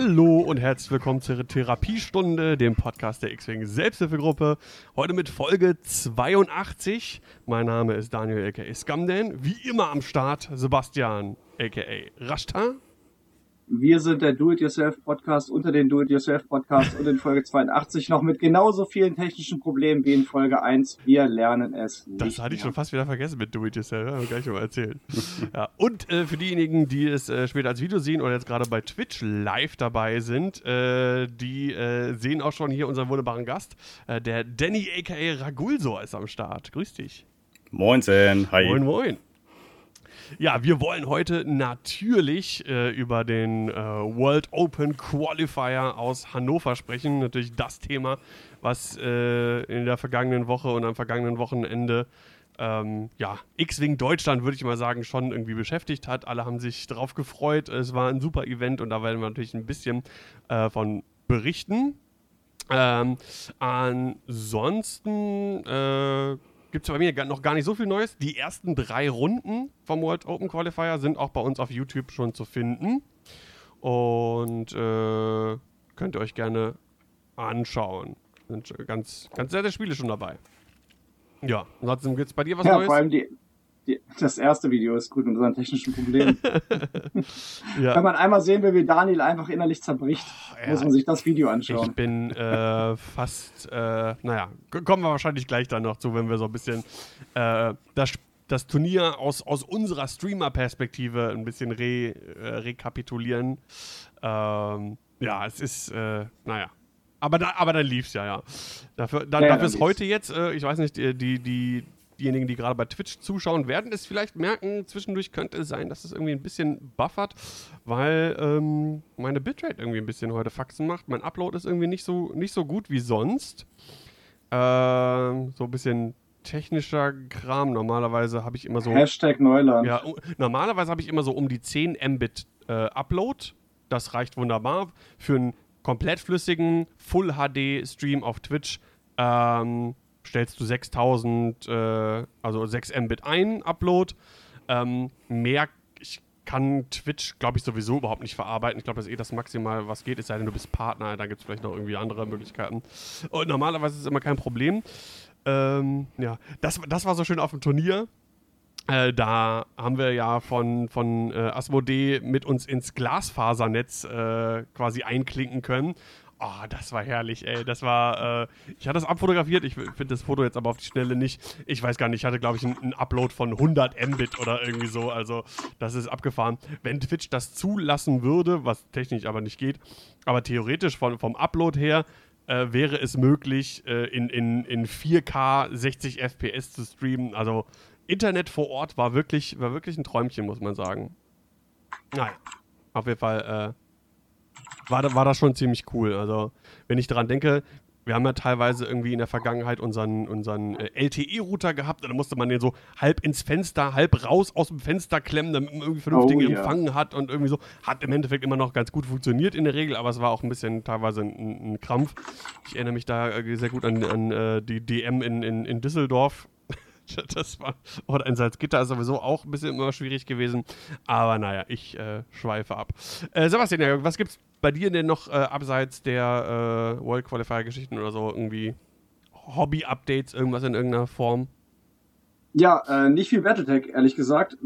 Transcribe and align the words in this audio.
Hallo 0.00 0.38
und 0.42 0.58
herzlich 0.58 0.92
willkommen 0.92 1.20
zur 1.20 1.44
Therapiestunde, 1.44 2.56
dem 2.56 2.76
Podcast 2.76 3.24
der 3.24 3.32
X-Wing 3.32 3.66
Selbsthilfegruppe. 3.66 4.56
Heute 4.94 5.12
mit 5.12 5.28
Folge 5.28 5.76
82. 5.82 7.20
Mein 7.46 7.66
Name 7.66 7.94
ist 7.94 8.14
Daniel 8.14 8.46
aka 8.46 8.62
Scamden. 8.72 9.42
Wie 9.42 9.56
immer 9.68 9.90
am 9.90 10.00
Start 10.00 10.50
Sebastian 10.52 11.36
aka 11.58 11.82
Rashta. 12.20 12.76
Wir 13.70 14.00
sind 14.00 14.22
der 14.22 14.32
Do-It-Yourself-Podcast 14.32 15.50
unter 15.50 15.72
den 15.72 15.90
Do-It-Yourself-Podcasts 15.90 16.98
und 16.98 17.06
in 17.06 17.18
Folge 17.18 17.42
82 17.42 18.08
noch 18.08 18.22
mit 18.22 18.38
genauso 18.38 18.86
vielen 18.86 19.14
technischen 19.14 19.60
Problemen 19.60 20.06
wie 20.06 20.14
in 20.14 20.24
Folge 20.24 20.62
1. 20.62 20.98
Wir 21.04 21.28
lernen 21.28 21.74
es 21.74 22.06
nicht. 22.06 22.20
Das 22.20 22.38
hatte 22.38 22.54
ich 22.54 22.62
schon 22.62 22.72
fast 22.72 22.92
wieder 22.92 23.04
vergessen 23.04 23.36
mit 23.38 23.54
Do-It-Yourself, 23.54 24.10
habe 24.10 24.22
ich 24.22 24.30
gleich 24.30 24.46
mal 24.46 24.60
erzählt. 24.62 24.96
ja. 25.54 25.68
Und 25.76 26.10
äh, 26.10 26.24
für 26.24 26.38
diejenigen, 26.38 26.88
die 26.88 27.08
es 27.08 27.28
äh, 27.28 27.46
später 27.46 27.68
als 27.68 27.82
Video 27.82 27.98
sehen 27.98 28.22
oder 28.22 28.32
jetzt 28.32 28.46
gerade 28.46 28.68
bei 28.70 28.80
Twitch 28.80 29.20
live 29.20 29.76
dabei 29.76 30.20
sind, 30.20 30.64
äh, 30.64 31.26
die 31.26 31.74
äh, 31.74 32.14
sehen 32.14 32.40
auch 32.40 32.52
schon 32.52 32.70
hier 32.70 32.88
unseren 32.88 33.10
wunderbaren 33.10 33.44
Gast. 33.44 33.76
Äh, 34.06 34.22
der 34.22 34.44
Danny 34.44 34.88
aka 34.98 35.44
Ragulso 35.44 35.98
ist 35.98 36.14
am 36.14 36.26
Start. 36.26 36.72
Grüß 36.72 36.94
dich. 36.94 37.26
Moinsen, 37.70 38.50
hi. 38.50 38.66
Moin, 38.66 38.84
moin. 38.84 39.27
Ja, 40.36 40.62
wir 40.62 40.80
wollen 40.80 41.06
heute 41.06 41.44
natürlich 41.46 42.68
äh, 42.68 42.90
über 42.90 43.24
den 43.24 43.70
äh, 43.70 43.74
World 43.74 44.48
Open 44.50 44.96
Qualifier 44.96 45.96
aus 45.96 46.34
Hannover 46.34 46.76
sprechen. 46.76 47.20
Natürlich 47.20 47.54
das 47.54 47.78
Thema, 47.78 48.18
was 48.60 48.98
äh, 48.98 49.62
in 49.62 49.86
der 49.86 49.96
vergangenen 49.96 50.46
Woche 50.46 50.70
und 50.70 50.84
am 50.84 50.94
vergangenen 50.94 51.38
Wochenende 51.38 52.06
ähm, 52.58 53.08
ja, 53.16 53.38
X-Wing 53.56 53.96
Deutschland, 53.96 54.42
würde 54.42 54.56
ich 54.56 54.64
mal 54.64 54.76
sagen, 54.76 55.04
schon 55.04 55.32
irgendwie 55.32 55.54
beschäftigt 55.54 56.06
hat. 56.08 56.28
Alle 56.28 56.44
haben 56.44 56.58
sich 56.58 56.86
darauf 56.86 57.14
gefreut. 57.14 57.68
Es 57.68 57.94
war 57.94 58.10
ein 58.10 58.20
super 58.20 58.46
Event 58.46 58.80
und 58.80 58.90
da 58.90 59.02
werden 59.02 59.20
wir 59.20 59.28
natürlich 59.28 59.54
ein 59.54 59.64
bisschen 59.64 60.02
äh, 60.48 60.68
von 60.68 61.04
berichten. 61.26 61.94
Ähm, 62.70 63.16
ansonsten 63.60 64.84
äh, 65.64 66.36
gibt 66.78 66.88
es 66.88 66.92
bei 66.92 66.98
mir 66.98 67.24
noch 67.24 67.42
gar 67.42 67.54
nicht 67.54 67.64
so 67.64 67.74
viel 67.74 67.86
Neues. 67.86 68.16
Die 68.18 68.36
ersten 68.36 68.76
drei 68.76 69.10
Runden 69.10 69.72
vom 69.82 70.00
World 70.00 70.26
Open 70.26 70.48
Qualifier 70.48 70.98
sind 70.98 71.18
auch 71.18 71.30
bei 71.30 71.40
uns 71.40 71.58
auf 71.58 71.72
YouTube 71.72 72.12
schon 72.12 72.34
zu 72.34 72.44
finden. 72.44 73.02
Und 73.80 74.72
äh, 74.72 75.56
könnt 75.96 76.14
ihr 76.14 76.20
euch 76.20 76.34
gerne 76.34 76.76
anschauen. 77.34 78.14
Sind 78.46 78.72
ganz, 78.86 79.28
ganz 79.34 79.50
sehr, 79.50 79.62
sehr 79.62 79.72
Spiele 79.72 79.96
schon 79.96 80.06
dabei. 80.06 80.38
Ja, 81.42 81.66
ansonsten 81.80 82.14
gibt 82.14 82.28
es 82.28 82.32
bei 82.32 82.44
dir 82.44 82.56
was 82.56 82.66
ja, 82.66 82.74
Neues? 82.74 82.86
Vor 82.86 82.94
allem 82.94 83.10
die, 83.10 83.28
die, 83.88 84.00
das 84.20 84.38
erste 84.38 84.70
Video 84.70 84.94
ist 84.94 85.10
gut 85.10 85.26
mit 85.26 85.34
unseren 85.34 85.54
technischen 85.54 85.94
Problemen. 85.94 86.38
ja. 87.80 87.96
Wenn 87.96 88.02
man 88.02 88.16
einmal 88.16 88.40
sehen 88.42 88.62
will, 88.62 88.74
wie 88.74 88.84
Daniel 88.84 89.22
einfach 89.22 89.48
innerlich 89.48 89.82
zerbricht, 89.82 90.26
oh, 90.52 90.70
muss 90.70 90.80
man 90.82 90.92
sich 90.92 91.04
das 91.06 91.24
Video 91.24 91.48
anschauen. 91.48 91.88
Ich 91.88 91.96
bin 91.96 92.30
äh, 92.32 92.96
fast, 92.96 93.68
äh, 93.72 94.14
naja, 94.22 94.50
kommen 94.84 95.02
wir 95.02 95.10
wahrscheinlich 95.10 95.46
gleich 95.46 95.68
dann 95.68 95.82
noch 95.82 95.96
zu, 95.96 96.14
wenn 96.14 96.28
wir 96.28 96.36
so 96.36 96.44
ein 96.44 96.52
bisschen 96.52 96.84
äh, 97.34 97.74
das, 97.94 98.12
das 98.46 98.66
Turnier 98.66 99.18
aus, 99.18 99.42
aus 99.42 99.62
unserer 99.62 100.06
Streamer-Perspektive 100.06 101.30
ein 101.30 101.44
bisschen 101.44 101.72
re, 101.72 102.10
äh, 102.10 102.48
rekapitulieren. 102.58 103.58
Ähm, 104.22 104.98
ja, 105.20 105.46
es 105.46 105.60
ist, 105.60 105.90
äh, 105.90 106.26
naja. 106.44 106.70
Aber, 107.20 107.38
da, 107.38 107.54
aber 107.56 107.72
dann 107.72 107.86
lief's 107.86 108.12
ja, 108.12 108.24
ja. 108.24 108.42
Dafür, 108.94 109.26
da, 109.26 109.40
ja, 109.40 109.48
dafür 109.48 109.66
ist 109.66 109.80
heute 109.80 110.04
jetzt, 110.04 110.30
äh, 110.30 110.52
ich 110.52 110.62
weiß 110.62 110.78
nicht, 110.78 110.96
die, 110.96 111.14
die, 111.14 111.84
diejenigen, 112.18 112.46
die 112.46 112.56
gerade 112.56 112.74
bei 112.74 112.84
Twitch 112.84 113.18
zuschauen, 113.18 113.68
werden 113.68 113.92
es 113.92 114.06
vielleicht 114.06 114.36
merken. 114.36 114.86
Zwischendurch 114.86 115.32
könnte 115.32 115.58
es 115.58 115.68
sein, 115.68 115.88
dass 115.88 116.04
es 116.04 116.12
irgendwie 116.12 116.32
ein 116.32 116.42
bisschen 116.42 116.92
buffert, 116.96 117.34
weil 117.84 118.36
ähm, 118.38 119.02
meine 119.16 119.40
Bitrate 119.40 119.76
irgendwie 119.78 119.98
ein 119.98 120.06
bisschen 120.06 120.32
heute 120.32 120.50
Faxen 120.50 120.86
macht. 120.86 121.08
Mein 121.08 121.22
Upload 121.22 121.56
ist 121.56 121.64
irgendwie 121.64 121.86
nicht 121.86 122.04
so, 122.04 122.32
nicht 122.34 122.52
so 122.52 122.64
gut 122.64 122.90
wie 122.90 123.00
sonst. 123.00 123.66
Ähm, 124.50 125.52
so 125.56 125.64
ein 125.64 125.70
bisschen 125.70 126.14
technischer 126.42 127.12
Kram. 127.28 127.72
Normalerweise 127.72 128.44
habe 128.44 128.56
ich 128.56 128.64
immer 128.64 128.80
so. 128.80 128.90
Hashtag 128.90 129.40
Neuland. 129.40 129.86
Ja, 129.86 130.02
normalerweise 130.38 130.90
habe 130.90 131.00
ich 131.00 131.08
immer 131.08 131.22
so 131.22 131.32
um 131.32 131.48
die 131.48 131.60
10 131.60 131.96
Mbit 132.02 132.46
äh, 132.68 132.72
Upload. 132.72 133.52
Das 133.88 134.14
reicht 134.14 134.36
wunderbar 134.36 134.92
für 135.18 135.36
einen 135.36 135.54
komplett 135.82 136.20
flüssigen 136.20 136.86
Full 136.96 137.32
HD 137.32 137.86
Stream 137.86 138.22
auf 138.22 138.40
Twitch. 138.40 138.80
Ähm, 139.16 139.94
stellst 140.28 140.60
du 140.60 140.64
6000, 140.64 141.68
äh, 141.68 142.26
also 142.42 142.66
6 142.66 142.92
Mbit 143.00 143.24
ein, 143.24 143.62
Upload. 143.62 144.14
Ähm, 144.68 145.10
mehr, 145.28 145.68
ich 146.00 146.20
kann 146.44 146.88
Twitch, 146.90 147.38
glaube 147.38 147.58
ich, 147.58 147.64
sowieso 147.64 147.98
überhaupt 147.98 148.22
nicht 148.22 148.34
verarbeiten. 148.34 148.78
Ich 148.78 148.84
glaube, 148.84 148.96
das 148.96 149.06
ist 149.06 149.12
eh 149.12 149.16
das 149.16 149.32
Maximal, 149.32 149.86
was 149.86 150.04
geht, 150.04 150.18
es 150.18 150.28
sei 150.28 150.36
denn, 150.38 150.46
du 150.46 150.52
bist 150.52 150.72
Partner, 150.72 151.16
da 151.16 151.26
gibt 151.26 151.40
es 151.40 151.46
vielleicht 151.46 151.62
noch 151.62 151.72
irgendwie 151.72 151.96
andere 151.96 152.26
Möglichkeiten. 152.26 152.82
Und 153.30 153.48
normalerweise 153.48 153.96
ist 153.96 154.00
es 154.02 154.06
immer 154.06 154.20
kein 154.20 154.36
Problem. 154.36 154.82
Ähm, 155.44 156.06
ja, 156.16 156.38
das, 156.60 156.80
das 156.88 157.04
war 157.04 157.14
so 157.14 157.24
schön 157.24 157.38
auf 157.38 157.50
dem 157.50 157.60
Turnier. 157.60 158.08
Äh, 158.86 159.12
da 159.12 159.66
haben 159.76 159.98
wir 159.98 160.14
ja 160.14 160.40
von, 160.40 160.88
von 160.88 161.32
äh, 161.32 161.36
Asmodee 161.36 162.20
mit 162.20 162.46
uns 162.46 162.64
ins 162.64 162.94
Glasfasernetz 162.94 164.04
äh, 164.04 164.64
quasi 164.72 165.02
einklinken 165.02 165.60
können. 165.60 165.94
Oh, 166.40 166.66
das 166.68 166.92
war 166.92 167.02
herrlich, 167.02 167.46
ey. 167.46 167.64
Das 167.64 167.82
war, 167.82 168.42
äh, 168.42 168.46
ich 168.78 168.86
hatte 168.86 169.00
das 169.00 169.04
abfotografiert. 169.04 169.64
Ich 169.64 169.74
finde 169.74 170.06
das 170.06 170.22
Foto 170.22 170.44
jetzt 170.44 170.56
aber 170.56 170.70
auf 170.70 170.76
die 170.76 170.84
Schnelle 170.84 171.16
nicht. 171.16 171.40
Ich 171.66 171.82
weiß 171.82 171.98
gar 171.98 172.08
nicht, 172.08 172.20
ich 172.20 172.24
hatte, 172.24 172.38
glaube 172.38 172.56
ich, 172.56 172.64
einen 172.64 172.94
Upload 172.94 173.34
von 173.34 173.50
100 173.50 173.96
Mbit 174.08 174.38
oder 174.38 174.62
irgendwie 174.62 174.86
so. 174.86 175.10
Also, 175.10 175.42
das 175.80 175.94
ist 175.94 176.06
abgefahren. 176.06 176.58
Wenn 176.84 177.00
Twitch 177.00 177.28
das 177.28 177.54
zulassen 177.54 178.22
würde, 178.22 178.64
was 178.64 178.88
technisch 178.90 179.26
aber 179.26 179.40
nicht 179.40 179.58
geht, 179.58 179.80
aber 180.26 180.44
theoretisch 180.44 180.96
von, 180.96 181.18
vom 181.18 181.34
Upload 181.34 181.78
her, 181.78 182.04
äh, 182.46 182.66
wäre 182.70 183.00
es 183.00 183.16
möglich, 183.16 183.82
äh, 183.86 184.04
in, 184.06 184.28
in, 184.28 184.64
in 184.64 184.86
4K 184.86 185.74
60 185.74 186.22
FPS 186.22 186.72
zu 186.72 186.84
streamen. 186.84 187.34
Also, 187.34 187.66
Internet 188.06 188.48
vor 188.48 188.70
Ort 188.70 188.96
war 188.96 189.12
wirklich, 189.12 189.58
war 189.58 189.72
wirklich 189.72 189.98
ein 189.98 190.04
Träumchen, 190.04 190.46
muss 190.46 190.60
man 190.60 190.76
sagen. 190.76 191.16
Naja, 192.14 192.32
auf 192.92 193.06
jeden 193.06 193.18
Fall, 193.18 193.74
äh, 193.74 193.87
war, 194.88 195.14
war 195.14 195.24
das 195.24 195.38
schon 195.38 195.54
ziemlich 195.54 195.84
cool. 195.92 196.14
Also, 196.14 196.52
wenn 196.86 196.98
ich 196.98 197.06
daran 197.06 197.28
denke, 197.28 197.62
wir 198.08 198.14
haben 198.14 198.24
ja 198.24 198.32
teilweise 198.32 198.86
irgendwie 198.86 199.12
in 199.12 199.18
der 199.18 199.26
Vergangenheit 199.26 199.80
unseren, 199.80 200.26
unseren 200.26 200.76
äh, 200.76 200.90
LTE-Router 200.94 201.74
gehabt 201.74 202.02
und 202.02 202.08
da 202.08 202.14
musste 202.14 202.36
man 202.36 202.48
den 202.48 202.58
so 202.58 202.72
halb 202.96 203.22
ins 203.22 203.42
Fenster, 203.42 203.94
halb 203.94 204.24
raus 204.24 204.56
aus 204.56 204.68
dem 204.68 204.80
Fenster 204.80 205.20
klemmen, 205.20 205.52
damit 205.52 205.72
man 205.72 205.82
irgendwie 205.82 206.00
vernünftigen 206.00 206.46
oh, 206.46 206.56
Empfang 206.56 206.84
yeah. 206.84 206.94
hat 206.94 207.14
und 207.14 207.30
irgendwie 207.30 207.50
so. 207.50 207.58
Hat 207.82 208.02
im 208.02 208.10
Endeffekt 208.12 208.42
immer 208.44 208.56
noch 208.56 208.72
ganz 208.72 208.90
gut 208.90 209.04
funktioniert 209.06 209.54
in 209.54 209.64
der 209.64 209.74
Regel, 209.74 209.94
aber 209.94 210.08
es 210.08 210.20
war 210.20 210.30
auch 210.30 210.42
ein 210.42 210.48
bisschen 210.48 210.82
teilweise 210.84 211.20
ein, 211.20 211.74
ein 211.74 211.80
Krampf. 211.80 212.14
Ich 212.66 212.76
erinnere 212.76 212.94
mich 212.94 213.04
da 213.04 213.28
äh, 213.28 213.56
sehr 213.56 213.68
gut 213.68 213.84
an, 213.84 214.02
an 214.02 214.32
uh, 214.32 214.60
die 214.60 214.80
DM 214.80 215.20
in, 215.20 215.42
in, 215.42 215.64
in 215.66 215.80
Düsseldorf. 215.82 216.48
das 217.34 217.60
war, 217.60 217.74
oder 218.06 218.26
in 218.26 218.36
Salzgitter 218.36 218.80
ist 218.80 218.88
sowieso 218.88 219.20
auch 219.20 219.44
ein 219.44 219.50
bisschen 219.50 219.74
immer 219.74 219.92
schwierig 219.92 220.24
gewesen. 220.24 220.64
Aber 221.06 221.38
naja, 221.38 221.64
ich 221.68 221.98
äh, 221.98 222.22
schweife 222.30 222.76
ab. 222.76 222.92
Äh, 223.32 223.50
Sebastian, 223.50 224.02
was 224.02 224.16
gibt's 224.16 224.38
bei 224.60 224.70
dir 224.70 224.90
denn 224.90 225.06
noch 225.06 225.28
äh, 225.28 225.32
abseits 225.32 226.02
der 226.02 226.98
äh, 227.00 227.04
World 227.04 227.24
Qualifier-Geschichten 227.24 227.98
oder 227.98 228.10
so 228.10 228.30
irgendwie 228.30 228.74
Hobby-Updates, 229.32 230.34
irgendwas 230.34 230.62
in 230.62 230.74
irgendeiner 230.74 231.06
Form? 231.06 231.48
Ja, 232.54 232.82
äh, 232.88 233.10
nicht 233.10 233.28
viel 233.28 233.42
Battletech, 233.42 233.90
ehrlich 233.94 234.16
gesagt, 234.16 234.56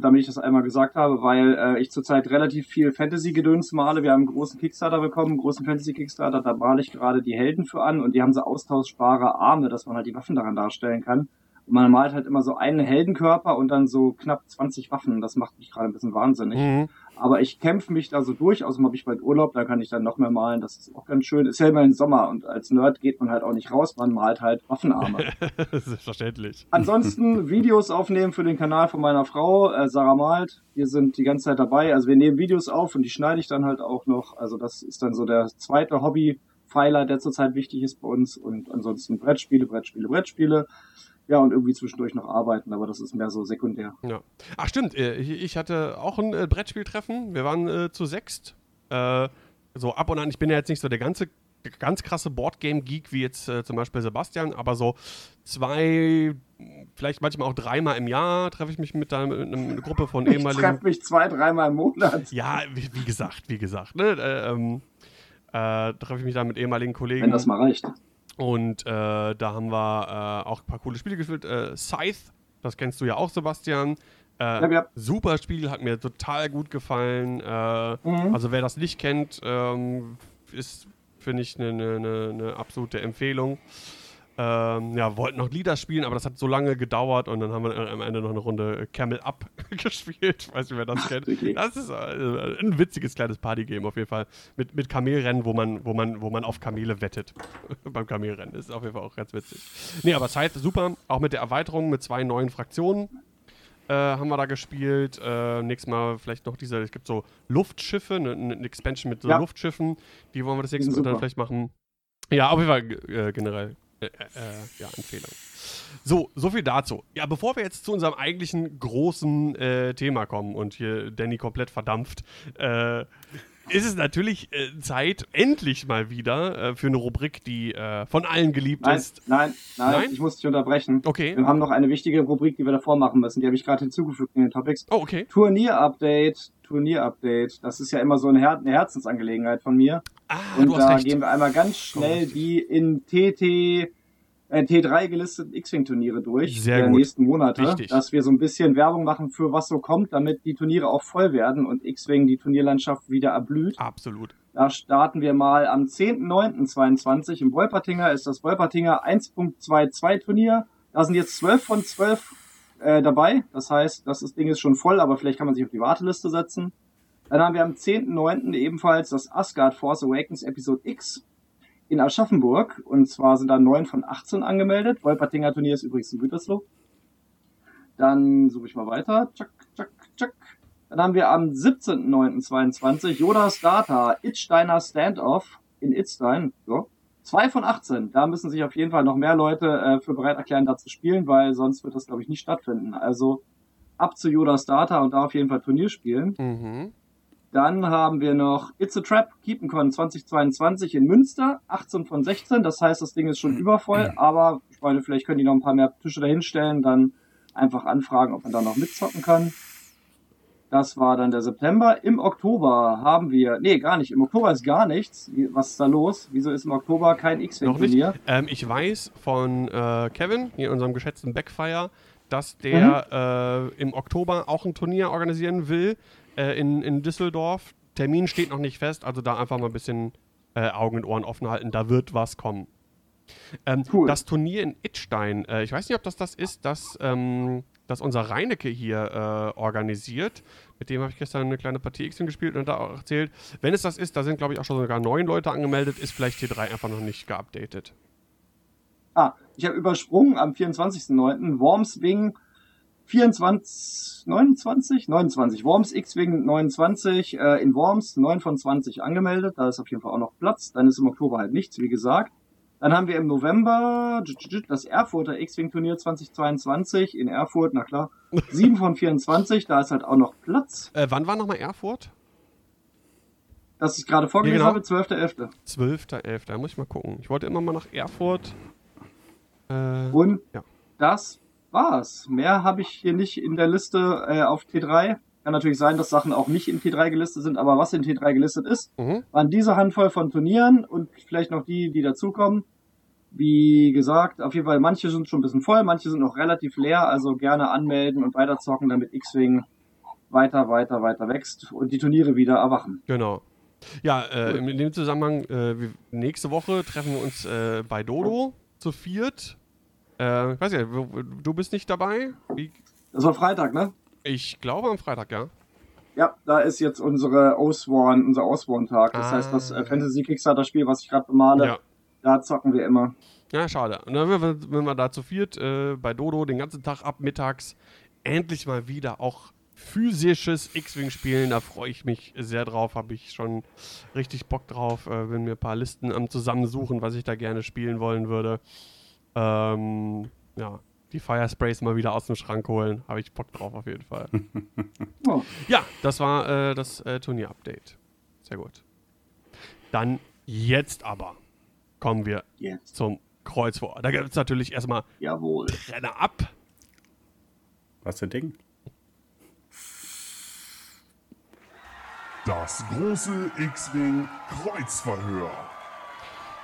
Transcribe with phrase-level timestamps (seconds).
[0.00, 4.02] damit ich das einmal gesagt habe, weil äh, ich zurzeit relativ viel Fantasy-Gedöns male.
[4.02, 7.66] Wir haben einen großen Kickstarter bekommen, einen großen Fantasy-Kickstarter, da male ich gerade die Helden
[7.66, 11.02] für an und die haben so austauschbare Arme, dass man halt die Waffen daran darstellen
[11.02, 11.28] kann.
[11.66, 15.20] Und man malt halt immer so einen Heldenkörper und dann so knapp 20 Waffen.
[15.20, 16.58] Das macht mich gerade ein bisschen wahnsinnig.
[16.58, 16.88] Mhm.
[17.16, 18.64] Aber ich kämpfe mich da so durch.
[18.64, 20.60] Außerdem habe ich bald Urlaub, da kann ich dann noch mehr malen.
[20.60, 21.46] Das ist auch ganz schön.
[21.46, 23.96] Ist ja immer im Sommer und als Nerd geht man halt auch nicht raus.
[23.96, 25.32] Man malt halt Waffenarme.
[25.72, 26.66] Selbstverständlich.
[26.70, 30.62] Ansonsten Videos aufnehmen für den Kanal von meiner Frau, äh, Sarah malt.
[30.74, 31.94] Wir sind die ganze Zeit dabei.
[31.94, 34.36] Also wir nehmen Videos auf und die schneide ich dann halt auch noch.
[34.36, 36.38] Also das ist dann so der zweite Hobby.
[36.68, 40.66] Pfeiler, der zurzeit wichtig ist bei uns und ansonsten Brettspiele, Brettspiele, Brettspiele
[41.28, 43.94] ja, und irgendwie zwischendurch noch arbeiten, aber das ist mehr so sekundär.
[44.02, 44.20] Ja.
[44.56, 47.34] Ach stimmt, äh, ich hatte auch ein äh, Brettspieltreffen.
[47.34, 48.54] Wir waren äh, zu sechst.
[48.90, 49.28] Äh,
[49.74, 51.28] so ab und an, ich bin ja jetzt nicht so der ganze
[51.78, 54.94] ganz krasse Boardgame-Geek wie jetzt äh, zum Beispiel Sebastian, aber so
[55.44, 56.34] zwei,
[56.94, 60.26] vielleicht manchmal auch dreimal im Jahr treffe ich mich mit, einer, mit einer Gruppe von
[60.26, 60.62] Ich ehemaligen.
[60.62, 62.30] treffe mich zwei, dreimal im Monat.
[62.30, 64.10] Ja, wie, wie gesagt, wie gesagt, ne?
[64.12, 64.80] Äh, ähm,
[65.52, 67.22] äh, treffe ich mich da mit ehemaligen Kollegen.
[67.22, 67.86] Wenn das mal reicht.
[68.36, 71.44] Und äh, da haben wir äh, auch ein paar coole Spiele gespielt.
[71.44, 72.18] Äh, Scythe,
[72.62, 73.96] das kennst du ja auch, Sebastian.
[74.38, 74.86] Äh, Ja, ja.
[74.94, 77.40] Super Spiel, hat mir total gut gefallen.
[77.40, 78.34] Äh, Mhm.
[78.34, 80.18] Also wer das nicht kennt, ähm,
[80.52, 80.86] ist,
[81.18, 83.58] finde ich, eine ne, ne, ne absolute Empfehlung.
[84.38, 87.64] Ähm, ja, wollten noch Lieder spielen, aber das hat so lange gedauert und dann haben
[87.64, 90.50] wir am Ende noch eine Runde Camel Up gespielt.
[90.52, 91.26] Weiß nicht, wer das kennt.
[91.56, 94.26] Das ist äh, ein witziges kleines Partygame auf jeden Fall.
[94.56, 97.32] Mit, mit Kamelrennen, wo man, wo, man, wo man auf Kamele wettet.
[97.84, 98.52] Beim Kamelrennen.
[98.52, 99.62] Das ist auf jeden Fall auch ganz witzig.
[100.02, 100.96] Nee, aber Scythe super.
[101.08, 103.08] Auch mit der Erweiterung mit zwei neuen Fraktionen
[103.88, 105.18] äh, haben wir da gespielt.
[105.22, 109.22] Äh, nächstes Mal vielleicht noch diese, es gibt so Luftschiffe, eine ne, ne Expansion mit
[109.22, 109.38] so Ja.
[109.38, 109.96] Luftschiffen.
[110.34, 111.70] Die wollen wir das nächste Mal dann vielleicht machen.
[112.30, 113.76] Ja, auf jeden Fall äh, generell.
[114.06, 115.30] Äh, äh, ja, Empfehlung.
[116.04, 117.04] So, so viel dazu.
[117.14, 121.70] Ja, bevor wir jetzt zu unserem eigentlichen großen äh, Thema kommen und hier Danny komplett
[121.70, 122.22] verdampft,
[122.58, 123.04] äh,
[123.68, 128.24] ist es natürlich äh, Zeit, endlich mal wieder äh, für eine Rubrik, die äh, von
[128.24, 129.22] allen geliebt Nein, ist.
[129.26, 130.08] nein, nein, Nein?
[130.12, 131.02] ich muss dich unterbrechen.
[131.04, 131.36] Okay.
[131.36, 133.40] Wir haben noch eine wichtige Rubrik, die wir davor machen müssen.
[133.40, 134.86] Die habe ich gerade hinzugefügt in den Topics.
[134.90, 135.26] Oh, okay.
[135.30, 137.62] Turnier-Update, Turnier-Update.
[137.64, 140.02] Das ist ja immer so eine, Her eine Herzensangelegenheit von mir.
[140.28, 141.06] Ah, Und du hast da recht.
[141.06, 143.90] gehen wir einmal ganz schnell die in TT,
[144.48, 146.98] äh, T3 gelisteten X-Wing-Turniere durch Sehr der gut.
[146.98, 147.88] nächsten Monate, Wichtig.
[147.88, 151.02] dass wir so ein bisschen Werbung machen für was so kommt, damit die Turniere auch
[151.02, 153.78] voll werden und X-Wing die Turnierlandschaft wieder erblüht.
[153.78, 154.34] Absolut.
[154.52, 160.66] Da starten wir mal am 10.09.22 im Wolpertinger ist das Wolpertinger 1.22 Turnier.
[160.92, 162.32] Da sind jetzt 12 von 12
[162.78, 163.44] äh, dabei.
[163.52, 166.30] Das heißt, das Ding ist schon voll, aber vielleicht kann man sich auf die Warteliste
[166.30, 166.72] setzen.
[167.28, 168.54] Dann haben wir am 10.09.
[168.54, 171.26] ebenfalls das Asgard Force Awakens Episode X
[171.88, 172.82] in Aschaffenburg.
[172.84, 175.04] Und zwar sind da 9 von 18 angemeldet.
[175.04, 176.64] Wolpertinger Turnier ist übrigens in Gütersloh.
[177.96, 179.30] Dann suche ich mal weiter.
[179.34, 180.34] Tschak, tschak, tschak.
[180.88, 186.52] Dann haben wir am 17.09.22 Yodas Data Itsteiner Standoff in Itstein.
[186.66, 186.88] So.
[187.22, 188.12] Zwei von 18.
[188.12, 190.88] Da müssen sich auf jeden Fall noch mehr Leute äh, für bereit erklären, da zu
[190.88, 192.94] spielen, weil sonst wird das, glaube ich, nicht stattfinden.
[192.94, 193.42] Also
[193.98, 196.36] ab zu Yodas Data und da auf jeden Fall Turnier spielen.
[196.38, 196.92] Mhm.
[197.56, 202.62] Dann haben wir noch It's a Trap KeepNCon 2022 in Münster, 18 von 16.
[202.62, 205.62] Das heißt, das Ding ist schon übervoll, aber ich meine, vielleicht können die noch ein
[205.62, 207.14] paar mehr Tische dahinstellen, dann
[207.54, 209.54] einfach anfragen, ob man da noch mitzocken kann.
[210.68, 212.04] Das war dann der September.
[212.04, 214.10] Im Oktober haben wir, nee, gar nicht.
[214.10, 215.30] Im Oktober ist gar nichts.
[215.52, 216.28] Was ist da los?
[216.32, 217.40] Wieso ist im Oktober kein.
[217.40, 218.12] X-Wing-Turnier?
[218.26, 221.88] Ähm, ich weiß von äh, Kevin, hier unserem geschätzten Backfire,
[222.28, 225.96] dass der äh, im Oktober auch ein Turnier organisieren will
[226.36, 227.74] äh, in, in Düsseldorf.
[227.94, 230.12] Termin steht noch nicht fest, also da einfach mal ein bisschen
[230.54, 231.70] äh, Augen und Ohren offen halten.
[231.70, 232.66] Da wird was kommen.
[233.64, 234.06] Ähm, Cool.
[234.06, 238.00] Das Turnier in Itstein, äh, ich weiß nicht, ob das das ist, das, ähm, das
[238.00, 240.42] unser Reinecke hier äh, organisiert.
[240.78, 243.32] Mit dem habe ich gestern eine kleine Partie X gespielt und da auch erzählt.
[243.60, 246.12] Wenn es das ist, da sind, glaube ich, auch schon sogar neun Leute angemeldet, ist
[246.12, 247.94] vielleicht T3 einfach noch nicht geupdatet.
[249.14, 251.58] Ah, ich habe übersprungen am 24.09.
[251.58, 252.36] Worms Wing
[253.06, 255.08] 24, 29?
[255.08, 255.64] 29.
[255.64, 259.54] Worms X-Wing 29 äh, in Worms, 9 von 20 angemeldet.
[259.56, 260.72] Da ist auf jeden Fall auch noch Platz.
[260.72, 262.32] Dann ist im Oktober halt nichts, wie gesagt.
[262.80, 264.22] Dann haben wir im November
[264.68, 268.10] das Erfurter X-Wing-Turnier 2022 in Erfurt, na klar.
[268.50, 270.90] 7 von 24, da ist halt auch noch Platz.
[270.92, 272.10] Äh, wann war nochmal Erfurt?
[273.78, 274.76] Das ich gerade vorgelesen Ja, genau.
[274.78, 274.84] habe,
[275.14, 275.50] 12.11.
[275.66, 276.46] 12.11.
[276.46, 277.18] Da muss ich mal gucken.
[277.20, 278.54] Ich wollte immer mal nach Erfurt.
[279.68, 280.62] Äh, Und Ja.
[280.98, 281.40] das
[281.76, 282.26] war's.
[282.28, 285.18] Mehr habe ich hier nicht in der Liste äh, auf T3.
[285.44, 288.32] Kann natürlich sein, dass Sachen auch nicht in T3 gelistet sind, aber was in T3
[288.32, 289.22] gelistet ist, mhm.
[289.30, 292.64] waren diese Handvoll von Turnieren und vielleicht noch die, die dazukommen.
[293.30, 296.76] Wie gesagt, auf jeden Fall, manche sind schon ein bisschen voll, manche sind noch relativ
[296.76, 299.62] leer, also gerne anmelden und weiterzocken, damit X-Wing
[300.30, 303.02] weiter, weiter, weiter wächst und die Turniere wieder erwachen.
[303.06, 303.42] Genau.
[304.02, 305.74] Ja, äh, in dem Zusammenhang, äh,
[306.10, 309.58] nächste Woche treffen wir uns äh, bei Dodo zu viert.
[310.18, 312.30] Äh, ich weiß ja, du bist nicht dabei?
[312.54, 312.72] Wie,
[313.12, 313.92] Das war Freitag, ne?
[314.22, 315.48] ich glaube am Freitag, ja.
[316.16, 319.12] Ja, da ist jetzt unsere Osworn, unser Osworn-Tag.
[319.12, 319.30] Das Ah.
[319.32, 321.78] heißt, das äh, Fantasy-Kickstarter-Spiel, was ich gerade bemale, Ja.
[322.22, 323.14] da zocken wir immer.
[323.52, 324.00] Ja, schade.
[324.06, 327.20] Und dann, wenn wir, wenn da zu viert äh, bei Dodo den ganzen Tag ab
[327.20, 327.76] mittags
[328.24, 333.32] endlich mal wieder auch physisches X-Wing spielen, da freue ich mich sehr drauf, habe ich
[333.32, 333.62] schon
[334.14, 337.62] richtig Bock drauf, äh, bin mir ein paar Listen am Zusammensuchen, was ich da gerne
[337.62, 338.58] spielen wollen würde.
[339.36, 340.80] Ähm, ja,
[341.12, 344.28] die Firesprays mal wieder aus dem Schrank holen, habe ich Bock drauf auf jeden Fall.
[345.28, 347.98] Oh, Ja, das war äh, das äh, Turnier-Update.
[348.42, 348.84] Sehr gut.
[349.92, 351.36] Dann jetzt aber
[351.98, 352.94] kommen wir Jetzt.
[352.96, 353.98] zum Kreuz vor.
[354.02, 355.66] Da gibt es natürlich erstmal Jawohl.
[355.88, 356.32] Renner ab.
[358.02, 358.54] Was für ein Ding?
[362.44, 365.50] Das große X-Wing Kreuzverhör.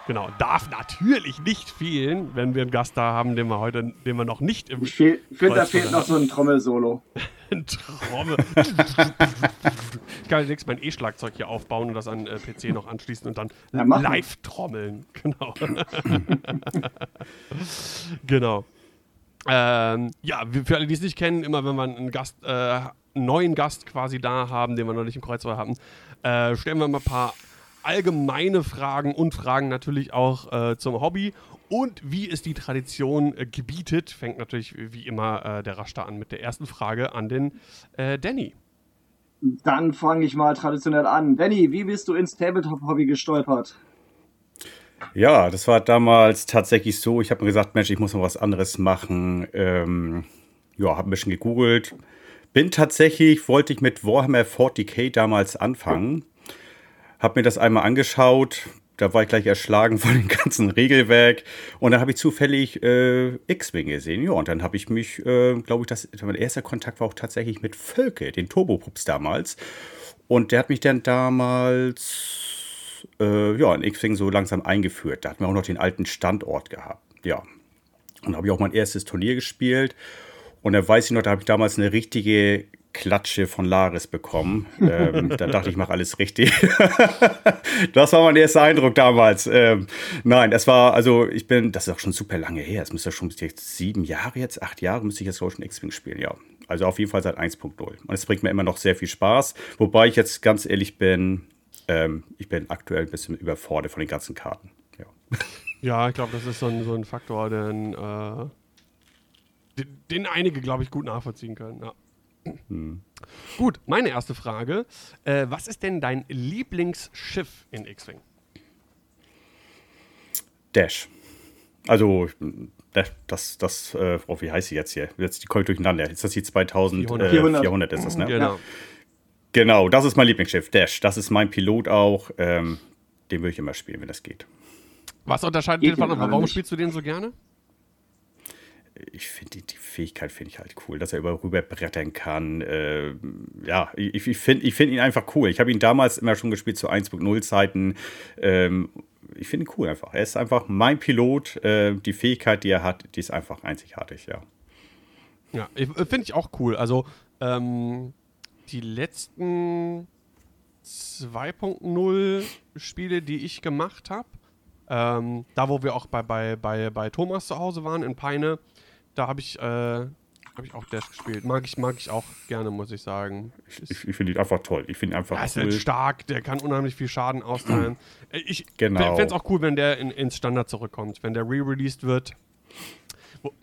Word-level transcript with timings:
Genau, 0.09 0.29
darf 0.39 0.69
natürlich 0.71 1.39
nicht 1.43 1.71
fehlen, 1.71 2.31
wenn 2.35 2.55
wir 2.57 2.63
einen 2.63 2.71
Gast 2.73 2.97
da 2.97 3.13
haben, 3.13 3.37
den 3.37 3.47
wir 3.49 3.61
heute, 3.61 3.93
den 4.05 4.17
wir 4.17 4.25
noch 4.25 4.41
nicht 4.41 4.69
im 4.69 4.83
Ich 4.83 4.95
fehl- 4.95 5.21
finde, 5.33 5.55
da 5.57 5.65
fehlt 5.65 5.93
noch 5.93 6.03
so 6.03 6.17
ein 6.17 6.29
Trommelsolo. 6.29 7.03
Trommel. 7.67 8.37
ich 8.57 10.29
kann 10.29 10.41
demnächst 10.41 10.67
mein 10.67 10.83
E-Schlagzeug 10.83 11.35
hier 11.37 11.49
aufbauen 11.49 11.89
und 11.89 11.95
das 11.95 12.09
an 12.09 12.27
äh, 12.27 12.39
PC 12.39 12.73
noch 12.73 12.87
anschließen 12.89 13.27
und 13.29 13.39
dann 13.39 13.49
Ja, 13.73 13.83
live 13.85 14.37
trommeln. 14.43 15.07
Genau. 15.23 15.55
genau. 18.27 18.65
Ähm, 19.49 20.11
ja, 20.23 20.43
für 20.65 20.77
alle, 20.77 20.87
die 20.87 20.95
es 20.95 21.01
nicht 21.01 21.17
kennen, 21.17 21.43
immer 21.45 21.65
wenn 21.65 21.77
wir 21.77 21.83
einen 21.83 22.11
Gast, 22.11 22.37
äh, 22.43 22.49
einen 22.49 22.91
neuen 23.15 23.55
Gast 23.55 23.87
quasi 23.87 24.21
da 24.21 24.49
haben, 24.49 24.77
den 24.77 24.87
wir 24.87 24.95
noch 24.95 25.05
nicht 25.05 25.17
im 25.17 25.23
Kreuzfeuer 25.23 25.57
haben, 25.57 25.77
äh, 26.23 26.57
stellen 26.57 26.79
wir 26.79 26.89
mal 26.89 26.99
ein 26.99 27.05
paar 27.05 27.35
allgemeine 27.83 28.63
Fragen 28.63 29.15
und 29.15 29.35
Fragen 29.35 29.69
natürlich 29.69 30.13
auch 30.13 30.53
äh, 30.53 30.77
zum 30.77 31.01
Hobby 31.01 31.33
und 31.69 32.03
wie 32.05 32.31
es 32.31 32.43
die 32.43 32.55
Tradition 32.55 33.37
äh, 33.37 33.47
gebietet. 33.47 34.11
Fängt 34.11 34.39
natürlich 34.39 34.75
wie 34.77 35.07
immer 35.07 35.45
äh, 35.45 35.63
der 35.63 35.79
Raster 35.79 36.07
an 36.07 36.19
mit 36.19 36.33
der 36.33 36.43
ersten 36.43 36.67
Frage 36.67 37.15
an 37.15 37.29
den 37.29 37.53
äh, 37.97 38.19
Danny. 38.19 38.55
Dann 39.65 39.93
fange 39.93 40.25
ich 40.25 40.37
mal 40.37 40.55
traditionell 40.55 41.07
an. 41.07 41.37
Danny, 41.37 41.73
wie 41.73 41.85
bist 41.85 42.07
du 42.09 42.15
ins 42.15 42.37
Tabletop-Hobby 42.37 43.07
gestolpert? 43.07 43.77
Ja, 45.15 45.51
das 45.51 45.67
war 45.67 45.81
damals 45.81 46.47
tatsächlich 46.47 47.01
so. 47.01 47.21
Ich 47.21 47.31
habe 47.31 47.43
mir 47.43 47.49
gesagt, 47.49 47.75
Mensch, 47.75 47.91
ich 47.91 47.99
muss 47.99 48.15
mal 48.15 48.23
was 48.23 48.37
anderes 48.37 48.79
machen. 48.79 49.49
Ähm, 49.53 50.25
ja, 50.77 50.97
habe 50.97 51.09
ein 51.09 51.11
bisschen 51.11 51.31
gegoogelt. 51.31 51.95
Bin 52.53 52.71
tatsächlich, 52.71 53.49
wollte 53.49 53.73
ich 53.73 53.81
mit 53.81 54.05
Warhammer 54.05 54.43
40k 54.43 55.11
damals 55.11 55.57
anfangen. 55.57 56.25
Habe 57.23 57.39
mir 57.39 57.45
das 57.45 57.57
einmal 57.57 57.85
angeschaut. 57.85 58.69
Da 58.97 59.15
war 59.15 59.23
ich 59.23 59.29
gleich 59.29 59.47
erschlagen 59.47 59.99
von 59.99 60.13
dem 60.13 60.27
ganzen 60.27 60.71
Regelwerk. 60.71 61.45
Und 61.79 61.93
dann 61.93 62.01
habe 62.01 62.11
ich 62.11 62.17
zufällig 62.17 62.83
äh, 62.83 63.37
X-Wing 63.47 63.87
gesehen. 63.87 64.25
Ja, 64.25 64.33
und 64.33 64.49
dann 64.49 64.63
habe 64.63 64.77
ich 64.77 64.89
mich, 64.89 65.25
äh, 65.25 65.55
glaube 65.63 65.83
ich, 65.83 65.87
das, 65.87 66.09
mein 66.21 66.35
erster 66.35 66.63
Kontakt 66.63 66.99
war 66.99 67.07
auch 67.07 67.15
tatsächlich 67.15 67.63
mit 67.63 67.77
Völke, 67.77 68.33
den 68.33 68.49
Turbopups 68.49 69.05
damals. 69.05 69.57
Und 70.27 70.51
der 70.51 70.59
hat 70.59 70.69
mich 70.69 70.81
dann 70.81 71.05
damals 71.05 73.07
äh, 73.21 73.57
ja, 73.57 73.73
in 73.73 73.85
X-Wing 73.85 74.17
so 74.17 74.29
langsam 74.29 74.63
eingeführt. 74.63 75.25
Da 75.25 75.31
hatten 75.31 75.45
wir 75.45 75.49
auch 75.49 75.55
noch 75.55 75.63
den 75.63 75.79
alten 75.79 76.07
Standort 76.07 76.71
gehabt. 76.71 77.05
Ja. 77.25 77.45
Und 78.25 78.33
da 78.33 78.39
habe 78.39 78.49
ich 78.49 78.53
auch 78.53 78.59
mein 78.59 78.73
erstes 78.73 79.05
Turnier 79.05 79.37
gespielt. 79.37 79.95
Und 80.63 80.73
da 80.73 80.87
weiß 80.87 81.07
ich 81.07 81.11
noch, 81.13 81.23
da 81.23 81.31
habe 81.31 81.43
ich 81.43 81.47
damals 81.47 81.79
eine 81.79 81.93
richtige 81.93 82.67
Klatsche 82.93 83.47
von 83.47 83.65
Laris 83.65 84.07
bekommen. 84.07 84.67
ähm, 84.81 85.29
da 85.31 85.47
dachte 85.47 85.69
ich, 85.69 85.73
ich 85.73 85.77
mache 85.77 85.93
alles 85.93 86.19
richtig. 86.19 86.53
das 87.93 88.13
war 88.13 88.23
mein 88.23 88.37
erster 88.37 88.63
Eindruck 88.63 88.95
damals. 88.95 89.47
Ähm, 89.47 89.87
nein, 90.25 90.53
es 90.53 90.67
war, 90.67 90.95
also 90.95 91.29
ich 91.29 91.47
bin, 91.47 91.73
das 91.73 91.89
ist 91.89 91.95
auch 91.95 91.99
schon 91.99 92.13
super 92.13 92.39
lange 92.39 92.61
her. 92.61 92.83
Es 92.83 92.93
müsste 92.93 93.13
schon 93.13 93.31
jetzt 93.31 93.77
sieben 93.77 94.05
Jahre 94.05 94.39
jetzt, 94.39 94.63
acht 94.63 94.83
Jahre 94.83 95.05
müsste 95.05 95.23
ich 95.23 95.27
jetzt 95.27 95.39
schon 95.39 95.63
X-Wing 95.63 95.91
spielen, 95.91 96.19
ja. 96.19 96.35
Also 96.69 96.87
auf 96.87 96.99
jeden 96.99 97.11
Fall 97.11 97.23
seit 97.23 97.39
1.0. 97.39 97.73
Und 97.81 98.15
es 98.15 98.27
bringt 98.27 98.43
mir 98.43 98.51
immer 98.51 98.63
noch 98.63 98.77
sehr 98.77 98.97
viel 98.97 99.09
Spaß. 99.09 99.55
Wobei 99.79 100.07
ich 100.07 100.17
jetzt 100.17 100.43
ganz 100.43 100.65
ehrlich 100.65 100.99
bin, 100.99 101.49
ähm, 101.89 102.25
ich 102.39 102.49
bin 102.49 102.71
aktuell 102.71 103.05
ein 103.05 103.11
bisschen 103.11 103.37
überfordert 103.37 103.93
von 103.93 104.01
den 104.01 104.09
ganzen 104.09 104.35
Karten. 104.35 104.71
Ja. 104.99 105.07
Ja, 105.81 106.09
ich 106.09 106.15
glaube, 106.15 106.31
das 106.33 106.47
ist 106.47 106.61
so 106.61 106.67
ein, 106.67 106.85
so 106.85 106.95
ein 106.95 107.05
Faktor, 107.05 107.51
den, 107.51 107.93
äh, 107.93 108.47
den, 109.79 109.99
den 110.11 110.27
einige, 110.27 110.61
glaube 110.61 110.85
ich, 110.85 110.91
gut 110.93 111.05
nachvollziehen 111.07 111.57
können. 111.57 111.81
Ja. 111.83 111.93
Gut, 113.57 113.81
meine 113.87 114.09
erste 114.09 114.35
Frage. 114.35 114.87
Äh, 115.25 115.47
was 115.49 115.69
ist 115.69 115.83
denn 115.83 116.01
dein 116.01 116.25
Lieblingsschiff 116.29 117.67
in 117.71 117.87
X-Wing? 117.87 118.21
Dash. 120.73 121.09
Also, 121.87 122.29
das, 123.27 123.59
das, 123.59 123.95
äh, 123.95 124.19
oh, 124.27 124.41
wie 124.41 124.51
heißt 124.51 124.69
sie 124.69 124.75
jetzt 124.75 124.93
hier? 124.93 125.09
Jetzt 125.19 125.43
die 125.43 125.47
ich 125.59 125.65
durcheinander. 125.65 126.09
Ist 126.11 126.25
das 126.25 126.33
die 126.33 126.43
2400 126.43 127.31
400. 127.31 127.61
400 127.63 127.93
ist 127.93 128.05
das, 128.05 128.17
ne? 128.17 128.27
Genau. 128.27 128.59
Genau, 129.53 129.89
das 129.89 130.05
ist 130.05 130.17
mein 130.17 130.27
Lieblingsschiff, 130.27 130.71
Dash. 130.71 131.01
Das 131.01 131.17
ist 131.17 131.31
mein 131.31 131.51
Pilot 131.51 131.87
auch. 131.89 132.31
Ähm, 132.39 132.79
den 133.31 133.41
würde 133.41 133.51
ich 133.51 133.59
immer 133.59 133.75
spielen, 133.75 134.01
wenn 134.01 134.09
das 134.09 134.23
geht. 134.23 134.47
Was 135.25 135.45
unterscheidet 135.45 135.85
den 135.85 135.97
von 135.97 136.19
Warum 136.19 136.43
nicht. 136.43 136.51
spielst 136.51 136.73
du 136.73 136.77
den 136.77 136.91
so 136.91 137.03
gerne? 137.03 137.33
Ich 139.13 139.29
finde 139.29 139.51
die, 139.51 139.63
die 139.63 139.77
Fähigkeit 139.77 140.31
finde 140.33 140.51
ich 140.51 140.59
halt 140.59 140.75
cool, 140.87 140.99
dass 140.99 141.13
er 141.13 141.19
über 141.19 141.43
rüber 141.43 141.63
brettern 141.63 142.13
kann. 142.13 142.61
Äh, 142.61 143.15
ja, 143.65 143.91
ich, 143.97 144.27
ich 144.27 144.39
finde 144.39 144.67
ich 144.67 144.75
find 144.75 144.93
ihn 144.93 145.01
einfach 145.01 145.35
cool. 145.35 145.49
Ich 145.49 145.61
habe 145.61 145.73
ihn 145.73 145.79
damals 145.79 146.19
immer 146.19 146.37
schon 146.37 146.51
gespielt 146.51 146.77
zu 146.77 146.91
1.0 146.91 147.43
Zeiten. 147.43 147.95
Ähm, 148.37 148.91
ich 149.35 149.49
finde 149.49 149.65
ihn 149.65 149.75
cool 149.79 149.89
einfach. 149.89 150.13
Er 150.13 150.23
ist 150.23 150.37
einfach 150.37 150.69
mein 150.69 150.99
Pilot. 150.99 151.57
Äh, 151.65 151.95
die 151.95 152.13
Fähigkeit, 152.13 152.65
die 152.65 152.71
er 152.71 152.83
hat, 152.83 153.05
die 153.15 153.21
ist 153.21 153.31
einfach 153.31 153.65
einzigartig, 153.65 154.27
ja. 154.27 154.43
Ja, 155.53 155.69
äh, 155.75 155.87
finde 155.87 156.23
ich 156.23 156.35
auch 156.35 156.51
cool. 156.59 156.77
Also, 156.77 157.07
ähm, 157.41 158.13
die 158.69 158.81
letzten 158.81 160.07
2.0 160.85 162.43
Spiele, 162.77 163.23
die 163.23 163.45
ich 163.45 163.63
gemacht 163.63 164.11
habe, 164.11 164.29
ähm, 164.89 165.45
da 165.55 165.69
wo 165.69 165.83
wir 165.83 165.95
auch 165.95 166.07
bei, 166.07 166.23
bei, 166.23 166.57
bei, 166.57 166.91
bei 166.91 167.11
Thomas 167.11 167.47
zu 167.47 167.59
Hause 167.59 167.85
waren 167.85 168.03
in 168.03 168.17
Peine, 168.17 168.59
da 169.15 169.27
habe 169.29 169.41
ich, 169.41 169.59
äh, 169.59 169.63
hab 169.63 170.65
ich 170.65 170.75
auch 170.75 170.85
Dash 170.85 171.09
gespielt. 171.09 171.45
Mag 171.45 171.65
ich, 171.65 171.79
mag 171.79 171.97
ich 171.99 172.11
auch 172.11 172.25
gerne, 172.49 172.71
muss 172.71 172.91
ich 172.93 173.03
sagen. 173.03 173.53
Ich, 173.89 174.07
ich 174.09 174.17
finde 174.17 174.33
ihn 174.33 174.39
einfach 174.39 174.61
toll. 174.61 174.85
Ich 174.89 174.97
finde 174.99 175.15
ihn 175.15 175.19
einfach 175.19 175.39
Er 175.39 175.45
ist 175.45 175.57
cool. 175.57 175.63
halt 175.65 175.75
stark, 175.75 176.27
der 176.27 176.43
kann 176.43 176.61
unheimlich 176.61 176.95
viel 176.95 177.09
Schaden 177.09 177.43
austeilen. 177.43 177.97
Äh, 178.31 178.39
Ich 178.47 178.65
Genau. 178.77 179.17
fände 179.17 179.25
es 179.27 179.33
auch 179.33 179.49
cool, 179.51 179.61
wenn 179.61 179.77
der 179.77 179.99
in, 179.99 180.11
ins 180.11 180.37
Standard 180.37 180.69
zurückkommt, 180.69 181.23
wenn 181.23 181.35
der 181.35 181.45
re-released 181.45 182.03
wird. 182.05 182.33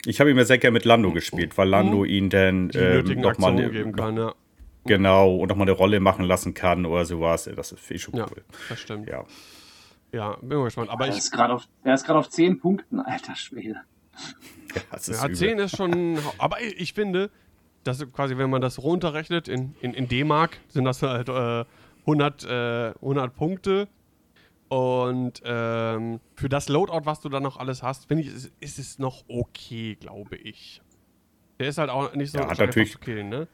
Ich 0.05 0.19
habe 0.19 0.29
ihn 0.29 0.35
mir 0.35 0.45
sehr 0.45 0.57
gerne 0.57 0.73
mit 0.73 0.85
Lando 0.85 1.11
gespielt, 1.11 1.57
weil 1.57 1.67
Lando 1.69 2.03
ihn 2.05 2.29
dann 2.29 2.65
Mhm. 2.65 2.69
Die 2.71 2.77
ähm, 2.77 2.93
nötigen 2.97 3.21
noch 3.21 3.37
mal 3.37 3.47
Aktionen 3.47 3.59
eine, 3.59 3.71
geben 3.71 3.95
kann, 3.95 4.17
ja. 4.17 4.33
genau 4.85 5.35
und 5.37 5.47
noch 5.47 5.55
mal 5.55 5.63
eine 5.63 5.71
Rolle 5.71 5.99
machen 5.99 6.25
lassen 6.25 6.53
kann 6.53 6.85
oder 6.85 7.05
sowas. 7.05 7.49
Das 7.55 7.69
finde 7.69 7.93
ich 7.95 8.01
schon 8.03 8.15
Ja, 8.15 8.25
cool. 8.29 8.43
das 8.67 8.79
stimmt. 8.79 9.07
Ja, 9.07 9.23
Ja, 10.11 10.37
bin 10.41 10.57
mal 10.57 10.65
gespannt. 10.65 10.89
Aber 10.89 11.05
Er 11.05 11.11
ich, 11.13 11.17
ist 11.19 11.31
gerade 11.31 11.53
auf, 11.53 11.63
er 11.83 11.93
ist 11.93 12.03
gerade 12.05 12.19
auf 12.19 12.29
10 12.29 12.59
Punkten, 12.59 12.99
alter 12.99 13.35
Schwede. 13.35 13.77
das 14.91 15.09
ist 15.09 15.19
Ja, 15.21 15.25
übel. 15.25 15.35
10 15.37 15.59
ist 15.59 15.75
schon. 15.77 16.17
Aber 16.37 16.61
ich 16.61 16.93
finde, 16.93 17.29
dass 17.83 18.05
quasi, 18.13 18.37
wenn 18.37 18.49
man 18.49 18.61
das 18.61 18.79
runterrechnet 18.81 19.47
in, 19.47 19.75
in, 19.81 19.93
in 19.93 20.07
D-Mark, 20.07 20.57
sind 20.67 20.85
das 20.85 21.01
halt 21.01 21.29
äh, 21.29 21.65
100, 22.01 22.43
äh, 22.45 22.93
100 23.01 23.35
Punkte. 23.35 23.87
Und 24.67 25.41
ähm, 25.45 26.19
für 26.35 26.47
das 26.49 26.69
Loadout, 26.69 27.05
was 27.05 27.21
du 27.21 27.29
dann 27.29 27.41
noch 27.41 27.57
alles 27.57 27.81
hast, 27.81 28.07
finde 28.07 28.23
ich, 28.23 28.29
ist, 28.33 28.51
ist 28.59 28.77
es 28.79 28.99
noch 28.99 29.23
okay, 29.27 29.95
glaube 29.99 30.35
ich. 30.35 30.81
Der 31.59 31.69
ist 31.69 31.77
halt 31.79 31.89
auch 31.89 32.13
nicht 32.13 32.31
so 32.31 32.37
Ja, 32.39 32.49
hat 32.49 32.59
natürlich- 32.59 32.91
zu 32.91 32.99
killen, 32.99 33.29
ne? 33.29 33.47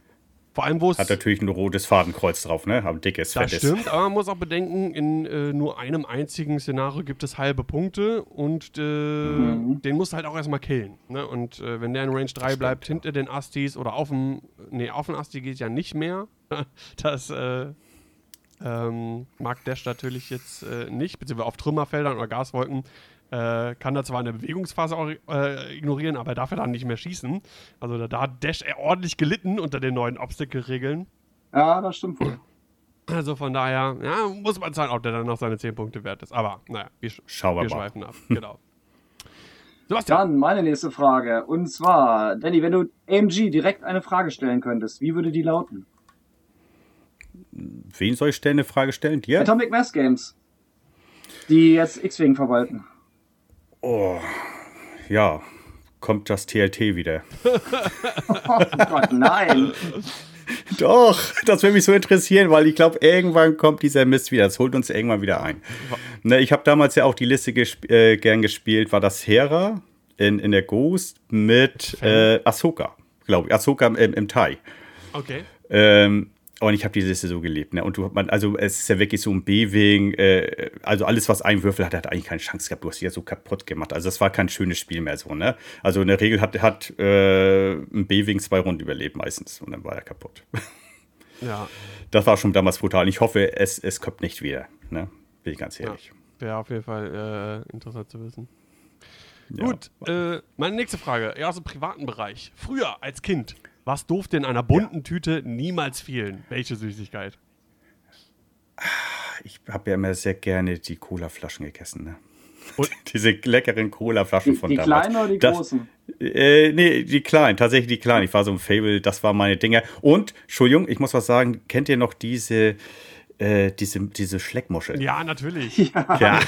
Vor 0.55 0.63
allem, 0.63 0.79
wo 0.81 0.89
es. 0.89 0.97
Hat 0.97 1.09
natürlich 1.09 1.41
ein 1.41 1.49
rotes 1.49 1.85
Fadenkreuz 1.85 2.41
drauf, 2.43 2.65
ne? 2.65 2.81
Aber 2.83 2.97
dickes, 2.97 3.33
Das 3.33 3.51
fettes. 3.51 3.67
stimmt, 3.69 3.87
aber 3.89 4.03
man 4.03 4.13
muss 4.13 4.27
auch 4.29 4.37
bedenken, 4.37 4.93
in 4.95 5.25
äh, 5.25 5.51
nur 5.53 5.77
einem 5.79 6.05
einzigen 6.05 6.59
Szenario 6.59 7.03
gibt 7.03 7.23
es 7.23 7.37
halbe 7.37 7.63
Punkte 7.63 8.23
und 8.23 8.77
äh, 8.77 8.81
Mhm. 8.81 9.81
den 9.81 9.97
musst 9.97 10.13
du 10.13 10.15
halt 10.15 10.25
auch 10.25 10.35
erstmal 10.35 10.59
killen. 10.61 10.97
Ne? 11.09 11.27
Und 11.27 11.59
äh, 11.59 11.81
wenn 11.81 11.93
der 11.93 12.05
in 12.05 12.09
Range 12.09 12.31
3 12.33 12.55
bleibt, 12.55 12.87
hinter 12.87 13.11
den 13.11 13.27
Astis 13.29 13.75
oder 13.77 13.93
auf 13.93 14.07
dem, 14.09 14.41
nee, 14.71 14.89
auf 14.89 15.05
dem 15.07 15.15
Asti 15.15 15.41
geht 15.41 15.59
ja 15.59 15.69
nicht 15.69 15.93
mehr. 15.93 16.27
Das 17.03 17.29
äh, 17.29 17.67
ähm, 18.63 19.27
mag 19.39 19.63
Dash 19.65 19.85
natürlich 19.85 20.29
jetzt 20.29 20.63
äh, 20.63 20.89
nicht, 20.89 21.19
beziehungsweise 21.19 21.47
auf 21.47 21.57
Trümmerfeldern 21.57 22.15
oder 22.15 22.27
Gaswolken 22.27 22.83
äh, 23.31 23.75
kann 23.75 23.95
er 23.95 24.03
zwar 24.03 24.19
eine 24.19 24.33
Bewegungsphase 24.33 24.95
auch, 24.95 25.09
äh, 25.09 25.77
ignorieren, 25.77 26.17
aber 26.17 26.31
er 26.31 26.35
darf 26.35 26.51
ja 26.51 26.57
dann 26.57 26.71
nicht 26.71 26.85
mehr 26.85 26.97
schießen. 26.97 27.41
Also 27.79 27.97
da, 27.97 28.07
da 28.07 28.21
hat 28.21 28.43
Dash 28.43 28.63
ordentlich 28.77 29.17
gelitten 29.17 29.59
unter 29.59 29.79
den 29.79 29.93
neuen 29.93 30.17
Obstacle-Regeln. 30.17 31.07
Ja, 31.53 31.81
das 31.81 31.97
stimmt 31.97 32.19
wohl. 32.19 32.39
Also 33.07 33.35
von 33.35 33.53
daher, 33.53 33.95
ja, 34.01 34.27
muss 34.29 34.59
man 34.59 34.73
sagen, 34.73 34.91
ob 34.91 35.03
der 35.03 35.11
dann 35.11 35.25
noch 35.25 35.37
seine 35.37 35.57
10 35.57 35.75
Punkte 35.75 36.03
wert 36.03 36.23
ist. 36.23 36.31
Aber 36.31 36.61
naja, 36.67 36.87
wir, 36.99 37.09
sch 37.09 37.21
Schauen 37.25 37.61
wir 37.61 37.69
schweifen 37.69 38.03
ab. 38.03 38.15
Genau. 38.29 38.59
Sebastian, 39.87 40.17
Dann 40.17 40.37
meine 40.37 40.63
nächste 40.63 40.89
Frage. 40.89 41.45
Und 41.45 41.67
zwar, 41.67 42.35
Danny, 42.35 42.63
wenn 42.63 42.71
du 42.71 42.85
AMG 43.07 43.51
direkt 43.51 43.83
eine 43.83 44.01
Frage 44.01 44.31
stellen 44.31 44.59
könntest, 44.59 44.99
wie 45.01 45.13
würde 45.13 45.31
die 45.31 45.43
lauten? 45.43 45.85
Wen 47.51 48.15
soll 48.15 48.29
ich 48.29 48.35
stellen, 48.35 48.55
eine 48.55 48.63
Frage 48.63 48.91
stellen? 48.91 49.21
Dir? 49.21 49.41
Atomic 49.41 49.69
Mass 49.69 49.93
Games. 49.93 50.35
Die 51.49 51.73
jetzt 51.73 52.03
X-Wing 52.03 52.35
verwalten. 52.35 52.85
Oh, 53.85 54.19
ja. 55.09 55.43
Kommt 55.99 56.31
das 56.31 56.47
TLT 56.47 56.79
wieder? 56.95 57.23
Oh 58.47 58.59
Gott, 58.89 59.11
nein. 59.11 59.73
Doch, 60.79 61.19
das 61.45 61.61
würde 61.61 61.73
mich 61.73 61.83
so 61.83 61.93
interessieren, 61.93 62.49
weil 62.49 62.67
ich 62.67 62.75
glaube, 62.75 62.97
irgendwann 63.01 63.57
kommt 63.57 63.83
dieser 63.83 64.05
Mist 64.05 64.31
wieder. 64.31 64.45
Das 64.45 64.57
holt 64.57 64.73
uns 64.73 64.89
irgendwann 64.89 65.21
wieder 65.21 65.43
ein. 65.43 65.61
Ne, 66.23 66.39
ich 66.39 66.51
habe 66.51 66.63
damals 66.63 66.95
ja 66.95 67.05
auch 67.05 67.13
die 67.13 67.25
Liste 67.25 67.53
gesp 67.53 67.89
äh, 67.89 68.17
gern 68.17 68.41
gespielt. 68.41 68.91
War 68.91 69.01
das 69.01 69.25
Hera 69.27 69.81
in, 70.17 70.39
in 70.39 70.51
der 70.51 70.63
Ghost 70.63 71.17
mit 71.29 71.97
äh, 72.01 72.39
Ahsoka, 72.43 72.95
glaube 73.25 73.49
ich. 73.49 73.53
Ahsoka 73.53 73.87
im, 73.87 74.13
im 74.13 74.27
Thai. 74.27 74.57
Okay. 75.13 75.43
Ähm, 75.69 76.31
und 76.67 76.73
ich 76.73 76.83
habe 76.83 76.93
die 76.93 77.01
Liste 77.01 77.27
so 77.27 77.41
geliebt. 77.41 77.73
Ne? 77.73 77.83
Und 77.83 77.97
du, 77.97 78.09
man, 78.13 78.29
also 78.29 78.57
es 78.57 78.79
ist 78.79 78.89
ja 78.89 78.99
wirklich 78.99 79.21
so 79.21 79.31
ein 79.31 79.43
B-Wing. 79.43 80.13
Äh, 80.13 80.71
also 80.83 81.05
alles, 81.05 81.29
was 81.29 81.41
ein 81.41 81.63
Würfel 81.63 81.85
hat, 81.85 81.93
hat 81.93 82.11
eigentlich 82.11 82.25
keine 82.25 82.41
Chance 82.41 82.69
gehabt. 82.69 82.83
Du 82.83 82.89
hast 82.89 83.01
die 83.01 83.05
ja 83.05 83.11
so 83.11 83.21
kaputt 83.21 83.65
gemacht. 83.67 83.93
Also 83.93 84.07
das 84.07 84.19
war 84.21 84.29
kein 84.29 84.49
schönes 84.49 84.79
Spiel 84.79 85.01
mehr 85.01 85.17
so. 85.17 85.33
Ne? 85.35 85.55
Also 85.83 86.01
in 86.01 86.07
der 86.07 86.19
Regel 86.19 86.41
hat, 86.41 86.59
hat 86.61 86.97
äh, 86.99 87.73
ein 87.73 88.07
B-Wing 88.07 88.39
zwei 88.39 88.59
Runden 88.59 88.81
überlebt 88.81 89.15
meistens. 89.15 89.61
Und 89.61 89.71
dann 89.71 89.83
war 89.83 89.95
er 89.95 90.01
kaputt. 90.01 90.43
Ja, 91.41 91.67
Das 92.11 92.25
war 92.25 92.37
schon 92.37 92.53
damals 92.53 92.79
brutal. 92.79 93.07
Ich 93.09 93.19
hoffe, 93.19 93.57
es, 93.57 93.79
es 93.79 93.99
kommt 93.99 94.21
nicht 94.21 94.41
wieder. 94.41 94.67
Ne? 94.89 95.09
Bin 95.43 95.53
ich 95.53 95.59
ganz 95.59 95.79
ehrlich. 95.79 96.11
wäre 96.39 96.57
auf 96.57 96.69
jeden 96.69 96.83
Fall 96.83 97.65
äh, 97.67 97.73
interessant 97.73 98.09
zu 98.09 98.23
wissen. 98.23 98.47
Ja. 99.49 99.65
Gut, 99.65 99.91
äh, 100.07 100.41
meine 100.57 100.75
nächste 100.75 100.97
Frage. 100.97 101.35
Ja, 101.37 101.49
aus 101.49 101.55
dem 101.55 101.63
privaten 101.63 102.05
Bereich. 102.05 102.51
Früher 102.55 103.03
als 103.03 103.21
Kind, 103.21 103.55
was 103.85 104.05
durfte 104.07 104.35
in 104.37 104.45
einer 104.45 104.63
bunten 104.63 105.03
Tüte 105.03 105.41
niemals 105.45 106.01
fehlen? 106.01 106.43
Welche 106.49 106.75
Süßigkeit? 106.75 107.37
Ich 109.43 109.59
habe 109.69 109.91
ja 109.91 109.95
immer 109.95 110.13
sehr 110.13 110.33
gerne 110.33 110.79
die 110.79 110.95
Cola-Flaschen 110.95 111.65
gegessen. 111.65 112.03
Ne? 112.03 112.15
Und- 112.77 112.89
Diese 113.13 113.31
leckeren 113.31 113.91
Cola-Flaschen 113.91 114.53
Die, 114.53 114.59
von 114.59 114.69
die 114.69 114.75
damals. 114.77 115.07
kleinen 115.07 115.15
oder 115.23 115.31
die 115.33 115.39
Das- 115.39 115.55
großen? 115.57 115.87
Äh, 116.19 116.71
nee, 116.71 117.03
die 117.03 117.21
kleinen, 117.21 117.57
tatsächlich 117.57 117.87
die 117.87 117.97
kleinen. 117.97 118.25
Ich 118.25 118.33
war 118.33 118.43
so 118.43 118.51
ein 118.51 118.59
Fable, 118.59 119.01
das 119.01 119.23
war 119.23 119.33
meine 119.33 119.57
Dinger. 119.57 119.81
Und, 120.01 120.33
Entschuldigung, 120.43 120.87
ich 120.87 120.99
muss 120.99 121.13
was 121.15 121.25
sagen, 121.25 121.61
kennt 121.67 121.89
ihr 121.89 121.97
noch 121.97 122.13
diese, 122.13 122.75
äh, 123.37 123.71
diese, 123.71 123.99
diese 123.99 124.39
Schleckmuscheln? 124.39 125.01
Ja, 125.01 125.23
natürlich. 125.23 125.91
Ja. 126.19 126.39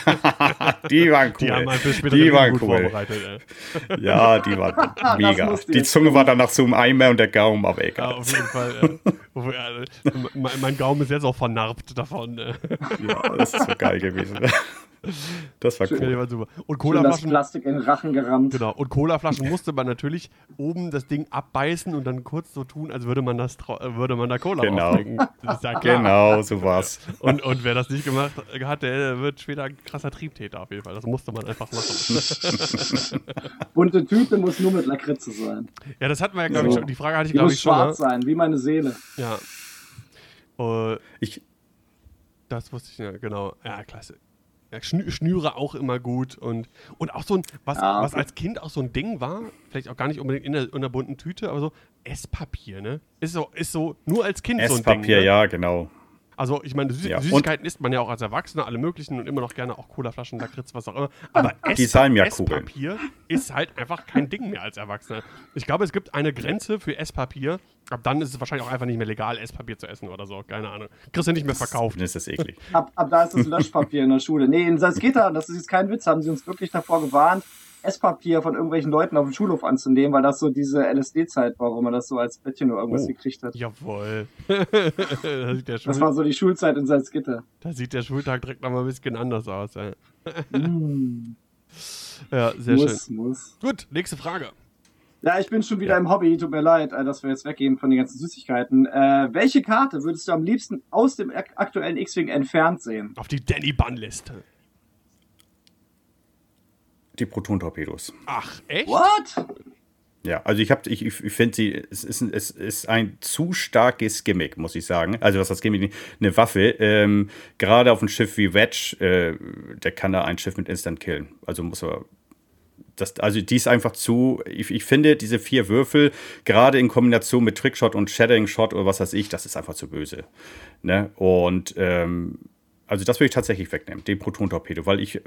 die 0.89 1.11
waren 1.11 1.33
cool. 1.39 1.47
Die 1.47 1.51
haben 1.51 1.69
für 1.71 1.93
spätere 1.93 2.17
die 2.17 2.33
waren 2.33 2.51
gut 2.53 2.61
cool. 2.61 2.81
vorbereitet. 2.81 3.41
Ey. 3.89 3.97
Ja, 4.01 4.39
die 4.39 4.57
waren 4.57 4.91
mega. 5.17 5.55
Die 5.67 5.83
Zunge 5.83 6.13
war 6.13 6.23
dann 6.25 6.37
nach 6.37 6.49
so 6.49 6.63
einem 6.63 6.73
Eimer 6.73 7.09
und 7.09 7.17
der 7.17 7.27
Gaumen, 7.27 7.65
aber 7.65 7.83
Ja, 7.83 7.89
egal. 7.89 8.13
auf 8.13 8.31
jeden 8.31 8.47
Fall. 8.47 8.99
Äh, 9.35 10.09
äh, 10.09 10.57
mein 10.61 10.77
Gaumen 10.77 11.01
ist 11.01 11.11
jetzt 11.11 11.23
auch 11.23 11.35
vernarbt 11.35 11.97
davon. 11.97 12.37
Äh. 12.37 12.53
Ja, 13.07 13.29
das 13.37 13.53
ist 13.53 13.65
so 13.67 13.73
geil 13.77 13.99
gewesen. 13.99 14.39
Das 15.59 15.79
war 15.79 15.87
Ja, 15.87 15.97
die 15.97 16.03
cool. 16.05 16.17
waren 16.17 16.29
super. 16.29 16.47
Und 16.65 16.77
Colaflaschen. 16.79 17.29
Plastik 17.29 17.65
in 17.65 17.73
den 17.75 17.83
Rachen 17.83 18.13
gerammt. 18.13 18.51
Genau. 18.51 18.71
Und 18.73 18.89
Colaflaschen 18.89 19.49
musste 19.49 19.71
man 19.73 19.85
natürlich 19.87 20.29
oben 20.57 20.91
das 20.91 21.07
Ding 21.07 21.27
abbeißen 21.29 21.93
und 21.95 22.05
dann 22.05 22.23
kurz 22.23 22.53
so 22.53 22.63
tun, 22.63 22.91
als 22.91 23.05
würde 23.05 23.21
man 23.21 23.37
das 23.37 23.55
äh, 23.67 23.95
würde 23.95 24.15
man 24.15 24.29
da 24.29 24.37
Cola 24.37 24.63
Genau. 24.63 24.95
Das 25.43 25.57
ist 25.57 25.63
ja 25.63 25.79
klar. 25.79 25.97
Genau, 25.97 26.41
so 26.41 26.61
war's. 26.61 26.99
Und, 27.19 27.41
und 27.43 27.63
wer 27.63 27.73
das 27.73 27.89
nicht 27.89 28.05
gemacht 28.05 28.31
hat, 28.63 28.81
der 28.83 29.19
wird 29.19 29.39
später 29.39 29.63
ein 29.63 29.77
krasser 29.85 30.11
Triebtäter 30.11 30.61
auf 30.61 30.71
jeden 30.71 30.83
Fall. 30.83 30.93
Das 30.95 31.05
musste 31.05 31.31
man 31.31 31.45
einfach 31.45 31.71
machen. 31.71 33.21
Bunte 33.73 34.05
Tüte 34.05 34.37
muss 34.37 34.59
nur 34.59 34.71
mit 34.71 34.85
Lakritze 34.85 35.31
sein. 35.31 35.67
ja, 35.99 36.07
das 36.07 36.21
hatten 36.21 36.35
wir 36.35 36.43
ja, 36.43 36.47
glaube 36.49 36.67
ich, 36.67 36.73
So. 36.73 36.79
schon. 36.79 36.87
Die 36.87 36.95
Frage 36.95 37.17
hatte 37.17 37.27
ich, 37.27 37.33
glaube 37.33 37.45
muss 37.45 37.53
ich, 37.53 37.59
schon. 37.61 37.73
schwarz 37.73 37.99
Ne? 37.99 38.05
sein, 38.09 38.25
wie 38.25 38.35
meine 38.35 38.57
Seele. 38.57 38.95
Ja. 39.17 39.37
Äh, 40.59 40.97
Ich, 41.19 41.41
Das 42.49 42.71
wusste 42.71 42.89
ich 42.91 42.97
ja, 42.97 43.11
genau. 43.11 43.55
Ja, 43.63 43.83
klasse. 43.83 44.15
Ja, 44.71 44.81
Schnü 44.81 45.09
Schnüre 45.11 45.55
auch 45.55 45.75
immer 45.75 45.97
gut 45.99 46.37
und, 46.37 46.67
und 46.97 47.13
auch 47.13 47.23
so 47.23 47.35
ein, 47.35 47.43
was, 47.63 47.77
Ja, 47.77 48.01
was 48.01 48.13
als 48.13 48.35
Kind 48.35 48.61
auch 48.61 48.69
so 48.69 48.81
ein 48.81 48.91
Ding 48.91 49.21
war, 49.21 49.41
vielleicht 49.69 49.87
auch 49.87 49.95
gar 49.95 50.07
nicht 50.09 50.19
unbedingt 50.19 50.45
in 50.45 50.51
der, 50.51 50.73
in 50.73 50.81
der 50.81 50.89
bunten 50.89 51.17
Tüte, 51.17 51.49
aber 51.49 51.59
so 51.61 51.71
Esspapier, 52.03 52.81
ne? 52.81 52.99
Ist 53.19 53.33
so, 53.33 53.49
ist 53.53 53.71
so 53.71 53.95
nur 54.05 54.25
als 54.25 54.43
Kind 54.43 54.59
so 54.67 54.75
ein 54.75 54.83
Ding. 54.83 54.93
Esspapier, 54.93 55.17
Ne? 55.19 55.25
ja, 55.25 55.45
genau. 55.45 55.89
Also 56.37 56.63
ich 56.63 56.75
meine, 56.75 56.93
Süß 56.93 57.05
Ja, 57.07 57.17
und- 57.17 57.23
Süßigkeiten 57.23 57.65
isst 57.65 57.81
man 57.81 57.91
ja 57.91 57.99
auch 57.99 58.09
als 58.09 58.21
Erwachsener, 58.21 58.67
alle 58.67 58.77
möglichen 58.77 59.19
und 59.19 59.27
immer 59.27 59.41
noch 59.41 59.53
gerne 59.53 59.77
auch 59.77 59.89
Colaflaschen, 59.89 60.39
Lakritz, 60.39 60.73
was 60.73 60.87
auch 60.87 60.95
immer. 60.95 61.09
Aber 61.33 61.55
Ess. 61.63 61.93
Esspapier 61.93 62.97
ist 63.27 63.53
halt 63.53 63.77
einfach 63.77 64.05
kein 64.05 64.29
Ding 64.29 64.49
mehr 64.51 64.61
als 64.61 64.77
Erwachsener. 64.77 65.23
Ich 65.55 65.65
glaube, 65.65 65.83
es 65.83 65.91
gibt 65.91 66.13
eine 66.13 66.31
Grenze 66.33 66.79
für 66.79 66.95
Esspapier. 66.97 67.59
Ab 67.89 68.01
dann 68.03 68.21
ist 68.21 68.33
es 68.33 68.39
wahrscheinlich 68.39 68.67
auch 68.67 68.71
einfach 68.71 68.85
nicht 68.85 68.97
mehr 68.97 69.07
legal, 69.07 69.37
Esspapier 69.37 69.77
zu 69.77 69.87
essen 69.87 70.09
oder 70.09 70.25
so. 70.25 70.43
Keine 70.47 70.69
Ahnung. 70.69 70.89
Kriegst 71.11 71.27
du 71.27 71.31
nicht 71.31 71.45
mehr 71.45 71.55
verkauft. 71.55 71.95
Dann 71.97 72.03
ist 72.03 72.15
das 72.15 72.27
eklig. 72.27 72.57
Ab, 72.73 72.91
ab 72.95 73.07
da 73.09 73.23
ist 73.23 73.33
das 73.33 73.45
Löschpapier 73.47 74.03
in 74.03 74.09
der 74.11 74.19
Schule. 74.19 74.47
Nee, 74.47 74.63
in 74.67 74.77
Salzgitter, 74.77 75.31
das 75.31 75.49
ist 75.49 75.55
jetzt 75.55 75.69
kein 75.69 75.89
Witz, 75.89 76.05
haben 76.05 76.21
sie 76.21 76.29
uns 76.29 76.45
wirklich 76.45 76.69
davor 76.69 77.01
gewarnt, 77.01 77.43
Esspapier 77.87 78.41
von 78.41 78.53
irgendwelchen 78.55 78.91
Leuten 78.91 79.15
auf 79.17 79.25
dem 79.27 79.33
Schulhof 79.33 79.63
anzunehmen, 79.63 80.11
weil 80.13 80.21
das 80.21 80.39
so 80.39 80.49
diese 80.49 80.83
LSD-Zeit 80.85 81.57
war, 81.59 81.71
wo 81.71 81.81
man 81.81 81.93
das 81.93 82.07
so 82.07 82.17
als 82.19 82.37
Bettchen 82.37 82.69
oder 82.71 82.81
irgendwas 82.81 83.03
Oh. 83.05 83.07
gekriegt 83.07 83.41
hat. 83.43 83.55
Jawohl. 83.55 84.27
da, 84.47 85.55
sieht 85.55 85.67
der 85.67 85.77
Schul 85.77 85.91
Das 85.93 85.99
war 86.01 86.13
so 86.13 86.23
die 86.23 86.33
Schulzeit 86.33 86.77
in 86.77 86.85
Salzgitter. 86.85 87.43
da 87.61 87.71
sieht 87.73 87.93
der 87.93 88.01
Schultag 88.01 88.41
direkt 88.41 88.61
nochmal 88.61 88.81
ein 88.81 88.87
bisschen 88.87 89.15
anders 89.15 89.47
aus. 89.47 89.73
Ja, 89.75 89.91
Mm, 90.51 91.35
ja 92.31 92.51
sehr 92.57 92.75
muss, 92.75 93.05
schön. 93.05 93.15
muss. 93.15 93.57
Gut, 93.61 93.87
nächste 93.91 94.17
Frage. 94.17 94.49
Ja, 95.21 95.39
ich 95.39 95.49
bin 95.49 95.63
schon 95.63 95.79
wieder 95.79 95.93
Ja. 95.93 95.97
im 95.97 96.09
Hobby, 96.09 96.37
tut 96.37 96.51
mir 96.51 96.61
leid, 96.61 96.93
äh, 96.93 97.03
dass 97.03 97.23
wir 97.23 97.29
jetzt 97.31 97.43
weggehen 97.45 97.77
von 97.77 97.89
den 97.89 97.97
ganzen 97.97 98.19
Süßigkeiten. 98.19 98.85
Äh, 98.85 99.29
welche 99.31 99.61
Karte 99.61 100.03
würdest 100.03 100.27
du 100.27 100.31
am 100.33 100.43
liebsten 100.43 100.83
aus 100.91 101.15
dem 101.15 101.31
ak 101.31 101.49
aktuellen 101.55 101.97
X-Wing 101.97 102.27
entfernt 102.27 102.81
sehen? 102.81 103.13
Auf 103.17 103.27
die 103.27 103.43
Danny-Bun-Liste. 103.43 104.43
Die 107.19 107.25
Proton-Torpedos. 107.25 108.13
Ach, 108.25 108.61
echt? 108.67 108.87
What? 108.87 109.45
Ja, 110.23 110.41
also 110.43 110.61
ich 110.61 110.71
habe, 110.71 110.89
ich, 110.89 111.05
ich 111.05 111.13
finde 111.33 111.55
sie, 111.55 111.83
es 111.89 112.03
ist, 112.03 112.21
ein- 112.21 112.33
es 112.33 112.51
ist 112.51 112.89
ein 112.89 113.17
zu 113.21 113.53
starkes 113.53 114.23
Gimmick, 114.23 114.57
muss 114.57 114.75
ich 114.75 114.85
sagen. 114.85 115.17
Also 115.21 115.39
was 115.39 115.47
das 115.47 115.61
Gimmick, 115.61 115.93
eine 116.19 116.35
Waffe. 116.35 116.75
Ähm, 116.79 117.29
Gerade 117.57 117.91
auf 117.91 117.99
einem 118.01 118.09
Schiff 118.09 118.37
wie 118.37 118.53
Wedge, 118.53 118.97
äh, 118.99 119.37
der 119.79 119.91
kann 119.91 120.11
da 120.11 120.25
ein 120.25 120.37
Schiff 120.37 120.57
mit 120.57 120.67
Instant 120.69 120.99
killen. 120.99 121.29
Also 121.45 121.63
muss 121.63 121.81
er. 121.83 122.03
Das, 122.97 123.17
also 123.19 123.39
die 123.41 123.55
ist 123.55 123.67
einfach 123.67 123.91
zu. 123.93 124.41
Ich, 124.49 124.69
ich 124.71 124.83
finde 124.83 125.15
diese 125.15 125.37
vier 125.39 125.69
Würfel, 125.69 126.11
gerade 126.45 126.79
in 126.79 126.87
Kombination 126.87 127.43
mit 127.43 127.55
Trickshot 127.57 127.95
und 127.95 128.09
Shattering 128.09 128.47
Shot 128.47 128.73
oder 128.73 128.85
was 128.85 128.99
weiß 128.99 129.13
ich, 129.13 129.29
das 129.29 129.45
ist 129.45 129.55
einfach 129.55 129.75
zu 129.75 129.87
böse. 129.87 130.25
Ne? 130.81 131.11
Und 131.15 131.75
ähm, 131.77 132.39
also 132.87 133.05
das 133.05 133.19
würde 133.19 133.25
ich 133.27 133.33
tatsächlich 133.35 133.71
wegnehmen, 133.71 134.03
den 134.03 134.17
Proton-Torpedo, 134.17 134.85
weil 134.87 134.99
ich 134.99 135.15
äh, 135.17 135.21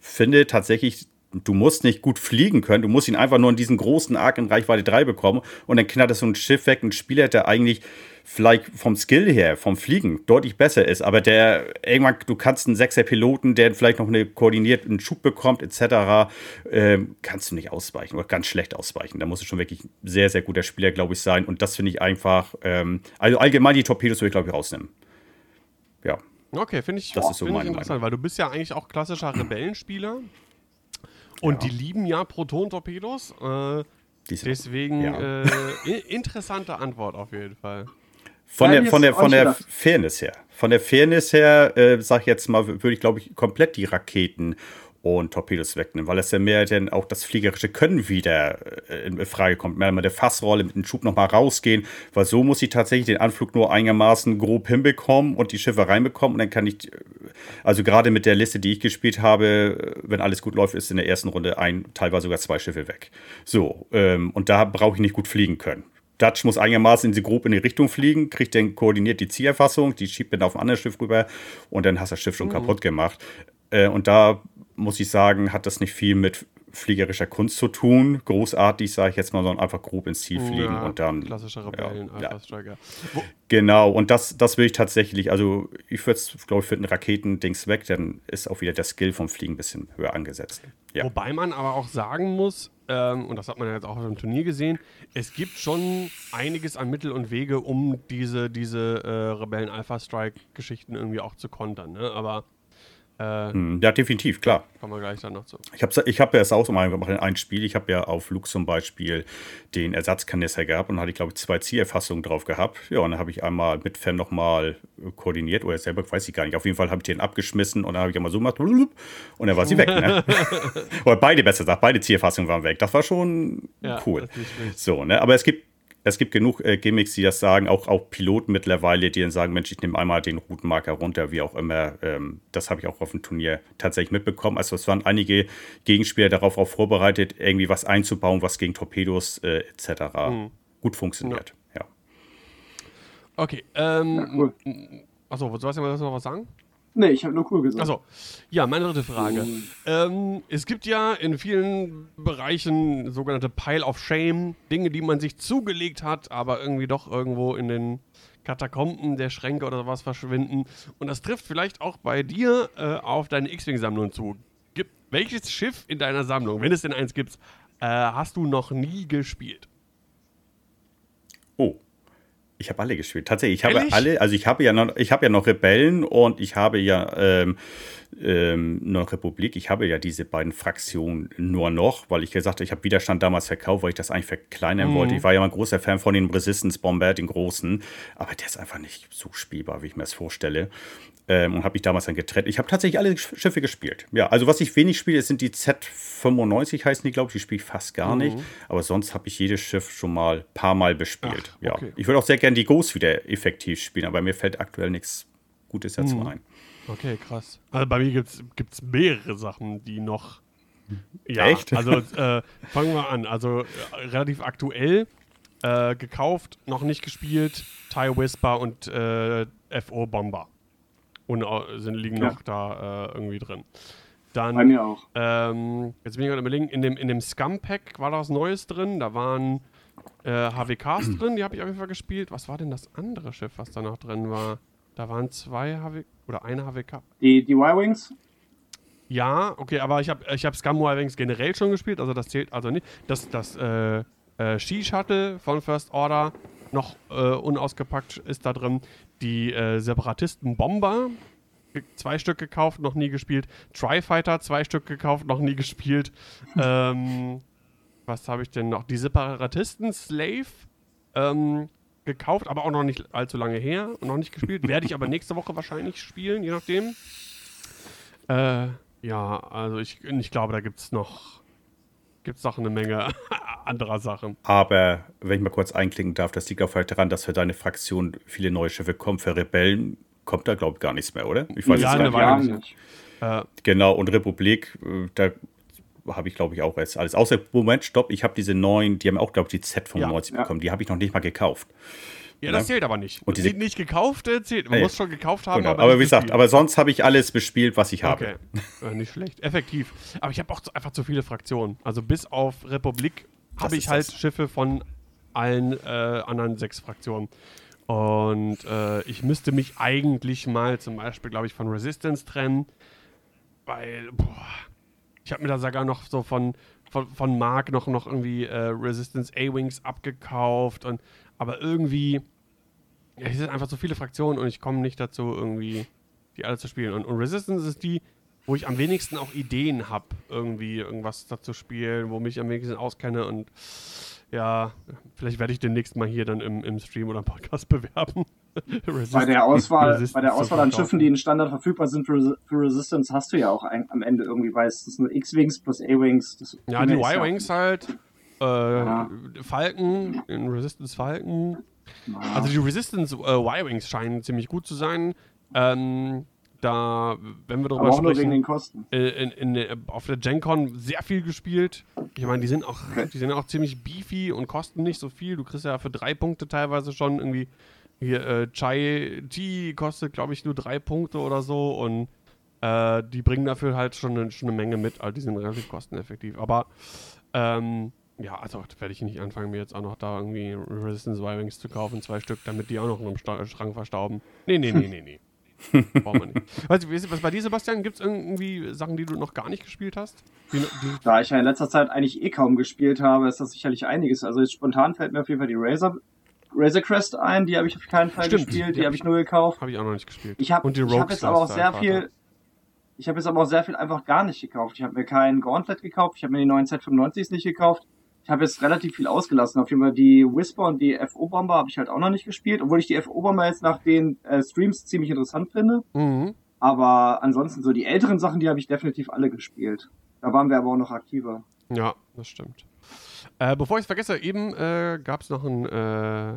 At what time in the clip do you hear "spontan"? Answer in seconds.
394.52-394.94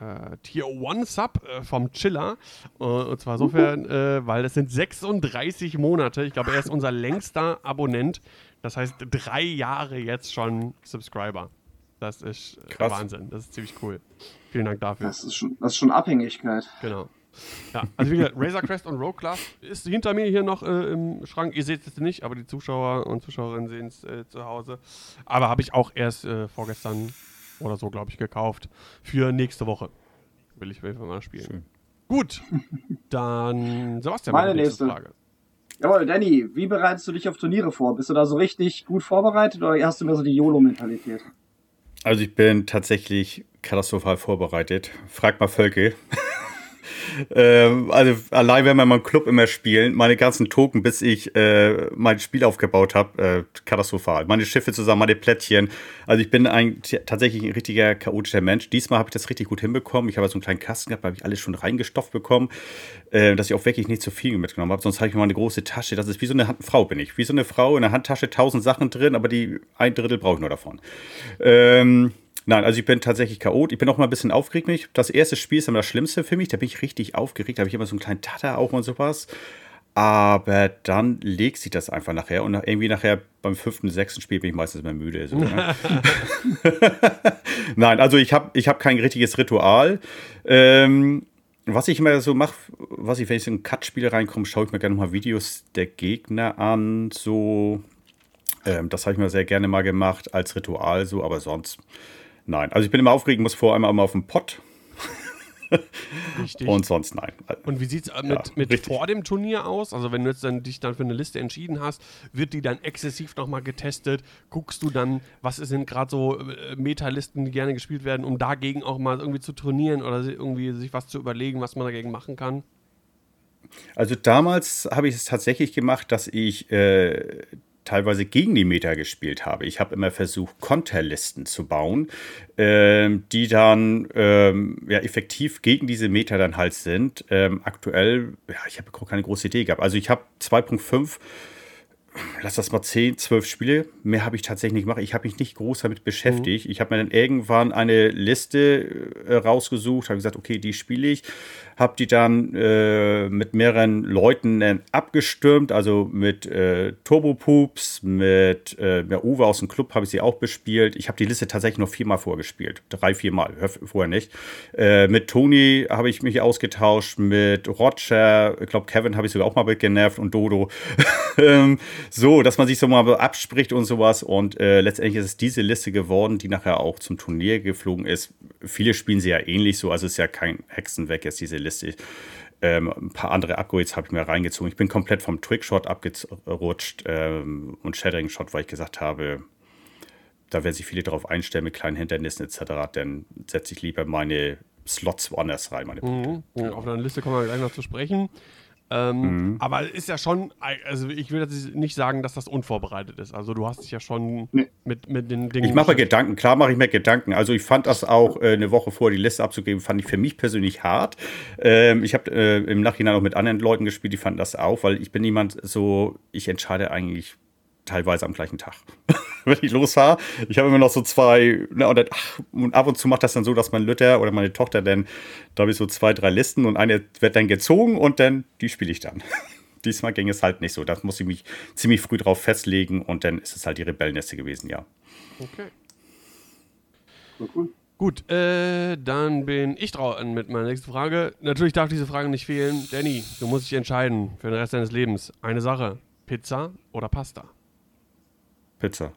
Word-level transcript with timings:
äh, 0.00 0.36
Tier 0.42 0.64
1 0.66 1.14
Sub 1.14 1.40
äh, 1.46 1.62
vom 1.62 1.90
Chiller. 1.92 2.36
Äh, 2.80 2.84
und 2.84 3.20
zwar 3.20 3.34
insofern, 3.34 3.86
äh, 3.86 4.26
weil 4.26 4.42
das 4.42 4.54
sind 4.54 4.70
36 4.70 5.78
Monate. 5.78 6.22
Ich 6.24 6.32
glaube, 6.32 6.52
er 6.52 6.58
ist 6.58 6.70
unser 6.70 6.92
längster 6.92 7.60
Abonnent. 7.62 8.20
Das 8.66 8.76
heißt, 8.76 8.94
drei 9.12 9.42
Jahre 9.42 9.96
jetzt 9.96 10.34
schon 10.34 10.74
Subscriber. 10.82 11.50
Das 12.00 12.20
ist 12.20 12.58
äh, 12.58 12.68
Krass. 12.70 12.90
Wahnsinn. 12.90 13.30
Das 13.30 13.44
ist 13.44 13.54
ziemlich 13.54 13.80
cool. 13.80 14.00
Vielen 14.50 14.64
Dank 14.64 14.80
dafür. 14.80 15.06
Das 15.06 15.22
ist 15.22 15.36
schon, 15.36 15.56
das 15.60 15.70
ist 15.70 15.78
schon 15.78 15.92
Abhängigkeit. 15.92 16.68
Genau. 16.82 17.08
Ja, 17.72 17.84
also 17.96 18.10
wie 18.10 18.16
gesagt, 18.16 18.34
Razor 18.36 18.62
Crest 18.62 18.86
und 18.86 18.96
Rogue 18.96 19.14
Class 19.14 19.38
ist 19.60 19.86
hinter 19.86 20.14
mir 20.14 20.24
hier 20.24 20.42
noch 20.42 20.64
äh, 20.64 20.92
im 20.92 21.24
Schrank. 21.26 21.54
Ihr 21.54 21.62
seht 21.62 21.86
es 21.86 21.96
nicht, 21.98 22.24
aber 22.24 22.34
die 22.34 22.44
Zuschauer 22.44 23.06
und 23.06 23.22
Zuschauerinnen 23.22 23.68
sehen 23.68 23.86
es 23.86 24.02
äh, 24.02 24.26
zu 24.26 24.44
Hause. 24.44 24.80
Aber 25.26 25.48
habe 25.48 25.62
ich 25.62 25.72
auch 25.72 25.92
erst 25.94 26.24
äh, 26.24 26.48
vorgestern 26.48 27.12
oder 27.60 27.76
so, 27.76 27.88
glaube 27.88 28.10
ich, 28.10 28.16
gekauft. 28.18 28.68
Für 29.04 29.30
nächste 29.30 29.66
Woche. 29.66 29.90
Will 30.56 30.72
ich 30.72 30.78
auf 30.78 30.84
jeden 30.84 30.98
Fall 30.98 31.06
mal 31.06 31.22
spielen. 31.22 31.46
Schön. 31.46 31.64
Gut. 32.08 32.42
Dann 33.10 34.02
Sebastian, 34.02 34.32
Meine 34.32 34.54
die 34.54 34.62
nächste. 34.62 34.86
Frage. 34.86 35.12
Jawohl, 35.82 36.06
Danny, 36.06 36.48
wie 36.54 36.66
bereitest 36.66 37.06
du 37.06 37.12
dich 37.12 37.28
auf 37.28 37.36
Turniere 37.36 37.70
vor? 37.70 37.96
Bist 37.96 38.08
du 38.08 38.14
da 38.14 38.24
so 38.24 38.36
richtig 38.36 38.86
gut 38.86 39.02
vorbereitet 39.02 39.62
oder 39.62 39.84
hast 39.86 40.00
du 40.00 40.06
mehr 40.06 40.16
so 40.16 40.22
die 40.22 40.34
YOLO-Mentalität? 40.34 41.20
Also 42.02 42.22
ich 42.22 42.34
bin 42.34 42.66
tatsächlich 42.66 43.44
katastrophal 43.62 44.16
vorbereitet. 44.16 44.90
Frag 45.08 45.38
mal 45.40 45.48
Völke. 45.48 45.94
ähm, 47.34 47.90
also 47.90 48.16
allein 48.30 48.64
wenn 48.64 48.76
wir 48.76 48.84
mal 48.84 48.96
im 48.96 49.02
Club 49.02 49.26
immer 49.26 49.46
spielen, 49.46 49.94
meine 49.94 50.16
ganzen 50.16 50.48
Token, 50.48 50.82
bis 50.82 51.02
ich 51.02 51.34
äh, 51.36 51.88
mein 51.94 52.18
Spiel 52.18 52.44
aufgebaut 52.44 52.94
habe, 52.94 53.22
äh, 53.22 53.60
katastrophal. 53.64 54.26
Meine 54.26 54.44
Schiffe 54.44 54.72
zusammen, 54.72 55.00
meine 55.00 55.16
Plättchen. 55.16 55.68
Also 56.06 56.22
ich 56.22 56.30
bin 56.30 56.46
ein 56.46 56.82
tatsächlich 57.06 57.42
ein 57.42 57.52
richtiger 57.52 57.94
chaotischer 57.94 58.40
Mensch. 58.40 58.70
Diesmal 58.70 58.98
habe 58.98 59.08
ich 59.08 59.12
das 59.12 59.28
richtig 59.30 59.48
gut 59.48 59.60
hinbekommen. 59.60 60.08
Ich 60.08 60.18
habe 60.18 60.28
so 60.28 60.34
einen 60.34 60.42
kleinen 60.42 60.60
Kasten 60.60 60.90
gehabt, 60.90 61.04
da 61.04 61.08
habe 61.08 61.16
ich 61.16 61.24
alles 61.24 61.40
schon 61.40 61.54
reingestopft 61.54 62.12
bekommen, 62.12 62.48
äh, 63.10 63.36
dass 63.36 63.46
ich 63.46 63.54
auch 63.54 63.64
wirklich 63.64 63.88
nicht 63.88 64.02
zu 64.02 64.10
viel 64.10 64.38
mitgenommen 64.38 64.72
habe. 64.72 64.82
Sonst 64.82 65.00
habe 65.00 65.08
ich 65.08 65.14
mir 65.14 65.18
mal 65.18 65.24
eine 65.24 65.34
große 65.34 65.64
Tasche. 65.64 65.96
Das 65.96 66.08
ist 66.08 66.20
wie 66.20 66.26
so 66.26 66.34
eine 66.34 66.48
Hand 66.48 66.64
Frau 66.64 66.84
bin 66.84 66.98
ich. 66.98 67.16
Wie 67.18 67.24
so 67.24 67.32
eine 67.32 67.44
Frau 67.44 67.76
in 67.76 67.82
der 67.82 67.92
Handtasche, 67.92 68.30
tausend 68.30 68.62
Sachen 68.62 68.90
drin, 68.90 69.14
aber 69.14 69.28
die 69.28 69.58
ein 69.76 69.94
Drittel 69.94 70.18
brauche 70.18 70.34
ich 70.34 70.40
nur 70.40 70.50
davon. 70.50 70.80
Ähm, 71.40 72.12
Nein, 72.48 72.64
also 72.64 72.78
ich 72.78 72.84
bin 72.84 73.00
tatsächlich 73.00 73.40
Chaot. 73.40 73.72
Ich 73.72 73.78
bin 73.78 73.88
auch 73.88 73.98
mal 73.98 74.04
ein 74.04 74.10
bisschen 74.10 74.30
aufgeregt. 74.30 74.68
Mich. 74.68 74.88
Das 74.92 75.10
erste 75.10 75.34
Spiel 75.34 75.58
ist 75.58 75.66
immer 75.68 75.80
das 75.80 75.86
Schlimmste 75.86 76.22
für 76.22 76.36
mich. 76.36 76.48
Da 76.48 76.56
bin 76.56 76.66
ich 76.66 76.80
richtig 76.80 77.16
aufgeregt. 77.16 77.58
Da 77.58 77.62
habe 77.62 77.68
ich 77.68 77.74
immer 77.74 77.86
so 77.86 77.92
einen 77.92 78.00
kleinen 78.00 78.20
Tatter 78.20 78.58
auch 78.58 78.72
und 78.72 78.84
sowas. 78.84 79.26
Aber 79.94 80.68
dann 80.68 81.18
legt 81.22 81.58
sich 81.58 81.70
das 81.70 81.90
einfach 81.90 82.12
nachher. 82.12 82.44
Und 82.44 82.54
irgendwie 82.54 82.86
nachher 82.86 83.20
beim 83.42 83.56
fünften, 83.56 83.90
sechsten 83.90 84.20
Spiel 84.20 84.38
bin 84.38 84.50
ich 84.50 84.56
meistens 84.56 84.82
immer 84.82 84.92
müde. 84.92 85.26
So, 85.26 85.38
ne? 85.38 85.74
Nein, 87.76 87.98
also 87.98 88.16
ich 88.16 88.32
habe 88.32 88.50
ich 88.54 88.68
hab 88.68 88.78
kein 88.78 88.98
richtiges 89.00 89.36
Ritual. 89.38 89.98
Ähm, 90.44 91.26
was 91.64 91.88
ich 91.88 91.98
immer 91.98 92.20
so 92.20 92.32
mache, 92.32 92.54
was 92.78 93.18
ich, 93.18 93.28
wenn 93.28 93.38
ich 93.38 93.46
in 93.48 93.54
ein 93.54 93.62
Cut-Spiel 93.64 94.06
reinkomme, 94.06 94.46
schaue 94.46 94.66
ich 94.66 94.72
mir 94.72 94.78
gerne 94.78 94.94
mal 94.94 95.10
Videos 95.10 95.64
der 95.74 95.86
Gegner 95.86 96.60
an. 96.60 97.10
So, 97.10 97.82
ähm, 98.64 98.88
das 98.88 99.06
habe 99.06 99.14
ich 99.14 99.18
mir 99.18 99.30
sehr 99.30 99.44
gerne 99.44 99.66
mal 99.66 99.82
gemacht 99.82 100.32
als 100.32 100.54
Ritual, 100.54 101.06
so, 101.06 101.24
aber 101.24 101.40
sonst. 101.40 101.78
Nein, 102.46 102.72
also 102.72 102.84
ich 102.84 102.90
bin 102.90 103.00
immer 103.00 103.10
aufgeregt, 103.10 103.40
muss 103.42 103.54
vor 103.54 103.74
allem 103.74 103.84
einmal 103.84 104.04
auf 104.04 104.12
den 104.12 104.24
Pott 104.24 104.60
Richtig. 106.40 106.68
und 106.68 106.86
sonst 106.86 107.14
nein. 107.14 107.32
Und 107.64 107.80
wie 107.80 107.86
sieht 107.86 108.08
es 108.08 108.22
mit, 108.22 108.32
Ja, 108.32 108.52
mit 108.54 108.80
vor 108.86 109.06
dem 109.06 109.24
Turnier 109.24 109.66
aus? 109.66 109.92
Also 109.92 110.12
wenn 110.12 110.22
du 110.22 110.30
jetzt 110.30 110.44
dann 110.44 110.62
dich 110.62 110.78
dann 110.78 110.94
für 110.94 111.02
eine 111.02 111.12
Liste 111.12 111.40
entschieden 111.40 111.80
hast, 111.80 112.02
wird 112.32 112.52
die 112.52 112.60
dann 112.60 112.82
exzessiv 112.82 113.34
nochmal 113.36 113.62
getestet? 113.62 114.22
Guckst 114.50 114.82
du 114.82 114.90
dann, 114.90 115.20
was 115.42 115.56
sind 115.56 115.86
gerade 115.86 116.10
so 116.10 116.38
äh, 116.38 116.76
Metalisten, 116.76 117.44
die 117.44 117.50
gerne 117.50 117.74
gespielt 117.74 118.04
werden, 118.04 118.24
um 118.24 118.38
dagegen 118.38 118.84
auch 118.84 118.98
mal 118.98 119.18
irgendwie 119.18 119.40
zu 119.40 119.52
trainieren 119.52 120.02
oder 120.02 120.22
irgendwie 120.22 120.72
sich 120.72 120.92
was 120.92 121.08
zu 121.08 121.18
überlegen, 121.18 121.60
was 121.60 121.74
man 121.74 121.86
dagegen 121.86 122.12
machen 122.12 122.36
kann? 122.36 122.62
Also 123.96 124.14
damals 124.14 124.88
habe 124.92 125.08
ich 125.08 125.16
es 125.16 125.24
tatsächlich 125.24 125.72
gemacht, 125.72 126.12
dass 126.12 126.28
ich 126.28 126.70
äh, 126.70 127.42
teilweise 127.86 128.26
gegen 128.26 128.54
die 128.54 128.64
Meta 128.64 128.94
gespielt 128.94 129.46
habe. 129.46 129.64
Ich 129.64 129.80
habe 129.80 129.94
immer 129.94 130.10
versucht, 130.10 130.60
Konterlisten 130.60 131.46
zu 131.46 131.66
bauen, 131.66 132.08
ähm, 132.58 133.24
die 133.32 133.48
dann 133.48 134.08
ähm, 134.14 134.78
ja, 134.88 134.98
effektiv 134.98 135.62
gegen 135.62 135.86
diese 135.86 136.10
Meta 136.10 136.36
dann 136.36 136.58
halt 136.58 136.74
sind. 136.74 137.24
Ähm, 137.30 137.62
aktuell, 137.64 138.34
ja, 138.48 138.58
ich 138.68 138.78
habe 138.78 138.90
keine 139.06 139.22
große 139.22 139.46
Idee 139.46 139.64
gehabt. 139.64 139.80
Also 139.80 139.96
ich 139.96 140.10
habe 140.10 140.22
2.5 140.40 141.18
lass 142.42 142.54
das 142.54 142.72
mal 142.72 142.82
10, 142.82 143.18
12 143.18 143.46
Spiele. 143.46 143.86
Mehr 144.02 144.24
habe 144.24 144.36
ich 144.36 144.42
tatsächlich 144.42 144.74
nicht 144.74 144.84
gemacht. 144.84 145.00
Ich 145.00 145.14
habe 145.14 145.26
mich 145.26 145.38
nicht 145.38 145.56
groß 145.56 145.80
damit 145.80 146.04
beschäftigt. 146.04 146.66
Ich 146.66 146.80
habe 146.80 146.94
mir 146.96 147.02
dann 147.02 147.10
irgendwann 147.12 147.72
eine 147.72 148.08
Liste 148.08 149.24
äh, 149.28 149.34
rausgesucht, 149.36 150.08
habe 150.08 150.16
gesagt, 150.16 150.36
okay, 150.36 150.58
die 150.58 150.72
spiele 150.72 151.08
ich. 151.08 151.22
Habe 151.76 151.94
die 151.98 152.06
dann 152.06 152.54
äh, 152.54 153.28
mit 153.28 153.52
mehreren 153.54 154.02
Leuten 154.02 154.60
dann 154.60 154.82
abgestimmt, 154.92 155.72
also 155.72 156.08
mit 156.10 156.46
äh, 156.46 156.94
Turbo 157.04 157.34
Poops, 157.34 158.02
mit 158.02 158.78
äh, 158.78 159.02
ja, 159.02 159.22
Uwe 159.22 159.44
aus 159.44 159.58
dem 159.58 159.68
Club 159.68 159.94
habe 159.94 160.04
ich 160.04 160.10
sie 160.10 160.22
auch 160.22 160.36
bespielt. 160.36 160.96
Ich 160.96 161.08
habe 161.08 161.18
die 161.18 161.26
Liste 161.26 161.46
tatsächlich 161.46 161.78
noch 161.78 161.90
viermal 161.90 162.16
vorgespielt. 162.16 162.82
Drei, 162.88 163.14
viermal, 163.14 163.52
hör- 163.58 163.68
vorher 163.68 164.08
nicht. 164.08 164.30
Äh, 164.76 165.08
mit 165.08 165.28
Toni 165.28 165.86
habe 165.90 166.08
ich 166.08 166.22
mich 166.22 166.40
ausgetauscht, 166.40 167.18
mit 167.18 167.68
Roger, 167.68 168.56
ich 168.60 168.68
glaube, 168.68 168.86
Kevin 168.86 169.16
habe 169.16 169.26
ich 169.26 169.32
sogar 169.34 169.46
auch 169.46 169.54
mal 169.54 169.64
mit 169.64 169.78
genervt 169.78 170.18
und 170.18 170.32
Dodo. 170.34 170.70
so, 172.10 172.42
dass 172.42 172.58
man 172.58 172.66
sich 172.66 172.78
so 172.78 172.88
mal 172.88 173.16
abspricht 173.16 173.72
und 173.72 173.84
sowas. 173.84 174.22
Und 174.22 174.58
äh, 174.60 174.80
letztendlich 174.80 175.16
ist 175.16 175.24
es 175.24 175.36
diese 175.36 175.62
Liste 175.62 175.92
geworden, 175.92 176.38
die 176.38 176.48
nachher 176.48 176.80
auch 176.80 176.98
zum 176.98 177.18
Turnier 177.18 177.60
geflogen 177.60 178.06
ist. 178.06 178.34
Viele 178.62 178.94
spielen 178.94 179.20
sie 179.20 179.30
ja 179.30 179.46
ähnlich 179.46 179.78
so, 179.78 179.90
also 179.90 180.06
es 180.06 180.12
ist 180.12 180.18
ja 180.18 180.26
kein 180.28 180.64
Hexenweg 180.68 181.24
jetzt 181.24 181.40
diese 181.40 181.56
Liste. 181.56 181.94
Ähm, 182.62 182.92
ein 182.96 183.10
paar 183.10 183.32
andere 183.32 183.58
Upgrades 183.58 183.96
habe 183.96 184.06
ich 184.06 184.12
mir 184.12 184.22
reingezogen. 184.22 184.68
Ich 184.68 184.76
bin 184.76 184.88
komplett 184.88 185.22
vom 185.22 185.40
Trickshot 185.40 185.86
abgerutscht 185.86 187.04
ähm, 187.06 187.76
und 187.82 187.96
Shattering 187.96 188.28
Shot, 188.28 188.54
weil 188.54 188.62
ich 188.62 188.66
gesagt 188.66 189.00
habe, 189.00 189.42
da 190.50 190.64
werden 190.64 190.74
sich 190.74 190.86
viele 190.86 191.02
darauf 191.02 191.28
einstellen 191.28 191.64
mit 191.64 191.74
kleinen 191.74 191.96
Hindernissen 191.96 192.46
etc. 192.46 192.90
Dann 192.92 193.26
setze 193.46 193.74
ich 193.74 193.82
lieber 193.82 194.04
meine 194.04 194.58
Slots 194.86 195.30
woanders 195.32 195.72
rein, 195.72 195.86
meine 195.86 196.00
Punkte. 196.00 196.42
Mhm. 196.54 196.70
Auf 196.70 196.86
einer 196.86 196.96
Liste 196.96 197.20
kommen 197.20 197.36
wir 197.36 197.44
gleich 197.44 197.60
noch 197.60 197.72
zu 197.72 197.82
sprechen. 197.82 198.30
Ähm, 198.88 199.20
Mhm. 199.20 199.56
Aber 199.58 199.92
ist 199.92 200.08
ja 200.08 200.16
schon, 200.16 200.52
also 200.88 201.08
ich 201.08 201.32
will 201.32 201.40
jetzt 201.40 201.74
nicht 201.74 201.94
sagen, 201.96 202.22
dass 202.22 202.34
das 202.34 202.46
unvorbereitet 202.46 203.18
ist. 203.18 203.34
Also 203.34 203.52
du 203.52 203.66
hast 203.66 203.82
dich 203.82 203.90
ja 203.90 203.98
schon 203.98 204.48
Nee. 204.52 204.68
mit, 204.84 205.08
mit 205.08 205.28
den 205.30 205.48
Dingen. 205.48 205.66
Ich 205.68 205.74
mache 205.74 205.90
mir. 205.90 205.96
Gedanken, 205.96 206.36
klar 206.36 206.54
mache 206.56 206.70
ich 206.70 206.78
mir 206.78 206.86
Gedanken. 206.86 207.32
Also 207.32 207.52
ich 207.52 207.62
fand 207.62 207.86
das 207.86 208.04
auch 208.04 208.40
äh, 208.40 208.52
eine 208.52 208.70
Woche 208.70 208.90
vor 208.92 209.10
die 209.10 209.16
Liste 209.16 209.42
abzugeben, 209.42 209.80
fand 209.80 210.00
ich 210.00 210.06
für 210.06 210.16
mich 210.18 210.36
persönlich 210.36 210.84
hart. 210.84 211.16
Ähm, 211.58 212.04
ich 212.04 212.14
habe 212.14 212.30
äh, 212.30 212.58
im 212.58 212.80
Nachhinein 212.80 213.14
auch 213.16 213.20
mit 213.22 213.34
anderen 213.34 213.58
Leuten 213.58 213.84
gespielt, 213.84 214.12
die 214.12 214.18
fanden 214.18 214.38
das 214.38 214.54
auch, 214.54 214.84
weil 214.84 215.02
ich 215.02 215.10
bin 215.10 215.22
niemand 215.22 215.56
so, 215.62 216.18
ich 216.30 216.46
entscheide 216.48 216.90
eigentlich 216.92 217.36
teilweise 217.86 218.26
am 218.26 218.32
gleichen 218.32 218.58
Tag. 218.58 218.74
Wenn 219.44 219.58
ich 219.62 219.70
losfahre, 219.70 220.18
ich 220.48 220.58
habe 220.58 220.68
immer 220.68 220.78
noch 220.78 220.90
so 220.90 221.02
zwei, 221.02 221.66
ne, 221.72 221.88
und, 221.88 221.96
dann, 221.96 222.06
ach, 222.10 222.40
und 222.52 222.74
ab 222.74 222.86
und 222.86 222.98
zu 222.98 223.08
macht 223.08 223.22
das 223.22 223.32
dann 223.32 223.44
so, 223.44 223.54
dass 223.54 223.72
mein 223.72 223.82
Lütter 223.82 224.20
oder 224.20 224.32
meine 224.32 224.52
Tochter 224.52 224.82
dann, 224.82 225.06
da 225.54 225.62
habe 225.62 225.70
ich 225.70 225.76
so 225.76 225.86
zwei, 225.86 226.12
drei 226.12 226.30
Listen 226.30 226.66
und 226.66 226.76
eine 226.76 227.04
wird 227.20 227.36
dann 227.36 227.48
gezogen 227.48 227.96
und 227.96 228.20
dann, 228.20 228.44
die 228.60 228.68
spiele 228.68 228.90
ich 228.90 229.00
dann. 229.00 229.22
Diesmal 229.84 230.12
ging 230.12 230.28
es 230.28 230.42
halt 230.42 230.60
nicht 230.60 230.72
so. 230.72 230.84
Da 230.84 230.98
muss 231.02 231.20
ich 231.20 231.26
mich 231.26 231.44
ziemlich 231.76 232.00
früh 232.00 232.16
drauf 232.16 232.42
festlegen 232.42 233.02
und 233.02 233.22
dann 233.22 233.38
ist 233.38 233.54
es 233.54 233.66
halt 233.66 233.78
die 233.78 233.82
Rebellenneste 233.82 234.36
gewesen, 234.36 234.68
ja. 234.68 234.84
Okay. 235.38 235.68
Cool. 237.54 237.68
Gut, 237.98 238.30
äh, 238.30 238.96
dann 238.98 239.46
bin 239.46 239.74
ich 239.78 239.90
dran 239.90 240.34
mit 240.34 240.50
meiner 240.50 240.66
nächsten 240.66 240.90
Frage. 240.90 241.32
Natürlich 241.40 241.72
darf 241.72 241.88
diese 241.88 242.06
Frage 242.06 242.28
nicht 242.28 242.44
fehlen. 242.44 242.86
Danny, 242.90 243.24
du 243.40 243.46
musst 243.46 243.70
dich 243.70 243.72
entscheiden 243.72 244.32
für 244.38 244.50
den 244.50 244.58
Rest 244.58 244.74
deines 244.74 244.92
Lebens. 244.92 245.32
Eine 245.40 245.62
Sache: 245.62 245.98
Pizza 246.26 246.72
oder 246.92 247.08
Pasta? 247.08 247.48
Pizza. 248.78 249.12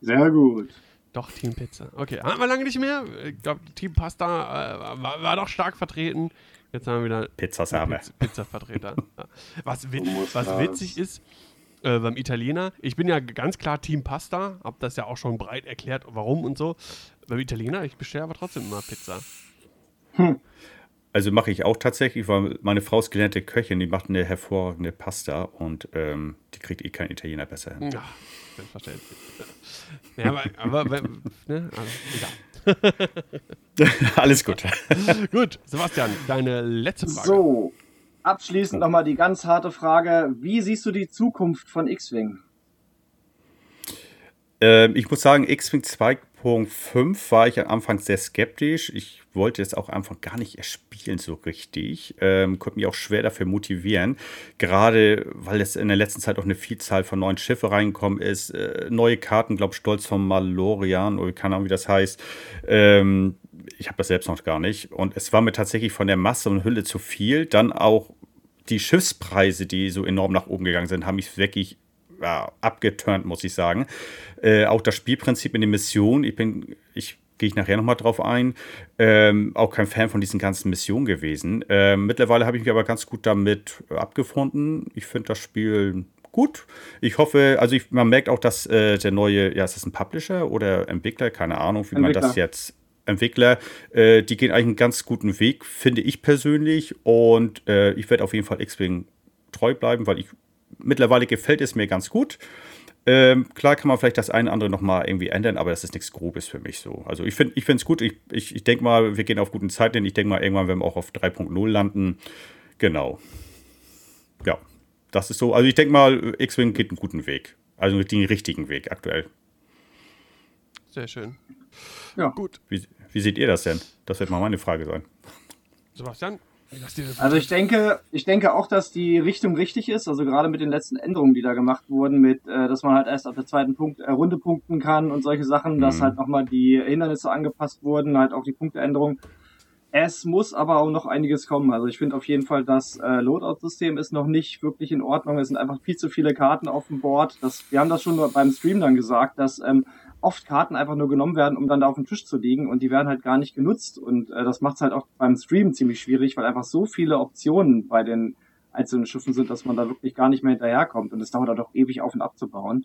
Sehr 0.00 0.30
gut. 0.30 0.70
Doch, 1.12 1.30
Team 1.32 1.54
Pizza. 1.54 1.88
Okay, 1.94 2.20
haben 2.20 2.38
wir 2.38 2.46
lange 2.46 2.64
nicht 2.64 2.78
mehr. 2.78 3.04
Ich 3.24 3.40
glaube, 3.42 3.60
Team 3.74 3.94
Pasta 3.94 4.84
äh, 4.94 5.02
war, 5.02 5.22
war 5.22 5.36
doch 5.36 5.48
stark 5.48 5.76
vertreten. 5.76 6.30
Jetzt 6.72 6.86
haben 6.86 6.98
wir 6.98 7.04
wieder 7.06 7.28
Pizzasame. 7.36 7.96
Pizza- 7.96 8.12
Pizza-Vertreter. 8.18 8.96
Was, 9.64 9.90
wit 9.92 10.04
was 10.34 10.58
witzig 10.58 10.98
ist, 10.98 11.22
äh, 11.82 11.98
beim 12.00 12.16
Italiener, 12.16 12.72
ich 12.82 12.96
bin 12.96 13.08
ja 13.08 13.20
ganz 13.20 13.56
klar 13.56 13.80
Team 13.80 14.02
Pasta, 14.04 14.58
hab 14.62 14.78
das 14.80 14.96
ja 14.96 15.04
auch 15.06 15.16
schon 15.16 15.38
breit 15.38 15.64
erklärt, 15.64 16.04
warum 16.08 16.44
und 16.44 16.58
so. 16.58 16.76
Beim 17.28 17.38
Italiener, 17.38 17.84
ich 17.84 17.96
bestelle 17.96 18.24
aber 18.24 18.34
trotzdem 18.34 18.64
immer 18.64 18.82
Pizza. 18.82 19.20
Also 21.16 21.32
mache 21.32 21.50
ich 21.50 21.64
auch 21.64 21.78
tatsächlich, 21.78 22.28
weil 22.28 22.58
meine 22.60 22.82
Frau 22.82 22.98
ist 22.98 23.10
gelernte 23.10 23.40
Köchin, 23.40 23.80
die 23.80 23.86
macht 23.86 24.10
eine 24.10 24.22
hervorragende 24.22 24.92
Pasta 24.92 25.44
und 25.44 25.88
ähm, 25.94 26.36
die 26.52 26.58
kriegt 26.58 26.84
eh 26.84 26.90
kein 26.90 27.10
Italiener 27.10 27.46
besser 27.46 27.74
hin. 27.74 27.90
Ja, 27.90 28.04
selbstverständlich. 28.54 29.18
Ja, 30.18 30.26
aber, 30.26 30.44
aber 30.58 30.84
ne, 30.84 31.70
also, 31.74 32.76
egal. 32.76 33.90
Alles 34.16 34.44
gut. 34.44 34.62
Gut, 35.32 35.58
Sebastian, 35.64 36.10
deine 36.26 36.60
letzte 36.60 37.08
Frage. 37.08 37.28
So, 37.28 37.72
abschließend 38.22 38.82
nochmal 38.82 39.04
die 39.04 39.14
ganz 39.14 39.46
harte 39.46 39.70
Frage. 39.70 40.34
Wie 40.38 40.60
siehst 40.60 40.84
du 40.84 40.90
die 40.90 41.08
Zukunft 41.08 41.70
von 41.70 41.88
X-Wing? 41.88 42.40
Ähm, 44.60 44.94
ich 44.94 45.10
muss 45.10 45.22
sagen, 45.22 45.48
X-Wing 45.48 45.82
2.5 46.46 47.32
war 47.32 47.48
ich 47.48 47.58
am 47.58 47.66
Anfang 47.66 47.98
sehr 47.98 48.16
skeptisch. 48.18 48.92
Ich 48.94 49.22
wollte 49.34 49.62
es 49.62 49.74
auch 49.74 49.88
einfach 49.88 50.20
gar 50.20 50.38
nicht 50.38 50.56
erst 50.56 50.70
spielen 50.70 51.18
so 51.18 51.34
richtig. 51.34 52.14
Ähm, 52.20 52.60
konnte 52.60 52.78
mich 52.78 52.86
auch 52.86 52.94
schwer 52.94 53.22
dafür 53.22 53.46
motivieren. 53.46 54.16
Gerade 54.56 55.26
weil 55.32 55.60
es 55.60 55.74
in 55.74 55.88
der 55.88 55.96
letzten 55.96 56.20
Zeit 56.20 56.38
auch 56.38 56.44
eine 56.44 56.54
Vielzahl 56.54 57.02
von 57.02 57.18
neuen 57.18 57.36
Schiffen 57.36 57.68
reingekommen 57.68 58.20
ist. 58.20 58.50
Äh, 58.50 58.86
neue 58.90 59.16
Karten, 59.16 59.56
glaube 59.56 59.74
Stolz 59.74 60.06
vom 60.06 60.28
Malorian 60.28 61.18
oder 61.18 61.32
keine 61.32 61.56
Ahnung, 61.56 61.64
wie 61.64 61.70
das 61.70 61.88
heißt. 61.88 62.22
Ähm, 62.68 63.34
ich 63.76 63.88
habe 63.88 63.96
das 63.98 64.06
selbst 64.06 64.28
noch 64.28 64.44
gar 64.44 64.60
nicht. 64.60 64.92
Und 64.92 65.16
es 65.16 65.32
war 65.32 65.40
mir 65.40 65.52
tatsächlich 65.52 65.92
von 65.92 66.06
der 66.06 66.16
Masse 66.16 66.48
und 66.48 66.62
Hülle 66.62 66.84
zu 66.84 67.00
viel. 67.00 67.46
Dann 67.46 67.72
auch 67.72 68.10
die 68.68 68.78
Schiffspreise, 68.78 69.66
die 69.66 69.90
so 69.90 70.04
enorm 70.04 70.32
nach 70.32 70.46
oben 70.46 70.64
gegangen 70.64 70.86
sind, 70.86 71.06
haben 71.06 71.16
mich 71.16 71.36
wirklich 71.36 71.76
ja, 72.20 72.52
abgeturnt, 72.60 73.24
muss 73.24 73.44
ich 73.44 73.54
sagen. 73.54 73.86
Äh, 74.42 74.66
auch 74.66 74.80
das 74.80 74.94
Spielprinzip 74.94 75.54
in 75.54 75.60
den 75.60 75.70
Missionen, 75.70 76.24
ich 76.24 76.36
bin, 76.36 76.76
ich 76.94 77.18
gehe 77.38 77.48
ich 77.48 77.54
nachher 77.54 77.76
nochmal 77.76 77.96
drauf 77.96 78.20
ein, 78.20 78.54
ähm, 78.98 79.52
auch 79.54 79.70
kein 79.70 79.86
Fan 79.86 80.08
von 80.08 80.20
diesen 80.20 80.38
ganzen 80.38 80.70
Missionen 80.70 81.04
gewesen. 81.04 81.64
Ähm, 81.68 82.06
mittlerweile 82.06 82.46
habe 82.46 82.56
ich 82.56 82.62
mich 82.62 82.70
aber 82.70 82.84
ganz 82.84 83.06
gut 83.06 83.26
damit 83.26 83.84
abgefunden. 83.90 84.86
Ich 84.94 85.06
finde 85.06 85.28
das 85.28 85.38
Spiel 85.38 86.06
gut. 86.32 86.66
Ich 87.00 87.18
hoffe, 87.18 87.56
also 87.60 87.74
ich, 87.74 87.90
man 87.90 88.08
merkt 88.08 88.28
auch, 88.28 88.38
dass 88.38 88.66
äh, 88.66 88.98
der 88.98 89.10
neue, 89.10 89.56
ja, 89.56 89.64
ist 89.64 89.76
das 89.76 89.86
ein 89.86 89.92
Publisher 89.92 90.50
oder 90.50 90.88
Entwickler, 90.88 91.30
keine 91.30 91.58
Ahnung, 91.58 91.86
wie 91.90 91.96
man 91.96 92.12
das 92.12 92.24
Entwickler. 92.24 92.44
jetzt 92.44 92.74
Entwickler, 93.06 93.58
äh, 93.92 94.22
die 94.22 94.36
gehen 94.36 94.50
eigentlich 94.50 94.66
einen 94.66 94.76
ganz 94.76 95.04
guten 95.04 95.38
Weg, 95.40 95.64
finde 95.64 96.02
ich 96.02 96.22
persönlich. 96.22 96.94
Und 97.04 97.66
äh, 97.68 97.92
ich 97.92 98.10
werde 98.10 98.24
auf 98.24 98.34
jeden 98.34 98.46
Fall 98.46 98.60
X-Wing 98.60 99.06
treu 99.52 99.74
bleiben, 99.74 100.06
weil 100.06 100.18
ich 100.18 100.26
mittlerweile 100.86 101.26
gefällt 101.26 101.60
es 101.60 101.74
mir 101.74 101.86
ganz 101.86 102.10
gut. 102.10 102.38
Ähm, 103.08 103.48
klar 103.54 103.76
kann 103.76 103.88
man 103.88 103.98
vielleicht 103.98 104.18
das 104.18 104.30
eine 104.30 104.48
oder 104.48 104.54
andere 104.54 104.70
nochmal 104.70 105.06
irgendwie 105.06 105.28
ändern, 105.28 105.56
aber 105.56 105.70
das 105.70 105.84
ist 105.84 105.94
nichts 105.94 106.10
Grobes 106.10 106.48
für 106.48 106.58
mich 106.58 106.80
so. 106.80 107.04
Also 107.06 107.24
ich 107.24 107.34
finde 107.34 107.52
ich 107.54 107.68
es 107.68 107.84
gut. 107.84 108.00
Ich, 108.02 108.14
ich, 108.32 108.56
ich 108.56 108.64
denke 108.64 108.82
mal, 108.82 109.16
wir 109.16 109.24
gehen 109.24 109.38
auf 109.38 109.52
guten 109.52 109.70
Zeiten. 109.70 110.04
Ich 110.04 110.14
denke 110.14 110.28
mal, 110.30 110.42
irgendwann 110.42 110.66
werden 110.66 110.80
wir 110.80 110.86
auch 110.86 110.96
auf 110.96 111.12
3.0 111.12 111.68
landen. 111.68 112.18
Genau. 112.78 113.20
Ja, 114.44 114.58
das 115.12 115.30
ist 115.30 115.38
so. 115.38 115.54
Also 115.54 115.68
ich 115.68 115.74
denke 115.74 115.92
mal, 115.92 116.34
X-Wing 116.38 116.72
geht 116.72 116.90
einen 116.90 116.98
guten 116.98 117.26
Weg. 117.26 117.56
Also 117.76 118.02
den 118.02 118.24
richtigen 118.24 118.68
Weg 118.68 118.90
aktuell. 118.90 119.26
Sehr 120.90 121.06
schön. 121.06 121.36
Ja. 122.16 122.28
Gut, 122.30 122.60
Wie, 122.68 122.82
wie 123.12 123.20
seht 123.20 123.38
ihr 123.38 123.46
das 123.46 123.62
denn? 123.62 123.80
Das 124.06 124.18
wird 124.18 124.30
mal 124.30 124.40
meine 124.40 124.58
Frage 124.58 124.84
sein. 124.86 125.04
Sebastian, 125.94 126.38
Also 127.20 127.36
ich 127.36 127.46
denke, 127.48 128.00
ich 128.10 128.24
denke 128.24 128.52
auch, 128.54 128.66
dass 128.66 128.90
die 128.90 129.18
Richtung 129.18 129.54
richtig 129.56 129.88
ist. 129.88 130.08
Also 130.08 130.24
gerade 130.24 130.48
mit 130.48 130.60
den 130.60 130.70
letzten 130.70 130.96
Änderungen, 130.96 131.32
die 131.34 131.42
da 131.42 131.54
gemacht 131.54 131.84
wurden, 131.88 132.20
mit, 132.20 132.46
äh, 132.46 132.68
dass 132.68 132.82
man 132.82 132.94
halt 132.96 133.06
erst 133.06 133.26
ab 133.26 133.34
der 133.36 133.46
zweiten 133.46 133.74
Punkt, 133.74 134.00
äh, 134.00 134.10
Runde 134.10 134.36
punkten 134.38 134.80
kann 134.80 135.10
und 135.10 135.22
solche 135.22 135.44
Sachen, 135.44 135.80
dass 135.80 135.98
Mhm. 135.98 136.02
halt 136.02 136.16
nochmal 136.16 136.44
die 136.44 136.82
Hindernisse 136.84 137.30
angepasst 137.30 137.82
wurden, 137.82 138.18
halt 138.18 138.32
auch 138.32 138.42
die 138.42 138.52
Punkteänderung. 138.52 139.18
Es 139.92 140.24
muss 140.26 140.52
aber 140.52 140.76
auch 140.78 140.90
noch 140.90 141.06
einiges 141.06 141.46
kommen. 141.46 141.72
Also 141.72 141.86
ich 141.86 141.96
finde 141.96 142.16
auf 142.16 142.26
jeden 142.28 142.42
Fall, 142.44 142.64
das 142.64 142.98
äh, 142.98 143.20
Loadout-System 143.20 143.96
ist 143.96 144.12
noch 144.12 144.26
nicht 144.26 144.62
wirklich 144.62 144.92
in 144.92 145.00
Ordnung. 145.00 145.38
Es 145.38 145.48
sind 145.48 145.56
einfach 145.56 145.80
viel 145.80 145.96
zu 145.96 146.10
viele 146.10 146.34
Karten 146.34 146.68
auf 146.68 146.88
dem 146.88 147.00
Board. 147.00 147.38
Das, 147.40 147.64
wir 147.70 147.80
haben 147.80 147.88
das 147.88 148.02
schon 148.02 148.20
beim 148.34 148.50
Stream 148.50 148.80
dann 148.80 148.94
gesagt, 148.94 149.38
dass 149.38 149.58
ähm, 149.60 149.86
oft 150.26 150.44
Karten 150.44 150.74
einfach 150.74 150.96
nur 150.96 151.08
genommen 151.08 151.36
werden, 151.36 151.56
um 151.56 151.68
dann 151.68 151.80
da 151.80 151.86
auf 151.86 151.94
dem 151.94 152.04
Tisch 152.04 152.26
zu 152.26 152.36
liegen 152.36 152.68
und 152.68 152.82
die 152.82 152.90
werden 152.90 153.06
halt 153.06 153.22
gar 153.22 153.38
nicht 153.38 153.54
genutzt. 153.54 153.96
Und 153.96 154.30
äh, 154.30 154.42
das 154.42 154.60
macht 154.60 154.74
es 154.74 154.80
halt 154.80 154.92
auch 154.92 155.06
beim 155.18 155.36
Stream 155.36 155.72
ziemlich 155.72 156.00
schwierig, 156.00 156.36
weil 156.36 156.44
einfach 156.44 156.64
so 156.64 156.84
viele 156.84 157.18
Optionen 157.18 157.86
bei 157.86 158.02
den 158.02 158.34
einzelnen 158.72 159.06
Schiffen 159.06 159.32
sind, 159.32 159.50
dass 159.50 159.64
man 159.64 159.76
da 159.76 159.88
wirklich 159.88 160.16
gar 160.16 160.28
nicht 160.28 160.42
mehr 160.42 160.50
hinterherkommt. 160.50 161.12
Und 161.12 161.20
es 161.20 161.30
dauert 161.30 161.48
halt 161.48 161.60
auch 161.60 161.70
ewig 161.74 162.00
auf 162.00 162.12
und 162.12 162.22
abzubauen. 162.22 162.84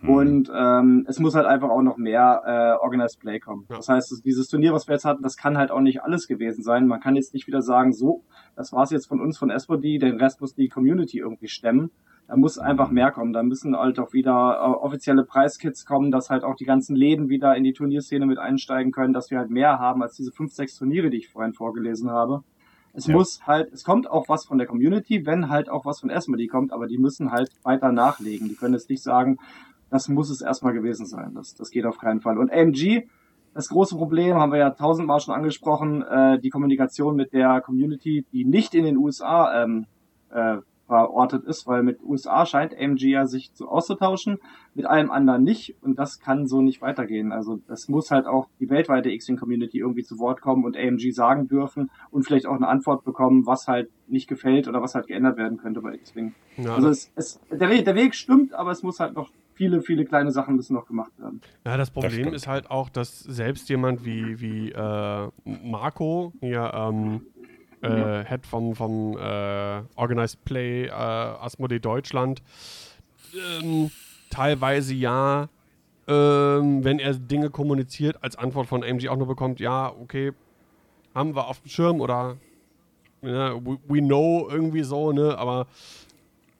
Und 0.00 0.50
ähm, 0.54 1.04
es 1.08 1.18
muss 1.18 1.34
halt 1.34 1.46
einfach 1.46 1.68
auch 1.70 1.82
noch 1.82 1.98
mehr 1.98 2.42
äh, 2.46 2.82
Organized 2.82 3.20
Play 3.20 3.38
kommen. 3.38 3.66
Ja. 3.68 3.76
Das 3.76 3.88
heißt, 3.88 4.24
dieses 4.24 4.48
Turnier, 4.48 4.72
was 4.72 4.86
wir 4.86 4.94
jetzt 4.94 5.04
hatten, 5.04 5.22
das 5.22 5.36
kann 5.36 5.58
halt 5.58 5.70
auch 5.70 5.80
nicht 5.80 6.02
alles 6.02 6.26
gewesen 6.26 6.62
sein. 6.62 6.86
Man 6.86 7.00
kann 7.00 7.16
jetzt 7.16 7.34
nicht 7.34 7.48
wieder 7.48 7.62
sagen, 7.62 7.92
so, 7.92 8.22
das 8.56 8.72
war's 8.72 8.90
jetzt 8.90 9.06
von 9.06 9.20
uns, 9.20 9.36
von 9.36 9.50
SBD, 9.50 9.98
den 9.98 10.18
Rest 10.18 10.40
muss 10.40 10.54
die 10.54 10.68
Community 10.68 11.18
irgendwie 11.18 11.48
stemmen. 11.48 11.90
Da 12.28 12.36
muss 12.36 12.58
einfach 12.58 12.90
mehr 12.90 13.10
kommen. 13.10 13.32
Da 13.32 13.42
müssen 13.42 13.74
halt 13.74 13.98
auch 13.98 14.12
wieder 14.12 14.58
äh, 14.60 14.84
offizielle 14.84 15.24
Preiskits 15.24 15.86
kommen, 15.86 16.10
dass 16.10 16.28
halt 16.28 16.44
auch 16.44 16.56
die 16.56 16.66
ganzen 16.66 16.94
Läden 16.94 17.30
wieder 17.30 17.56
in 17.56 17.64
die 17.64 17.72
Turnierszene 17.72 18.26
mit 18.26 18.38
einsteigen 18.38 18.92
können, 18.92 19.14
dass 19.14 19.30
wir 19.30 19.38
halt 19.38 19.50
mehr 19.50 19.78
haben 19.78 20.02
als 20.02 20.14
diese 20.14 20.30
fünf, 20.30 20.52
sechs 20.52 20.76
Turniere, 20.76 21.08
die 21.08 21.16
ich 21.16 21.30
vorhin 21.30 21.54
vorgelesen 21.54 22.10
habe. 22.10 22.42
Es 22.92 23.06
Ja. 23.06 23.14
muss 23.14 23.46
halt, 23.46 23.72
es 23.72 23.82
kommt 23.82 24.10
auch 24.10 24.28
was 24.28 24.44
von 24.44 24.58
der 24.58 24.66
Community, 24.66 25.24
wenn 25.24 25.48
halt 25.48 25.70
auch 25.70 25.86
was 25.86 26.00
von 26.00 26.10
SMD 26.10 26.48
kommt, 26.50 26.70
aber 26.72 26.86
die 26.86 26.98
müssen 26.98 27.30
halt 27.32 27.50
weiter 27.62 27.92
nachlegen. 27.92 28.48
Die 28.48 28.56
können 28.56 28.74
jetzt 28.74 28.90
nicht 28.90 29.02
sagen, 29.02 29.38
das 29.90 30.08
muss 30.08 30.28
es 30.28 30.42
erstmal 30.42 30.74
gewesen 30.74 31.06
sein. 31.06 31.32
Das, 31.34 31.54
das 31.54 31.70
geht 31.70 31.86
auf 31.86 31.96
keinen 31.96 32.20
Fall. 32.20 32.36
Und 32.36 32.52
AMG, 32.52 33.06
das 33.54 33.68
große 33.70 33.96
Problem 33.96 34.36
haben 34.36 34.52
wir 34.52 34.58
ja 34.58 34.70
tausendmal 34.70 35.20
schon 35.20 35.34
angesprochen, 35.34 36.02
äh, 36.02 36.38
die 36.38 36.50
Kommunikation 36.50 37.16
mit 37.16 37.32
der 37.32 37.62
Community, 37.62 38.26
die 38.32 38.44
nicht 38.44 38.74
in 38.74 38.84
den 38.84 38.98
USA 38.98 39.62
ähm, 39.62 39.86
äh, 40.30 40.58
verortet 40.88 41.44
ist, 41.44 41.66
weil 41.66 41.82
mit 41.82 42.02
USA 42.02 42.46
scheint 42.46 42.74
AMG 42.76 43.02
ja 43.02 43.26
sich 43.26 43.52
zu 43.52 43.68
auszutauschen, 43.68 44.38
mit 44.74 44.86
allem 44.86 45.10
anderen 45.10 45.44
nicht 45.44 45.76
und 45.82 45.98
das 45.98 46.18
kann 46.18 46.46
so 46.46 46.62
nicht 46.62 46.80
weitergehen. 46.80 47.30
Also 47.30 47.60
das 47.68 47.88
muss 47.88 48.10
halt 48.10 48.26
auch 48.26 48.48
die 48.58 48.70
weltweite 48.70 49.10
X-Wing-Community 49.10 49.78
irgendwie 49.78 50.02
zu 50.02 50.18
Wort 50.18 50.40
kommen 50.40 50.64
und 50.64 50.76
AMG 50.76 51.12
sagen 51.12 51.46
dürfen 51.46 51.90
und 52.10 52.24
vielleicht 52.24 52.46
auch 52.46 52.56
eine 52.56 52.68
Antwort 52.68 53.04
bekommen, 53.04 53.46
was 53.46 53.68
halt 53.68 53.90
nicht 54.08 54.28
gefällt 54.28 54.66
oder 54.66 54.82
was 54.82 54.94
halt 54.94 55.06
geändert 55.06 55.36
werden 55.36 55.58
könnte 55.58 55.80
bei 55.80 55.94
X-Wing. 55.94 56.34
Ja, 56.56 56.74
Also 56.74 56.88
es, 56.88 57.12
es, 57.14 57.38
der, 57.50 57.68
Weg, 57.68 57.84
der 57.84 57.94
Weg 57.94 58.14
stimmt, 58.14 58.54
aber 58.54 58.70
es 58.70 58.82
muss 58.82 58.98
halt 58.98 59.14
noch 59.14 59.30
viele, 59.52 59.82
viele 59.82 60.04
kleine 60.04 60.30
Sachen 60.30 60.56
müssen 60.56 60.74
noch 60.74 60.86
gemacht 60.86 61.12
werden. 61.18 61.40
Ja, 61.66 61.76
das 61.76 61.90
Problem 61.90 62.12
stimmt. 62.12 62.34
ist 62.34 62.46
halt 62.46 62.70
auch, 62.70 62.88
dass 62.88 63.20
selbst 63.20 63.68
jemand 63.68 64.06
wie, 64.06 64.40
wie 64.40 64.70
äh, 64.70 65.28
Marco, 65.44 66.32
hier 66.40 66.72
ähm, 66.74 67.22
äh, 67.82 68.24
Head 68.24 68.46
vom, 68.46 68.74
vom 68.74 69.16
äh, 69.18 69.82
Organized 69.96 70.44
Play 70.44 70.86
äh, 70.86 70.90
Asmodee 70.90 71.78
Deutschland, 71.78 72.42
ähm, 73.62 73.90
teilweise 74.30 74.94
ja, 74.94 75.48
ähm, 76.06 76.84
wenn 76.84 76.98
er 76.98 77.14
Dinge 77.14 77.50
kommuniziert, 77.50 78.22
als 78.22 78.36
Antwort 78.36 78.66
von 78.66 78.82
AMG 78.82 79.08
auch 79.08 79.16
nur 79.16 79.26
bekommt, 79.26 79.60
ja, 79.60 79.90
okay, 79.90 80.32
haben 81.14 81.34
wir 81.34 81.46
auf 81.48 81.60
dem 81.60 81.68
Schirm 81.68 82.00
oder 82.00 82.36
ne, 83.22 83.60
we, 83.62 83.78
we 83.88 83.98
know 84.00 84.48
irgendwie 84.50 84.82
so, 84.82 85.12
ne, 85.12 85.36
aber 85.36 85.66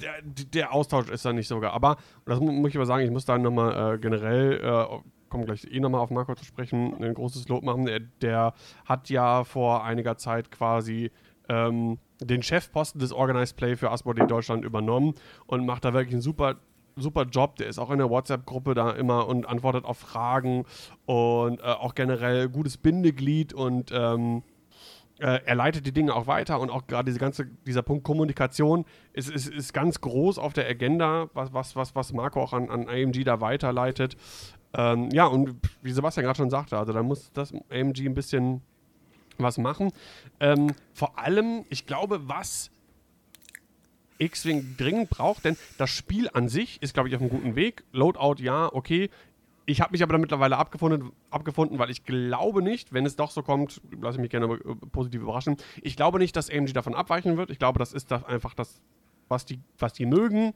der, 0.01 0.13
der 0.23 0.73
Austausch 0.73 1.09
ist 1.09 1.25
da 1.25 1.33
nicht 1.33 1.49
sogar. 1.49 1.73
Aber, 1.73 1.97
das 2.25 2.39
mu- 2.41 2.53
muss 2.53 2.71
ich 2.71 2.77
aber 2.77 2.87
sagen, 2.87 3.05
ich 3.05 3.11
muss 3.11 3.25
da 3.25 3.37
nochmal 3.39 3.95
äh, 3.95 3.99
generell, 3.99 4.61
äh, 4.63 4.99
kommen 5.29 5.45
gleich 5.45 5.65
eh 5.71 5.81
nochmal 5.81 6.01
auf 6.01 6.11
Marco 6.11 6.35
zu 6.35 6.45
sprechen, 6.45 6.95
ein 7.03 7.15
großes 7.15 7.49
Lob 7.49 7.63
machen. 7.63 7.87
Der, 7.87 8.01
der 8.01 8.55
hat 8.85 9.11
ja 9.11 9.45
vor 9.45 9.85
einiger 9.85 10.17
Zeit 10.17 10.51
quasi 10.51 11.11
ähm, 11.49 11.99
den 12.21 12.43
Chefposten 12.43 13.01
des 13.01 13.13
Organized 13.13 13.57
Play 13.57 13.77
für 13.77 13.91
Asmodee 13.91 14.27
Deutschland 14.27 14.65
übernommen 14.65 15.15
und 15.47 15.67
macht 15.67 15.85
da 15.85 15.93
wirklich 15.93 16.15
einen 16.15 16.23
super 16.23 16.57
super 17.01 17.25
Job, 17.25 17.57
der 17.57 17.69
ist 17.69 17.79
auch 17.79 17.91
in 17.91 17.99
der 17.99 18.11
WhatsApp-Gruppe 18.11 18.75
da 18.75 18.91
immer 18.91 19.29
und 19.29 19.49
antwortet 19.49 19.85
auf 19.85 19.99
Fragen 19.99 20.65
und 21.07 21.61
äh, 21.61 21.63
auch 21.63 21.95
generell 21.95 22.49
gutes 22.49 22.77
Bindeglied 22.77 23.53
und 23.53 23.93
ähm, 23.93 24.43
äh, 25.19 25.41
er 25.45 25.55
leitet 25.55 25.85
die 25.87 25.93
Dinge 25.93 26.15
auch 26.15 26.27
weiter 26.27 26.61
und 26.61 26.71
auch 26.71 26.87
gerade 26.87 27.07
diese 27.07 27.19
ganze, 27.19 27.47
dieser 27.67 27.83
Punkt 27.83 28.05
Kommunikation 28.05 28.85
ist, 29.13 29.31
ist, 29.31 29.49
ist 29.49 29.73
ganz 29.73 30.01
groß 30.01 30.39
auf 30.39 30.53
der 30.53 30.69
Agenda, 30.69 31.29
was, 31.35 31.75
was, 31.75 31.95
was, 31.95 32.13
Marco 32.13 32.41
auch 32.41 32.53
an, 32.53 32.71
an 32.71 32.89
AMG 32.89 33.25
da 33.25 33.41
weiterleitet. 33.41 34.17
Ähm, 34.75 35.11
ja, 35.11 35.27
und 35.27 35.57
wie 35.83 35.93
Sebastian 35.93 36.25
gerade 36.25 36.37
schon 36.37 36.51
sagte, 36.51 36.77
also 36.77 36.93
da 36.93 37.03
muss 37.03 37.33
das 37.33 37.53
AMG 37.71 38.07
ein 38.07 38.15
bisschen 38.15 38.63
was 39.39 39.59
machen. 39.59 39.93
Ähm, 40.41 40.75
vor 40.93 41.19
allem, 41.19 41.65
ich 41.71 41.87
glaube, 41.87 42.29
was 42.29 42.71
X-Wing 44.19 44.77
dringend 44.77 45.11
braucht, 45.11 45.45
denn 45.45 45.57
das 45.79 45.91
Spiel 45.91 46.29
an 46.33 46.49
sich 46.49 46.83
ist, 46.83 46.95
glaube 46.95 47.09
ich, 47.09 47.15
auf 47.15 47.21
einem 47.21 47.31
guten 47.31 47.57
Weg. 47.57 47.85
Loadout, 47.93 48.43
ja, 48.43 48.73
okay. 48.73 49.11
ich 49.65 49.81
habe 49.81 49.93
mich 49.93 50.03
aber 50.03 50.13
da 50.13 50.19
mittlerweile 50.19 50.57
abgefunden, 50.57 51.13
abgefunden, 51.31 51.79
weil 51.79 51.91
ich 51.91 52.05
glaube 52.05 52.63
nicht, 52.63 52.93
wenn 52.93 53.07
es 53.07 53.17
doch 53.17 53.31
so 53.31 53.43
kommt, 53.43 53.81
lasse 54.01 54.17
ich 54.17 54.23
mich 54.23 54.31
gerne 54.31 54.47
äh, 54.53 54.75
positiv 54.93 55.23
überraschen, 55.23 55.57
ich 55.83 55.97
glaube 55.97 56.19
nicht, 56.19 56.35
dass 56.37 56.51
AMG 56.51 56.73
davon 56.73 56.95
abweichen 56.95 57.37
wird. 57.37 57.51
Ich 57.51 57.59
glaube, 57.59 57.79
das 57.79 57.93
ist 57.93 58.11
das 58.11 58.25
einfach 58.25 58.55
das, 58.55 58.81
was 59.29 59.45
die, 59.45 59.61
was 59.79 59.93
die 59.93 60.07
mögen. 60.07 60.53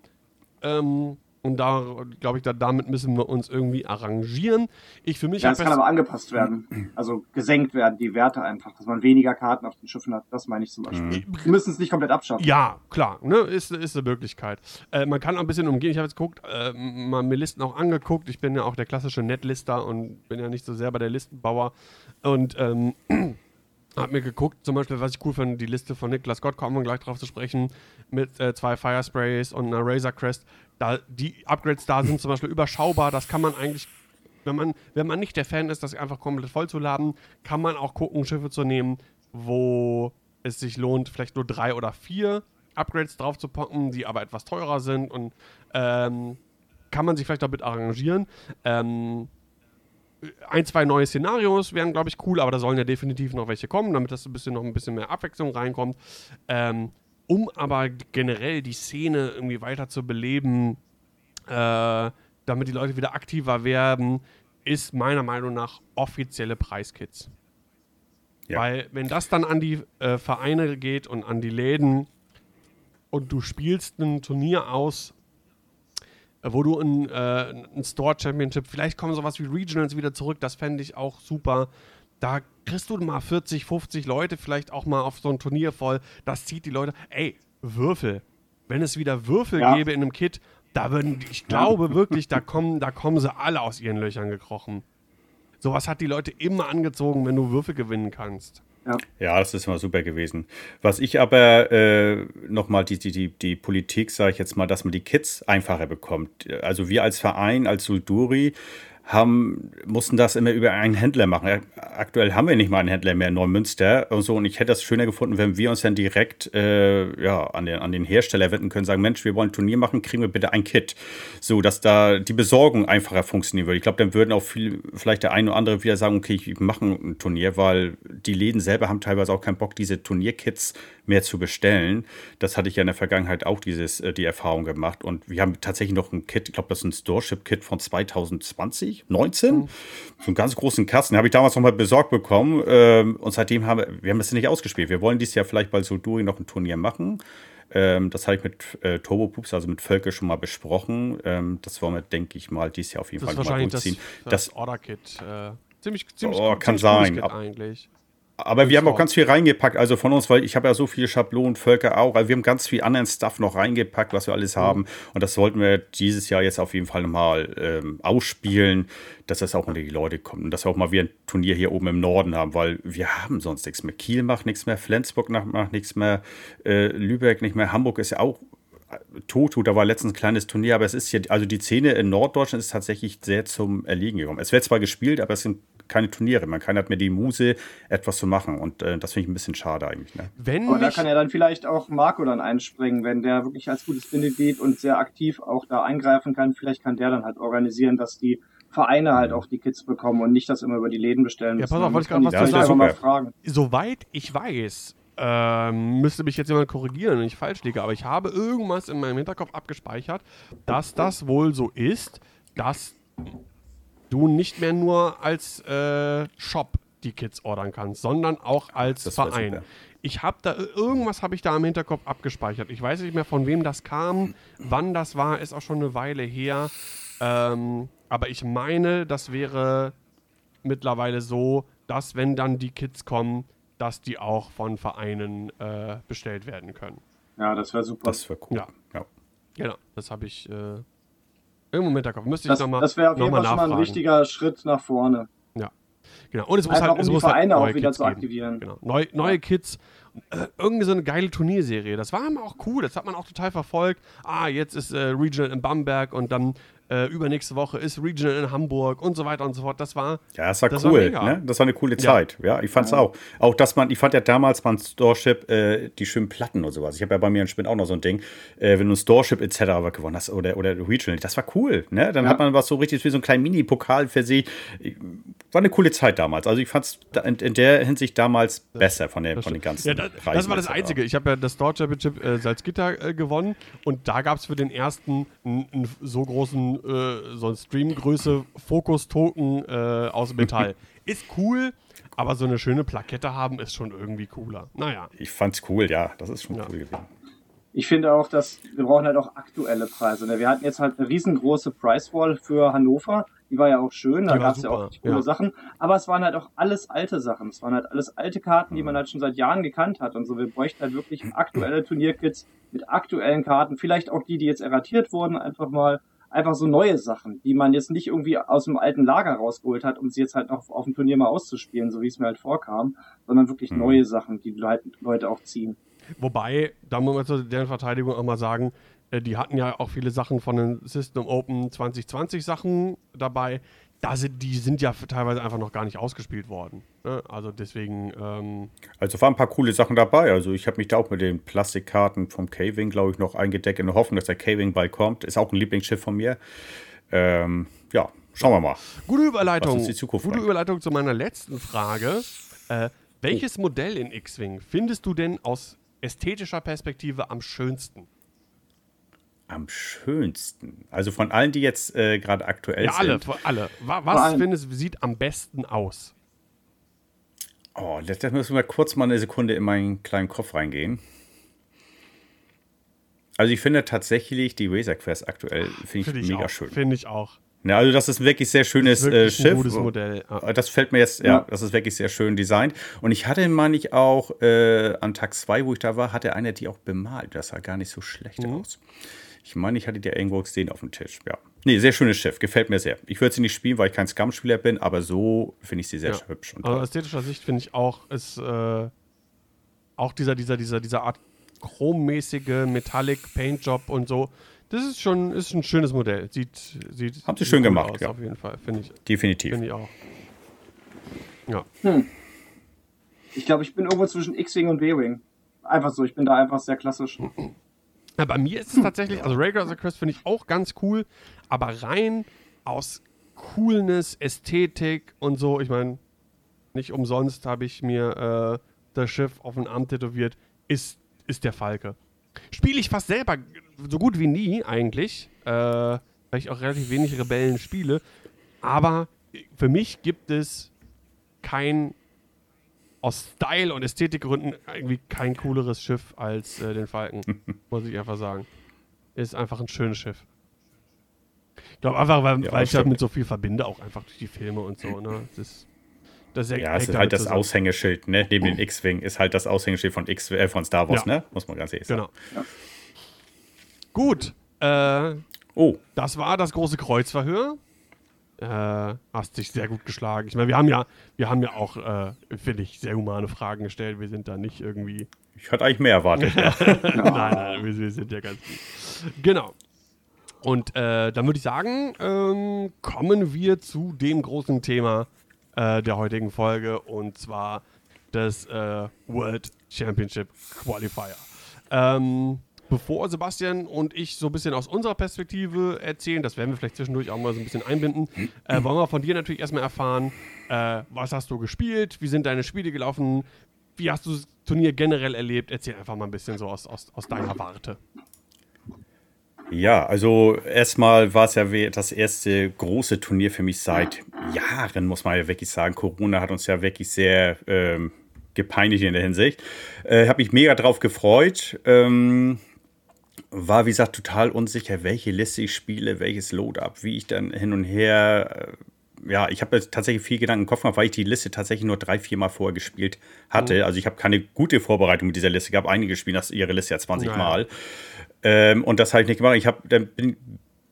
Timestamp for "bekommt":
105.86-106.50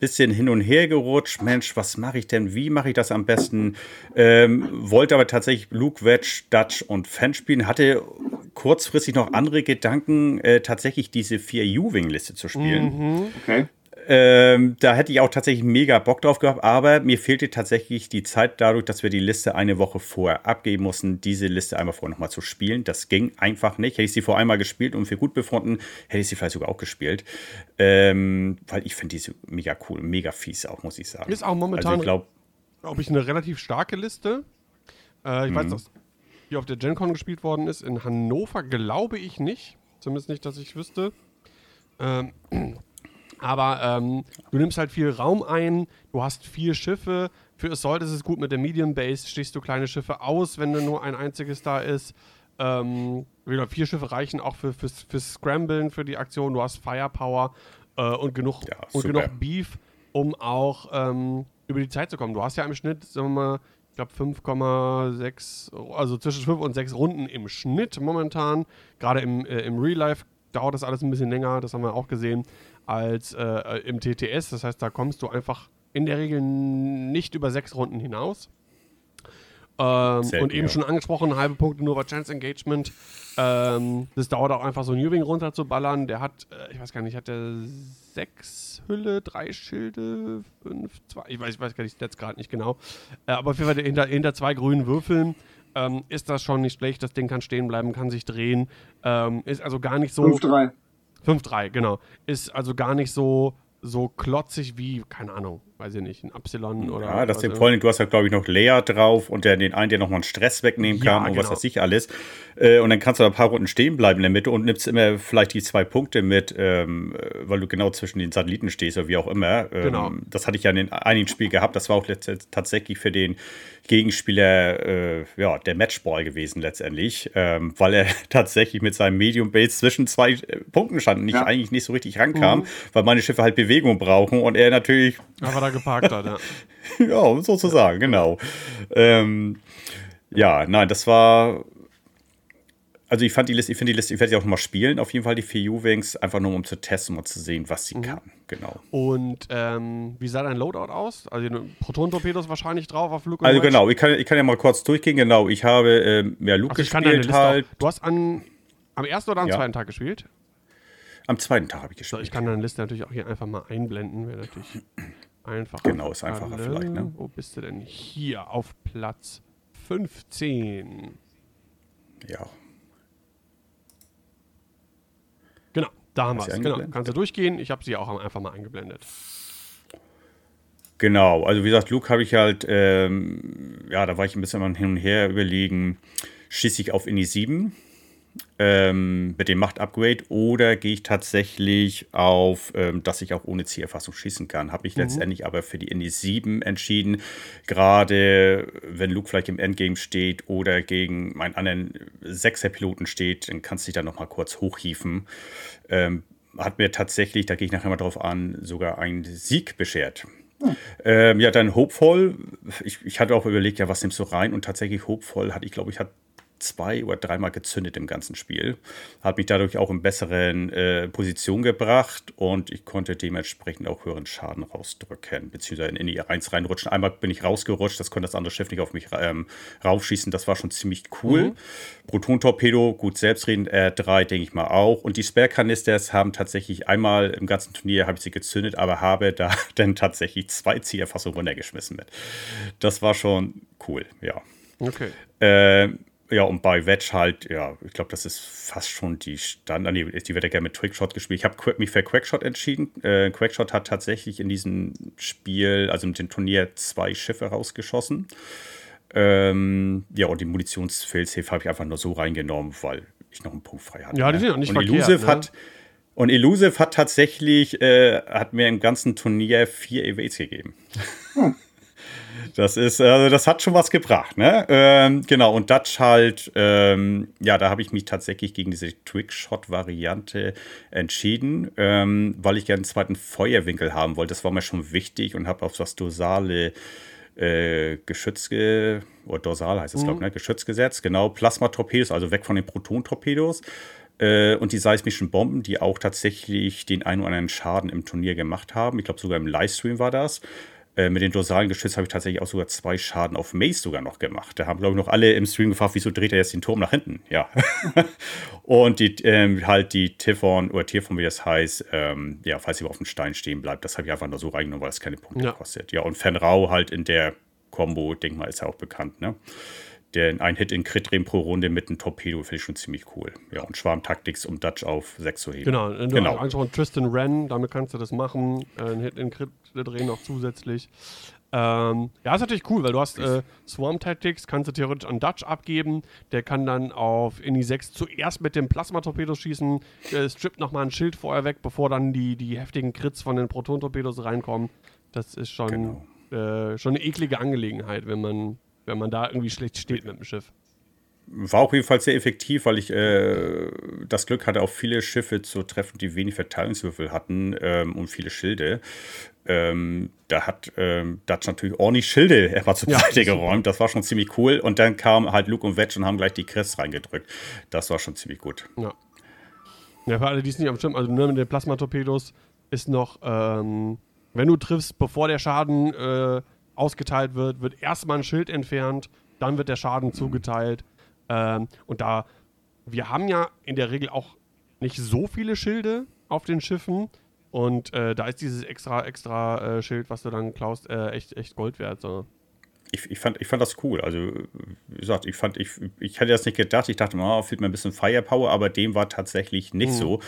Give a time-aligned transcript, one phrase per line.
[0.01, 1.43] bisschen hin und her gerutscht.
[1.43, 2.55] Mensch, was mache ich denn?
[2.55, 3.77] Wie mache ich das am besten?
[4.17, 7.67] Ähm, wollte aber tatsächlich Luke, Wedge, Dutch und Fan spielen.
[7.67, 8.03] Hatte
[8.55, 12.85] kurzfristig noch andere Gedanken, äh, tatsächlich diese vier U-Wing-Liste zu spielen.
[12.85, 13.27] Mhm.
[13.43, 13.67] Okay.
[14.13, 18.25] Ähm, da hätte ich auch tatsächlich mega Bock drauf gehabt, aber mir fehlte tatsächlich die
[18.25, 22.11] Zeit dadurch, dass wir die Liste eine Woche vorher abgeben mussten, diese Liste einmal vorher
[22.11, 22.83] nochmal zu spielen.
[22.83, 23.93] Das ging einfach nicht.
[23.93, 26.71] Hätte ich sie vor einmal gespielt und für gut befunden, hätte ich sie vielleicht sogar
[26.71, 27.23] auch gespielt.
[27.79, 31.31] Ähm, weil ich finde diese mega cool, mega fies auch, muss ich sagen.
[31.31, 34.43] Ist auch momentan, also ich glaube ich, eine relativ starke Liste.
[35.25, 35.55] Äh, ich mhm.
[35.55, 35.91] weiß, dass
[36.49, 37.81] hier auf der GenCon gespielt worden ist.
[37.81, 39.79] In Hannover glaube ich nicht.
[40.01, 41.13] Zumindest nicht, dass ich wüsste.
[42.01, 42.33] Ähm,
[43.41, 47.31] aber ähm, du nimmst halt viel Raum ein, du hast vier Schiffe.
[47.57, 50.73] Für Assault ist es gut mit der Medium Base, stichst du kleine Schiffe aus, wenn
[50.73, 52.15] nur ein einziges da ist.
[52.59, 56.53] Ähm, wieder vier Schiffe reichen auch für, fürs, fürs Scramblen, für die Aktion.
[56.53, 57.55] Du hast Firepower
[57.97, 59.79] äh, und, genug, ja, und genug Beef,
[60.13, 62.35] um auch ähm, über die Zeit zu kommen.
[62.35, 63.61] Du hast ja im Schnitt, sagen wir mal,
[63.91, 68.67] ich glaube 5,6, also zwischen 5 und 6 Runden im Schnitt momentan.
[68.99, 71.95] Gerade im, äh, im Real Life dauert das alles ein bisschen länger, das haben wir
[71.95, 72.45] auch gesehen,
[72.91, 74.51] als äh, im TTS.
[74.51, 78.51] Das heißt, da kommst du einfach in der Regel nicht über sechs Runden hinaus.
[79.79, 82.93] Ähm, und eben schon angesprochen, halbe Punkte nur bei Chance Engagement.
[83.39, 86.07] Ähm, das dauert auch einfach so ein Newbing runterzuballern.
[86.09, 87.63] Der hat, äh, ich weiß gar nicht, hat der
[88.13, 92.51] sechs Hülle, drei Schilde, fünf, zwei, ich weiß, ich weiß gar nicht, jetzt gerade nicht
[92.51, 92.77] genau.
[93.27, 95.37] Äh, aber auf jeden Fall hinter, hinter zwei grünen Würfeln
[95.77, 97.03] ähm, ist das schon nicht schlecht.
[97.05, 98.69] Das Ding kann stehen bleiben, kann sich drehen.
[99.05, 100.25] Ähm, ist also gar nicht so.
[100.25, 100.73] 5-3.
[101.27, 102.01] 5-3, genau.
[102.27, 106.91] Ist also gar nicht so, so klotzig wie, keine Ahnung, weiß ich nicht, ein Epsilon
[106.91, 107.07] oder.
[107.07, 109.57] Ja, das dem vor allem, du hast ja, glaube ich, noch Lea drauf und der
[109.57, 111.43] den einen, der nochmal einen Stress wegnehmen kann ja, und genau.
[111.43, 112.09] was weiß ich alles.
[112.57, 114.87] Äh, und dann kannst du ein paar Runden stehen bleiben in der Mitte und nimmst
[114.87, 119.09] immer vielleicht die zwei Punkte mit, ähm, weil du genau zwischen den Satelliten stehst oder
[119.09, 119.73] wie auch immer.
[119.73, 120.13] Ähm, genau.
[120.29, 121.75] Das hatte ich ja in den einigen Spielen gehabt.
[121.75, 122.07] Das war auch
[122.51, 123.37] tatsächlich für den
[123.91, 129.79] Gegenspieler äh, ja, der Matchball gewesen letztendlich, ähm, weil er tatsächlich mit seinem Medium Base
[129.79, 131.45] zwischen zwei äh, Punkten stand und nicht, ja.
[131.45, 132.65] eigentlich nicht so richtig rankam, mhm.
[132.93, 135.17] weil meine Schiffe halt Bewegung brauchen und er natürlich.
[135.41, 136.37] Aber da geparkt hat, ja.
[136.99, 138.39] ja, sozusagen, genau.
[138.95, 139.61] Ähm,
[140.31, 141.65] ja, nein, das war
[143.11, 145.01] also ich fand die Liste, ich finde die Liste, ich werde sie auch nochmal spielen,
[145.01, 147.87] auf jeden Fall die vier U-Wings, einfach nur um zu testen und zu sehen, was
[147.87, 148.03] sie mhm.
[148.03, 148.21] kann.
[148.47, 148.81] Genau.
[148.93, 151.27] Und ähm, wie sah dein Loadout aus?
[151.27, 151.49] Also
[151.81, 155.17] Proton-Torpedos wahrscheinlich drauf auf Luke Also genau, ich kann, ich kann ja mal kurz durchgehen,
[155.17, 155.49] genau.
[155.49, 157.67] Ich habe ähm, ja Luke also gespielt halt.
[157.67, 158.43] Auch, du hast an,
[158.95, 159.57] am ersten oder am ja.
[159.57, 160.27] zweiten Tag gespielt?
[161.27, 162.21] Am zweiten Tag habe ich gespielt.
[162.21, 164.83] So, ich kann deine Liste natürlich auch hier einfach mal einblenden, wäre natürlich
[165.45, 165.83] einfach.
[165.83, 167.13] Genau, ist einfacher vielleicht, ne?
[167.17, 167.81] Wo bist du denn?
[167.81, 169.43] Hier auf Platz
[169.89, 171.19] 15.
[172.29, 172.47] Ja,
[175.73, 176.61] Genau, da haben wir es.
[176.61, 177.59] Genau, kannst du durchgehen.
[177.59, 179.07] Ich habe sie auch einfach mal eingeblendet.
[180.99, 184.61] Genau, also wie gesagt, Luke habe ich halt, ähm, ja, da war ich ein bisschen
[184.61, 185.99] mal hin und her überlegen,
[186.51, 187.73] schieße ich auf Ini 7
[188.59, 194.15] ähm, mit dem Macht-Upgrade oder gehe ich tatsächlich auf, ähm, dass ich auch ohne Zielerfassung
[194.15, 194.71] schießen kann.
[194.73, 195.03] Habe ich mhm.
[195.03, 197.23] letztendlich aber für die Indy 7 entschieden.
[197.67, 203.87] Gerade wenn Luke vielleicht im Endgame steht oder gegen meinen anderen Sechser-Piloten steht, dann kannst
[203.87, 205.27] du dich da nochmal kurz hochhieven.
[205.89, 206.23] Ähm,
[206.59, 210.27] hat mir tatsächlich, da gehe ich nachher mal drauf an, sogar einen Sieg beschert.
[210.63, 210.77] Hm.
[211.05, 212.37] Ähm, ja, dann Hopeful.
[212.85, 214.53] Ich, ich hatte auch überlegt, ja, was nimmst du rein?
[214.53, 216.11] Und tatsächlich Hopeful hatte ich, glaube ich, hat
[216.61, 218.77] zwei oder dreimal gezündet im ganzen Spiel.
[219.23, 224.27] Hat mich dadurch auch in besseren äh, Position gebracht und ich konnte dementsprechend auch höheren
[224.27, 226.91] Schaden rausdrücken, beziehungsweise in die 1 reinrutschen.
[226.91, 229.47] Einmal bin ich rausgerutscht, das konnte das andere Schiff nicht auf mich ähm,
[229.85, 230.31] raufschießen.
[230.31, 231.51] Das war schon ziemlich cool.
[231.51, 231.57] Mhm.
[232.07, 235.03] Proton-Torpedo, gut selbstredend, R3 denke ich mal auch.
[235.03, 239.33] Und die Spare-Kanisters haben tatsächlich einmal im ganzen Turnier habe ich sie gezündet, aber habe
[239.33, 242.07] da dann tatsächlich zwei Zielerfassungen runtergeschmissen mit.
[242.79, 244.41] Das war schon cool, ja.
[244.79, 245.11] Okay.
[245.41, 245.95] Äh,
[246.31, 249.93] ja, und bei Wedge halt, ja, ich glaube, das ist fast schon die Standard.
[249.93, 251.41] Nee, die wird ja gerne mit Trickshot gespielt.
[251.41, 252.91] Ich habe mich für Quackshot entschieden.
[253.03, 258.29] Äh, Quackshot hat tatsächlich in diesem Spiel, also mit dem Turnier, zwei Schiffe rausgeschossen.
[259.13, 263.03] Ähm, ja, und die Munitionsfailsafe habe ich einfach nur so reingenommen, weil
[263.33, 264.21] ich noch einen Punkt frei hatte.
[264.21, 265.33] Ja, die sind auch nicht und verkehrt, Elusive ne?
[265.33, 265.53] hat
[266.15, 270.75] Und Elusive hat tatsächlich, äh, hat mir im ganzen Turnier vier Evades gegeben.
[271.35, 271.57] Hm.
[272.57, 274.67] Das ist, also das hat schon was gebracht, ne?
[274.69, 280.55] Ähm, genau, und Dutch halt, ähm, ja, da habe ich mich tatsächlich gegen diese Trickshot-Variante
[280.91, 284.31] entschieden, ähm, weil ich gerne einen zweiten Feuerwinkel haben wollte.
[284.31, 286.73] Das war mir schon wichtig und habe auf das dorsale
[287.37, 290.05] äh, Geschütz, ge oder dorsal heißt es, mhm.
[290.07, 290.31] glaube ich, ne?
[290.31, 291.03] Geschütz gesetzt.
[291.03, 293.63] Genau, Plasma-Torpedos, also weg von den Proton-Torpedos
[294.19, 298.35] äh, und die seismischen Bomben, die auch tatsächlich den einen oder anderen Schaden im Turnier
[298.35, 298.99] gemacht haben.
[298.99, 300.41] Ich glaube, sogar im Livestream war das.
[300.97, 304.03] Äh, mit den dorsalen Geschütz habe ich tatsächlich auch sogar zwei Schaden auf Mace sogar
[304.03, 304.59] noch gemacht.
[304.59, 306.81] Da haben, glaube ich, noch alle im Stream gefragt, wieso dreht er jetzt den Turm
[306.81, 307.23] nach hinten?
[307.31, 307.49] Ja.
[308.65, 312.85] und die, ähm, halt die Tiffon oder Tiffon, wie das heißt, ähm, ja, falls sie
[312.85, 315.17] auf dem Stein stehen bleibt, das habe ich einfach nur so reingenommen, weil es keine
[315.17, 315.53] Punkte ja.
[315.53, 315.93] kostet.
[315.93, 317.35] Ja, und Fenrau halt in der
[317.71, 319.37] Combo, denk mal, ist ja auch bekannt, ne?
[320.15, 323.33] Der ein Hit in drehen pro Runde mit einem Torpedo finde ich schon ziemlich cool.
[323.53, 325.65] Ja, und Schwarm-Taktiks, um Dutch auf 6 zu heben.
[325.65, 326.37] Genau, genau.
[326.37, 328.65] einfach ein Tristan Wren, damit kannst du das machen.
[328.77, 329.31] Ein Hit in
[329.75, 330.89] drehen noch zusätzlich.
[331.53, 335.19] Ähm, ja, ist natürlich cool, weil du hast äh, Swarm Tactics, kannst du theoretisch an
[335.19, 336.03] Dutch abgeben.
[336.31, 339.81] Der kann dann auf Inni 6 zuerst mit dem Plasma-Torpedos schießen,
[340.13, 343.49] äh, strippt nochmal ein Schild vorher weg, bevor dann die, die heftigen Crits von den
[343.49, 344.71] Proton-Torpedos reinkommen.
[345.13, 346.73] Das ist schon, Genau.
[346.73, 348.59] äh, schon eine eklige Angelegenheit, wenn man,
[348.91, 350.53] wenn man da irgendwie schlecht steht mit dem Schiff.
[351.33, 353.71] War auf jeden Fall sehr effektiv, weil ich äh,
[354.09, 358.31] das Glück hatte, auf viele Schiffe zu treffen, die wenig Verteilungswürfel hatten ähm, und viele
[358.31, 358.81] Schilde.
[359.47, 363.67] Ähm, da hat ähm, Dutch natürlich ordentlich Schilde erstmal zur Seite geräumt.
[363.69, 364.59] Das war schon ziemlich cool.
[364.59, 367.31] Und dann kamen halt Luke und Wedge und haben gleich die Chris reingedrückt.
[367.71, 368.69] Das war schon ziemlich gut.
[368.77, 368.93] Ja.
[370.07, 372.35] Ja, für alle, die es nicht am Schirm, also nur mit den Plasmatorpedos
[372.71, 373.99] ist noch, ähm,
[374.35, 376.43] wenn du triffst, bevor der Schaden äh,
[376.81, 380.85] ausgeteilt wird, wird erstmal ein Schild entfernt, dann wird der Schaden zugeteilt.
[381.29, 382.25] Ähm, und da,
[382.87, 384.37] wir haben ja in der Regel auch
[384.81, 387.11] nicht so viele Schilde auf den Schiffen.
[387.51, 391.37] Und äh, da ist dieses extra, extra äh, Schild, was du dann klaust, äh, echt,
[391.37, 392.01] echt Gold wert.
[392.01, 392.27] So.
[392.93, 394.01] Ich, ich, fand, ich fand das cool.
[394.01, 394.33] Also,
[394.89, 395.71] wie gesagt, ich fand, ich,
[396.01, 396.89] ich hätte das nicht gedacht.
[396.89, 400.21] Ich dachte, oh, fehlt mir ein bisschen Firepower, aber dem war tatsächlich nicht so.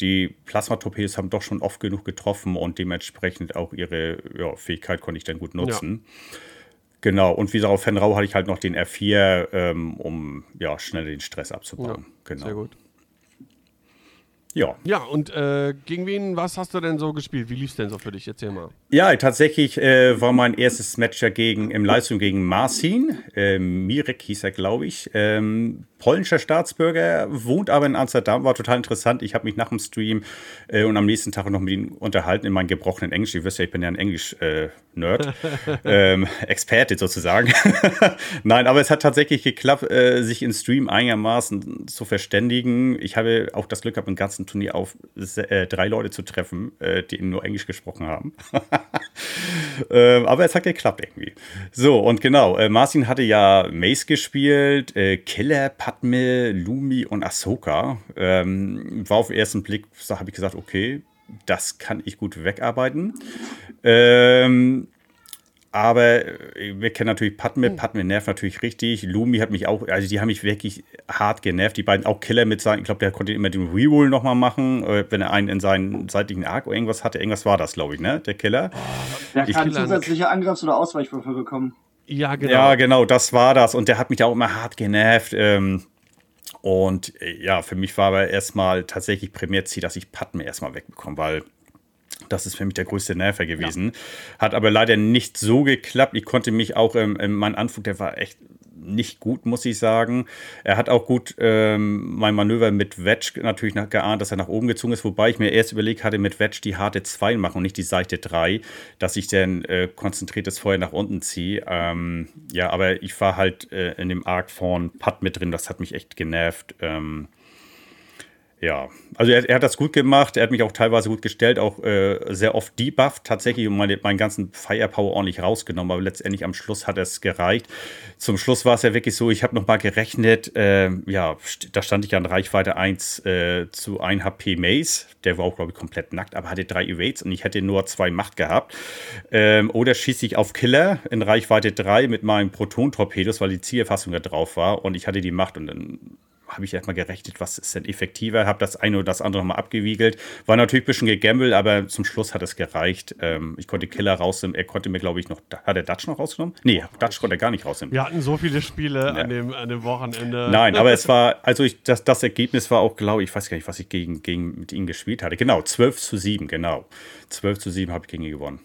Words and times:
Die 0.00 0.28
Plasmatorpedos 0.44 1.16
haben 1.16 1.30
doch 1.30 1.42
schon 1.42 1.62
oft 1.62 1.80
genug 1.80 2.04
getroffen 2.04 2.56
und 2.56 2.78
dementsprechend 2.78 3.56
auch 3.56 3.72
ihre 3.72 4.18
ja, 4.38 4.54
Fähigkeit 4.56 5.00
konnte 5.00 5.18
ich 5.18 5.24
dann 5.24 5.38
gut 5.38 5.54
nutzen. 5.54 6.04
Genau, 7.00 7.32
und 7.32 7.52
wie 7.52 7.58
gesagt, 7.58 7.72
auf 7.72 7.82
Fenrau 7.82 8.14
hatte 8.14 8.26
ich 8.26 8.34
halt 8.34 8.46
noch 8.46 8.58
den 8.58 8.76
R4, 8.76 9.48
ähm, 9.52 9.94
um 9.94 10.44
ja, 10.58 10.78
schnell 10.78 11.06
den 11.06 11.20
Stress 11.20 11.52
abzubauen. 11.52 12.06
genau. 12.24 12.44
Sehr 12.44 12.54
gut. 12.54 12.76
Ja. 14.54 14.76
Ja, 14.84 14.98
und 14.98 15.30
äh, 15.30 15.74
gegen 15.86 16.06
wen, 16.06 16.36
was 16.36 16.58
hast 16.58 16.74
du 16.74 16.80
denn 16.80 16.98
so 16.98 17.12
gespielt? 17.12 17.48
Wie 17.50 17.54
lief's 17.54 17.76
denn 17.76 17.88
so 17.88 17.98
für 17.98 18.10
dich? 18.10 18.26
Erzähl 18.26 18.50
mal. 18.50 18.70
Ja, 18.90 19.14
tatsächlich 19.16 19.78
äh, 19.78 20.20
war 20.20 20.32
mein 20.32 20.54
erstes 20.54 20.96
Match 20.96 21.22
ja 21.22 21.28
gegen, 21.28 21.70
im 21.70 21.84
Livestream 21.84 22.18
gegen 22.18 22.44
Marcin. 22.44 23.18
Ähm, 23.36 23.86
Mirek 23.86 24.22
hieß 24.22 24.44
er, 24.44 24.50
glaube 24.50 24.86
ich. 24.86 25.10
Ähm, 25.14 25.84
polnischer 26.00 26.40
Staatsbürger, 26.40 27.28
wohnt 27.30 27.70
aber 27.70 27.86
in 27.86 27.94
Amsterdam, 27.94 28.42
war 28.42 28.54
total 28.54 28.78
interessant. 28.78 29.22
Ich 29.22 29.34
habe 29.34 29.44
mich 29.44 29.56
nach 29.56 29.68
dem 29.68 29.78
Stream 29.78 30.24
äh, 30.68 30.82
und 30.82 30.96
am 30.96 31.06
nächsten 31.06 31.30
Tag 31.30 31.48
noch 31.48 31.60
mit 31.60 31.72
ihm 31.72 31.92
unterhalten 31.92 32.46
in 32.46 32.52
meinem 32.52 32.66
gebrochenen 32.66 33.12
Englisch. 33.12 33.34
Ihr 33.34 33.44
wisst 33.44 33.58
ja, 33.58 33.66
ich 33.66 33.70
bin 33.70 33.82
ja 33.82 33.88
ein 33.88 33.96
Englisch-Nerd, 33.96 35.34
ähm, 35.84 36.26
Experte 36.46 36.98
sozusagen. 36.98 37.52
Nein, 38.42 38.66
aber 38.66 38.80
es 38.80 38.90
hat 38.90 39.02
tatsächlich 39.02 39.44
geklappt, 39.44 39.88
äh, 39.90 40.22
sich 40.22 40.42
im 40.42 40.52
Stream 40.52 40.88
einigermaßen 40.88 41.86
zu 41.86 42.04
verständigen. 42.04 43.00
Ich 43.00 43.16
habe 43.16 43.48
auch 43.52 43.66
das 43.66 43.82
Glück 43.82 43.94
gehabt, 43.94 44.08
im 44.08 44.16
ganzen 44.16 44.46
Turnier 44.46 44.74
auf 44.74 44.96
äh, 45.16 45.66
drei 45.66 45.86
Leute 45.86 46.10
zu 46.10 46.22
treffen, 46.22 46.72
äh, 46.80 47.02
die 47.02 47.22
nur 47.22 47.44
Englisch 47.44 47.66
gesprochen 47.66 48.06
haben. 48.06 48.32
Ähm, 49.90 50.26
aber 50.26 50.44
es 50.44 50.54
hat 50.54 50.64
geklappt 50.64 51.02
irgendwie. 51.02 51.32
So, 51.72 52.00
und 52.00 52.20
genau, 52.20 52.56
äh, 52.56 52.68
Marcin 52.68 53.08
hatte 53.08 53.22
ja 53.22 53.66
Mace 53.70 54.06
gespielt, 54.06 54.94
äh, 54.96 55.16
Killer, 55.16 55.68
Padme, 55.90 56.52
Lumi 56.52 57.04
und 57.04 57.24
Ahsoka. 57.24 57.98
Ähm, 58.16 59.02
war 59.08 59.16
auf 59.16 59.26
den 59.26 59.36
ersten 59.36 59.64
Blick, 59.64 59.86
da 60.08 60.20
habe 60.20 60.30
ich 60.30 60.36
gesagt, 60.36 60.54
okay, 60.54 61.02
das 61.46 61.78
kann 61.78 62.00
ich 62.04 62.16
gut 62.16 62.44
wegarbeiten. 62.44 63.14
Ähm, 63.82 64.86
aber 65.72 66.22
wir 66.74 66.90
kennen 66.92 67.06
natürlich 67.08 67.36
Padme. 67.36 67.70
Padme 67.70 68.04
nervt 68.04 68.28
natürlich 68.28 68.62
richtig. 68.62 69.02
Lumi 69.02 69.38
hat 69.38 69.50
mich 69.50 69.66
auch, 69.66 69.86
also 69.88 70.08
die 70.08 70.20
haben 70.20 70.26
mich 70.28 70.44
wirklich 70.44 70.84
hart 71.10 71.42
genervt. 71.42 71.76
Die 71.76 71.82
beiden, 71.82 72.06
auch 72.06 72.20
Killer 72.20 72.44
mit 72.44 72.60
seinen, 72.60 72.80
ich 72.80 72.84
glaube, 72.84 73.00
der 73.00 73.10
konnte 73.10 73.32
immer 73.32 73.50
den 73.50 73.68
Reroll 73.72 74.10
nochmal 74.10 74.36
machen, 74.36 74.84
äh, 74.84 75.04
wenn 75.10 75.20
er 75.22 75.32
einen 75.32 75.48
in 75.48 75.58
seinen 75.60 76.08
seitlichen 76.08 76.44
Arc 76.44 76.66
irgendwas 76.68 77.02
hatte. 77.02 77.18
Irgendwas 77.18 77.44
war 77.46 77.56
das, 77.56 77.72
glaube 77.72 77.94
ich, 77.96 78.00
ne? 78.00 78.20
Der 78.20 78.34
Killer. 78.34 78.70
Der 79.34 79.48
Ich 79.48 79.54
kann 79.54 79.68
an- 79.68 79.74
zusätzliche 79.74 80.28
Angriffs- 80.28 80.62
oder 80.62 80.76
Ausweichwürfe 80.76 81.32
bekommen. 81.32 81.74
Ja, 82.10 82.34
genau. 82.34 82.52
Ja, 82.52 82.74
genau, 82.74 83.04
das 83.04 83.32
war 83.32 83.54
das. 83.54 83.74
Und 83.74 83.88
der 83.88 83.96
hat 83.96 84.10
mich 84.10 84.22
auch 84.22 84.32
immer 84.32 84.54
hart 84.54 84.76
genervt. 84.76 85.32
Ähm, 85.32 85.86
und 86.60 87.20
äh, 87.22 87.36
ja, 87.40 87.62
für 87.62 87.76
mich 87.76 87.96
war 87.96 88.08
aber 88.08 88.28
erstmal 88.28 88.84
tatsächlich 88.84 89.32
Primärziel, 89.32 89.80
dass 89.80 89.94
ich 89.94 90.10
Padme 90.10 90.42
erstmal 90.42 90.74
wegbekomme, 90.74 91.16
weil 91.16 91.44
das 92.28 92.46
ist 92.46 92.56
für 92.56 92.64
mich 92.64 92.74
der 92.74 92.84
größte 92.84 93.14
Nerver 93.14 93.46
gewesen. 93.46 93.92
Hat 94.38 94.54
aber 94.54 94.70
leider 94.70 94.96
nicht 94.96 95.38
so 95.38 95.62
geklappt. 95.62 96.16
Ich 96.16 96.24
konnte 96.24 96.50
mich 96.50 96.76
auch, 96.76 96.96
ähm, 96.96 97.16
ähm, 97.20 97.32
mein 97.32 97.54
Anflug, 97.54 97.84
der 97.84 97.98
war 98.00 98.18
echt 98.18 98.38
nicht 98.82 99.20
gut, 99.20 99.46
muss 99.46 99.64
ich 99.64 99.78
sagen. 99.78 100.26
Er 100.64 100.76
hat 100.76 100.88
auch 100.88 101.06
gut 101.06 101.34
ähm, 101.38 102.16
mein 102.16 102.34
Manöver 102.34 102.70
mit 102.70 103.04
Wedge 103.04 103.40
natürlich 103.42 103.74
nach, 103.74 103.88
geahnt, 103.88 104.20
dass 104.20 104.30
er 104.30 104.36
nach 104.36 104.48
oben 104.48 104.68
gezogen 104.68 104.92
ist, 104.92 105.04
wobei 105.04 105.30
ich 105.30 105.38
mir 105.38 105.50
erst 105.50 105.72
überlegt 105.72 106.04
hatte, 106.04 106.18
mit 106.18 106.40
Wedge 106.40 106.60
die 106.62 106.76
harte 106.76 107.02
2 107.02 107.36
machen 107.36 107.58
und 107.58 107.62
nicht 107.62 107.76
die 107.76 107.82
seichte 107.82 108.18
3, 108.18 108.60
dass 108.98 109.16
ich 109.16 109.28
dann 109.28 109.64
äh, 109.64 109.88
konzentriertes 109.94 110.58
Feuer 110.58 110.78
nach 110.78 110.92
unten 110.92 111.22
ziehe. 111.22 111.64
Ähm, 111.66 112.28
ja, 112.52 112.70
aber 112.70 113.02
ich 113.02 113.18
war 113.20 113.36
halt 113.36 113.70
äh, 113.72 113.92
in 113.94 114.08
dem 114.08 114.26
Arc 114.26 114.50
von 114.50 114.90
Putt 114.98 115.22
mit 115.22 115.38
drin, 115.38 115.52
das 115.52 115.68
hat 115.68 115.80
mich 115.80 115.94
echt 115.94 116.16
genervt. 116.16 116.74
Ähm, 116.80 117.28
ja, 118.60 118.90
also 119.14 119.32
er, 119.32 119.48
er 119.48 119.54
hat 119.54 119.62
das 119.62 119.78
gut 119.78 119.94
gemacht, 119.94 120.36
er 120.36 120.42
hat 120.42 120.50
mich 120.50 120.62
auch 120.62 120.72
teilweise 120.72 121.08
gut 121.08 121.22
gestellt, 121.22 121.58
auch 121.58 121.82
äh, 121.82 122.18
sehr 122.28 122.54
oft 122.54 122.78
debufft, 122.78 123.24
tatsächlich 123.24 123.66
und 123.66 123.76
meine, 123.76 123.98
meinen 124.02 124.18
ganzen 124.18 124.52
Firepower 124.52 125.12
ordentlich 125.12 125.40
rausgenommen, 125.40 125.90
aber 125.90 126.02
letztendlich 126.02 126.44
am 126.44 126.52
Schluss 126.52 126.86
hat 126.86 126.98
es 126.98 127.22
gereicht. 127.22 127.68
Zum 128.18 128.36
Schluss 128.36 128.66
war 128.66 128.74
es 128.74 128.82
ja 128.82 128.92
wirklich 128.92 129.16
so, 129.16 129.30
ich 129.30 129.42
habe 129.42 129.54
nochmal 129.54 129.78
gerechnet, 129.78 130.54
äh, 130.56 130.90
ja, 131.06 131.38
da 131.72 131.80
stand 131.80 132.04
ich 132.04 132.14
an 132.14 132.26
Reichweite 132.26 132.76
1 132.76 133.24
äh, 133.24 133.66
zu 133.72 134.00
1 134.00 134.24
HP 134.24 134.56
Mace, 134.56 135.06
der 135.24 135.38
war 135.38 135.46
auch, 135.46 135.56
glaube 135.56 135.72
ich, 135.72 135.78
komplett 135.78 136.12
nackt, 136.12 136.34
aber 136.34 136.50
hatte 136.50 136.66
drei 136.66 136.84
Evades 136.84 137.22
und 137.22 137.32
ich 137.32 137.44
hätte 137.44 137.62
nur 137.62 137.86
zwei 137.86 138.10
Macht 138.10 138.36
gehabt. 138.36 138.74
Ähm, 139.30 139.70
oder 139.70 139.94
schieße 139.94 140.26
ich 140.26 140.36
auf 140.36 140.52
Killer 140.52 140.98
in 141.10 141.22
Reichweite 141.22 141.72
3 141.72 142.08
mit 142.08 142.24
meinen 142.24 142.50
Proton-Torpedos, 142.50 143.40
weil 143.40 143.48
die 143.48 143.60
Zielerfassung 143.62 144.12
da 144.12 144.18
drauf 144.18 144.58
war 144.58 144.84
und 144.84 144.94
ich 144.94 145.06
hatte 145.06 145.22
die 145.22 145.30
Macht 145.30 145.56
und 145.56 145.66
dann 145.66 145.98
habe 146.50 146.64
ich 146.64 146.74
erstmal 146.74 146.94
gerechnet, 146.94 147.40
was 147.40 147.58
ist 147.58 147.74
denn 147.74 147.84
effektiver, 147.84 148.46
habe 148.46 148.58
das 148.58 148.76
eine 148.76 148.98
oder 148.98 149.04
das 149.04 149.22
andere 149.22 149.42
nochmal 149.42 149.56
abgewiegelt. 149.56 150.18
War 150.46 150.56
natürlich 150.56 150.84
ein 150.84 150.86
bisschen 150.86 151.08
gegambelt, 151.08 151.52
aber 151.52 151.88
zum 151.88 152.04
Schluss 152.04 152.34
hat 152.34 152.42
es 152.42 152.56
gereicht. 152.56 153.14
Ähm, 153.20 153.56
ich 153.58 153.66
konnte 153.66 153.86
Killer 153.86 154.14
rausnehmen. 154.14 154.54
Er 154.54 154.64
konnte 154.64 154.90
mir, 154.90 154.98
glaube 154.98 155.20
ich, 155.20 155.28
noch. 155.28 155.40
Hat 155.64 155.76
er 155.76 155.82
Dutch 155.82 156.06
noch 156.06 156.18
rausgenommen? 156.18 156.54
Nee, 156.62 156.84
Dutch 156.98 157.20
konnte 157.20 157.36
er 157.36 157.38
gar 157.38 157.50
nicht 157.50 157.64
rausnehmen. 157.64 157.92
Wir 157.92 158.04
hatten 158.04 158.20
so 158.20 158.36
viele 158.36 158.60
Spiele 158.60 159.14
an, 159.14 159.28
dem, 159.28 159.54
an 159.54 159.68
dem 159.68 159.82
Wochenende. 159.82 160.48
Nein, 160.50 160.76
aber 160.76 160.92
es 160.92 161.08
war, 161.08 161.36
also 161.42 161.64
ich, 161.64 161.82
das, 161.82 162.04
das 162.04 162.22
Ergebnis 162.22 162.70
war 162.70 162.80
auch, 162.80 162.96
glaube 162.96 163.22
ich, 163.22 163.30
ich 163.30 163.36
weiß 163.36 163.48
gar 163.48 163.56
nicht, 163.56 163.68
was 163.68 163.78
ich 163.78 163.88
gegen, 163.88 164.22
gegen 164.22 164.58
mit 164.60 164.72
ihm 164.72 164.86
gespielt 164.86 165.22
hatte. 165.22 165.36
Genau, 165.36 165.62
12 165.62 165.96
zu 165.96 166.16
7, 166.16 166.48
genau. 166.48 166.84
12 167.30 167.58
zu 167.58 167.70
7 167.70 167.92
habe 167.92 168.04
ich 168.04 168.10
gegen 168.10 168.24
ihn 168.24 168.32
gewonnen. 168.32 168.60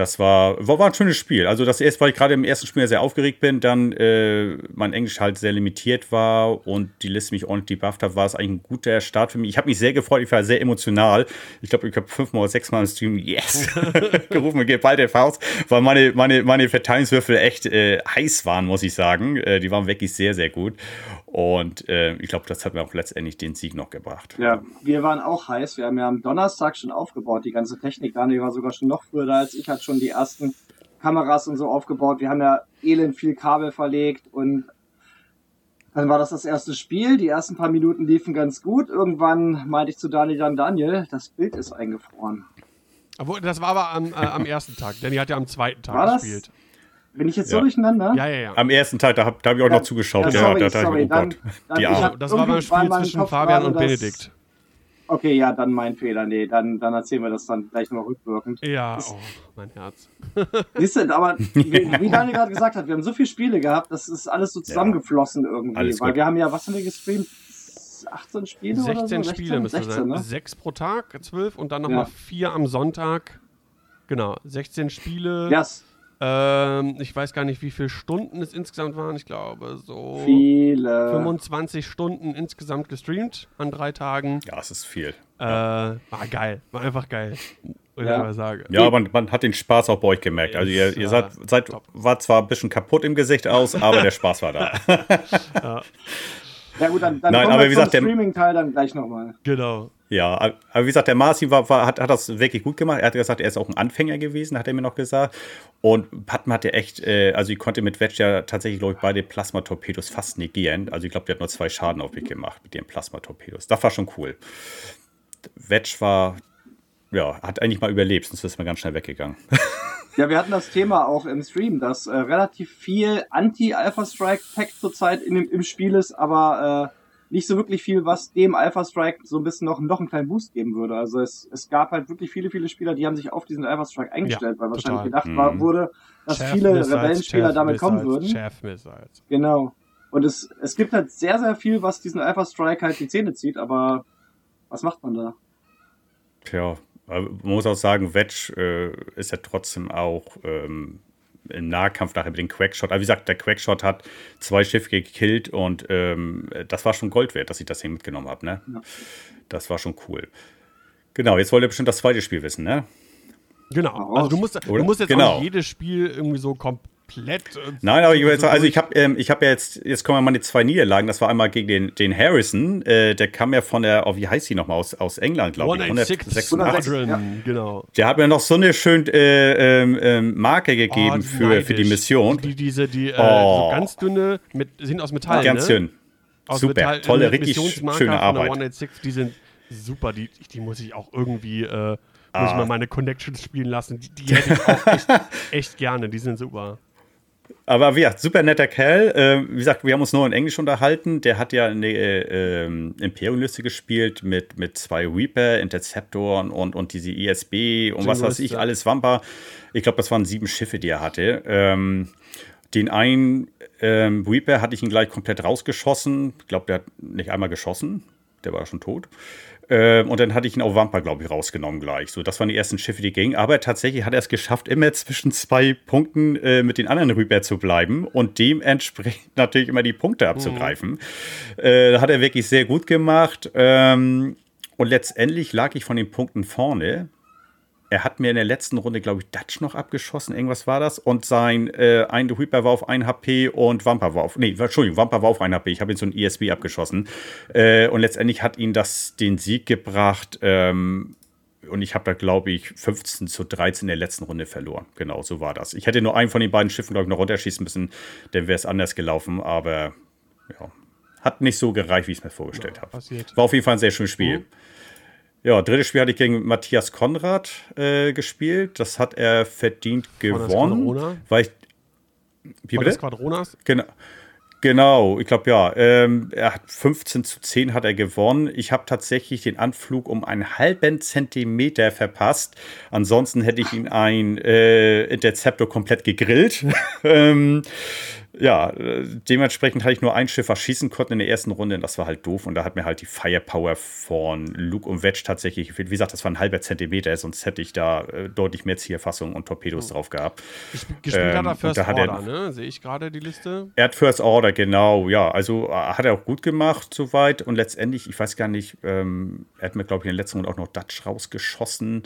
Das 0.00 0.18
war, 0.18 0.56
war, 0.66 0.78
war 0.78 0.86
ein 0.86 0.94
schönes 0.94 1.18
Spiel. 1.18 1.46
Also 1.46 1.66
das 1.66 1.78
erste, 1.78 2.00
weil 2.00 2.08
ich 2.08 2.16
gerade 2.16 2.32
im 2.32 2.42
ersten 2.42 2.66
Spiel 2.66 2.88
sehr 2.88 3.02
aufgeregt 3.02 3.38
bin, 3.40 3.60
dann 3.60 3.92
äh, 3.92 4.56
mein 4.72 4.94
Englisch 4.94 5.20
halt 5.20 5.36
sehr 5.36 5.52
limitiert 5.52 6.10
war 6.10 6.66
und 6.66 6.90
die 7.02 7.08
Liste 7.08 7.34
mich 7.34 7.44
ordentlich 7.44 7.78
debufft 7.78 8.02
hat, 8.02 8.14
war 8.16 8.24
es 8.24 8.34
eigentlich 8.34 8.50
ein 8.50 8.62
guter 8.62 9.02
Start 9.02 9.32
für 9.32 9.36
mich. 9.36 9.50
Ich 9.50 9.58
habe 9.58 9.68
mich 9.68 9.78
sehr 9.78 9.92
gefreut, 9.92 10.22
ich 10.22 10.32
war 10.32 10.42
sehr 10.42 10.62
emotional. 10.62 11.26
Ich 11.60 11.68
glaube, 11.68 11.86
ich 11.86 11.94
habe 11.96 12.08
fünfmal 12.08 12.44
oder 12.44 12.50
sechsmal 12.50 12.80
im 12.80 12.86
Stream 12.86 13.18
Yes 13.18 13.68
gerufen, 14.30 14.64
geballte 14.64 15.06
Faust, 15.06 15.44
weil 15.68 15.82
meine, 15.82 16.12
meine, 16.14 16.44
meine 16.44 16.70
Verteilungswürfel 16.70 17.36
echt 17.36 17.66
äh, 17.66 17.98
heiß 17.98 18.46
waren, 18.46 18.64
muss 18.64 18.82
ich 18.82 18.94
sagen. 18.94 19.36
Äh, 19.36 19.60
die 19.60 19.70
waren 19.70 19.86
wirklich 19.86 20.14
sehr, 20.14 20.32
sehr 20.32 20.48
gut. 20.48 20.78
Und 21.32 21.88
äh, 21.88 22.16
ich 22.16 22.28
glaube, 22.28 22.46
das 22.48 22.64
hat 22.64 22.74
mir 22.74 22.82
auch 22.82 22.92
letztendlich 22.92 23.36
den 23.36 23.54
Sieg 23.54 23.74
noch 23.74 23.90
gebracht. 23.90 24.36
Ja, 24.38 24.62
wir 24.82 25.04
waren 25.04 25.20
auch 25.20 25.46
heiß. 25.46 25.76
Wir 25.76 25.86
haben 25.86 25.96
ja 25.96 26.08
am 26.08 26.22
Donnerstag 26.22 26.76
schon 26.76 26.90
aufgebaut, 26.90 27.44
die 27.44 27.52
ganze 27.52 27.78
Technik. 27.78 28.14
Daniel 28.14 28.42
war 28.42 28.50
sogar 28.50 28.72
schon 28.72 28.88
noch 28.88 29.04
früher 29.04 29.26
da 29.26 29.38
als 29.38 29.54
ich, 29.54 29.68
hat 29.68 29.80
schon 29.82 30.00
die 30.00 30.08
ersten 30.08 30.54
Kameras 31.00 31.46
und 31.46 31.56
so 31.56 31.68
aufgebaut. 31.68 32.18
Wir 32.20 32.30
haben 32.30 32.40
ja 32.40 32.62
elend 32.82 33.16
viel 33.16 33.36
Kabel 33.36 33.70
verlegt 33.70 34.24
und 34.32 34.64
dann 35.94 36.08
war 36.08 36.18
das 36.18 36.30
das 36.30 36.44
erste 36.44 36.74
Spiel. 36.74 37.16
Die 37.16 37.28
ersten 37.28 37.56
paar 37.56 37.70
Minuten 37.70 38.06
liefen 38.06 38.34
ganz 38.34 38.60
gut. 38.60 38.88
Irgendwann 38.88 39.68
meinte 39.68 39.90
ich 39.90 39.98
zu 39.98 40.08
Daniel 40.08 40.38
dann, 40.38 40.56
Daniel, 40.56 41.06
das 41.12 41.28
Bild 41.28 41.54
ist 41.54 41.72
eingefroren. 41.72 42.44
Obwohl, 43.18 43.40
das 43.40 43.60
war 43.60 43.68
aber 43.68 43.90
am, 43.90 44.06
äh, 44.06 44.16
am 44.16 44.46
ersten 44.46 44.74
Tag. 44.74 44.96
Danny 45.00 45.16
hat 45.16 45.30
ja 45.30 45.36
am 45.36 45.46
zweiten 45.46 45.82
Tag 45.82 45.94
War 45.94 46.06
das? 46.06 46.22
gespielt. 46.22 46.50
Bin 47.12 47.28
ich 47.28 47.36
jetzt 47.36 47.50
Ja. 47.50 47.58
so 47.58 47.60
durcheinander? 47.62 48.14
Ja, 48.16 48.26
ja, 48.28 48.36
ja. 48.40 48.52
Am 48.56 48.70
ersten 48.70 48.98
Tag, 48.98 49.16
da 49.16 49.24
habe 49.24 49.36
hab 49.44 49.56
ich 49.56 49.62
auch 49.62 49.68
noch 49.68 49.76
Ja, 49.76 49.82
zugeschaut. 49.82 50.26
ja, 50.26 50.30
Ja, 50.32 50.40
sorry, 50.40 50.60
da 50.60 50.66
dachte 50.68 50.78
ich, 50.78 50.84
sorry, 50.84 51.02
oh 51.04 51.06
dann- 51.08 51.28
Gott, 51.30 51.38
dann- 51.68 51.76
die 51.76 51.82
ich 51.82 51.88
Arme. 51.88 52.02
hab- 52.04 52.20
Das 52.20 52.30
war 52.32 52.46
beim 52.46 52.60
Spiel 52.62 52.90
zwischen 52.90 53.20
Kopf 53.20 53.30
Fabian 53.30 53.64
und 53.64 53.72
das- 53.74 53.82
Benedikt. 53.82 54.30
Okay, 55.08 55.32
ja, 55.32 55.50
dann 55.52 55.72
mein 55.72 55.96
Fehler. 55.96 56.24
Nee, 56.24 56.46
dann, 56.46 56.78
dann 56.78 56.94
erzählen 56.94 57.20
wir 57.24 57.30
das 57.30 57.44
dann 57.46 57.68
gleich 57.68 57.90
noch 57.90 58.06
rückwirkend. 58.06 58.60
Ja, 58.64 58.96
oh, 59.10 59.16
mein 59.56 59.70
Herz. 59.74 60.08
Siehst 60.76 60.94
du, 60.94 61.12
aber 61.12 61.34
wie, 61.36 61.72
wie 62.00 62.08
Daniel 62.10 62.32
gerade 62.36 62.52
gesagt 62.52 62.76
hat, 62.76 62.86
wir 62.86 62.94
haben 62.94 63.02
so 63.02 63.12
viele 63.12 63.26
Spiele 63.26 63.58
gehabt, 63.58 63.90
das 63.90 64.08
ist 64.08 64.28
alles 64.28 64.52
so 64.52 64.60
zusammengeflossen 64.60 65.44
irgendwie. 65.44 65.76
Alles 65.76 66.00
weil 66.00 66.10
gut. 66.10 66.16
wir 66.16 66.26
haben 66.26 66.36
ja, 66.36 66.52
was 66.52 66.64
haben 66.68 66.74
wir 66.74 66.84
gestreamt? 66.84 67.26
18 68.12 68.46
Spiele 68.46 68.74
oder 68.84 68.94
so? 68.94 69.06
16 69.06 69.24
Spiele 69.24 69.60
müsste 69.60 69.78
16, 69.78 69.94
sein. 69.96 70.08
ne? 70.08 70.18
Sechs 70.18 70.54
pro 70.54 70.70
Tag, 70.70 71.18
zwölf 71.24 71.56
und 71.58 71.72
dann 71.72 71.82
nochmal 71.82 72.04
Ja. 72.04 72.10
vier 72.14 72.52
am 72.52 72.68
Sonntag. 72.68 73.40
Genau, 74.06 74.36
16 74.44 74.90
Spiele. 74.90 75.48
Ja, 75.50 75.58
yes, 75.58 75.84
Ähm, 76.22 76.96
ich 77.00 77.14
weiß 77.16 77.32
gar 77.32 77.44
nicht, 77.44 77.62
wie 77.62 77.70
viele 77.70 77.88
Stunden 77.88 78.42
es 78.42 78.52
insgesamt 78.52 78.94
waren. 78.96 79.16
Ich 79.16 79.24
glaube, 79.24 79.78
so 79.78 80.20
viele. 80.26 81.10
25 81.12 81.86
Stunden 81.86 82.34
insgesamt 82.34 82.88
gestreamt 82.88 83.48
an 83.58 83.70
drei 83.70 83.92
Tagen. 83.92 84.40
Ja, 84.46 84.58
es 84.58 84.70
ist 84.70 84.84
viel. 84.84 85.14
Äh, 85.38 85.44
war 85.44 85.98
geil. 86.30 86.60
War 86.72 86.82
einfach 86.82 87.08
geil. 87.08 87.34
Ja. 87.96 88.16
ich 88.16 88.22
mal 88.22 88.32
sagen. 88.34 88.64
Ja, 88.70 88.88
man, 88.90 89.08
man 89.12 89.30
hat 89.30 89.42
den 89.42 89.52
Spaß 89.52 89.90
auch 89.90 90.00
bei 90.00 90.08
euch 90.08 90.20
gemerkt. 90.20 90.56
Also 90.56 90.70
ihr, 90.70 90.96
ihr 90.96 91.02
ja, 91.02 91.08
seid, 91.08 91.32
seid, 91.48 91.68
war 91.92 92.18
zwar 92.18 92.40
ein 92.42 92.48
bisschen 92.48 92.70
kaputt 92.70 93.04
im 93.04 93.14
Gesicht 93.14 93.46
aus, 93.46 93.74
aber 93.74 94.00
der 94.00 94.10
Spaß 94.10 94.42
war 94.42 94.52
da. 94.52 94.72
Ja 96.80 96.88
gut, 96.88 97.02
dann, 97.02 97.20
dann 97.20 97.32
Nein, 97.32 97.42
kommen 97.42 97.54
aber 97.54 97.64
wir 97.64 97.70
wie 97.70 97.74
zum 97.74 97.80
gesagt, 97.82 97.92
der- 97.92 98.00
Streaming-Teil 98.00 98.54
dann 98.54 98.72
gleich 98.72 98.94
nochmal. 98.94 99.34
Genau. 99.42 99.90
Ja, 100.10 100.56
aber 100.72 100.82
wie 100.82 100.88
gesagt, 100.88 101.06
der 101.06 101.14
Marcin 101.14 101.52
war, 101.52 101.68
war, 101.68 101.86
hat, 101.86 102.00
hat 102.00 102.10
das 102.10 102.40
wirklich 102.40 102.64
gut 102.64 102.76
gemacht. 102.76 102.98
Er 103.00 103.06
hat 103.06 103.12
gesagt, 103.12 103.40
er 103.40 103.46
ist 103.46 103.56
auch 103.56 103.68
ein 103.68 103.76
Anfänger 103.76 104.18
gewesen, 104.18 104.58
hat 104.58 104.66
er 104.66 104.74
mir 104.74 104.82
noch 104.82 104.96
gesagt. 104.96 105.36
Und 105.82 106.26
Patton 106.26 106.52
hat 106.52 106.64
ja 106.64 106.72
echt, 106.72 106.98
äh, 106.98 107.32
also 107.32 107.52
ich 107.52 107.60
konnte 107.60 107.80
mit 107.80 108.00
Wedge 108.00 108.16
ja 108.18 108.42
tatsächlich, 108.42 108.80
glaube 108.80 108.94
ich, 108.94 109.00
beide 109.00 109.22
Plasmatorpedos 109.22 110.08
fast 110.08 110.36
negieren. 110.36 110.88
Also 110.88 111.06
ich 111.06 111.12
glaube, 111.12 111.26
der 111.26 111.36
hat 111.36 111.40
nur 111.40 111.48
zwei 111.48 111.68
Schaden 111.68 112.02
auf 112.02 112.12
mich 112.12 112.24
gemacht 112.24 112.60
mit 112.64 112.74
den 112.74 112.84
Plasmatorpedos. 112.86 113.68
Das 113.68 113.80
war 113.84 113.92
schon 113.92 114.10
cool. 114.16 114.36
Wedge 115.54 115.94
war, 116.00 116.36
ja, 117.12 117.40
hat 117.40 117.62
eigentlich 117.62 117.80
mal 117.80 117.90
überlebt, 117.90 118.26
sonst 118.26 118.42
ist 118.42 118.58
man 118.58 118.66
ganz 118.66 118.80
schnell 118.80 118.94
weggegangen. 118.94 119.36
Ja, 120.16 120.28
wir 120.28 120.38
hatten 120.38 120.50
das 120.50 120.70
Thema 120.70 121.06
auch 121.06 121.24
im 121.24 121.40
Stream, 121.40 121.78
dass 121.78 122.08
äh, 122.08 122.14
relativ 122.14 122.70
viel 122.70 123.24
Anti-Alpha-Strike-Pack 123.30 124.72
zurzeit 124.78 125.24
dem, 125.24 125.48
im 125.48 125.62
Spiel 125.62 125.94
ist, 125.94 126.12
aber 126.12 126.92
äh, 126.92 126.99
nicht 127.30 127.46
so 127.46 127.56
wirklich 127.56 127.82
viel, 127.82 128.04
was 128.04 128.32
dem 128.32 128.54
Alpha-Strike 128.54 129.20
so 129.24 129.38
ein 129.38 129.44
bisschen 129.44 129.64
noch, 129.64 129.80
noch 129.80 130.00
einen 130.00 130.08
kleinen 130.08 130.28
Boost 130.28 130.52
geben 130.52 130.74
würde. 130.74 130.96
Also 130.96 131.20
es, 131.20 131.48
es 131.52 131.68
gab 131.68 131.92
halt 131.92 132.08
wirklich 132.08 132.30
viele, 132.30 132.50
viele 132.50 132.68
Spieler, 132.68 132.94
die 132.94 133.06
haben 133.06 133.16
sich 133.16 133.32
auf 133.32 133.44
diesen 133.44 133.64
Alpha-Strike 133.64 134.12
eingestellt, 134.12 134.58
weil 134.58 134.70
wahrscheinlich 134.70 135.02
total. 135.02 135.04
gedacht 135.04 135.26
Mhm. 135.28 135.36
war, 135.36 135.60
wurde, 135.60 135.90
dass 136.26 136.38
Chaff 136.38 136.50
viele 136.50 136.72
Missiles, 136.74 136.92
Rebellenspieler 136.92 137.52
damit 137.52 137.78
kommen 137.78 137.98
Missiles, 137.98 138.14
würden. 138.14 138.28
Chaff 138.28 138.62
Missiles. 138.62 139.22
Genau. 139.28 139.74
Und 140.10 140.24
es, 140.24 140.50
es 140.60 140.74
gibt 140.74 140.92
halt 140.92 141.12
sehr, 141.12 141.38
sehr 141.38 141.54
viel, 141.54 141.82
was 141.82 142.00
diesen 142.00 142.20
Alpha-Strike 142.20 142.84
halt 142.84 142.98
die 142.98 143.06
Zähne 143.06 143.32
zieht, 143.32 143.56
aber 143.56 144.04
was 144.68 144.82
macht 144.82 145.02
man 145.04 145.14
da? 145.14 145.34
Tja, 146.44 146.76
man 147.06 147.38
muss 147.42 147.66
auch 147.66 147.74
sagen, 147.74 148.12
Wedge 148.12 148.52
äh, 148.56 149.18
ist 149.18 149.30
ja 149.30 149.38
trotzdem 149.40 149.90
auch 149.90 150.36
ähm, 150.42 150.98
im 151.48 151.68
Nahkampf 151.68 152.14
nachher 152.14 152.30
mit 152.30 152.38
dem 152.38 152.48
Quackshot. 152.48 152.90
Also 152.92 153.00
wie 153.00 153.04
gesagt, 153.04 153.28
der 153.28 153.34
Quackshot 153.36 153.82
hat 153.82 154.02
zwei 154.40 154.62
Schiffe 154.64 154.90
gekillt 154.90 155.48
und 155.48 155.86
ähm, 155.88 156.48
das 156.68 156.84
war 156.84 156.92
schon 156.94 157.10
Gold 157.10 157.34
wert, 157.34 157.50
dass 157.50 157.60
ich 157.60 157.66
das 157.66 157.78
Ding 157.80 157.92
mitgenommen 157.92 158.28
habe. 158.28 158.44
Ne? 158.46 158.60
Ja. 158.72 158.80
Das 159.48 159.70
war 159.70 159.78
schon 159.78 159.94
cool. 160.08 160.28
Genau, 161.14 161.38
jetzt 161.38 161.50
wollt 161.52 161.64
ihr 161.64 161.68
bestimmt 161.68 161.88
das 161.88 161.98
zweite 161.98 162.22
Spiel 162.22 162.42
wissen, 162.42 162.64
ne? 162.64 162.84
Genau. 163.70 164.14
Also 164.14 164.28
du 164.28 164.36
musst, 164.36 164.58
du 164.64 164.84
musst 164.84 165.00
jetzt 165.00 165.10
auch 165.12 165.16
Genau. 165.16 165.34
nicht 165.36 165.44
jedes 165.44 165.66
Spiel 165.66 166.06
irgendwie 166.08 166.38
so 166.38 166.54
komplett. 166.54 166.90
Äh, 167.18 167.38
Nein, 167.82 168.04
aber 168.04 168.14
ich 168.14 168.22
jetzt 168.22 168.44
also 168.44 168.66
ich 168.66 168.76
habe 168.76 168.94
ähm, 168.94 169.16
ich 169.18 169.30
hab 169.30 169.42
ja 169.42 169.48
jetzt, 169.48 169.80
jetzt 169.84 170.04
kommen 170.04 170.24
meine 170.24 170.40
zwei 170.40 170.64
Niederlagen. 170.64 171.06
Das 171.06 171.20
war 171.20 171.28
einmal 171.28 171.50
gegen 171.50 171.68
den, 171.68 171.94
den 171.94 172.16
Harrison, 172.16 172.82
äh, 172.82 173.14
der 173.14 173.28
kam 173.28 173.52
ja 173.54 173.62
von 173.62 173.82
der, 173.82 174.06
oh, 174.06 174.16
wie 174.16 174.28
heißt 174.28 174.46
sie 174.46 174.54
nochmal, 174.54 174.78
aus, 174.78 174.94
aus 174.94 175.18
England, 175.18 175.54
glaube 175.54 175.76
ich. 175.76 175.82
186 175.82 176.44
Squadron, 176.44 177.08
Ja. 177.08 177.20
genau. 177.44 177.86
Der 177.96 178.06
hat 178.06 178.16
mir 178.18 178.28
noch 178.28 178.40
so 178.40 178.54
eine 178.54 178.72
schöne 178.72 179.10
äh, 179.12 179.82
ähm, 180.18 180.34
Marke 180.36 180.76
gegeben 180.76 181.10
Oh, 181.14 181.16
die 181.18 181.22
für, 181.22 181.62
für 181.62 181.74
die. 181.74 181.84
Mission. 181.84 182.38
Die, 182.38 182.54
diese, 182.54 182.88
die 182.88 183.10
äh, 183.10 183.14
Oh. 183.18 183.70
so 183.70 183.76
ganz 183.76 183.96
dünne, 183.96 184.40
mit, 184.52 184.68
sind 184.80 185.00
aus 185.00 185.12
Metall, 185.12 185.42
Ganz 185.44 185.68
ne? 185.68 185.74
schön. 185.74 185.90
Aus 186.46 186.60
Super, 186.60 186.74
Metall, 186.74 187.00
tolle, 187.00 187.24
äh, 187.26 187.28
richtig 187.28 187.56
Missionsmarker 187.56 187.98
schöne 187.98 188.20
Arbeit. 188.20 188.44
186, 188.50 189.00
die 189.02 189.10
sind 189.10 189.34
super, 189.70 190.12
die, 190.12 190.28
die 190.52 190.60
muss 190.60 190.80
ich 190.80 190.94
auch 190.94 191.12
irgendwie, 191.12 191.62
äh, 191.64 191.90
muss 191.90 191.98
Ah. 192.32 192.46
ich 192.50 192.56
mal 192.56 192.66
meine 192.66 192.86
Connections 192.86 193.42
spielen 193.42 193.66
lassen. 193.66 193.98
Die, 193.98 194.08
die 194.10 194.34
hätte 194.34 194.52
ich 194.54 194.60
auch 194.66 194.86
echt, 194.86 195.06
echt 195.50 195.76
gerne, 195.78 196.08
die 196.08 196.18
sind 196.18 196.38
super. 196.38 196.78
Aber 197.66 197.96
ja, 197.98 198.16
super 198.16 198.42
netter 198.42 198.66
Kerl. 198.66 199.12
Ähm, 199.14 199.48
wie 199.52 199.56
gesagt, 199.56 199.84
wir 199.84 199.92
haben 199.92 200.00
uns 200.00 200.12
nur 200.12 200.26
in 200.26 200.32
Englisch 200.32 200.58
unterhalten. 200.58 201.20
Der 201.20 201.38
hat 201.38 201.52
ja 201.52 201.66
eine 201.66 201.88
äh, 201.88 202.64
ähm, 202.64 202.94
Imperium-Liste 203.00 203.62
gespielt 203.62 204.22
mit, 204.22 204.58
mit 204.58 204.76
zwei 204.78 205.06
Reaper, 205.06 205.60
Interceptoren 205.60 206.50
und, 206.50 206.74
und 206.74 206.92
diese 206.92 207.12
ISB 207.12 207.92
und 207.92 208.06
was 208.06 208.22
weiß 208.22 208.38
ich, 208.40 208.58
alles 208.58 208.86
Wampa. 208.86 209.22
Ich 209.72 209.82
glaube, 209.82 209.96
das 209.96 210.10
waren 210.10 210.24
sieben 210.24 210.46
Schiffe, 210.46 210.78
die 210.78 210.88
er 210.88 211.00
hatte. 211.00 211.42
Ähm, 211.46 212.08
den 212.74 212.88
einen 212.88 213.50
ähm, 213.80 214.24
Reaper 214.26 214.60
hatte 214.60 214.74
ich 214.74 214.82
ihn 214.82 214.88
gleich 214.88 215.08
komplett 215.08 215.42
rausgeschossen. 215.42 216.34
Ich 216.40 216.48
glaube, 216.48 216.66
der 216.66 216.74
hat 216.76 216.84
nicht 216.98 217.30
einmal 217.30 217.48
geschossen. 217.48 218.04
Der 218.44 218.52
war 218.52 218.64
schon 218.66 218.80
tot. 218.80 219.08
Ähm, 219.70 220.10
und 220.10 220.18
dann 220.18 220.34
hatte 220.34 220.48
ich 220.48 220.56
ihn 220.56 220.62
auf 220.62 220.74
Wampa, 220.74 220.98
glaube 220.98 221.22
ich, 221.22 221.30
rausgenommen 221.30 221.80
gleich. 221.80 222.10
So, 222.10 222.24
das 222.24 222.40
waren 222.40 222.48
die 222.48 222.56
ersten 222.56 222.76
Schiffe, 222.76 223.02
die 223.02 223.12
gingen. 223.12 223.36
Aber 223.36 223.60
tatsächlich 223.60 224.04
hat 224.04 224.12
er 224.12 224.18
es 224.18 224.28
geschafft, 224.28 224.66
immer 224.66 224.92
zwischen 224.92 225.30
zwei 225.30 225.74
Punkten 225.74 226.36
äh, 226.36 226.64
mit 226.64 226.76
den 226.76 226.88
anderen 226.88 227.12
Reaper 227.12 227.40
zu 227.42 227.56
bleiben 227.58 228.04
und 228.04 228.38
dementsprechend 228.40 229.30
natürlich 229.36 229.68
immer 229.68 229.84
die 229.84 229.92
Punkte 229.92 230.28
abzugreifen. 230.28 230.98
Äh, 231.56 231.98
hat 231.98 232.10
er 232.10 232.20
wirklich 232.20 232.48
sehr 232.48 232.64
gut 232.64 232.88
gemacht. 232.88 233.50
Ähm, 233.54 234.36
und 234.76 234.88
letztendlich 234.88 235.52
lag 235.52 235.74
ich 235.74 235.84
von 235.84 235.96
den 235.96 236.10
Punkten 236.10 236.42
vorne. 236.42 237.08
Er 237.92 238.04
hat 238.04 238.20
mir 238.20 238.30
in 238.30 238.36
der 238.36 238.44
letzten 238.44 238.78
Runde, 238.78 239.00
glaube 239.00 239.22
ich, 239.22 239.30
Dutch 239.30 239.60
noch 239.60 239.74
abgeschossen, 239.74 240.32
irgendwas 240.32 240.68
war 240.68 240.78
das. 240.78 241.00
Und 241.00 241.24
sein 241.24 241.68
äh, 241.74 242.06
ein 242.08 242.30
Reaper 242.30 242.62
war 242.62 242.70
auf 242.70 242.88
1 242.88 243.04
HP 243.04 243.48
und 243.48 243.84
Wampa 243.84 244.14
war 244.14 244.22
auf. 244.22 244.36
Nee, 244.36 244.54
Entschuldigung, 244.56 244.96
Wampa 244.96 245.22
war 245.22 245.30
auf 245.30 245.40
1 245.40 245.52
HP. 245.52 245.72
Ich 245.72 245.80
habe 245.80 245.92
ihn 245.92 245.96
so 245.96 246.06
ein 246.06 246.16
ESB 246.16 246.52
abgeschossen. 246.52 247.08
Äh, 247.52 247.88
und 247.88 248.00
letztendlich 248.00 248.44
hat 248.44 248.58
ihn 248.58 248.72
das 248.72 249.16
den 249.16 249.38
Sieg 249.38 249.66
gebracht. 249.66 250.38
Ähm, 250.40 251.16
und 251.68 251.82
ich 251.82 251.96
habe 251.96 252.04
da, 252.04 252.12
glaube 252.12 252.52
ich, 252.52 252.68
15 252.68 253.26
zu 253.26 253.42
13 253.42 253.82
in 253.82 253.88
der 253.88 253.96
letzten 253.96 254.24
Runde 254.24 254.46
verloren. 254.46 254.86
Genau, 254.94 255.22
so 255.22 255.40
war 255.40 255.52
das. 255.52 255.74
Ich 255.74 255.88
hätte 255.88 256.00
nur 256.00 256.16
einen 256.16 256.30
von 256.30 256.40
den 256.40 256.52
beiden 256.52 256.70
Schiffen, 256.70 256.94
glaube 256.94 257.04
ich, 257.04 257.08
noch 257.08 257.18
runterschießen 257.18 257.62
müssen. 257.64 257.90
Dann 258.30 258.46
wäre 258.46 258.54
es 258.56 258.66
anders 258.66 258.94
gelaufen. 258.94 259.40
Aber 259.40 259.94
ja, 260.48 260.70
hat 261.22 261.40
nicht 261.40 261.58
so 261.58 261.72
gereicht, 261.72 262.06
wie 262.06 262.12
ich 262.12 262.18
es 262.18 262.24
mir 262.24 262.30
vorgestellt 262.30 262.80
habe. 262.80 262.92
passiert. 262.92 263.36
War 263.36 263.44
auf 263.44 263.52
jeden 263.52 263.64
Fall 263.64 263.74
ein 263.74 263.78
sehr 263.78 263.90
schönes 263.90 264.12
Spiel. 264.12 264.38
Mhm. 264.38 264.44
Ja, 265.42 265.62
drittes 265.62 265.86
Spiel 265.88 266.02
hatte 266.02 266.10
ich 266.10 266.18
gegen 266.18 266.44
Matthias 266.44 266.92
Konrad 266.92 267.50
äh, 267.76 268.12
gespielt. 268.12 268.78
Das 268.78 268.98
hat 268.98 269.14
er 269.14 269.46
verdient 269.46 270.08
gewonnen. 270.18 271.18
Weil 271.28 271.42
ich. 271.42 271.50
Wie 272.64 272.76
bitte? 272.76 272.98
Quadronas? 272.98 273.56
Genau. 273.64 273.84
Genau, 274.62 275.18
ich 275.18 275.26
glaube 275.26 275.50
ja. 275.50 275.74
Ähm, 275.74 276.28
er 276.32 276.54
hat 276.54 276.62
15 276.66 277.24
zu 277.24 277.40
10 277.40 277.72
hat 277.72 277.86
er 277.86 277.94
gewonnen. 277.94 278.50
Ich 278.54 278.72
habe 278.72 278.82
tatsächlich 278.84 279.42
den 279.42 279.58
Anflug 279.58 280.06
um 280.06 280.22
einen 280.22 280.58
halben 280.58 281.00
Zentimeter 281.00 281.90
verpasst. 281.90 282.56
Ansonsten 282.90 283.40
hätte 283.40 283.62
ich 283.62 283.72
ihn 283.72 283.88
ein 283.88 284.36
äh, 284.36 285.04
Interceptor 285.04 285.66
komplett 285.66 286.04
gegrillt. 286.04 286.66
ähm, 287.04 287.62
ja, 288.38 288.70
äh, 288.70 289.04
dementsprechend 289.28 289.82
hatte 289.82 289.92
ich 289.92 290.02
nur 290.02 290.14
ein 290.14 290.28
Schiff, 290.28 290.48
was 290.48 290.58
schießen 290.60 290.88
konnte 290.90 291.12
in 291.14 291.18
der 291.18 291.28
ersten 291.28 291.50
Runde. 291.50 291.74
Und 291.74 291.80
das 291.82 291.98
war 291.98 292.06
halt 292.06 292.26
doof. 292.26 292.46
Und 292.46 292.54
da 292.54 292.64
hat 292.64 292.76
mir 292.76 292.84
halt 292.84 293.00
die 293.00 293.06
Firepower 293.06 293.74
von 293.76 294.46
Luke 294.46 294.88
und 294.88 295.02
Wedge 295.02 295.22
tatsächlich 295.24 295.68
gefehlt. 295.68 295.88
Wie 295.88 295.94
gesagt, 295.94 296.12
das 296.12 296.24
war 296.24 296.30
ein 296.30 296.38
halber 296.38 296.60
Zentimeter, 296.60 297.16
sonst 297.16 297.44
hätte 297.44 297.60
ich 297.62 297.72
da 297.72 298.02
äh, 298.02 298.28
deutlich 298.28 298.64
mehr 298.64 298.76
Zierfassung 298.76 299.34
und 299.34 299.46
Torpedos 299.46 299.88
drauf 299.88 300.10
gehabt. 300.10 300.42
Gesp 300.72 300.88
gespielt 301.02 301.24
Ähm, 301.24 301.36
hat 301.38 301.44
er 301.46 301.50
und 301.50 301.56
First 301.58 301.86
hat 301.86 301.98
er 301.98 302.08
Order, 302.08 302.12
noch- 302.20 302.26
ne? 302.26 302.52
Sehe 302.52 302.66
ich 302.66 302.80
gerade 302.80 303.10
die 303.10 303.20
Liste. 303.20 303.68
Er 303.76 303.84
hat 303.84 303.94
First 303.94 304.20
Order, 304.20 304.52
genau, 304.52 305.08
ja. 305.08 305.30
Also 305.30 305.68
äh, 305.68 305.72
hat 305.72 306.04
er 306.04 306.12
auch 306.14 306.24
gut 306.24 306.42
gemacht 306.42 306.94
soweit. 306.94 307.42
Und 307.42 307.56
letztendlich, 307.56 308.08
ich 308.08 308.18
weiß 308.18 308.36
gar 308.36 308.48
nicht, 308.48 308.76
ähm, 308.82 309.46
er 309.58 309.66
hat 309.66 309.76
mir, 309.76 309.84
glaube 309.84 310.04
ich, 310.04 310.10
in 310.10 310.16
der 310.16 310.22
letzten 310.22 310.38
Runde 310.38 310.50
auch 310.50 310.56
noch 310.56 310.68
Dutch 310.68 311.04
rausgeschossen. 311.04 312.04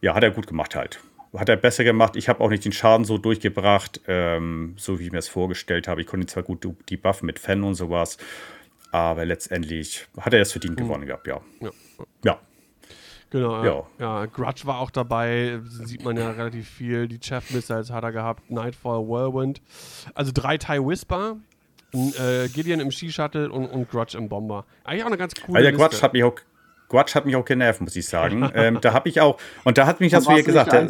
Ja, 0.00 0.14
hat 0.14 0.22
er 0.22 0.30
gut 0.30 0.46
gemacht 0.46 0.76
halt. 0.76 1.00
Hat 1.36 1.48
er 1.48 1.56
besser 1.56 1.84
gemacht. 1.84 2.16
Ich 2.16 2.28
habe 2.28 2.40
auch 2.40 2.48
nicht 2.48 2.64
den 2.64 2.72
Schaden 2.72 3.04
so 3.04 3.18
durchgebracht, 3.18 4.00
ähm, 4.06 4.74
so 4.78 4.98
wie 4.98 5.06
ich 5.06 5.12
mir 5.12 5.18
es 5.18 5.28
vorgestellt 5.28 5.86
habe. 5.86 6.00
Ich 6.00 6.06
konnte 6.06 6.24
ihn 6.24 6.28
zwar 6.28 6.42
gut 6.42 6.66
debuffen 6.90 7.26
mit 7.26 7.38
Fan 7.38 7.62
und 7.64 7.74
sowas, 7.74 8.16
aber 8.92 9.24
letztendlich 9.24 10.06
hat 10.18 10.32
er 10.32 10.40
es 10.40 10.52
verdient 10.52 10.76
gewonnen 10.76 11.06
gehabt, 11.06 11.26
ja. 11.26 11.40
Ja. 11.60 11.70
Ja, 12.24 12.40
Genau, 13.30 13.62
Ja. 13.62 13.64
ja. 13.64 13.86
ja. 13.98 14.26
Grudge 14.26 14.62
war 14.64 14.78
auch 14.78 14.90
dabei, 14.90 15.60
sieht 15.64 16.04
man 16.04 16.16
ja 16.16 16.30
relativ 16.38 16.68
viel. 16.68 17.08
Die 17.08 17.20
Chaff 17.20 17.50
Missiles 17.50 17.90
hat 17.90 18.04
er 18.04 18.12
gehabt, 18.12 18.50
Nightfall, 18.50 19.06
Whirlwind. 19.06 19.60
Also 20.14 20.32
drei 20.32 20.56
TIE 20.56 20.80
Whisper, 20.84 21.36
äh, 21.92 22.48
Gideon 22.48 22.80
im 22.80 22.90
Ski-Shuttle 22.90 23.50
und, 23.50 23.66
und 23.66 23.90
Grudge 23.90 24.16
im 24.16 24.28
Bomber. 24.28 24.64
Eigentlich 24.84 25.02
auch 25.02 25.08
eine 25.08 25.18
ganz 25.18 25.34
coole 25.34 25.58
also 25.58 25.70
der 25.70 25.72
Liste. 25.72 25.88
Quatsch 25.88 26.02
hat 26.02 26.12
mich 26.12 26.24
auch. 26.24 26.34
Quatsch 26.88 27.14
hat 27.14 27.26
mich 27.26 27.36
auch 27.36 27.44
genervt, 27.44 27.80
muss 27.80 27.96
ich 27.96 28.06
sagen. 28.06 28.50
ähm, 28.54 28.78
da 28.80 28.92
habe 28.92 29.08
ich 29.08 29.20
auch, 29.20 29.38
und 29.64 29.78
da 29.78 29.86
hat 29.86 30.00
mich 30.00 30.12
das 30.12 30.28
wieder 30.28 30.42
gesagt, 30.42 30.72
der 30.72 30.88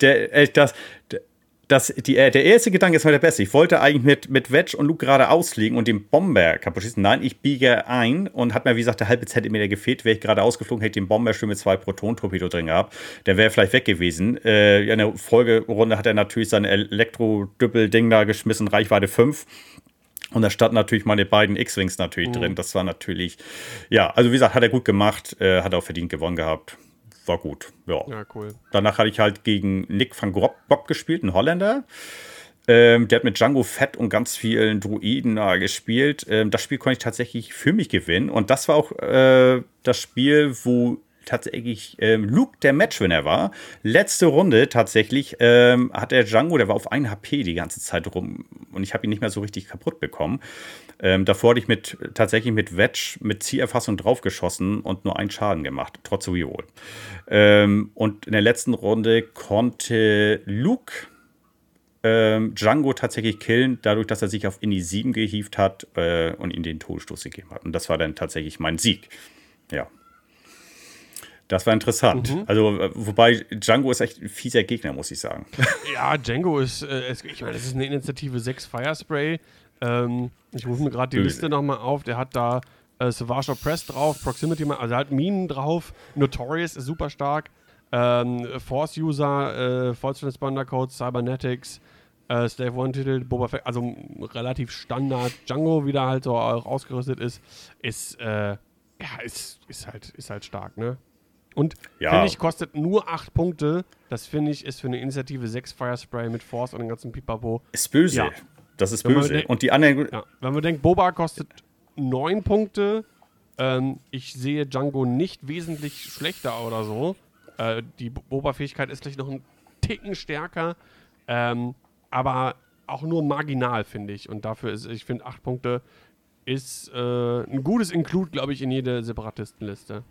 der, 0.00 0.32
äh, 0.34 0.48
das, 0.48 0.74
der, 1.10 1.20
das, 1.68 1.86
die, 1.86 2.16
äh, 2.16 2.30
der 2.30 2.44
erste 2.44 2.70
Gedanke 2.70 2.96
ist 2.96 3.04
mal 3.04 3.12
der 3.12 3.18
beste. 3.18 3.42
Ich 3.42 3.54
wollte 3.54 3.80
eigentlich 3.80 4.02
mit, 4.02 4.28
mit 4.28 4.52
Wedge 4.52 4.76
und 4.76 4.86
Luke 4.86 5.06
gerade 5.06 5.30
ausliegen 5.30 5.78
und 5.78 5.88
den 5.88 6.06
Bomber 6.08 6.58
kaputt 6.58 6.82
schießen. 6.82 7.02
Nein, 7.02 7.22
ich 7.22 7.40
biege 7.40 7.86
ein 7.86 8.26
und 8.28 8.52
hat 8.52 8.64
mir, 8.64 8.76
wie 8.76 8.80
gesagt, 8.80 9.00
der 9.00 9.08
halbe 9.08 9.24
Zentimeter 9.24 9.68
gefehlt. 9.68 10.04
Wäre 10.04 10.16
ich 10.16 10.20
gerade 10.20 10.42
ausgeflogen, 10.42 10.82
hätte 10.82 10.98
ich 10.98 11.04
den 11.04 11.08
Bomber 11.08 11.32
schon 11.32 11.48
mit 11.48 11.58
zwei 11.58 11.76
Proton-Torpedo 11.76 12.48
drin 12.48 12.66
gehabt. 12.66 12.94
Der 13.24 13.36
wäre 13.36 13.50
vielleicht 13.50 13.72
weg 13.72 13.84
gewesen. 13.86 14.38
Äh, 14.44 14.82
in 14.82 14.98
der 14.98 15.16
Folgerunde 15.16 15.96
hat 15.96 16.06
er 16.06 16.14
natürlich 16.14 16.50
sein 16.50 16.64
Elektro-Düppel-Ding 16.64 18.10
da 18.10 18.24
geschmissen, 18.24 18.68
Reichweite 18.68 19.08
5. 19.08 19.46
Und 20.32 20.42
da 20.42 20.50
standen 20.50 20.74
natürlich 20.74 21.04
meine 21.04 21.24
beiden 21.24 21.56
X-Wings 21.56 21.98
natürlich 21.98 22.30
mhm. 22.30 22.34
drin. 22.34 22.54
Das 22.54 22.74
war 22.74 22.84
natürlich, 22.84 23.38
ja, 23.88 24.10
also 24.10 24.30
wie 24.30 24.34
gesagt, 24.34 24.54
hat 24.54 24.62
er 24.62 24.68
gut 24.68 24.84
gemacht, 24.84 25.36
äh, 25.40 25.62
hat 25.62 25.74
auch 25.74 25.84
verdient 25.84 26.10
gewonnen 26.10 26.36
gehabt. 26.36 26.76
War 27.26 27.38
gut, 27.38 27.72
ja. 27.86 28.02
Ja, 28.08 28.26
cool. 28.34 28.54
Danach 28.72 28.98
hatte 28.98 29.08
ich 29.08 29.20
halt 29.20 29.44
gegen 29.44 29.82
Nick 29.82 30.20
van 30.20 30.32
Grob 30.32 30.56
gespielt, 30.88 31.22
ein 31.22 31.32
Holländer. 31.32 31.84
Ähm, 32.68 33.08
der 33.08 33.16
hat 33.16 33.24
mit 33.24 33.38
Django 33.38 33.62
Fett 33.64 33.96
und 33.96 34.08
ganz 34.08 34.36
vielen 34.36 34.80
Druiden 34.80 35.36
äh, 35.36 35.58
gespielt. 35.58 36.26
Ähm, 36.28 36.50
das 36.50 36.62
Spiel 36.62 36.78
konnte 36.78 36.94
ich 36.94 36.98
tatsächlich 36.98 37.54
für 37.54 37.72
mich 37.72 37.88
gewinnen. 37.88 38.30
Und 38.30 38.50
das 38.50 38.68
war 38.68 38.76
auch 38.76 38.92
äh, 38.98 39.62
das 39.82 40.00
Spiel, 40.00 40.54
wo 40.64 40.98
tatsächlich 41.24 41.96
ähm, 42.00 42.24
Luke 42.24 42.58
der 42.62 42.72
Matchwinner 42.72 43.24
war. 43.24 43.50
Letzte 43.82 44.26
Runde 44.26 44.68
tatsächlich 44.68 45.36
ähm, 45.40 45.90
hat 45.92 46.12
der 46.12 46.24
Django, 46.24 46.58
der 46.58 46.68
war 46.68 46.74
auf 46.74 46.90
1 46.90 47.08
HP 47.08 47.42
die 47.42 47.54
ganze 47.54 47.80
Zeit 47.80 48.12
rum 48.14 48.44
und 48.72 48.82
ich 48.82 48.94
habe 48.94 49.06
ihn 49.06 49.10
nicht 49.10 49.20
mehr 49.20 49.30
so 49.30 49.40
richtig 49.40 49.68
kaputt 49.68 50.00
bekommen. 50.00 50.40
Ähm, 51.00 51.24
davor 51.24 51.50
hatte 51.50 51.60
ich 51.60 51.68
mit, 51.68 51.98
tatsächlich 52.14 52.52
mit 52.52 52.76
Wedge 52.76 53.16
mit 53.20 53.42
Zielerfassung 53.42 53.96
draufgeschossen 53.96 54.80
und 54.80 55.04
nur 55.04 55.18
einen 55.18 55.30
Schaden 55.30 55.64
gemacht, 55.64 55.98
trotz 56.04 56.28
Reroll. 56.28 56.64
Ähm, 57.28 57.90
und 57.94 58.26
in 58.26 58.32
der 58.32 58.40
letzten 58.40 58.74
Runde 58.74 59.22
konnte 59.22 60.40
Luke 60.44 60.92
ähm, 62.04 62.54
Django 62.54 62.92
tatsächlich 62.92 63.38
killen, 63.38 63.78
dadurch, 63.82 64.06
dass 64.06 64.22
er 64.22 64.28
sich 64.28 64.46
auf 64.46 64.58
Indy 64.60 64.80
7 64.80 65.12
gehievt 65.12 65.58
hat 65.58 65.86
äh, 65.96 66.32
und 66.34 66.52
ihm 66.52 66.62
den 66.62 66.80
Todesstoß 66.80 67.24
gegeben 67.24 67.50
hat. 67.50 67.64
Und 67.64 67.72
das 67.72 67.88
war 67.88 67.98
dann 67.98 68.14
tatsächlich 68.14 68.58
mein 68.58 68.78
Sieg. 68.78 69.08
Ja. 69.70 69.88
Das 71.52 71.66
war 71.66 71.74
interessant. 71.74 72.34
Mhm. 72.34 72.44
Also, 72.46 72.80
äh, 72.80 72.90
wobei 72.94 73.44
Django 73.50 73.90
ist 73.90 74.00
echt 74.00 74.22
ein 74.22 74.30
fieser 74.30 74.64
Gegner, 74.64 74.94
muss 74.94 75.10
ich 75.10 75.20
sagen. 75.20 75.44
Ja, 75.92 76.16
Django 76.16 76.58
ist, 76.58 76.82
äh, 76.82 77.12
ich 77.12 77.42
meine, 77.42 77.52
das 77.52 77.66
ist 77.66 77.74
eine 77.74 77.84
Initiative 77.84 78.40
6 78.40 78.64
Firespray. 78.64 79.38
Ähm, 79.82 80.30
ich 80.54 80.66
rufe 80.66 80.82
mir 80.82 80.88
gerade 80.88 81.14
die. 81.14 81.22
Liste 81.22 81.50
nochmal 81.50 81.76
auf. 81.76 82.04
Der 82.04 82.16
hat 82.16 82.34
da 82.34 82.62
äh, 82.98 83.12
Savage 83.12 83.54
Press 83.62 83.84
drauf, 83.84 84.22
Proximity, 84.22 84.64
also 84.64 84.94
er 84.94 85.00
hat 85.00 85.10
Minen 85.10 85.46
drauf. 85.46 85.92
Notorious 86.14 86.74
ist 86.74 86.86
super 86.86 87.10
stark. 87.10 87.50
Ähm, 87.92 88.48
Force 88.58 88.96
User, 88.96 89.90
äh, 89.90 89.94
False 89.94 90.20
Transponder 90.20 90.64
Codes, 90.64 90.96
Cybernetics, 90.96 91.82
äh, 92.28 92.48
Slave 92.48 92.72
One 92.72 92.92
Titel, 92.92 93.24
Boba 93.24 93.48
Fett, 93.48 93.66
also 93.66 93.94
relativ 94.32 94.70
Standard 94.70 95.32
Django, 95.46 95.84
wie 95.84 95.92
der 95.92 96.06
halt 96.06 96.24
so 96.24 96.34
ausgerüstet 96.34 97.20
ist, 97.20 97.42
ist, 97.82 98.18
äh, 98.20 98.52
ja, 98.52 99.20
ist, 99.22 99.60
ist, 99.68 99.86
halt, 99.86 100.08
ist 100.16 100.30
halt 100.30 100.46
stark, 100.46 100.78
ne? 100.78 100.96
Und 101.54 101.74
ja. 101.98 102.10
finde 102.10 102.26
ich, 102.26 102.38
kostet 102.38 102.74
nur 102.74 103.08
8 103.08 103.34
Punkte. 103.34 103.84
Das 104.08 104.26
finde 104.26 104.50
ich, 104.50 104.64
ist 104.64 104.80
für 104.80 104.88
eine 104.88 105.00
Initiative 105.00 105.46
6 105.46 105.72
Firespray 105.72 106.28
mit 106.28 106.42
Force 106.42 106.74
und 106.74 106.80
den 106.80 106.88
ganzen 106.88 107.12
Pipapo. 107.12 107.62
Ist 107.72 107.90
böse. 107.90 108.16
Ja. 108.16 108.30
Das 108.76 108.92
ist 108.92 109.02
böse. 109.02 109.44
Und 109.46 109.62
die 109.62 109.70
anderen. 109.70 110.08
Ja. 110.10 110.24
Wenn 110.40 110.52
man 110.52 110.62
denkt, 110.62 110.82
Boba 110.82 111.12
kostet 111.12 111.48
9 111.96 112.42
Punkte, 112.42 113.04
ähm, 113.58 113.98
ich 114.10 114.32
sehe 114.34 114.66
Django 114.66 115.04
nicht 115.04 115.46
wesentlich 115.46 116.04
schlechter 116.04 116.66
oder 116.66 116.84
so. 116.84 117.16
Äh, 117.58 117.82
die 117.98 118.10
Boba-Fähigkeit 118.10 118.90
ist 118.90 119.02
vielleicht 119.02 119.18
noch 119.18 119.28
ein 119.28 119.44
Ticken 119.82 120.14
stärker, 120.14 120.76
ähm, 121.28 121.74
aber 122.10 122.56
auch 122.86 123.02
nur 123.02 123.22
marginal, 123.22 123.84
finde 123.84 124.12
ich. 124.12 124.28
Und 124.28 124.44
dafür 124.44 124.72
ist, 124.72 124.86
ich 124.86 125.04
finde, 125.04 125.26
8 125.26 125.42
Punkte 125.42 125.82
ist 126.44 126.90
äh, 126.94 127.42
ein 127.42 127.62
gutes 127.62 127.90
Include, 127.90 128.30
glaube 128.30 128.52
ich, 128.52 128.62
in 128.62 128.70
jede 128.70 129.02
Separatistenliste. 129.02 130.02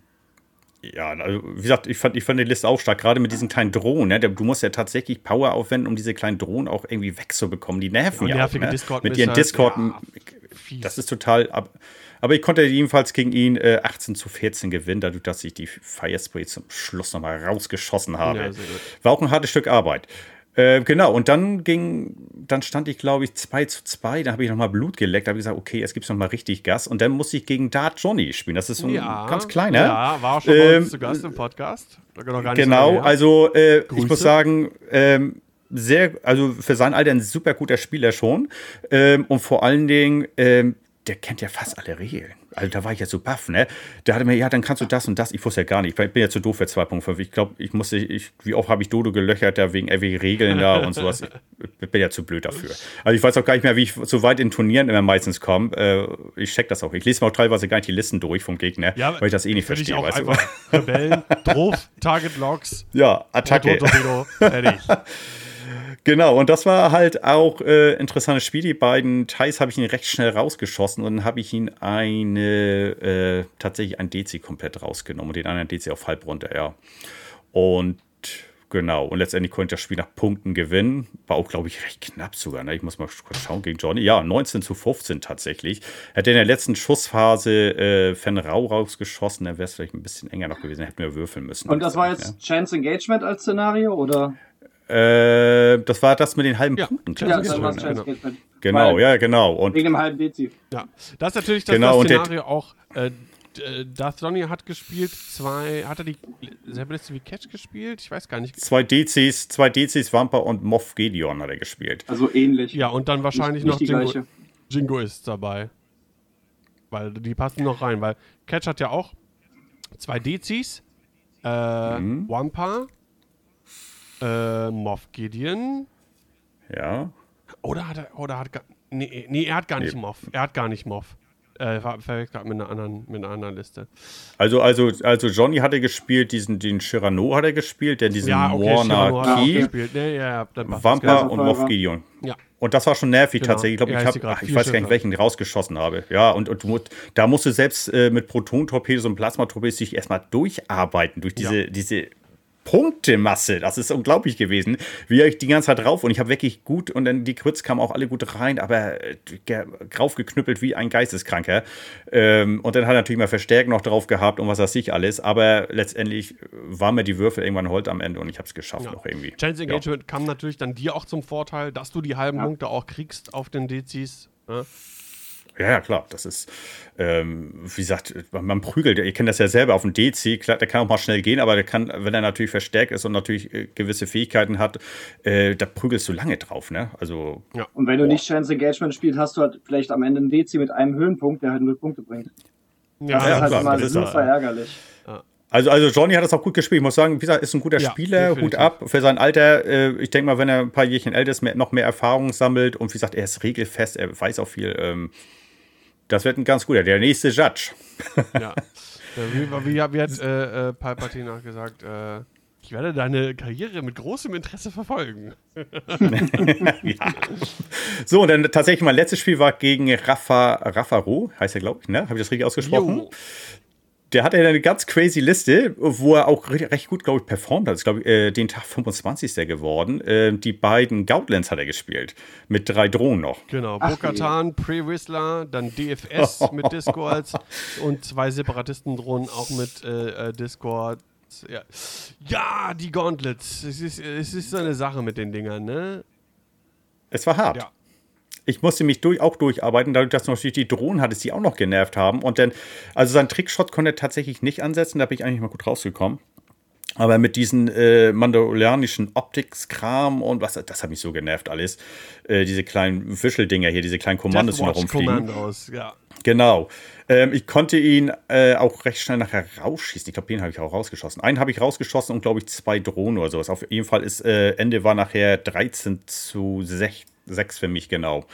Ja, 0.82 1.10
also 1.10 1.42
wie 1.44 1.62
gesagt, 1.62 1.86
ich 1.86 1.96
fand, 1.96 2.16
ich 2.16 2.24
fand 2.24 2.40
die 2.40 2.44
Liste 2.44 2.66
auch 2.66 2.80
stark, 2.80 3.00
gerade 3.00 3.20
mit 3.20 3.30
diesen 3.30 3.48
kleinen 3.48 3.70
Drohnen. 3.70 4.08
Ne? 4.08 4.18
Du 4.18 4.44
musst 4.44 4.64
ja 4.64 4.70
tatsächlich 4.70 5.22
Power 5.22 5.52
aufwenden, 5.52 5.86
um 5.86 5.94
diese 5.94 6.12
kleinen 6.12 6.38
Drohnen 6.38 6.66
auch 6.66 6.84
irgendwie 6.88 7.16
wegzubekommen. 7.16 7.80
Die 7.80 7.90
nerven 7.90 8.26
ja, 8.26 8.36
ja 8.36 8.46
auch. 8.46 8.52
Ne? 8.52 8.68
Discord 8.68 9.04
mit 9.04 9.16
ihren 9.16 9.32
Discord. 9.32 9.76
Ja, 9.76 10.00
das 10.80 10.98
ist 10.98 11.08
total. 11.08 11.48
Ab, 11.50 11.70
aber 12.20 12.34
ich 12.34 12.42
konnte 12.42 12.62
jedenfalls 12.62 13.12
gegen 13.12 13.30
ihn 13.32 13.56
äh, 13.56 13.80
18 13.82 14.16
zu 14.16 14.28
14 14.28 14.70
gewinnen, 14.70 15.00
dadurch, 15.00 15.22
dass 15.22 15.44
ich 15.44 15.54
die 15.54 15.68
Firespray 15.68 16.46
zum 16.46 16.64
Schluss 16.68 17.12
nochmal 17.12 17.44
rausgeschossen 17.44 18.18
habe. 18.18 18.38
Ja, 18.38 18.50
War 19.02 19.12
auch 19.12 19.22
ein 19.22 19.30
hartes 19.30 19.50
Stück 19.50 19.68
Arbeit. 19.68 20.08
Äh, 20.54 20.82
genau, 20.82 21.12
und 21.12 21.28
dann 21.28 21.64
ging, 21.64 22.14
dann 22.34 22.62
stand 22.62 22.86
ich, 22.88 22.98
glaube 22.98 23.24
ich, 23.24 23.34
2 23.34 23.64
zu 23.64 23.84
2. 23.84 24.22
Da 24.22 24.32
habe 24.32 24.44
ich 24.44 24.50
nochmal 24.50 24.68
Blut 24.68 24.96
geleckt. 24.96 25.26
Da 25.26 25.30
habe 25.30 25.38
ich 25.38 25.44
gesagt, 25.44 25.58
okay, 25.58 25.80
jetzt 25.80 25.94
gibt 25.94 26.04
es 26.04 26.10
nochmal 26.10 26.28
richtig 26.28 26.62
Gas. 26.62 26.86
Und 26.86 27.00
dann 27.00 27.12
musste 27.12 27.38
ich 27.38 27.46
gegen 27.46 27.70
Dart 27.70 27.98
Johnny 28.00 28.32
spielen. 28.32 28.56
Das 28.56 28.68
ist 28.68 28.78
so 28.78 28.86
ein 28.86 28.94
ja, 28.94 29.26
ganz 29.28 29.48
kleiner. 29.48 29.80
Ja, 29.80 30.18
war 30.20 30.36
auch 30.36 30.42
schon 30.42 30.54
ähm, 30.54 30.86
zu 30.86 30.98
Gast 30.98 31.24
im 31.24 31.34
Podcast. 31.34 31.98
genau, 32.54 33.00
also 33.00 33.52
äh, 33.54 33.78
ich 33.96 34.06
muss 34.06 34.20
sagen, 34.20 34.72
ähm, 34.90 35.40
sehr, 35.70 36.12
also 36.22 36.52
für 36.52 36.76
sein 36.76 36.92
Alter 36.92 37.12
ein 37.12 37.22
super 37.22 37.54
guter 37.54 37.78
Spieler 37.78 38.12
schon. 38.12 38.50
Ähm, 38.90 39.24
und 39.28 39.38
vor 39.38 39.62
allen 39.62 39.88
Dingen, 39.88 40.28
ähm, 40.36 40.76
der 41.06 41.16
kennt 41.16 41.40
ja 41.40 41.48
fast 41.48 41.78
alle 41.78 41.98
Regeln. 41.98 42.34
Also 42.54 42.70
da 42.70 42.84
war 42.84 42.92
ich 42.92 43.00
ja 43.00 43.06
so 43.06 43.18
baff, 43.18 43.48
ne? 43.48 43.66
Der 44.06 44.14
hatte 44.14 44.24
mir, 44.24 44.34
ja, 44.34 44.48
dann 44.48 44.62
kannst 44.62 44.80
du 44.82 44.86
das 44.86 45.08
und 45.08 45.18
das. 45.18 45.32
Ich 45.32 45.44
wusste 45.44 45.62
ja 45.62 45.64
gar 45.64 45.82
nicht. 45.82 45.98
Ich 45.98 46.12
bin 46.12 46.20
ja 46.22 46.28
zu 46.28 46.40
doof 46.40 46.56
für 46.56 46.64
2.5. 46.64 47.18
Ich 47.18 47.30
glaube, 47.30 47.54
ich 47.58 47.72
musste, 47.72 47.96
ich, 47.96 48.32
wie 48.42 48.54
oft 48.54 48.68
habe 48.68 48.82
ich 48.82 48.88
Dodo 48.88 49.12
gelöchert 49.12 49.58
da 49.58 49.72
wegen 49.72 49.88
irgendwelchen 49.88 50.20
Regeln 50.20 50.58
da 50.58 50.76
und 50.84 50.92
sowas. 50.92 51.22
Ich 51.80 51.90
bin 51.90 52.00
ja 52.00 52.10
zu 52.10 52.24
blöd 52.24 52.44
dafür. 52.44 52.70
Also 53.04 53.16
ich 53.16 53.22
weiß 53.22 53.36
auch 53.36 53.44
gar 53.44 53.54
nicht 53.54 53.62
mehr, 53.62 53.76
wie 53.76 53.82
ich 53.82 53.94
so 53.94 54.22
weit 54.22 54.40
in 54.40 54.50
Turnieren 54.50 54.88
immer 54.88 55.02
meistens 55.02 55.40
komme. 55.40 55.76
Äh, 55.76 56.40
ich 56.40 56.52
check 56.52 56.68
das 56.68 56.82
auch. 56.82 56.92
Ich 56.94 57.04
lese 57.04 57.24
mir 57.24 57.30
auch 57.30 57.34
teilweise 57.34 57.68
gar 57.68 57.78
nicht 57.78 57.88
die 57.88 57.92
Listen 57.92 58.20
durch 58.20 58.42
vom 58.42 58.58
Gegner, 58.58 58.96
ja, 58.96 59.20
weil 59.20 59.26
ich 59.26 59.32
das 59.32 59.46
eh 59.46 59.54
nicht 59.54 59.66
verstehe. 59.66 59.94
Ich 59.94 59.94
auch 59.94 60.04
weißt 60.04 60.18
einfach 60.18 60.42
du? 60.70 60.76
Rebellen, 60.76 61.22
Druff, 61.44 61.88
Target 62.00 62.36
Logs. 62.38 62.86
Ja, 62.92 63.24
Attacke. 63.32 63.78
Fertig. 64.38 64.80
Genau, 66.04 66.36
und 66.36 66.50
das 66.50 66.66
war 66.66 66.90
halt 66.90 67.22
auch 67.22 67.60
äh, 67.60 67.94
interessantes 67.94 68.44
Spiel. 68.44 68.62
Die 68.62 68.74
beiden 68.74 69.28
Thais 69.28 69.60
habe 69.60 69.70
ich 69.70 69.78
ihn 69.78 69.84
recht 69.84 70.06
schnell 70.06 70.30
rausgeschossen 70.30 71.04
und 71.04 71.16
dann 71.16 71.24
habe 71.24 71.38
ich 71.38 71.52
ihn 71.52 71.70
eine, 71.80 72.88
äh, 73.00 73.44
tatsächlich 73.60 74.00
ein 74.00 74.10
DC 74.10 74.42
komplett 74.42 74.82
rausgenommen 74.82 75.30
und 75.30 75.36
den 75.36 75.46
anderen 75.46 75.68
DC 75.68 75.90
auf 75.90 76.08
halb 76.08 76.26
runter, 76.26 76.52
ja. 76.54 76.74
Und 77.52 77.98
genau, 78.68 79.04
und 79.06 79.18
letztendlich 79.18 79.52
konnte 79.52 79.74
ich 79.74 79.78
das 79.78 79.80
Spiel 79.80 79.96
nach 79.96 80.12
Punkten 80.12 80.54
gewinnen. 80.54 81.06
War 81.28 81.36
auch, 81.36 81.46
glaube 81.46 81.68
ich, 81.68 81.84
recht 81.84 82.00
knapp 82.00 82.34
sogar. 82.34 82.64
Ne? 82.64 82.74
Ich 82.74 82.82
muss 82.82 82.98
mal 82.98 83.06
kurz 83.06 83.38
schauen 83.40 83.62
gegen 83.62 83.78
Johnny. 83.78 84.00
Ja, 84.00 84.24
19 84.24 84.60
zu 84.62 84.74
15 84.74 85.20
tatsächlich. 85.20 85.82
Er 86.14 86.18
hat 86.18 86.26
in 86.26 86.34
der 86.34 86.44
letzten 86.44 86.74
Schussphase 86.74 87.76
äh, 87.76 88.14
Fan 88.16 88.38
Rau 88.38 88.66
rausgeschossen, 88.66 89.44
dann 89.44 89.56
wäre 89.56 89.66
es 89.66 89.74
vielleicht 89.74 89.94
ein 89.94 90.02
bisschen 90.02 90.32
enger 90.32 90.48
noch 90.48 90.60
gewesen, 90.60 90.84
hätten 90.84 90.98
wir 90.98 91.14
würfeln 91.14 91.46
müssen. 91.46 91.68
Und 91.70 91.80
das 91.80 91.94
war 91.94 92.10
jetzt 92.10 92.24
ja. 92.24 92.56
Chance 92.56 92.74
Engagement 92.74 93.22
als 93.22 93.42
Szenario, 93.42 93.94
oder? 93.94 94.34
Äh, 94.92 95.82
das 95.84 96.02
war 96.02 96.16
das 96.16 96.36
mit 96.36 96.44
den 96.44 96.58
halben 96.58 96.76
ja. 96.76 96.86
Punkten. 96.86 97.14
Ja, 97.18 97.40
das 97.40 97.62
war 97.62 97.74
genau. 97.74 98.04
genau, 98.60 98.98
ja, 98.98 99.16
genau. 99.16 99.54
Und 99.54 99.74
wegen 99.74 99.86
dem 99.86 99.96
halben 99.96 100.18
Dezi. 100.18 100.50
Ja, 100.70 100.86
das 101.18 101.30
ist 101.30 101.34
natürlich 101.36 101.64
das, 101.64 101.74
genau, 101.74 102.02
das 102.02 102.12
Szenario 102.12 102.42
auch. 102.42 102.74
Äh, 102.94 103.06
äh, 103.58 103.86
Darth 103.86 104.20
Johnny 104.20 104.42
hat 104.42 104.66
gespielt, 104.66 105.10
zwei, 105.10 105.84
hat 105.84 105.98
er 105.98 106.04
die 106.04 106.16
selbe 106.66 106.92
Liste 106.92 107.14
wie 107.14 107.20
Catch 107.20 107.50
gespielt? 107.50 108.02
Ich 108.02 108.10
weiß 108.10 108.28
gar 108.28 108.40
nicht. 108.40 108.60
Zwei 108.60 108.82
DCs, 108.82 109.48
zwei 109.48 109.70
DCs, 109.70 110.12
Wampa 110.12 110.38
und 110.38 110.62
Moff 110.62 110.94
Gideon 110.94 111.40
hat 111.40 111.48
er 111.48 111.56
gespielt. 111.56 112.04
Also 112.08 112.32
ähnlich. 112.34 112.74
Ja, 112.74 112.88
und 112.88 113.08
dann 113.08 113.22
wahrscheinlich 113.22 113.64
nicht, 113.64 113.80
nicht 113.80 113.92
noch 113.92 114.14
Jingo, 114.14 114.26
Jingo 114.68 114.98
ist 114.98 115.26
dabei. 115.26 115.70
Weil 116.90 117.12
die 117.12 117.34
passen 117.34 117.64
noch 117.64 117.80
rein, 117.80 118.02
weil 118.02 118.16
Catch 118.46 118.66
hat 118.66 118.80
ja 118.80 118.90
auch 118.90 119.14
zwei 119.96 120.18
DCs, 120.18 120.82
äh, 121.44 121.98
mhm. 121.98 122.28
Wampa 122.28 122.86
äh, 124.22 124.70
Moff 124.70 125.10
Gideon. 125.12 125.86
Ja. 126.74 127.10
Oder 127.60 127.88
hat 127.88 127.98
er, 127.98 128.18
oder 128.18 128.38
hat 128.38 128.52
gar, 128.52 128.62
nee, 128.90 129.26
nee, 129.28 129.44
er 129.44 129.56
hat 129.56 129.68
gar 129.68 129.80
nicht 129.80 129.94
nee. 129.94 130.00
Moff. 130.00 130.18
Er 130.32 130.42
hat 130.42 130.54
gar 130.54 130.68
nicht 130.68 130.86
Moff. 130.86 131.16
Äh, 131.58 131.80
verwechselt 131.80 132.32
gerade 132.32 132.48
mit 132.48 132.60
einer 132.60 132.70
anderen, 132.70 133.04
mit 133.08 133.22
einer 133.22 133.28
anderen 133.28 133.54
Liste. 133.54 133.86
Also, 134.38 134.62
also, 134.62 134.90
also 135.02 135.28
Johnny 135.28 135.58
hatte 135.58 135.80
gespielt, 135.80 136.32
diesen, 136.32 136.58
den 136.58 136.80
Chirano 136.80 137.36
hat 137.36 137.44
er 137.44 137.52
gespielt, 137.52 138.00
der 138.00 138.08
diesen 138.08 138.30
ja, 138.30 138.52
okay, 138.52 138.64
Warner 138.64 139.36
Key, 139.36 139.66
nee, 139.92 140.16
ja, 140.16 140.48
Wampa 140.54 141.20
und 141.20 141.44
Moff 141.44 141.66
Gideon. 141.66 142.02
Ja. 142.22 142.36
Und 142.58 142.74
das 142.74 142.86
war 142.86 142.94
schon 142.94 143.10
nervig 143.10 143.42
genau. 143.42 143.52
tatsächlich. 143.52 143.80
Ich 143.80 143.86
glaube, 143.86 144.00
ich, 144.00 144.24
hab, 144.24 144.42
ich 144.42 144.54
weiß 144.54 144.72
gar 144.72 144.80
nicht, 144.80 144.88
welchen 144.88 145.12
rausgeschossen 145.12 145.78
habe. 145.78 146.04
Ja, 146.10 146.30
und, 146.30 146.48
und 146.48 146.62
du, 146.62 146.80
da 147.14 147.26
musst 147.26 147.44
du 147.44 147.52
selbst 147.52 147.88
äh, 147.88 148.10
mit 148.10 148.28
Proton-Torpedos 148.28 149.04
und 149.04 149.16
Plasma-Torpedos 149.16 149.76
dich 149.76 149.94
erstmal 149.94 150.22
durcharbeiten, 150.30 151.20
durch 151.22 151.34
diese, 151.34 151.62
ja. 151.64 151.66
diese 151.66 152.06
Punktemasse. 152.64 153.60
Das 153.60 153.78
ist 153.78 153.90
unglaublich 153.90 154.36
gewesen. 154.36 154.76
Wie 155.08 155.22
ich 155.22 155.38
die 155.38 155.46
ganze 155.46 155.66
Zeit 155.66 155.80
drauf 155.80 156.04
und 156.04 156.10
ich 156.10 156.18
habe 156.18 156.28
wirklich 156.28 156.64
gut 156.64 156.90
und 156.90 157.04
dann 157.04 157.24
die 157.24 157.34
Quits 157.34 157.62
kamen 157.62 157.80
auch 157.80 157.90
alle 157.90 158.08
gut 158.08 158.34
rein, 158.34 158.58
aber 158.58 159.02
äh, 159.02 159.16
draufgeknüppelt 159.90 160.62
wie 160.62 160.74
ein 160.74 160.88
Geisteskranker. 160.88 161.64
Ähm, 162.10 162.60
und 162.60 162.76
dann 162.76 162.84
hat 162.84 162.92
er 162.92 162.98
natürlich 162.98 163.18
mal 163.18 163.28
Verstärken 163.28 163.70
noch 163.70 163.80
drauf 163.80 164.06
gehabt 164.06 164.40
und 164.40 164.48
was 164.48 164.58
weiß 164.58 164.74
ich 164.76 164.92
alles. 164.92 165.20
Aber 165.20 165.68
letztendlich 165.70 166.34
war 166.50 166.92
mir 166.92 167.04
die 167.04 167.18
Würfel 167.18 167.44
irgendwann 167.44 167.68
Holt 167.68 167.88
am 167.88 168.00
Ende 168.00 168.20
und 168.20 168.28
ich 168.28 168.38
habe 168.38 168.46
es 168.46 168.54
geschafft 168.54 168.84
ja. 168.84 168.92
noch 168.92 169.04
irgendwie. 169.04 169.32
Chance 169.32 169.62
Engagement 169.62 170.02
ja. 170.02 170.06
kam 170.06 170.24
natürlich 170.24 170.56
dann 170.56 170.74
dir 170.74 170.94
auch 170.94 171.04
zum 171.04 171.22
Vorteil, 171.22 171.72
dass 171.72 171.90
du 171.90 172.00
die 172.00 172.16
halben 172.16 172.38
ja. 172.38 172.44
Punkte 172.44 172.68
auch 172.68 172.86
kriegst 172.86 173.34
auf 173.34 173.50
den 173.50 173.68
Dezis. 173.68 174.28
Ne? 174.48 174.64
Ja, 175.58 175.70
ja, 175.70 175.80
klar. 175.80 176.06
Das 176.08 176.24
ist, 176.24 176.50
ähm, 176.98 177.52
wie 177.64 177.82
gesagt, 177.82 178.14
man 178.32 178.60
prügelt. 178.60 178.98
Ihr 178.98 179.12
kennt 179.12 179.28
das 179.28 179.38
ja 179.38 179.48
selber 179.48 179.74
auf 179.74 179.82
dem 179.82 179.92
DC. 179.92 180.40
Klar, 180.40 180.56
der 180.56 180.66
kann 180.66 180.80
auch 180.80 180.88
mal 180.88 180.98
schnell 180.98 181.20
gehen, 181.20 181.40
aber 181.40 181.54
der 181.54 181.64
kann, 181.64 181.92
wenn 181.94 182.14
er 182.14 182.20
natürlich 182.20 182.50
verstärkt 182.50 182.92
ist 182.92 183.04
und 183.04 183.12
natürlich 183.12 183.52
äh, 183.52 183.68
gewisse 183.74 184.06
Fähigkeiten 184.06 184.58
hat, 184.58 184.78
äh, 185.24 185.54
da 185.54 185.66
prügelst 185.66 186.08
du 186.08 186.12
lange 186.12 186.36
drauf, 186.38 186.70
ne? 186.70 186.90
Also. 186.98 187.42
Ja. 187.54 187.66
Und 187.74 187.86
wenn 187.86 187.98
du 187.98 188.06
nicht 188.06 188.26
Chance 188.26 188.52
Engagement 188.52 188.94
spielst, 188.94 189.18
hast 189.18 189.36
du 189.36 189.42
halt 189.42 189.60
vielleicht 189.64 189.90
am 189.90 190.02
Ende 190.02 190.20
einen 190.20 190.30
DC 190.30 190.54
mit 190.54 190.70
einem 190.70 190.94
Höhenpunkt, 190.94 191.42
der 191.42 191.52
halt 191.52 191.62
null 191.62 191.76
Punkte 191.76 192.02
bringt. 192.02 192.30
Ja, 193.00 193.18
das 193.18 193.26
ja, 193.26 193.34
ist 193.34 193.40
halt 193.40 193.50
klar, 193.50 193.60
immer 193.60 193.76
das 193.76 193.92
super 193.92 194.08
ist, 194.08 194.14
ärgerlich. 194.14 194.78
Also, 195.52 195.68
also 195.70 195.88
Johnny 195.88 196.14
hat 196.14 196.24
das 196.24 196.32
auch 196.32 196.42
gut 196.42 196.54
gespielt. 196.54 196.78
Ich 196.78 196.82
muss 196.82 196.94
sagen, 196.94 197.16
wie 197.16 197.18
gesagt, 197.18 197.42
ist 197.42 197.52
ein 197.52 197.60
guter 197.60 197.78
ja, 197.78 197.90
Spieler, 197.90 198.30
definitiv. 198.30 198.44
Hut 198.44 198.54
ab 198.54 198.84
für 198.86 199.02
sein 199.02 199.18
Alter. 199.18 199.66
Äh, 199.66 200.02
ich 200.02 200.08
denke 200.08 200.24
mal, 200.24 200.38
wenn 200.38 200.48
er 200.48 200.60
ein 200.60 200.70
paar 200.70 200.84
Jährchen 200.84 201.12
älter 201.12 201.30
ist, 201.30 201.42
mehr, 201.42 201.54
noch 201.54 201.72
mehr 201.72 201.84
Erfahrung 201.84 202.32
sammelt 202.32 202.76
und 202.76 202.88
wie 202.88 202.94
gesagt, 202.94 203.14
er 203.14 203.24
ist 203.24 203.42
regelfest, 203.42 203.98
er 203.98 204.18
weiß 204.18 204.38
auch 204.38 204.48
viel. 204.48 204.74
Ähm, 204.78 205.10
das 206.12 206.24
wird 206.24 206.38
ein 206.38 206.44
ganz 206.44 206.66
guter, 206.66 206.82
der 206.82 206.98
nächste 206.98 207.28
Judge. 207.28 207.72
Ja. 208.38 208.54
Wie, 209.16 209.50
wie, 209.50 209.74
wie 209.74 210.00
hat 210.00 210.18
äh, 210.20 210.68
äh, 210.68 210.72
Palpatine 210.72 211.32
auch 211.32 211.42
gesagt, 211.42 211.82
äh, 211.82 212.20
ich 212.62 212.72
werde 212.72 212.92
deine 212.92 213.34
Karriere 213.34 213.82
mit 213.82 213.96
großem 213.96 214.34
Interesse 214.34 214.70
verfolgen. 214.70 215.34
ja. 216.82 217.14
So, 218.06 218.22
und 218.22 218.28
dann 218.28 218.42
tatsächlich 218.44 218.82
mein 218.82 218.94
letztes 218.94 219.18
Spiel 219.18 219.38
war 219.38 219.52
gegen 219.52 219.92
Rafa, 219.92 220.54
Rafa 220.54 220.98
Ro, 220.98 221.32
heißt 221.40 221.56
er, 221.56 221.60
glaube 221.60 221.80
ich, 221.82 221.88
ne? 221.88 222.02
Habe 222.02 222.14
ich 222.14 222.20
das 222.20 222.30
richtig 222.30 222.46
ausgesprochen? 222.46 222.98
Jo 222.98 223.10
der 224.12 224.24
hat 224.24 224.34
ja 224.34 224.40
eine 224.40 224.60
ganz 224.60 224.86
crazy 224.86 225.20
Liste, 225.20 225.74
wo 225.78 226.14
er 226.14 226.28
auch 226.28 226.50
recht 226.50 226.88
gut, 226.88 227.04
glaube 227.04 227.20
ich, 227.20 227.26
performt 227.26 227.68
hat. 227.68 227.72
Das 227.72 227.80
ist, 227.80 227.84
glaube 227.84 228.00
ich, 228.00 228.06
äh, 228.06 228.30
den 228.30 228.48
Tag 228.48 228.64
25. 228.64 229.34
geworden. 229.46 230.00
Äh, 230.02 230.32
die 230.36 230.52
beiden 230.52 231.06
Gautlands 231.06 231.50
hat 231.50 231.58
er 231.58 231.66
gespielt. 231.66 232.14
Mit 232.48 232.68
drei 232.68 232.88
Drohnen 232.88 233.20
noch. 233.20 233.46
Genau. 233.46 233.78
Bokatan, 233.78 234.54
Pre-Whistler, 234.54 235.46
dann 235.46 235.74
DFS 235.74 236.40
mit 236.52 236.70
Discords 236.72 237.32
und 237.82 238.04
zwei 238.04 238.30
Separatistendrohnen 238.30 239.28
auch 239.28 239.50
mit 239.50 239.84
äh, 239.84 240.28
äh, 240.28 240.32
Discord. 240.32 240.98
Ja. 241.48 241.62
ja, 242.28 242.74
die 242.74 242.92
Gauntlets. 242.92 243.64
Es 243.64 243.80
ist, 243.80 243.98
es 243.98 244.34
ist 244.34 244.50
so 244.50 244.58
eine 244.58 244.74
Sache 244.74 245.00
mit 245.00 245.16
den 245.16 245.32
Dingern, 245.32 245.64
ne? 245.64 246.04
Es 247.08 247.26
war 247.26 247.38
hart. 247.38 247.56
Ja 247.56 247.70
ich 248.44 248.62
musste 248.62 248.84
mich 248.84 249.00
durch, 249.00 249.20
auch 249.20 249.36
durcharbeiten, 249.36 249.94
dadurch, 249.94 250.10
dass 250.10 250.26
natürlich 250.26 250.54
die 250.54 250.68
Drohnen 250.68 251.00
hattest, 251.00 251.24
die 251.24 251.32
auch 251.32 251.40
noch 251.40 251.56
genervt 251.56 251.96
haben. 251.96 252.22
Und 252.22 252.38
dann, 252.38 252.52
also 252.94 253.12
sein 253.12 253.28
Trickshot 253.28 253.72
konnte 253.72 253.92
er 253.92 253.96
tatsächlich 253.96 254.42
nicht 254.42 254.62
ansetzen, 254.62 254.98
da 254.98 255.06
bin 255.06 255.18
ich 255.18 255.24
eigentlich 255.24 255.40
mal 255.40 255.48
gut 255.48 255.66
rausgekommen. 255.66 256.18
Aber 256.94 257.16
mit 257.16 257.36
diesen 257.36 257.68
äh, 257.68 258.12
mandalorianischen 258.12 259.12
Optics-Kram 259.14 260.20
und 260.20 260.42
was, 260.42 260.54
das 260.54 260.82
hat 260.82 260.90
mich 260.90 261.00
so 261.00 261.12
genervt 261.12 261.48
alles. 261.48 261.78
Äh, 262.28 262.44
diese 262.44 262.64
kleinen 262.64 263.22
Wischeldinger 263.22 263.70
hier, 263.70 263.80
diese 263.80 263.98
kleinen 263.98 264.18
Kommandos, 264.18 264.56
die 264.56 264.62
noch 264.62 264.76
rumfliegen. 264.76 265.26
Kommandos, 265.26 265.70
ja. 265.72 265.94
Genau. 266.22 266.68
Ähm, 267.08 267.32
ich 267.32 267.46
konnte 267.46 267.78
ihn 267.78 268.12
äh, 268.28 268.56
auch 268.56 268.84
recht 268.84 268.98
schnell 268.98 269.16
nachher 269.16 269.46
rausschießen. 269.62 270.08
Ich 270.08 270.14
glaube, 270.14 270.28
den 270.28 270.42
habe 270.42 270.50
ich 270.50 270.60
auch 270.60 270.72
rausgeschossen. 270.72 271.22
Einen 271.22 271.38
habe 271.38 271.50
ich 271.50 271.60
rausgeschossen 271.60 272.14
und 272.14 272.20
glaube 272.20 272.40
ich 272.40 272.46
zwei 272.46 272.78
Drohnen 272.78 273.18
oder 273.18 273.30
sowas. 273.30 273.48
Auf 273.48 273.64
jeden 273.70 273.86
Fall 273.86 274.02
ist 274.02 274.24
äh, 274.24 274.50
Ende 274.56 274.84
war 274.84 274.94
nachher 274.94 275.38
13 275.38 276.00
zu 276.06 276.60
16 276.62 277.11
sechs 277.26 277.58
für 277.58 277.68
mich, 277.68 277.88
genau. 277.88 278.26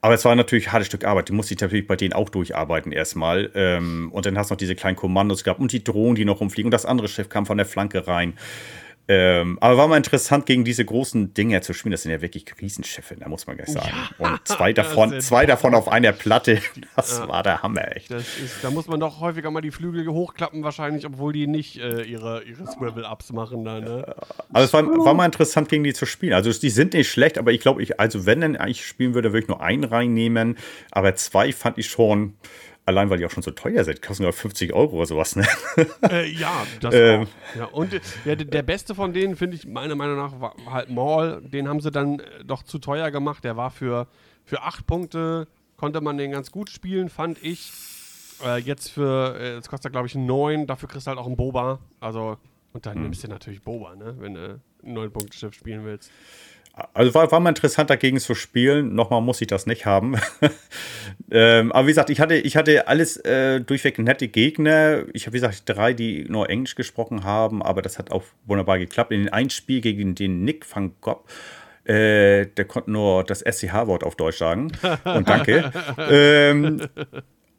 Aber 0.00 0.14
es 0.14 0.24
war 0.24 0.34
natürlich 0.34 0.68
ein 0.68 0.72
hartes 0.72 0.88
Stück 0.88 1.04
Arbeit. 1.04 1.28
Die 1.28 1.32
musste 1.32 1.54
ich 1.54 1.60
natürlich 1.60 1.86
bei 1.86 1.96
denen 1.96 2.12
auch 2.12 2.28
durcharbeiten 2.28 2.92
erstmal. 2.92 3.50
Ähm, 3.54 4.10
und 4.12 4.26
dann 4.26 4.36
hast 4.38 4.50
du 4.50 4.54
noch 4.54 4.58
diese 4.58 4.74
kleinen 4.74 4.96
Kommandos 4.96 5.44
gehabt 5.44 5.60
und 5.60 5.72
die 5.72 5.84
Drohnen, 5.84 6.14
die 6.14 6.24
noch 6.24 6.40
rumfliegen. 6.40 6.68
Und 6.68 6.72
das 6.72 6.86
andere 6.86 7.08
Schiff 7.08 7.28
kam 7.28 7.46
von 7.46 7.56
der 7.56 7.66
Flanke 7.66 8.06
rein. 8.06 8.34
Ähm, 9.14 9.58
aber 9.60 9.76
war 9.76 9.88
mal 9.88 9.98
interessant, 9.98 10.46
gegen 10.46 10.64
diese 10.64 10.86
großen 10.86 11.34
Dinger 11.34 11.60
zu 11.60 11.74
spielen. 11.74 11.90
Das 11.90 12.02
sind 12.02 12.12
ja 12.12 12.22
wirklich 12.22 12.46
Riesenschiffe, 12.58 13.14
da 13.16 13.28
muss 13.28 13.46
man 13.46 13.56
gleich 13.56 13.68
sagen. 13.68 13.90
Ja, 14.18 14.26
und 14.26 14.40
zwei 14.48 14.72
davon, 14.72 15.20
zwei 15.20 15.44
davon 15.44 15.74
auf 15.74 15.88
einer 15.88 16.12
Platte, 16.12 16.60
das 16.96 17.18
ja, 17.18 17.28
war 17.28 17.42
der 17.42 17.62
Hammer, 17.62 17.94
echt. 17.94 18.10
Ist, 18.10 18.30
da 18.62 18.70
muss 18.70 18.86
man 18.86 19.00
doch 19.00 19.20
häufiger 19.20 19.50
mal 19.50 19.60
die 19.60 19.70
Flügel 19.70 20.08
hochklappen, 20.08 20.64
wahrscheinlich, 20.64 21.04
obwohl 21.04 21.34
die 21.34 21.46
nicht 21.46 21.78
äh, 21.78 22.04
ihre, 22.04 22.42
ihre 22.44 22.66
Swivel-Ups 22.66 23.32
machen 23.32 23.64
da, 23.64 23.80
ne? 23.80 24.16
Also 24.50 24.64
es 24.66 24.72
war, 24.72 25.04
war, 25.04 25.12
mal 25.12 25.26
interessant, 25.26 25.68
gegen 25.68 25.84
die 25.84 25.92
zu 25.92 26.06
spielen. 26.06 26.32
Also 26.32 26.50
die 26.50 26.70
sind 26.70 26.94
nicht 26.94 27.10
schlecht, 27.10 27.36
aber 27.36 27.52
ich 27.52 27.60
glaube, 27.60 27.82
ich, 27.82 28.00
also 28.00 28.24
wenn 28.24 28.40
denn 28.40 28.58
ich 28.66 28.86
spielen 28.86 29.12
würde, 29.12 29.32
würde 29.32 29.42
ich 29.42 29.48
nur 29.48 29.60
einen 29.60 29.84
reinnehmen. 29.84 30.56
Aber 30.90 31.14
zwei 31.16 31.52
fand 31.52 31.76
ich 31.76 31.88
schon 31.90 32.34
Allein, 32.84 33.10
weil 33.10 33.18
die 33.18 33.26
auch 33.26 33.30
schon 33.30 33.44
so 33.44 33.52
teuer 33.52 33.84
sind. 33.84 34.02
Kosten 34.02 34.24
nur 34.24 34.32
50 34.32 34.72
Euro 34.72 34.96
oder 34.96 35.06
sowas, 35.06 35.36
ne? 35.36 35.46
Äh, 36.10 36.28
ja, 36.32 36.66
das 36.80 36.94
ähm. 36.94 37.22
auch. 37.22 37.56
Ja, 37.56 37.64
und 37.66 38.00
ja, 38.24 38.34
der 38.34 38.62
beste 38.62 38.94
von 38.94 39.12
denen, 39.12 39.36
finde 39.36 39.56
ich, 39.56 39.66
meiner 39.66 39.94
Meinung 39.94 40.16
nach, 40.16 40.40
war 40.40 40.56
halt 40.68 40.90
Maul. 40.90 41.40
Den 41.42 41.68
haben 41.68 41.80
sie 41.80 41.92
dann 41.92 42.18
äh, 42.18 42.44
doch 42.44 42.64
zu 42.64 42.78
teuer 42.78 43.12
gemacht. 43.12 43.44
Der 43.44 43.56
war 43.56 43.70
für, 43.70 44.08
für 44.44 44.62
acht 44.62 44.86
Punkte, 44.86 45.46
konnte 45.76 46.00
man 46.00 46.18
den 46.18 46.32
ganz 46.32 46.50
gut 46.50 46.70
spielen, 46.70 47.08
fand 47.08 47.42
ich. 47.42 47.72
Äh, 48.44 48.58
jetzt 48.58 48.88
für, 48.88 49.38
äh, 49.38 49.54
jetzt 49.54 49.68
kostet 49.68 49.90
er, 49.90 49.92
glaube 49.92 50.08
ich, 50.08 50.16
neun. 50.16 50.66
Dafür 50.66 50.88
kriegst 50.88 51.06
du 51.06 51.10
halt 51.10 51.20
auch 51.20 51.26
einen 51.26 51.36
Boba. 51.36 51.78
Also, 52.00 52.36
und 52.72 52.84
dann 52.84 52.94
hm. 52.94 53.02
nimmst 53.02 53.22
du 53.22 53.28
natürlich 53.28 53.62
Boba, 53.62 53.94
ne? 53.94 54.16
Wenn 54.18 54.34
du 54.34 54.60
ein 54.84 54.92
neun 54.92 55.12
Punkte 55.12 55.36
Schiff 55.36 55.54
spielen 55.54 55.84
willst. 55.84 56.10
Also 56.94 57.12
war, 57.14 57.30
war 57.30 57.40
mal 57.40 57.50
interessant 57.50 57.90
dagegen 57.90 58.18
zu 58.18 58.34
spielen. 58.34 58.94
Nochmal 58.94 59.20
muss 59.20 59.40
ich 59.42 59.46
das 59.46 59.66
nicht 59.66 59.84
haben. 59.84 60.16
ähm, 61.30 61.70
aber 61.70 61.86
wie 61.86 61.90
gesagt, 61.90 62.08
ich 62.08 62.18
hatte, 62.18 62.34
ich 62.34 62.56
hatte 62.56 62.88
alles 62.88 63.18
äh, 63.18 63.60
durchweg 63.60 63.98
nette 63.98 64.28
Gegner. 64.28 65.04
Ich 65.12 65.26
habe, 65.26 65.34
wie 65.34 65.40
gesagt, 65.40 65.62
drei, 65.66 65.92
die 65.92 66.24
nur 66.28 66.48
Englisch 66.48 66.74
gesprochen 66.74 67.24
haben, 67.24 67.62
aber 67.62 67.82
das 67.82 67.98
hat 67.98 68.10
auch 68.10 68.24
wunderbar 68.46 68.78
geklappt. 68.78 69.12
In 69.12 69.28
einem 69.28 69.50
Spiel 69.50 69.82
gegen 69.82 70.14
den 70.14 70.44
Nick 70.44 70.64
van 70.74 70.94
Gogh 71.00 71.24
äh, 71.84 72.46
der 72.46 72.64
konnte 72.66 72.92
nur 72.92 73.24
das 73.24 73.40
SCH-Wort 73.40 74.04
auf 74.04 74.14
Deutsch 74.14 74.38
sagen. 74.38 74.70
Und 75.04 75.28
danke. 75.28 75.72
ähm, 75.98 76.80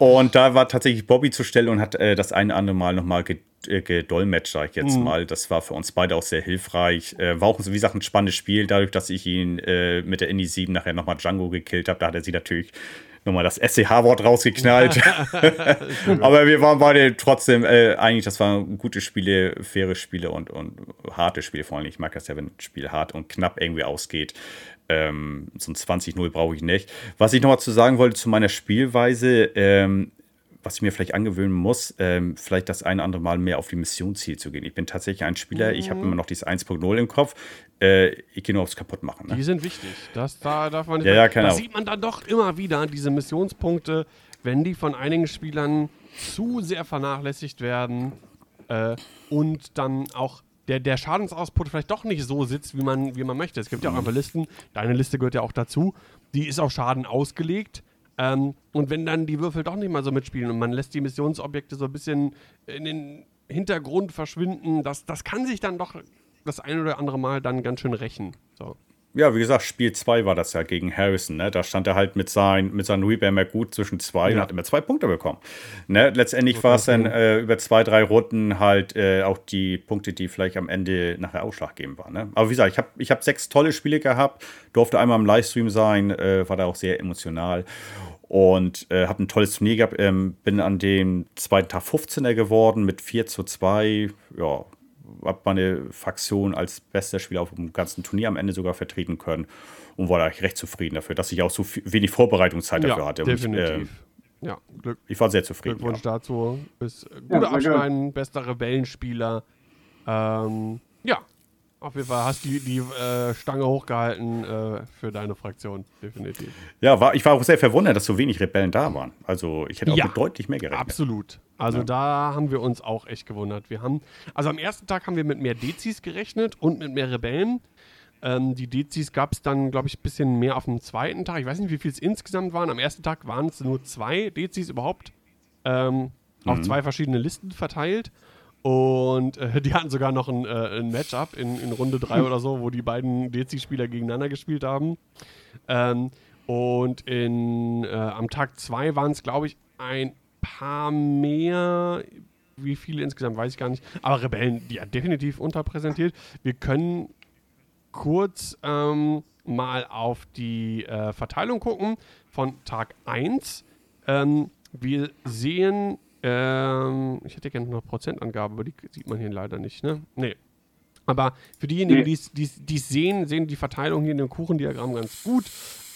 und 0.04 0.36
da 0.36 0.54
war 0.54 0.68
tatsächlich 0.68 1.08
Bobby 1.08 1.30
zur 1.30 1.46
Stelle 1.46 1.72
und 1.72 1.80
hat 1.80 1.96
äh, 1.96 2.16
das 2.16 2.32
eine 2.32 2.56
andere 2.56 2.76
Mal 2.76 2.94
nochmal 2.94 3.24
äh, 3.68 3.82
gedolmetscht, 3.82 4.54
sag 4.54 4.72
ich 4.72 4.76
jetzt 4.76 4.98
mhm. 4.98 5.04
mal. 5.04 5.26
Das 5.26 5.50
war 5.50 5.62
für 5.62 5.74
uns 5.74 5.92
beide 5.92 6.16
auch 6.16 6.24
sehr 6.24 6.42
hilfreich. 6.42 7.16
Äh, 7.20 7.40
war 7.40 7.48
auch, 7.48 7.60
wie 7.66 7.72
gesagt, 7.72 7.96
ein 7.96 8.02
spannendes 8.02 8.36
Spiel, 8.36 8.68
dadurch, 8.68 8.92
dass 8.92 9.10
ich 9.10 9.26
ihn 9.26 9.60
äh, 9.60 10.02
mit 10.02 10.22
der 10.22 10.30
Indie 10.30 10.46
7 10.46 10.74
nachher 10.74 10.94
nochmal 10.94 11.18
Django 11.18 11.50
gekillt 11.50 11.90
habe. 11.90 12.00
Da 12.00 12.08
hat 12.08 12.16
er 12.16 12.24
sie 12.24 12.32
natürlich 12.32 12.72
nochmal 13.26 13.44
das 13.44 13.56
SCH-Wort 13.56 14.24
rausgeknallt. 14.24 15.02
Aber 16.22 16.46
wir 16.48 16.62
waren 16.62 16.80
beide 16.80 17.16
trotzdem 17.16 17.64
äh, 17.64 17.96
eigentlich, 17.96 18.26
das 18.26 18.40
waren 18.40 18.78
gute 18.78 19.02
Spiele, 19.02 19.56
faire 19.62 19.96
Spiele 19.96 20.32
und, 20.32 20.50
und 20.50 20.74
harte 21.12 21.42
Spiele 21.42 21.64
vor 21.64 21.78
allem. 21.78 21.88
Ich 21.88 22.00
mag 22.00 22.12
das 22.14 22.28
ja, 22.28 22.36
wenn 22.36 22.48
ein 22.48 22.56
Spiel 22.60 22.90
hart 22.90 23.14
und 23.14 23.30
knapp 23.30 23.62
irgendwie 23.62 23.84
ausgeht. 23.84 24.34
Ähm, 24.94 25.48
so 25.58 25.72
ein 25.72 25.76
20-0 25.76 26.30
brauche 26.30 26.56
ich 26.56 26.62
nicht. 26.62 26.92
Was 27.18 27.34
ich 27.34 27.42
nochmal 27.42 27.60
zu 27.60 27.72
sagen 27.72 27.98
wollte 27.98 28.16
zu 28.16 28.30
meiner 28.30 28.50
Spielweise, 28.50 29.46
ähm, 29.56 30.12
was 30.64 30.76
ich 30.76 30.82
mir 30.82 30.92
vielleicht 30.92 31.14
angewöhnen 31.14 31.54
muss, 31.54 31.94
ähm, 32.00 32.38
vielleicht 32.38 32.70
das 32.70 32.84
eine 32.84 33.02
oder 33.02 33.06
andere 33.06 33.22
Mal 33.22 33.38
mehr 33.38 33.60
auf 33.60 33.68
die 33.68 33.76
Missionsziel 33.76 34.38
zu 34.38 34.52
gehen. 34.52 34.64
Ich 34.64 34.74
bin 34.74 34.86
tatsächlich 34.86 35.24
ein 35.24 35.36
Spieler, 35.36 35.72
mhm. 35.72 35.80
ich 35.80 35.90
habe 35.90 36.02
immer 36.02 36.16
noch 36.16 36.26
dieses 36.26 36.46
1.0 36.46 36.98
im 36.98 37.08
Kopf. 37.08 37.36
Äh, 37.82 38.12
ich 38.34 38.44
gehe 38.44 38.54
nur 38.54 38.64
aufs 38.64 38.76
Kaputtmachen. 38.76 39.28
Ne? 39.28 39.36
Die 39.36 39.44
sind 39.44 39.64
wichtig. 39.64 39.90
Das, 40.14 40.40
da 40.40 40.70
darf 40.70 40.88
man 40.88 41.00
nicht. 41.00 41.08
Ja, 41.08 41.16
ja, 41.16 41.28
genau. 41.28 41.50
Da 41.50 41.54
sieht 41.54 41.74
man 41.74 41.86
dann 41.86 42.00
doch 42.00 42.26
immer 42.28 42.58
wieder 42.58 42.86
diese 42.88 43.12
Missionspunkte, 43.12 44.06
wenn 44.44 44.64
die 44.64 44.74
von 44.74 44.96
einigen 44.96 45.28
Spielern 45.28 45.90
zu 46.16 46.62
sehr 46.62 46.86
vernachlässigt 46.86 47.62
werden 47.62 48.14
äh, 48.68 48.96
und 49.30 49.78
dann 49.78 50.08
auch 50.14 50.44
der, 50.68 50.80
der 50.80 50.98
Schadensausputt 50.98 51.70
vielleicht 51.70 51.92
doch 51.92 52.04
nicht 52.04 52.24
so 52.24 52.46
sitzt, 52.46 52.78
wie 52.78 52.84
man, 52.84 53.16
wie 53.16 53.24
man 53.24 53.38
möchte. 53.38 53.60
Es 53.60 53.70
gibt 53.70 53.84
ja 53.84 53.90
auch 53.90 53.94
mhm. 53.94 54.00
einfach 54.00 54.14
Listen, 54.14 54.48
deine 54.74 54.94
Liste 54.94 55.20
gehört 55.20 55.36
ja 55.36 55.42
auch 55.42 55.52
dazu, 55.52 55.94
die 56.34 56.48
ist 56.48 56.60
auf 56.60 56.72
Schaden 56.72 57.06
ausgelegt 57.06 57.84
ähm, 58.18 58.54
und 58.72 58.90
wenn 58.90 59.06
dann 59.06 59.26
die 59.26 59.40
Würfel 59.40 59.64
doch 59.64 59.76
nicht 59.76 59.90
mal 59.90 60.04
so 60.04 60.12
mitspielen 60.12 60.52
und 60.52 60.60
man 60.60 60.72
lässt 60.72 60.94
die 60.94 61.02
Missionsobjekte 61.02 61.76
so 61.76 61.86
ein 61.86 61.92
bisschen 61.92 62.36
in 62.68 62.86
den 62.86 63.26
Hintergrund 63.50 64.12
verschwinden, 64.12 64.84
das, 64.84 65.06
das 65.06 65.24
kann 65.24 65.46
sich 65.46 65.60
dann 65.60 65.78
doch 65.78 65.96
das 66.46 66.60
ein 66.60 66.80
oder 66.80 67.00
andere 67.00 67.18
Mal 67.18 67.42
dann 67.42 67.64
ganz 67.64 67.80
schön 67.80 67.94
rächen. 67.94 68.36
So. 68.58 68.78
Ja, 69.16 69.36
wie 69.36 69.40
gesagt, 69.40 69.64
Spiel 69.64 69.92
2 69.92 70.26
war 70.26 70.34
das 70.34 70.54
ja 70.54 70.64
gegen 70.64 70.96
Harrison. 70.96 71.38
Ne? 71.38 71.52
Da 71.52 71.62
stand 71.62 71.86
er 71.86 71.94
halt 71.94 72.16
mit, 72.16 72.30
sein, 72.30 72.72
mit 72.74 72.88
seinem 72.88 73.04
Rebammer 73.04 73.46
gut 73.46 73.76
zwischen 73.76 74.00
zwei 74.00 74.30
ja. 74.30 74.36
und 74.36 74.42
hat 74.42 74.52
immer 74.52 74.64
zwei 74.64 74.82
Punkte 74.82 75.08
bekommen. 75.08 75.38
Ne? 75.88 76.10
Letztendlich 76.10 76.64
war 76.64 76.76
es 76.76 76.86
dann 76.86 77.06
äh, 77.06 77.38
über 77.38 77.60
zwei, 77.60 77.84
drei 77.84 78.04
Runden 78.04 78.60
halt 78.60 78.96
äh, 78.96 79.22
auch 79.22 79.38
die 79.38 79.78
Punkte, 79.78 80.14
die 80.14 80.28
vielleicht 80.28 80.58
am 80.58 80.68
Ende 80.68 81.16
nachher 81.20 81.44
ausschlaggebend 81.44 82.00
waren. 82.00 82.14
Ne? 82.14 82.30
Aber 82.34 82.50
wie 82.50 82.54
gesagt, 82.54 82.72
ich 82.72 82.78
habe 82.80 82.88
ich 82.98 83.12
hab 83.12 83.24
sechs 83.24 83.50
tolle 83.50 83.72
Spiele 83.72 84.00
gehabt, 84.00 84.44
durfte 84.74 85.00
einmal 85.00 85.20
im 85.20 85.28
Livestream 85.28 85.70
sein, 85.70 86.10
äh, 86.10 86.50
war 86.50 86.58
da 86.58 86.66
auch 86.66 86.76
sehr 86.76 87.00
emotional 87.00 87.66
und 88.24 88.88
äh, 88.90 89.06
habe 89.06 89.22
ein 89.22 89.28
tolles 89.28 89.56
Turnier 89.56 89.76
gehabt. 89.76 89.96
Ähm, 90.00 90.38
bin 90.44 90.60
an 90.60 90.80
dem 90.80 91.28
zweiten 91.36 91.70
Tag 91.70 91.84
15er 91.84 92.34
geworden 92.34 92.84
mit 92.84 93.00
4 93.00 93.28
zu 93.28 93.44
2. 93.44 94.10
Ja, 94.36 94.66
habe 95.24 95.42
meine 95.46 95.92
Fraktion 95.92 96.56
als 96.56 96.80
bester 96.80 97.20
Spieler 97.20 97.42
auf 97.42 97.52
dem 97.52 97.74
ganzen 97.74 98.04
Turnier 98.04 98.28
am 98.28 98.38
Ende 98.38 98.54
sogar 98.54 98.74
vertreten 98.74 99.18
können 99.18 99.48
und 99.96 100.10
war 100.10 100.20
da 100.20 100.26
recht 100.26 100.58
zufrieden 100.58 100.96
dafür, 100.96 101.16
dass 101.16 101.32
ich 101.32 101.42
auch 101.42 101.52
so 101.52 101.66
wenig 101.86 102.12
Vorbereitungszeit 102.12 102.84
dafür 102.84 103.06
hatte. 103.06 103.24
Definitiv. 103.24 103.76
Und, 103.76 103.84
äh, 103.84 104.48
ja, 104.48 104.58
Glück, 104.82 105.00
ich 105.08 105.20
war 105.20 105.30
sehr 105.30 105.44
zufrieden. 105.44 105.78
Glückwunsch 105.78 106.04
ja. 106.04 106.12
dazu. 106.12 106.60
Bist 106.80 107.10
guter 107.10 107.42
ja, 107.42 107.52
Abschneiden, 107.52 108.14
bester 108.14 108.46
Rebellenspieler. 108.46 109.44
Ähm, 110.06 110.82
ja, 111.04 111.20
auf 111.84 111.96
jeden 111.96 112.08
Fall 112.08 112.24
hast 112.24 112.46
du 112.46 112.50
die, 112.50 112.60
die 112.60 112.78
äh, 112.78 113.34
Stange 113.34 113.66
hochgehalten 113.66 114.44
äh, 114.44 114.82
für 115.00 115.12
deine 115.12 115.36
Fraktion, 115.36 115.84
definitiv. 116.02 116.54
Ja, 116.82 117.00
war, 117.00 117.14
ich 117.14 117.26
war 117.26 117.34
auch 117.34 117.44
sehr 117.44 117.58
verwundert, 117.58 117.96
dass 117.96 118.06
so 118.06 118.18
wenig 118.18 118.40
Rebellen 118.40 118.72
da 118.72 118.94
waren. 118.94 119.12
Also 119.26 119.68
ich 119.70 119.82
hätte 119.82 119.92
auch 119.92 119.98
ja, 119.98 120.06
mit 120.06 120.18
deutlich 120.18 120.48
mehr 120.48 120.60
gerechnet. 120.60 120.80
Absolut. 120.80 121.40
Also 121.58 121.80
ja. 121.80 121.84
da 121.84 122.34
haben 122.36 122.52
wir 122.52 122.62
uns 122.62 122.82
auch 122.82 123.06
echt 123.06 123.26
gewundert. 123.26 123.70
Wir 123.70 123.82
haben, 123.82 124.02
also 124.34 124.50
am 124.50 124.58
ersten 124.58 124.88
Tag 124.88 125.06
haben 125.08 125.16
wir 125.16 125.26
mit 125.26 125.40
mehr 125.40 125.56
Dezis 125.56 126.02
gerechnet 126.02 126.56
und 126.60 126.80
mit 126.80 126.94
mehr 126.94 127.12
Rebellen. 127.12 127.60
Ähm, 128.22 128.56
die 128.56 128.68
Dezis 128.68 129.12
gab 129.12 129.34
es 129.34 129.42
dann, 129.42 129.70
glaube 129.70 129.90
ich, 129.90 130.00
ein 130.00 130.02
bisschen 130.02 130.40
mehr 130.40 130.56
auf 130.56 130.66
dem 130.66 130.80
zweiten 130.80 131.26
Tag. 131.26 131.42
Ich 131.42 131.46
weiß 131.46 131.60
nicht, 131.60 131.70
wie 131.70 131.78
viel 131.78 131.92
es 131.92 132.00
insgesamt 132.00 132.54
waren. 132.54 132.70
Am 132.70 132.80
ersten 132.80 133.04
Tag 133.04 133.28
waren 133.28 133.48
es 133.48 133.60
nur 133.60 133.84
zwei 133.84 134.30
Dezis 134.30 134.70
überhaupt 134.70 135.12
ähm, 135.66 135.96
mhm. 135.96 136.12
auf 136.46 136.62
zwei 136.62 136.82
verschiedene 136.82 137.18
Listen 137.18 137.52
verteilt. 137.52 138.12
Und 138.64 139.38
äh, 139.38 139.62
die 139.62 139.74
hatten 139.74 139.90
sogar 139.90 140.12
noch 140.12 140.30
ein, 140.30 140.46
äh, 140.46 140.80
ein 140.80 140.90
Matchup 140.90 141.36
in, 141.36 141.60
in 141.60 141.74
Runde 141.74 142.00
3 142.00 142.24
oder 142.24 142.40
so, 142.40 142.62
wo 142.62 142.70
die 142.70 142.82
beiden 142.82 143.32
Dezi-Spieler 143.32 143.88
gegeneinander 143.88 144.30
gespielt 144.30 144.64
haben. 144.64 144.98
Ähm, 145.68 146.12
und 146.48 147.02
in, 147.02 147.84
äh, 147.84 147.90
am 147.90 148.30
Tag 148.30 148.60
2 148.60 148.96
waren 148.96 149.12
es, 149.12 149.22
glaube 149.22 149.48
ich, 149.48 149.58
ein 149.78 150.14
paar 150.42 150.92
mehr. 150.92 152.04
Wie 152.56 152.76
viele 152.76 153.04
insgesamt, 153.04 153.36
weiß 153.36 153.52
ich 153.52 153.58
gar 153.58 153.70
nicht. 153.70 153.84
Aber 154.02 154.22
Rebellen, 154.24 154.62
ja, 154.70 154.86
definitiv 154.86 155.40
unterpräsentiert. 155.40 156.14
Wir 156.42 156.54
können 156.54 157.10
kurz 157.92 158.58
ähm, 158.64 159.24
mal 159.44 159.86
auf 159.88 160.26
die 160.38 160.86
äh, 160.86 161.12
Verteilung 161.12 161.60
gucken 161.60 161.98
von 162.30 162.64
Tag 162.64 162.96
1. 163.06 163.66
Ähm, 164.08 164.52
wir 164.72 165.12
sehen 165.26 165.98
ähm, 166.24 167.20
ich 167.26 167.36
hätte 167.36 167.52
gerne 167.52 167.68
noch 167.68 167.86
Prozentangabe, 167.86 168.54
aber 168.54 168.64
die 168.64 168.74
sieht 168.92 169.08
man 169.08 169.20
hier 169.20 169.30
leider 169.30 169.60
nicht, 169.60 169.84
ne? 169.84 170.02
Nee. 170.16 170.36
Aber 171.06 171.34
für 171.60 171.68
diejenigen, 171.68 172.00
nee. 172.00 172.18
die 172.34 172.76
es 172.76 172.90
sehen, 172.90 173.28
sehen 173.28 173.48
die 173.48 173.58
Verteilung 173.58 174.04
hier 174.04 174.14
in 174.14 174.18
dem 174.18 174.30
Kuchendiagramm 174.30 174.94
ganz 174.94 175.24
gut. 175.24 175.44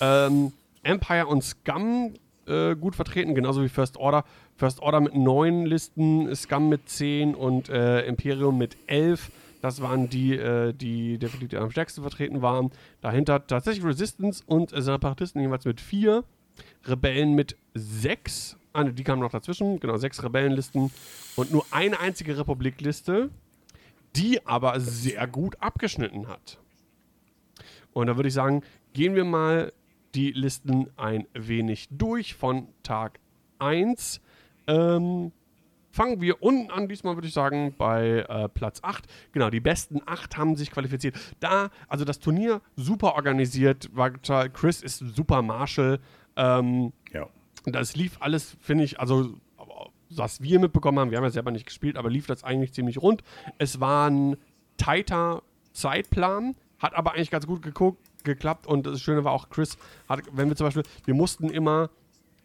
Ähm, 0.01 0.51
Empire 0.83 1.27
und 1.27 1.43
Scum 1.43 2.13
äh, 2.45 2.75
gut 2.75 2.95
vertreten, 2.95 3.35
genauso 3.35 3.63
wie 3.63 3.69
First 3.69 3.97
Order. 3.97 4.25
First 4.57 4.81
Order 4.81 4.99
mit 4.99 5.15
neun 5.15 5.65
Listen, 5.65 6.35
Scum 6.35 6.67
mit 6.67 6.89
zehn 6.89 7.35
und 7.35 7.69
äh, 7.69 8.05
Imperium 8.05 8.57
mit 8.57 8.75
elf. 8.87 9.31
Das 9.61 9.81
waren 9.81 10.09
die, 10.09 10.35
äh, 10.35 10.73
die 10.73 11.17
definitiv 11.17 11.59
am 11.59 11.71
stärksten 11.71 12.01
vertreten 12.01 12.41
waren. 12.41 12.71
Dahinter 13.01 13.47
tatsächlich 13.47 13.85
Resistance 13.85 14.43
und 14.45 14.71
Separatisten 14.71 15.41
jeweils 15.41 15.65
mit 15.65 15.79
vier. 15.79 16.23
Rebellen 16.85 17.33
mit 17.33 17.55
sechs 17.73 18.57
Ah, 18.77 18.83
die 18.83 19.03
kamen 19.03 19.23
noch 19.23 19.31
dazwischen, 19.31 19.79
genau, 19.79 19.97
sechs 19.97 20.23
Rebellenlisten 20.23 20.91
und 21.35 21.51
nur 21.51 21.65
eine 21.71 21.99
einzige 21.99 22.37
Republikliste, 22.37 23.31
die 24.15 24.45
aber 24.45 24.79
sehr 24.79 25.25
gut 25.25 25.59
abgeschnitten 25.59 26.27
hat. 26.27 26.59
Und 27.91 28.05
da 28.05 28.15
würde 28.17 28.27
ich 28.27 28.35
sagen, 28.35 28.61
gehen 28.93 29.15
wir 29.15 29.25
mal 29.25 29.73
die 30.13 30.31
Listen 30.31 30.91
ein 30.95 31.25
wenig 31.33 31.87
durch 31.89 32.35
von 32.35 32.67
Tag 32.83 33.19
1. 33.57 34.21
Ähm, 34.67 35.31
fangen 35.89 36.21
wir 36.21 36.43
unten 36.43 36.69
an, 36.69 36.87
diesmal 36.87 37.15
würde 37.15 37.29
ich 37.29 37.33
sagen, 37.33 37.73
bei 37.79 38.27
äh, 38.29 38.47
Platz 38.47 38.81
8. 38.83 39.05
Genau, 39.31 39.49
die 39.49 39.59
besten 39.59 40.01
8 40.05 40.37
haben 40.37 40.55
sich 40.55 40.69
qualifiziert. 40.69 41.15
Da, 41.39 41.71
also 41.87 42.05
das 42.05 42.19
Turnier 42.19 42.61
super 42.75 43.15
organisiert, 43.15 43.89
war 43.95 44.11
Chris 44.11 44.83
ist 44.83 44.99
super 44.99 45.41
Marshall. 45.41 45.99
Ähm. 46.35 46.93
Das 47.65 47.95
lief 47.95 48.17
alles, 48.19 48.57
finde 48.61 48.83
ich, 48.83 48.99
also 48.99 49.33
was 50.09 50.41
wir 50.41 50.59
mitbekommen 50.59 50.99
haben, 50.99 51.11
wir 51.11 51.17
haben 51.17 51.25
ja 51.25 51.31
selber 51.31 51.51
nicht 51.51 51.65
gespielt, 51.65 51.97
aber 51.97 52.09
lief 52.09 52.27
das 52.27 52.43
eigentlich 52.43 52.73
ziemlich 52.73 53.01
rund. 53.01 53.23
Es 53.57 53.79
war 53.79 54.09
ein 54.09 54.37
tighter 54.77 55.43
Zeitplan, 55.73 56.55
hat 56.79 56.95
aber 56.95 57.13
eigentlich 57.13 57.31
ganz 57.31 57.45
gut 57.45 57.61
geguckt, 57.61 57.99
geklappt 58.23 58.67
und 58.67 58.85
das 58.85 59.01
Schöne 59.01 59.23
war 59.23 59.31
auch, 59.31 59.49
Chris 59.49 59.77
hat, 60.07 60.21
wenn 60.31 60.49
wir 60.49 60.55
zum 60.55 60.67
Beispiel, 60.67 60.83
wir 61.05 61.13
mussten 61.13 61.49
immer 61.49 61.89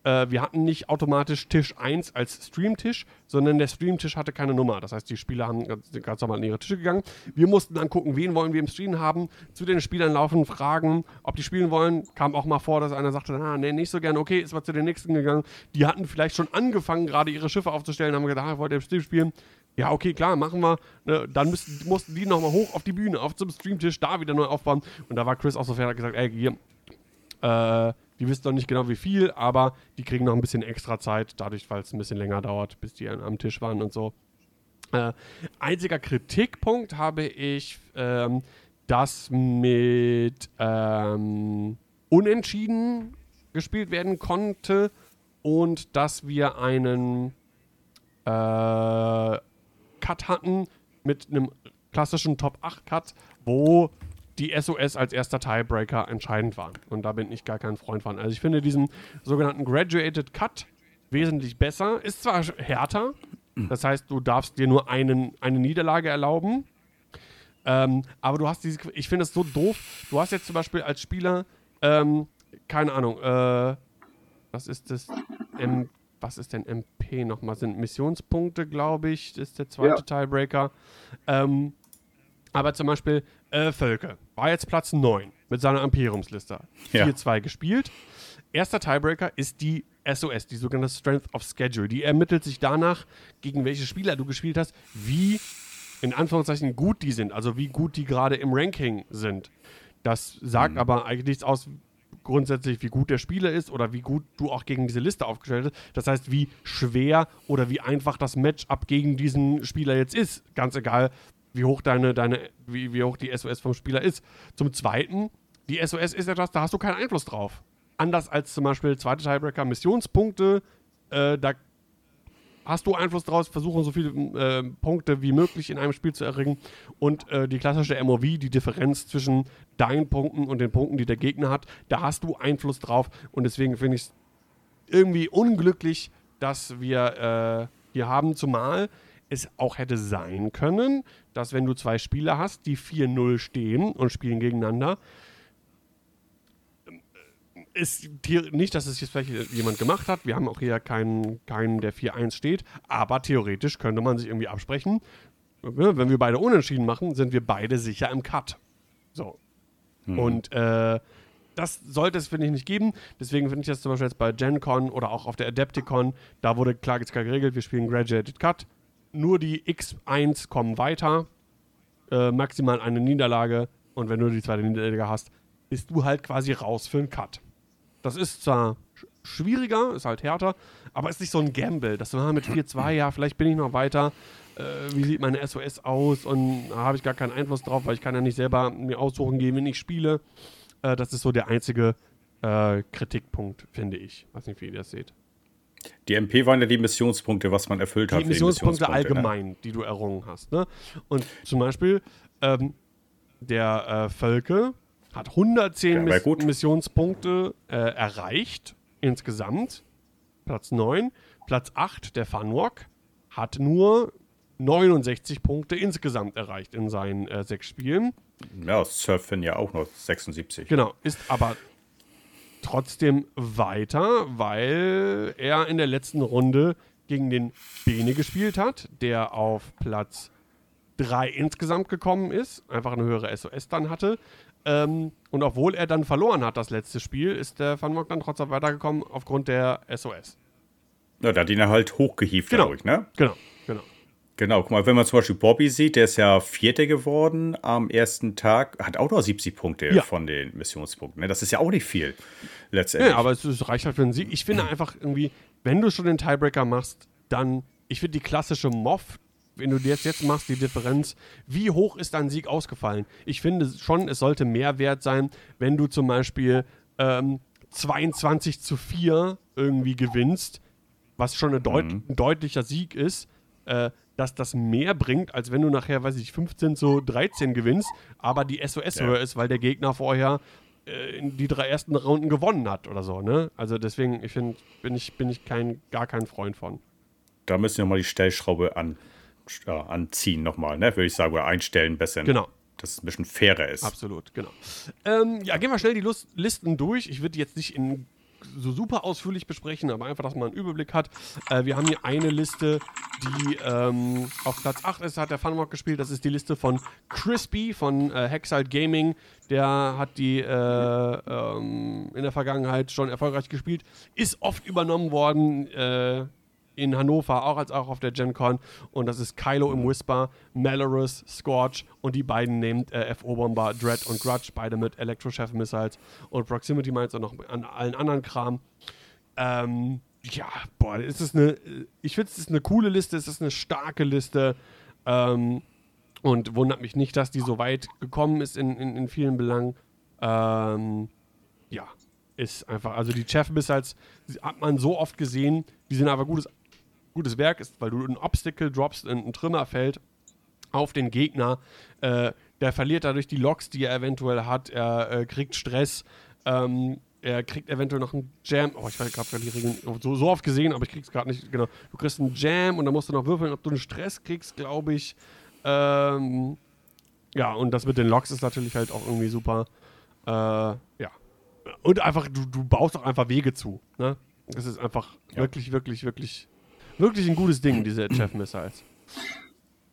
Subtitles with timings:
[0.04, 4.80] äh, wir hatten nicht automatisch Tisch 1 als Streamtisch, sondern der Streamtisch hatte keine Nummer.
[4.80, 7.02] Das heißt, die Spieler haben ganz, ganz normal in ihre Tische gegangen.
[7.34, 11.04] Wir mussten dann gucken, wen wollen wir im Stream haben, zu den Spielern laufen, fragen,
[11.22, 12.04] ob die spielen wollen.
[12.14, 14.62] Kam auch mal vor, dass einer sagte, ah, nee, nicht so gern, okay, ist mal
[14.62, 15.44] zu den nächsten gegangen.
[15.74, 18.82] Die hatten vielleicht schon angefangen, gerade ihre Schiffe aufzustellen, haben gedacht, ah, wollt ihr im
[18.82, 19.32] Stream spielen?
[19.76, 20.76] Ja, okay, klar, machen wir.
[21.04, 24.34] Ne, dann müssten, mussten die nochmal hoch auf die Bühne, auf zum Streamtisch, da wieder
[24.34, 24.82] neu aufbauen.
[25.08, 26.56] Und da war Chris auch so fair, hat gesagt, ey, hier,
[27.40, 27.92] äh,
[28.22, 31.40] die wissen noch nicht genau wie viel, aber die kriegen noch ein bisschen extra Zeit,
[31.40, 34.12] dadurch, weil es ein bisschen länger dauert, bis die am Tisch waren und so.
[34.92, 35.12] Äh,
[35.58, 38.42] einziger Kritikpunkt habe ich, ähm,
[38.86, 41.78] dass mit ähm,
[42.10, 43.16] Unentschieden
[43.52, 44.92] gespielt werden konnte
[45.42, 47.34] und dass wir einen
[48.24, 49.38] äh,
[49.98, 50.68] Cut hatten
[51.02, 51.50] mit einem
[51.90, 53.90] klassischen Top 8 Cut, wo
[54.38, 56.72] die SOS als erster Tiebreaker entscheidend waren.
[56.88, 58.18] Und da bin ich gar kein Freund von.
[58.18, 58.88] Also ich finde diesen
[59.22, 60.66] sogenannten Graduated Cut
[61.10, 62.02] wesentlich besser.
[62.02, 63.12] Ist zwar härter,
[63.56, 66.64] das heißt, du darfst dir nur einen, eine Niederlage erlauben.
[67.64, 70.06] Ähm, aber du hast diese, ich finde es so doof.
[70.10, 71.44] Du hast jetzt zum Beispiel als Spieler,
[71.80, 72.26] ähm,
[72.66, 73.76] keine Ahnung, äh,
[74.50, 75.08] was ist das?
[75.58, 75.88] M,
[76.20, 77.56] was ist denn MP nochmal?
[77.56, 80.24] Sind Missionspunkte, glaube ich, ist der zweite ja.
[80.24, 80.70] Tiebreaker.
[81.26, 81.74] Ähm,
[82.52, 83.22] aber zum Beispiel
[83.52, 86.60] äh, Völke war jetzt Platz 9 mit seiner Imperiumsliste.
[86.92, 87.38] 4-2 ja.
[87.38, 87.90] gespielt.
[88.52, 91.88] Erster Tiebreaker ist die SOS, die sogenannte Strength of Schedule.
[91.88, 93.06] Die ermittelt sich danach,
[93.40, 95.40] gegen welche Spieler du gespielt hast, wie
[96.00, 99.50] in Anführungszeichen gut die sind, also wie gut die gerade im Ranking sind.
[100.02, 100.80] Das sagt mhm.
[100.80, 101.68] aber eigentlich nichts aus,
[102.24, 105.64] grundsätzlich, wie gut der Spieler ist oder wie gut du auch gegen diese Liste aufgestellt
[105.64, 105.76] bist.
[105.94, 110.42] Das heißt, wie schwer oder wie einfach das Matchup gegen diesen Spieler jetzt ist.
[110.54, 111.10] Ganz egal,
[111.52, 114.24] wie hoch deine, deine, wie, wie hoch die SOS vom Spieler ist.
[114.54, 115.30] Zum Zweiten,
[115.68, 117.62] die SOS ist etwas, da hast du keinen Einfluss drauf.
[117.96, 120.62] Anders als zum Beispiel zweite Tiebreaker, Missionspunkte,
[121.10, 121.52] äh, da
[122.64, 126.24] hast du Einfluss drauf, versuchen so viele äh, Punkte wie möglich in einem Spiel zu
[126.24, 126.58] erringen.
[126.98, 129.44] Und äh, die klassische MOV, die Differenz zwischen
[129.76, 133.10] deinen Punkten und den Punkten, die der Gegner hat, da hast du Einfluss drauf.
[133.30, 134.14] Und deswegen finde ich es
[134.86, 138.88] irgendwie unglücklich, dass wir äh, hier haben, zumal
[139.32, 144.10] es auch hätte sein können, dass wenn du zwei Spieler hast, die 4-0 stehen und
[144.10, 144.98] spielen gegeneinander,
[147.74, 148.10] ist
[148.52, 150.26] nicht, dass es jetzt vielleicht jemand gemacht hat.
[150.26, 154.48] Wir haben auch hier keinen, keinen der 4-1 steht, aber theoretisch könnte man sich irgendwie
[154.48, 155.00] absprechen.
[155.62, 158.58] ne, wenn wir beide unentschieden machen, sind wir beide sicher im Cut.
[159.14, 159.38] So.
[160.06, 161.00] Und äh,
[161.54, 162.92] das sollte es, finde ich, nicht geben.
[163.20, 166.56] Deswegen finde ich das zum Beispiel jetzt bei GenCon oder auch auf der Adepticon, da
[166.56, 168.66] wurde klar, jetzt klar geregelt, wir spielen Graduated Cut.
[169.12, 171.26] Nur die X1 kommen weiter,
[172.10, 173.68] äh, maximal eine Niederlage.
[173.94, 175.30] Und wenn du die zweite Niederlage hast,
[175.68, 177.40] bist du halt quasi raus für einen Cut.
[178.00, 180.54] Das ist zwar sch- schwieriger, ist halt härter,
[180.92, 183.56] aber ist nicht so ein Gamble, dass du ah, mit 4-2, ja, vielleicht bin ich
[183.56, 184.12] noch weiter.
[184.56, 184.62] Äh,
[184.94, 186.24] wie sieht meine SOS aus?
[186.24, 188.98] Und da habe ich gar keinen Einfluss drauf, weil ich kann ja nicht selber mir
[188.98, 190.20] aussuchen gehen, wenn ich spiele.
[190.82, 191.94] Äh, das ist so der einzige
[192.42, 194.26] äh, Kritikpunkt, finde ich.
[194.32, 195.12] Weiß nicht, wie ihr das seht.
[196.08, 198.20] Die MP waren ja die Missionspunkte, was man erfüllt hat.
[198.22, 198.88] Die Missionspunkte Ne?
[198.90, 200.52] allgemein, die du errungen hast.
[200.52, 200.66] Ne?
[201.08, 202.02] Und zum Beispiel
[202.40, 202.74] ähm,
[203.40, 204.74] der äh, Völke
[205.12, 206.44] hat 110 Ja, Miss.
[206.44, 209.82] Missionspunkte äh, erreicht insgesamt.
[210.44, 211.12] Platz 9.
[211.46, 212.86] Platz 8, der Funwalk,
[213.30, 214.12] hat nur
[214.58, 218.12] 69 Punkte insgesamt erreicht in seinen äh, sechs Spielen.
[218.64, 220.68] Ja, Surfin ja auch noch 76.
[220.68, 221.56] Genau, ist aber
[222.62, 226.76] trotzdem weiter, weil er in der letzten Runde
[227.08, 227.52] gegen den
[227.84, 230.30] Bene gespielt hat, der auf Platz
[230.98, 234.18] 3 insgesamt gekommen ist, einfach eine höhere SOS dann hatte.
[234.64, 238.20] Ähm, und obwohl er dann verloren hat, das letzte Spiel, ist der Van Mock dann
[238.20, 240.38] trotzdem weitergekommen aufgrund der SOS.
[241.20, 242.64] Ja, da hat ihn er halt hochgehievt Genau.
[242.64, 243.06] dadurch, ne?
[243.16, 243.34] Genau,
[244.42, 244.62] genau.
[244.62, 248.34] Guck mal, wenn man zum Beispiel Bobby sieht, der ist ja Vierter geworden am ersten
[248.34, 250.02] Tag, hat auch noch 70 Punkte Ja.
[250.02, 251.20] von den Missionspunkten.
[251.20, 251.28] Ne?
[251.28, 252.14] Das ist ja auch nicht viel,
[252.72, 253.12] letztendlich.
[253.12, 254.28] Ja, aber es, reicht halt für einen Sieg.
[254.32, 255.30] Ich finde einfach irgendwie,
[255.62, 259.20] wenn du schon den Tiebreaker machst, dann, ich finde die klassische Moff,
[259.54, 261.14] wenn du jetzt, jetzt machst, die Differenz,
[261.46, 263.06] wie hoch ist dein Sieg ausgefallen?
[263.26, 266.64] Ich finde schon, es sollte mehr wert sein, wenn du zum Beispiel
[266.98, 267.38] ähm,
[267.70, 270.60] 22 zu 4 irgendwie gewinnst,
[271.16, 273.28] was schon ein, deut ein deutlicher Sieg ist,
[273.66, 277.90] äh, dass das mehr bringt, als wenn du nachher, weiß ich, 15 zu 13 gewinnst,
[278.18, 279.06] aber die SOS Ja.
[279.06, 280.40] höher ist, weil der Gegner vorher
[280.86, 283.50] äh, in die drei ersten Runden gewonnen hat oder so, ne?
[283.56, 286.80] Also deswegen, ich finde, bin ich, bin ich kein, gar kein Freund von.
[287.46, 288.96] Da müssen wir mal die Stellschraube an,
[289.66, 290.94] äh, anziehen nochmal, ne?
[290.96, 292.24] Würde ich sagen, oder einstellen besser.
[292.24, 292.48] Genau.
[292.78, 293.84] Dass es ein bisschen fairer ist.
[293.84, 294.50] Absolut, genau.
[295.04, 297.06] Ähm, ja, gehen wir schnell die Lust Listen durch.
[297.06, 298.06] Ich würde jetzt nicht in
[298.58, 301.10] so super ausführlich besprechen, aber einfach, dass man einen Überblick hat.
[301.50, 302.78] Äh, wir haben hier eine Liste,
[303.22, 306.00] die ähm, auf Platz 8 ist, hat der Funwalk gespielt.
[306.00, 309.14] Das ist die Liste von Crispy von äh, Hexalt Gaming.
[309.50, 313.82] Der hat die äh, ähm, in der Vergangenheit schon erfolgreich gespielt.
[314.14, 316.26] Ist oft übernommen worden äh,
[316.74, 318.58] in Hannover, auch als auch auf der Gen Con.
[318.90, 324.06] Und das ist Kylo im Whisper, Malorus, Scorch und die beiden named äh, FO-Bomber, Dread
[324.06, 325.98] und Grudge, beide mit Electro-Chef Missiles
[326.30, 328.60] und Proximity Mines und noch an allen anderen Kram.
[329.36, 331.56] Ähm, ja, boah, es ist eine,
[332.00, 334.56] ich finde, es ist eine coole Liste, es ist eine starke Liste.
[335.04, 335.62] Ähm,
[336.22, 339.74] und wundert mich nicht, dass die so weit gekommen ist in, in, in vielen Belangen.
[340.20, 341.08] Ähm,
[341.68, 341.88] ja,
[342.36, 343.96] ist einfach, also die Chef Missiles
[344.40, 346.48] hat man so oft gesehen, die sind aber gutes,
[347.14, 350.00] gutes Werk, ist, weil du ein Obstacle droppst, ein, Trümmerfeld
[350.70, 351.58] auf den Gegner.
[352.00, 354.70] Äh, der verliert dadurch die Loks, die er eventuell hat.
[354.70, 356.04] Er äh, kriegt Stress.
[356.44, 358.72] Ähm, er kriegt eventuell noch einen Jam.
[358.74, 361.52] Oh, ich weiß gerade die Regeln so, so oft gesehen, aber ich krieg's gerade nicht.
[361.52, 361.66] Genau.
[361.90, 364.56] Du kriegst einen Jam und dann musst du noch würfeln, ob du einen Stress kriegst,
[364.56, 365.14] glaube ich.
[365.64, 366.56] Ähm,
[367.34, 369.66] ja, und das mit den Loks ist natürlich halt auch irgendwie super.
[370.26, 371.10] Äh, ja.
[371.82, 373.80] Und einfach, du, du baust auch einfach Wege zu.
[373.98, 374.16] Ne?
[374.48, 376.48] Das ist einfach wirklich, wirklich, wirklich,
[377.02, 378.82] wirklich ein gutes Ding, diese Chef Missiles.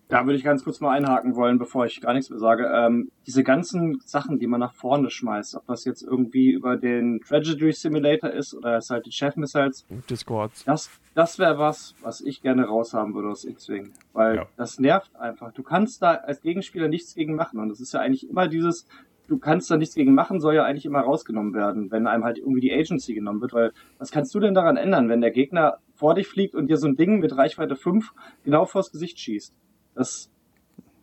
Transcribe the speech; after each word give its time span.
Da 0.07 0.25
würde 0.25 0.37
ich 0.39 0.43
ganz 0.43 0.63
kurz 0.63 0.79
mal 0.79 0.89
einhaken 0.97 1.35
wollen, 1.35 1.59
bevor 1.59 1.85
ich 1.85 2.01
gar 2.01 2.13
nichts 2.13 2.31
mehr 2.31 2.39
sage. 2.39 2.65
Ähm, 2.73 3.11
diese 3.27 3.43
ganzen 3.43 3.99
Sachen, 4.05 4.39
die 4.39 4.47
man 4.47 4.59
nach 4.59 4.73
vorne 4.73 5.11
schmeißt, 5.11 5.55
ob 5.55 5.67
das 5.67 5.85
jetzt 5.85 6.01
irgendwie 6.01 6.49
über 6.51 6.77
den 6.77 7.19
Tragedy 7.21 7.71
Simulator 7.73 8.31
ist 8.31 8.55
oder 8.55 8.77
es 8.77 8.89
halt 8.89 9.05
die 9.05 9.11
Chef 9.11 9.35
Missiles, 9.35 9.85
Discords. 10.09 10.63
das, 10.65 10.89
das 11.13 11.37
wäre 11.37 11.59
was, 11.59 11.93
was 12.01 12.21
ich 12.21 12.41
gerne 12.41 12.65
raushaben 12.65 13.13
würde 13.13 13.29
aus 13.29 13.45
X-Wing. 13.45 13.91
Weil 14.13 14.37
Ja. 14.37 14.45
das 14.57 14.79
nervt 14.79 15.15
einfach. 15.15 15.51
Du 15.53 15.61
kannst 15.61 16.01
da 16.01 16.13
als 16.15 16.41
Gegenspieler 16.41 16.87
nichts 16.87 17.13
gegen 17.13 17.35
machen. 17.35 17.59
Und 17.59 17.69
das 17.69 17.79
ist 17.79 17.93
ja 17.93 17.99
eigentlich 17.99 18.27
immer 18.27 18.47
dieses, 18.47 18.87
du 19.27 19.37
kannst 19.37 19.69
da 19.69 19.77
nichts 19.77 19.93
gegen 19.93 20.15
machen, 20.15 20.39
soll 20.39 20.55
ja 20.55 20.63
eigentlich 20.63 20.87
immer 20.87 21.01
rausgenommen 21.01 21.53
werden, 21.53 21.91
wenn 21.91 22.07
einem 22.07 22.23
halt 22.23 22.39
irgendwie 22.39 22.61
die 22.61 22.73
Agency 22.73 23.13
genommen 23.13 23.41
wird. 23.41 23.53
Weil 23.53 23.73
was 23.99 24.09
kannst 24.09 24.33
du 24.33 24.39
denn 24.39 24.55
daran 24.55 24.75
ändern, 24.75 25.07
wenn 25.07 25.21
der 25.21 25.29
Gegner 25.29 25.77
vor 25.99 26.15
dich 26.15 26.27
fliegt 26.27 26.55
und 26.55 26.67
dir 26.67 26.77
so 26.77 26.87
ein 26.87 26.95
Ding 26.95 27.19
mit 27.19 27.35
Reichweite 27.35 27.75
5 27.75 28.13
genau 28.43 28.65
vors 28.65 28.91
Gesicht 28.91 29.19
schießt? 29.19 29.53
Das, 29.95 30.31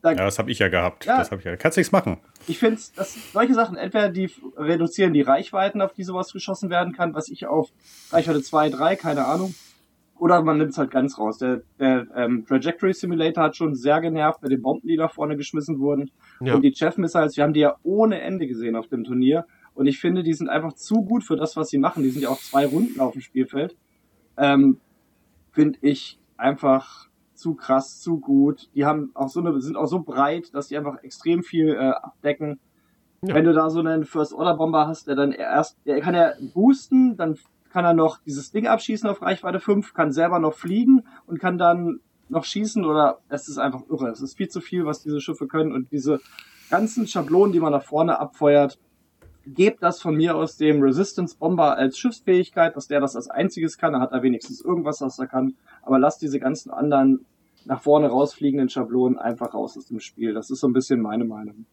da, 0.01 0.12
Ja, 0.12 0.24
das 0.24 0.39
habe 0.39 0.51
ich 0.51 0.59
ja 0.59 0.68
gehabt. 0.68 1.05
Ja. 1.05 1.18
Das 1.18 1.31
habe 1.31 1.40
ich 1.40 1.44
ja. 1.44 1.56
Kannst 1.56 1.77
nichts 1.77 1.93
machen. 1.93 2.18
ich 2.48 2.59
finde, 2.59 2.81
dass 2.97 3.32
solche 3.32 3.55
Sachen 3.55 3.77
entweder 3.77 4.09
die 4.09 4.31
reduzieren 4.56 5.12
die 5.12 5.20
Reichweiten, 5.20 5.82
auf 5.82 5.93
die 5.93 6.02
sowas 6.05 6.32
geschossen 6.32 6.70
werden 6.70 6.94
kann, 6.94 7.14
was 7.14 7.28
ich 7.28 7.47
auf 7.47 7.70
Reichweite 8.10 8.43
2, 8.43 8.70
3, 8.70 8.97
keine 8.97 9.27
Ahnung. 9.27 9.55
Oder 10.18 10.43
man 10.43 10.56
nimmt 10.56 10.70
es 10.70 10.78
halt 10.78 10.90
ganz 10.90 11.18
raus. 11.18 11.36
Der, 11.36 11.60
der 11.78 12.06
ähm, 12.16 12.47
Trajectory 12.47 12.94
Simulator 12.94 13.44
hat 13.44 13.56
schon 13.56 13.74
sehr 13.74 14.01
genervt 14.01 14.40
mit 14.43 14.51
den 14.51 14.62
Bomben, 14.62 14.89
die 14.89 14.97
da 14.97 15.09
vorne 15.09 15.36
geschmissen 15.36 15.78
wurden. 15.78 16.10
Ja. 16.40 16.55
Und 16.55 16.62
die 16.62 16.74
Chef 16.74 16.97
Missiles, 16.97 17.36
wir 17.36 17.44
haben 17.44 17.52
die 17.52 17.60
ja 17.60 17.77
ohne 17.82 18.23
Ende 18.23 18.47
gesehen 18.47 18.77
auf 18.77 18.89
dem 18.89 19.05
Turnier. 19.05 19.44
Und 19.74 19.86
ich 19.86 19.98
finde, 19.98 20.23
die 20.23 20.32
sind 20.32 20.48
einfach 20.48 20.73
zu 20.73 21.02
gut 21.05 21.23
für 21.23 21.36
das, 21.36 21.55
was 21.55 21.68
sie 21.68 21.77
machen. 21.77 22.02
Die 22.02 22.09
sind 22.09 22.23
ja 22.23 22.31
auch 22.31 22.40
zwei 22.40 22.64
Runden 22.64 22.98
auf 22.98 23.12
dem 23.12 23.20
Spielfeld. 23.20 23.77
Ähm, 24.39 24.78
finde 25.57 25.78
ich 25.81 26.20
einfach 26.37 27.09
zu 27.33 27.55
krass, 27.55 28.01
zu 28.03 28.20
gut. 28.20 28.69
Die 28.74 28.85
haben 28.85 29.11
auch 29.15 29.31
so 29.31 29.41
eine, 29.41 29.59
sind 29.62 29.77
auch 29.77 29.87
so 29.87 30.01
breit, 30.01 30.55
dass 30.55 30.69
die 30.69 30.77
einfach 30.77 31.03
extrem 31.03 31.43
viel 31.43 31.70
äh, 31.70 31.93
abdecken. 31.93 32.61
Ja. 33.23 33.35
Wenn 33.35 33.47
du 33.47 33.55
da 33.55 33.70
so 33.70 33.81
einen 33.81 34.05
First 34.05 34.35
Order 34.35 34.55
Bomber 34.55 34.87
hast, 34.87 35.07
der 35.07 35.15
dann 35.15 35.33
erst, 35.33 35.78
der 35.87 36.01
kann 36.03 36.15
ja 36.15 36.33
boosten, 36.53 37.16
dann 37.16 37.39
kann 37.70 37.87
er 37.87 37.95
noch 37.95 38.19
dieses 38.27 38.53
Ding 38.53 38.66
abschießen 38.66 39.09
auf 39.09 39.23
Reichweite 39.23 39.59
5, 39.59 39.95
kann 39.95 40.12
selber 40.12 40.41
noch 40.41 40.53
fliegen 40.53 41.05
und 41.27 41.41
kann 41.41 41.57
dann 41.57 42.01
noch 42.28 42.45
schießen 42.45 42.85
oder 42.85 43.20
es 43.31 43.49
ist 43.49 43.57
einfach 43.57 43.81
irre. 43.89 44.11
Es 44.11 44.20
ist 44.20 44.37
viel 44.37 44.49
zu 44.49 44.61
viel, 44.61 44.85
was 44.85 45.03
diese 45.03 45.23
Schiffe 45.23 45.47
können 45.47 45.73
und 45.73 45.91
diese 45.91 46.20
ganzen 46.69 47.07
Schablonen, 47.07 47.53
die 47.53 47.61
man 47.61 47.73
nach 47.73 47.83
vorne 47.85 48.20
abfeuert, 48.20 48.78
gebt 49.47 49.82
das 49.82 50.01
von 50.02 50.16
mir 50.16 50.36
aus 50.36 50.56
dem 50.56 50.82
Resistance 50.82 51.36
Bomber 51.39 51.77
als 51.77 51.98
Schiffsfähigkeit, 51.98 52.77
dass 52.77 52.89
der 52.89 53.01
das 53.01 53.16
als 53.16 53.28
einziges 53.28 53.78
kann. 53.78 53.94
Er 53.94 54.01
hat 54.01 54.12
er 54.12 54.23
wenigstens 54.23 54.60
irgendwas, 54.60 55.01
was 55.01 55.18
er 55.18 55.27
kann. 55.27 55.55
Aber 55.82 55.98
lasst 55.98 56.23
diese 56.23 56.40
ganzen 56.40 56.70
anderen 56.70 57.24
nach 57.64 57.81
vorne 57.81 58.09
rausfliegenden 58.09 58.68
Schablonen 58.68 59.18
einfach 59.18 59.55
raus 59.55 59.77
aus 59.77 59.86
dem 59.86 60.01
Spiel. 60.01 60.35
Das 60.35 60.51
ist 60.51 60.60
so 60.60 60.68
ein 60.68 60.73
bisschen 60.73 61.01
meine 61.01 61.24
Meinung. 61.24 61.66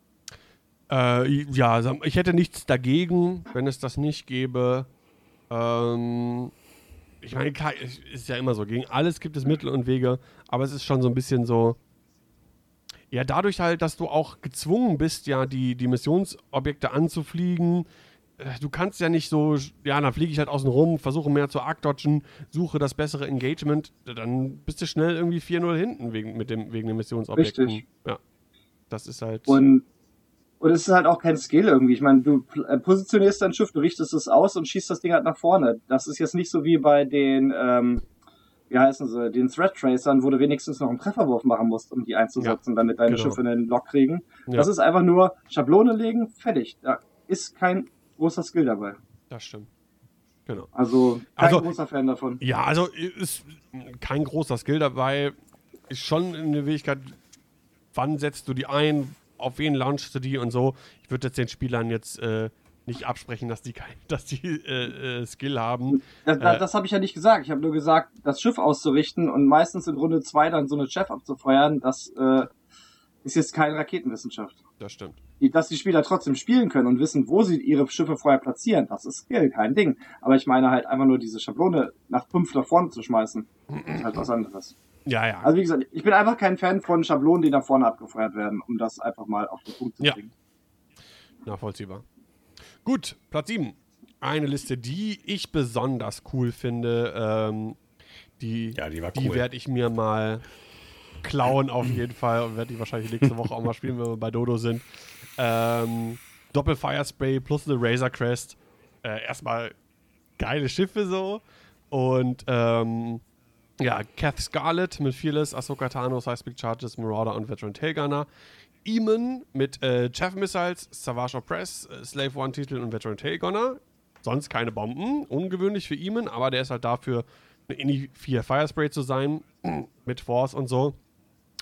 Äh, 0.91 1.27
ja, 1.51 1.81
ich 2.03 2.15
hätte 2.15 2.33
nichts 2.33 2.65
dagegen, 2.65 3.43
wenn 3.53 3.67
es 3.67 3.79
das 3.79 3.97
nicht 3.97 4.27
gäbe. 4.27 4.85
Ähm, 5.49 6.51
ich 7.21 7.35
meine, 7.35 7.53
ist 8.13 8.27
ja 8.27 8.35
immer 8.35 8.53
so, 8.53 8.65
gegen 8.65 8.85
alles 8.87 9.19
gibt 9.19 9.37
es 9.37 9.45
Mittel 9.45 9.69
und 9.69 9.87
Wege, 9.87 10.19
aber 10.47 10.63
es 10.63 10.73
ist 10.73 10.83
schon 10.83 11.01
so 11.01 11.07
ein 11.07 11.13
bisschen 11.13 11.45
so, 11.45 11.77
ja, 13.13 13.23
dadurch 13.23 13.59
halt, 13.59 13.83
dass 13.83 13.95
du 13.95 14.07
auch 14.07 14.41
gezwungen 14.41 14.97
bist, 14.97 15.27
ja, 15.27 15.45
die, 15.45 15.75
die 15.75 15.87
Missionsobjekte 15.87 16.93
anzufliegen. 16.93 17.85
Äh, 18.39 18.59
du 18.59 18.69
kannst 18.69 18.99
ja 19.01 19.07
nicht 19.07 19.29
so, 19.29 19.55
ja, 19.83 20.01
dann 20.01 20.11
fliege 20.13 20.31
ich 20.31 20.39
halt 20.39 20.49
außen 20.49 20.67
rum, 20.67 20.97
versuche 20.97 21.29
mehr 21.29 21.47
zu 21.47 21.61
arcdodgen, 21.61 22.23
suche 22.49 22.79
das 22.79 22.95
bessere 22.95 23.27
Engagement, 23.27 23.93
dann 24.05 24.57
bist 24.65 24.81
du 24.81 24.87
schnell 24.87 25.15
irgendwie 25.15 25.37
4-0 25.37 25.77
hinten 25.77 26.11
wegen, 26.11 26.37
mit 26.37 26.49
dem, 26.49 26.73
wegen 26.73 26.87
den 26.87 26.97
Missionsobjekten. 26.97 27.65
Richtig. 27.65 27.87
Ja. 28.07 28.17
Das 28.89 29.05
ist 29.05 29.21
halt. 29.21 29.47
Und 29.47 29.83
und 30.57 30.71
es 30.71 30.87
ist 30.87 30.93
halt 30.93 31.05
auch 31.05 31.19
kein 31.19 31.35
Skill 31.37 31.67
irgendwie. 31.67 31.93
Ich 31.93 32.01
meine, 32.01 32.21
du 32.21 32.45
äh, 32.67 32.79
positionierst 32.79 33.41
dein 33.43 33.53
Schiff, 33.53 33.73
du 33.73 33.81
richtest 33.81 34.13
es 34.13 34.27
aus 34.27 34.55
und 34.55 34.67
schießt 34.67 34.89
das 34.89 35.01
Ding 35.01 35.11
halt 35.11 35.25
nach 35.25 35.37
vorne. 35.37 35.81
Das 35.87 36.07
ist 36.07 36.17
jetzt 36.19 36.33
nicht 36.33 36.49
so 36.49 36.63
wie 36.63 36.77
bei 36.77 37.03
den, 37.05 37.53
ähm, 37.55 38.01
wie 38.73 38.79
heißen 38.79 39.07
sie, 39.07 39.31
den 39.31 39.47
Threat 39.49 39.75
Tracern, 39.75 40.23
wo 40.23 40.29
du 40.31 40.39
wenigstens 40.39 40.79
noch 40.79 40.89
einen 40.89 40.97
Trefferwurf 40.97 41.43
machen 41.43 41.67
musst, 41.67 41.91
um 41.91 42.03
die 42.03 42.15
einzusetzen, 42.15 42.71
ja, 42.71 42.75
damit 42.75 42.99
deine 42.99 43.15
genau. 43.15 43.23
Schiffe 43.23 43.41
einen 43.41 43.67
Lock 43.67 43.85
kriegen. 43.85 44.23
Ja. 44.47 44.57
Das 44.57 44.67
ist 44.67 44.79
einfach 44.79 45.03
nur 45.03 45.35
Schablone 45.47 45.93
legen, 45.93 46.27
fertig. 46.29 46.77
Da 46.81 46.99
ist 47.27 47.55
kein 47.55 47.87
großer 48.17 48.41
Skill 48.41 48.65
dabei. 48.65 48.95
Das 49.29 49.43
stimmt. 49.43 49.67
Genau. 50.45 50.67
Also 50.71 51.21
kein 51.35 51.45
also, 51.45 51.61
großer 51.61 51.87
Fan 51.87 52.07
davon. 52.07 52.37
Ja, 52.41 52.63
also 52.63 52.87
ist 52.87 53.45
kein 54.01 54.23
großer 54.23 54.57
Skill 54.57 54.79
dabei. 54.79 55.31
Ist 55.89 56.03
schon 56.03 56.35
eine 56.35 56.63
Fähigkeit, 56.63 56.97
wann 57.93 58.17
setzt 58.17 58.47
du 58.47 58.53
die 58.53 58.65
ein, 58.65 59.15
auf 59.37 59.59
wen 59.59 59.75
launchst 59.75 60.13
du 60.15 60.19
die 60.19 60.37
und 60.37 60.51
so. 60.51 60.73
Ich 61.03 61.11
würde 61.11 61.27
jetzt 61.27 61.37
den 61.37 61.47
Spielern 61.47 61.91
jetzt 61.91 62.19
äh, 62.19 62.49
nicht 62.85 63.05
absprechen, 63.05 63.47
dass 63.47 63.61
die, 63.61 63.73
kein, 63.73 63.93
dass 64.07 64.25
die 64.25 64.45
äh, 64.45 65.21
äh, 65.21 65.25
Skill 65.25 65.59
haben. 65.59 66.01
Das, 66.25 66.39
das, 66.39 66.55
äh, 66.55 66.59
das 66.59 66.73
habe 66.73 66.85
ich 66.85 66.91
ja 66.91 66.99
nicht 66.99 67.13
gesagt. 67.13 67.45
Ich 67.45 67.51
habe 67.51 67.61
nur 67.61 67.71
gesagt, 67.71 68.11
das 68.23 68.41
Schiff 68.41 68.57
auszurichten 68.57 69.29
und 69.29 69.45
meistens 69.47 69.87
in 69.87 69.95
Runde 69.95 70.21
2 70.21 70.49
dann 70.49 70.67
so 70.67 70.75
eine 70.77 70.87
Chef 70.87 71.09
abzufeuern, 71.09 71.79
das 71.79 72.11
äh, 72.17 72.45
ist 73.23 73.35
jetzt 73.35 73.53
keine 73.53 73.75
Raketenwissenschaft. 73.75 74.55
Das 74.79 74.91
stimmt. 74.91 75.15
Die, 75.39 75.49
dass 75.49 75.69
die 75.69 75.77
Spieler 75.77 76.03
trotzdem 76.03 76.35
spielen 76.35 76.69
können 76.69 76.87
und 76.87 76.99
wissen, 76.99 77.27
wo 77.27 77.43
sie 77.43 77.59
ihre 77.61 77.87
Schiffe 77.89 78.17
vorher 78.17 78.39
platzieren, 78.39 78.87
das 78.87 79.05
ist 79.05 79.19
Skill, 79.19 79.49
kein 79.49 79.75
Ding. 79.75 79.97
Aber 80.21 80.35
ich 80.35 80.45
meine 80.45 80.69
halt 80.69 80.85
einfach 80.85 81.05
nur 81.05 81.19
diese 81.19 81.39
Schablone 81.39 81.93
nach 82.09 82.27
fünf 82.27 82.53
nach 82.53 82.65
vorne 82.65 82.89
zu 82.89 83.01
schmeißen, 83.01 83.47
ist 83.85 84.03
halt 84.03 84.15
was 84.15 84.29
anderes. 84.29 84.75
Ja, 85.05 85.27
ja. 85.27 85.41
Also 85.41 85.57
wie 85.57 85.61
gesagt, 85.61 85.87
ich 85.91 86.03
bin 86.03 86.13
einfach 86.13 86.37
kein 86.37 86.57
Fan 86.57 86.81
von 86.81 87.03
Schablonen, 87.03 87.41
die 87.41 87.49
nach 87.49 87.63
vorne 87.63 87.85
abgefeuert 87.87 88.35
werden, 88.35 88.61
um 88.67 88.77
das 88.77 88.99
einfach 88.99 89.25
mal 89.25 89.47
auf 89.47 89.61
den 89.63 89.73
Punkt 89.75 89.97
zu 89.97 90.03
bringen. 90.03 90.31
Ja. 91.45 91.51
Nachvollziehbar. 91.51 92.03
Gut, 92.83 93.15
Platz 93.29 93.47
7. 93.47 93.73
Eine 94.19 94.47
Liste, 94.47 94.77
die 94.77 95.19
ich 95.25 95.51
besonders 95.51 96.23
cool 96.33 96.51
finde. 96.51 97.13
Ähm, 97.15 97.75
die 98.41 98.71
ja, 98.71 98.89
die, 98.89 99.01
cool. 99.01 99.11
die 99.19 99.33
werde 99.33 99.55
ich 99.55 99.67
mir 99.67 99.89
mal 99.89 100.41
klauen 101.23 101.69
auf 101.69 101.87
jeden 101.87 102.13
Fall 102.13 102.43
und 102.43 102.57
werde 102.57 102.73
die 102.73 102.79
wahrscheinlich 102.79 103.11
nächste 103.11 103.37
Woche 103.37 103.53
auch 103.53 103.63
mal 103.63 103.73
spielen, 103.73 103.97
wenn 103.97 104.07
wir 104.07 104.17
bei 104.17 104.31
Dodo 104.31 104.57
sind. 104.57 104.81
Ähm, 105.37 106.17
Doppel 106.51 106.75
Firespray 106.75 107.39
plus 107.39 107.67
eine 107.67 107.81
Razor 107.81 108.09
Crest. 108.09 108.57
Äh, 109.03 109.23
erstmal 109.25 109.73
geile 110.37 110.69
Schiffe 110.69 111.07
so. 111.07 111.41
Und 111.89 112.43
ähm, 112.47 113.21
ja, 113.79 114.01
Kath 114.17 114.39
Scarlet 114.39 114.99
mit 114.99 115.15
Fearless, 115.15 115.53
Ahsoka 115.53 115.89
Tano, 115.89 116.19
Seismic 116.19 116.59
Charges, 116.59 116.97
Marauder 116.97 117.35
und 117.35 117.49
Veteran 117.49 117.73
Tailgunner. 117.73 118.27
Eamon 118.85 119.45
mit 119.53 119.81
äh, 119.83 120.09
Chaff 120.11 120.35
Missiles, 120.35 120.87
Savage 120.91 121.39
Press, 121.41 121.87
äh, 121.87 122.03
Slave 122.03 122.37
One 122.37 122.51
Titel 122.51 122.77
und 122.77 122.91
Veteran 122.91 123.17
Tailgunner. 123.17 123.77
Sonst 124.21 124.49
keine 124.49 124.71
Bomben. 124.71 125.25
Ungewöhnlich 125.25 125.87
für 125.87 125.95
Eamon, 125.95 126.27
aber 126.27 126.51
der 126.51 126.61
ist 126.61 126.71
halt 126.71 126.85
dafür, 126.85 127.25
eine 127.67 127.79
Indie 127.79 128.09
4 128.13 128.43
Firespray 128.43 128.89
zu 128.89 129.01
sein. 129.01 129.41
mit 130.05 130.21
Force 130.21 130.53
und 130.53 130.67
so. 130.67 130.93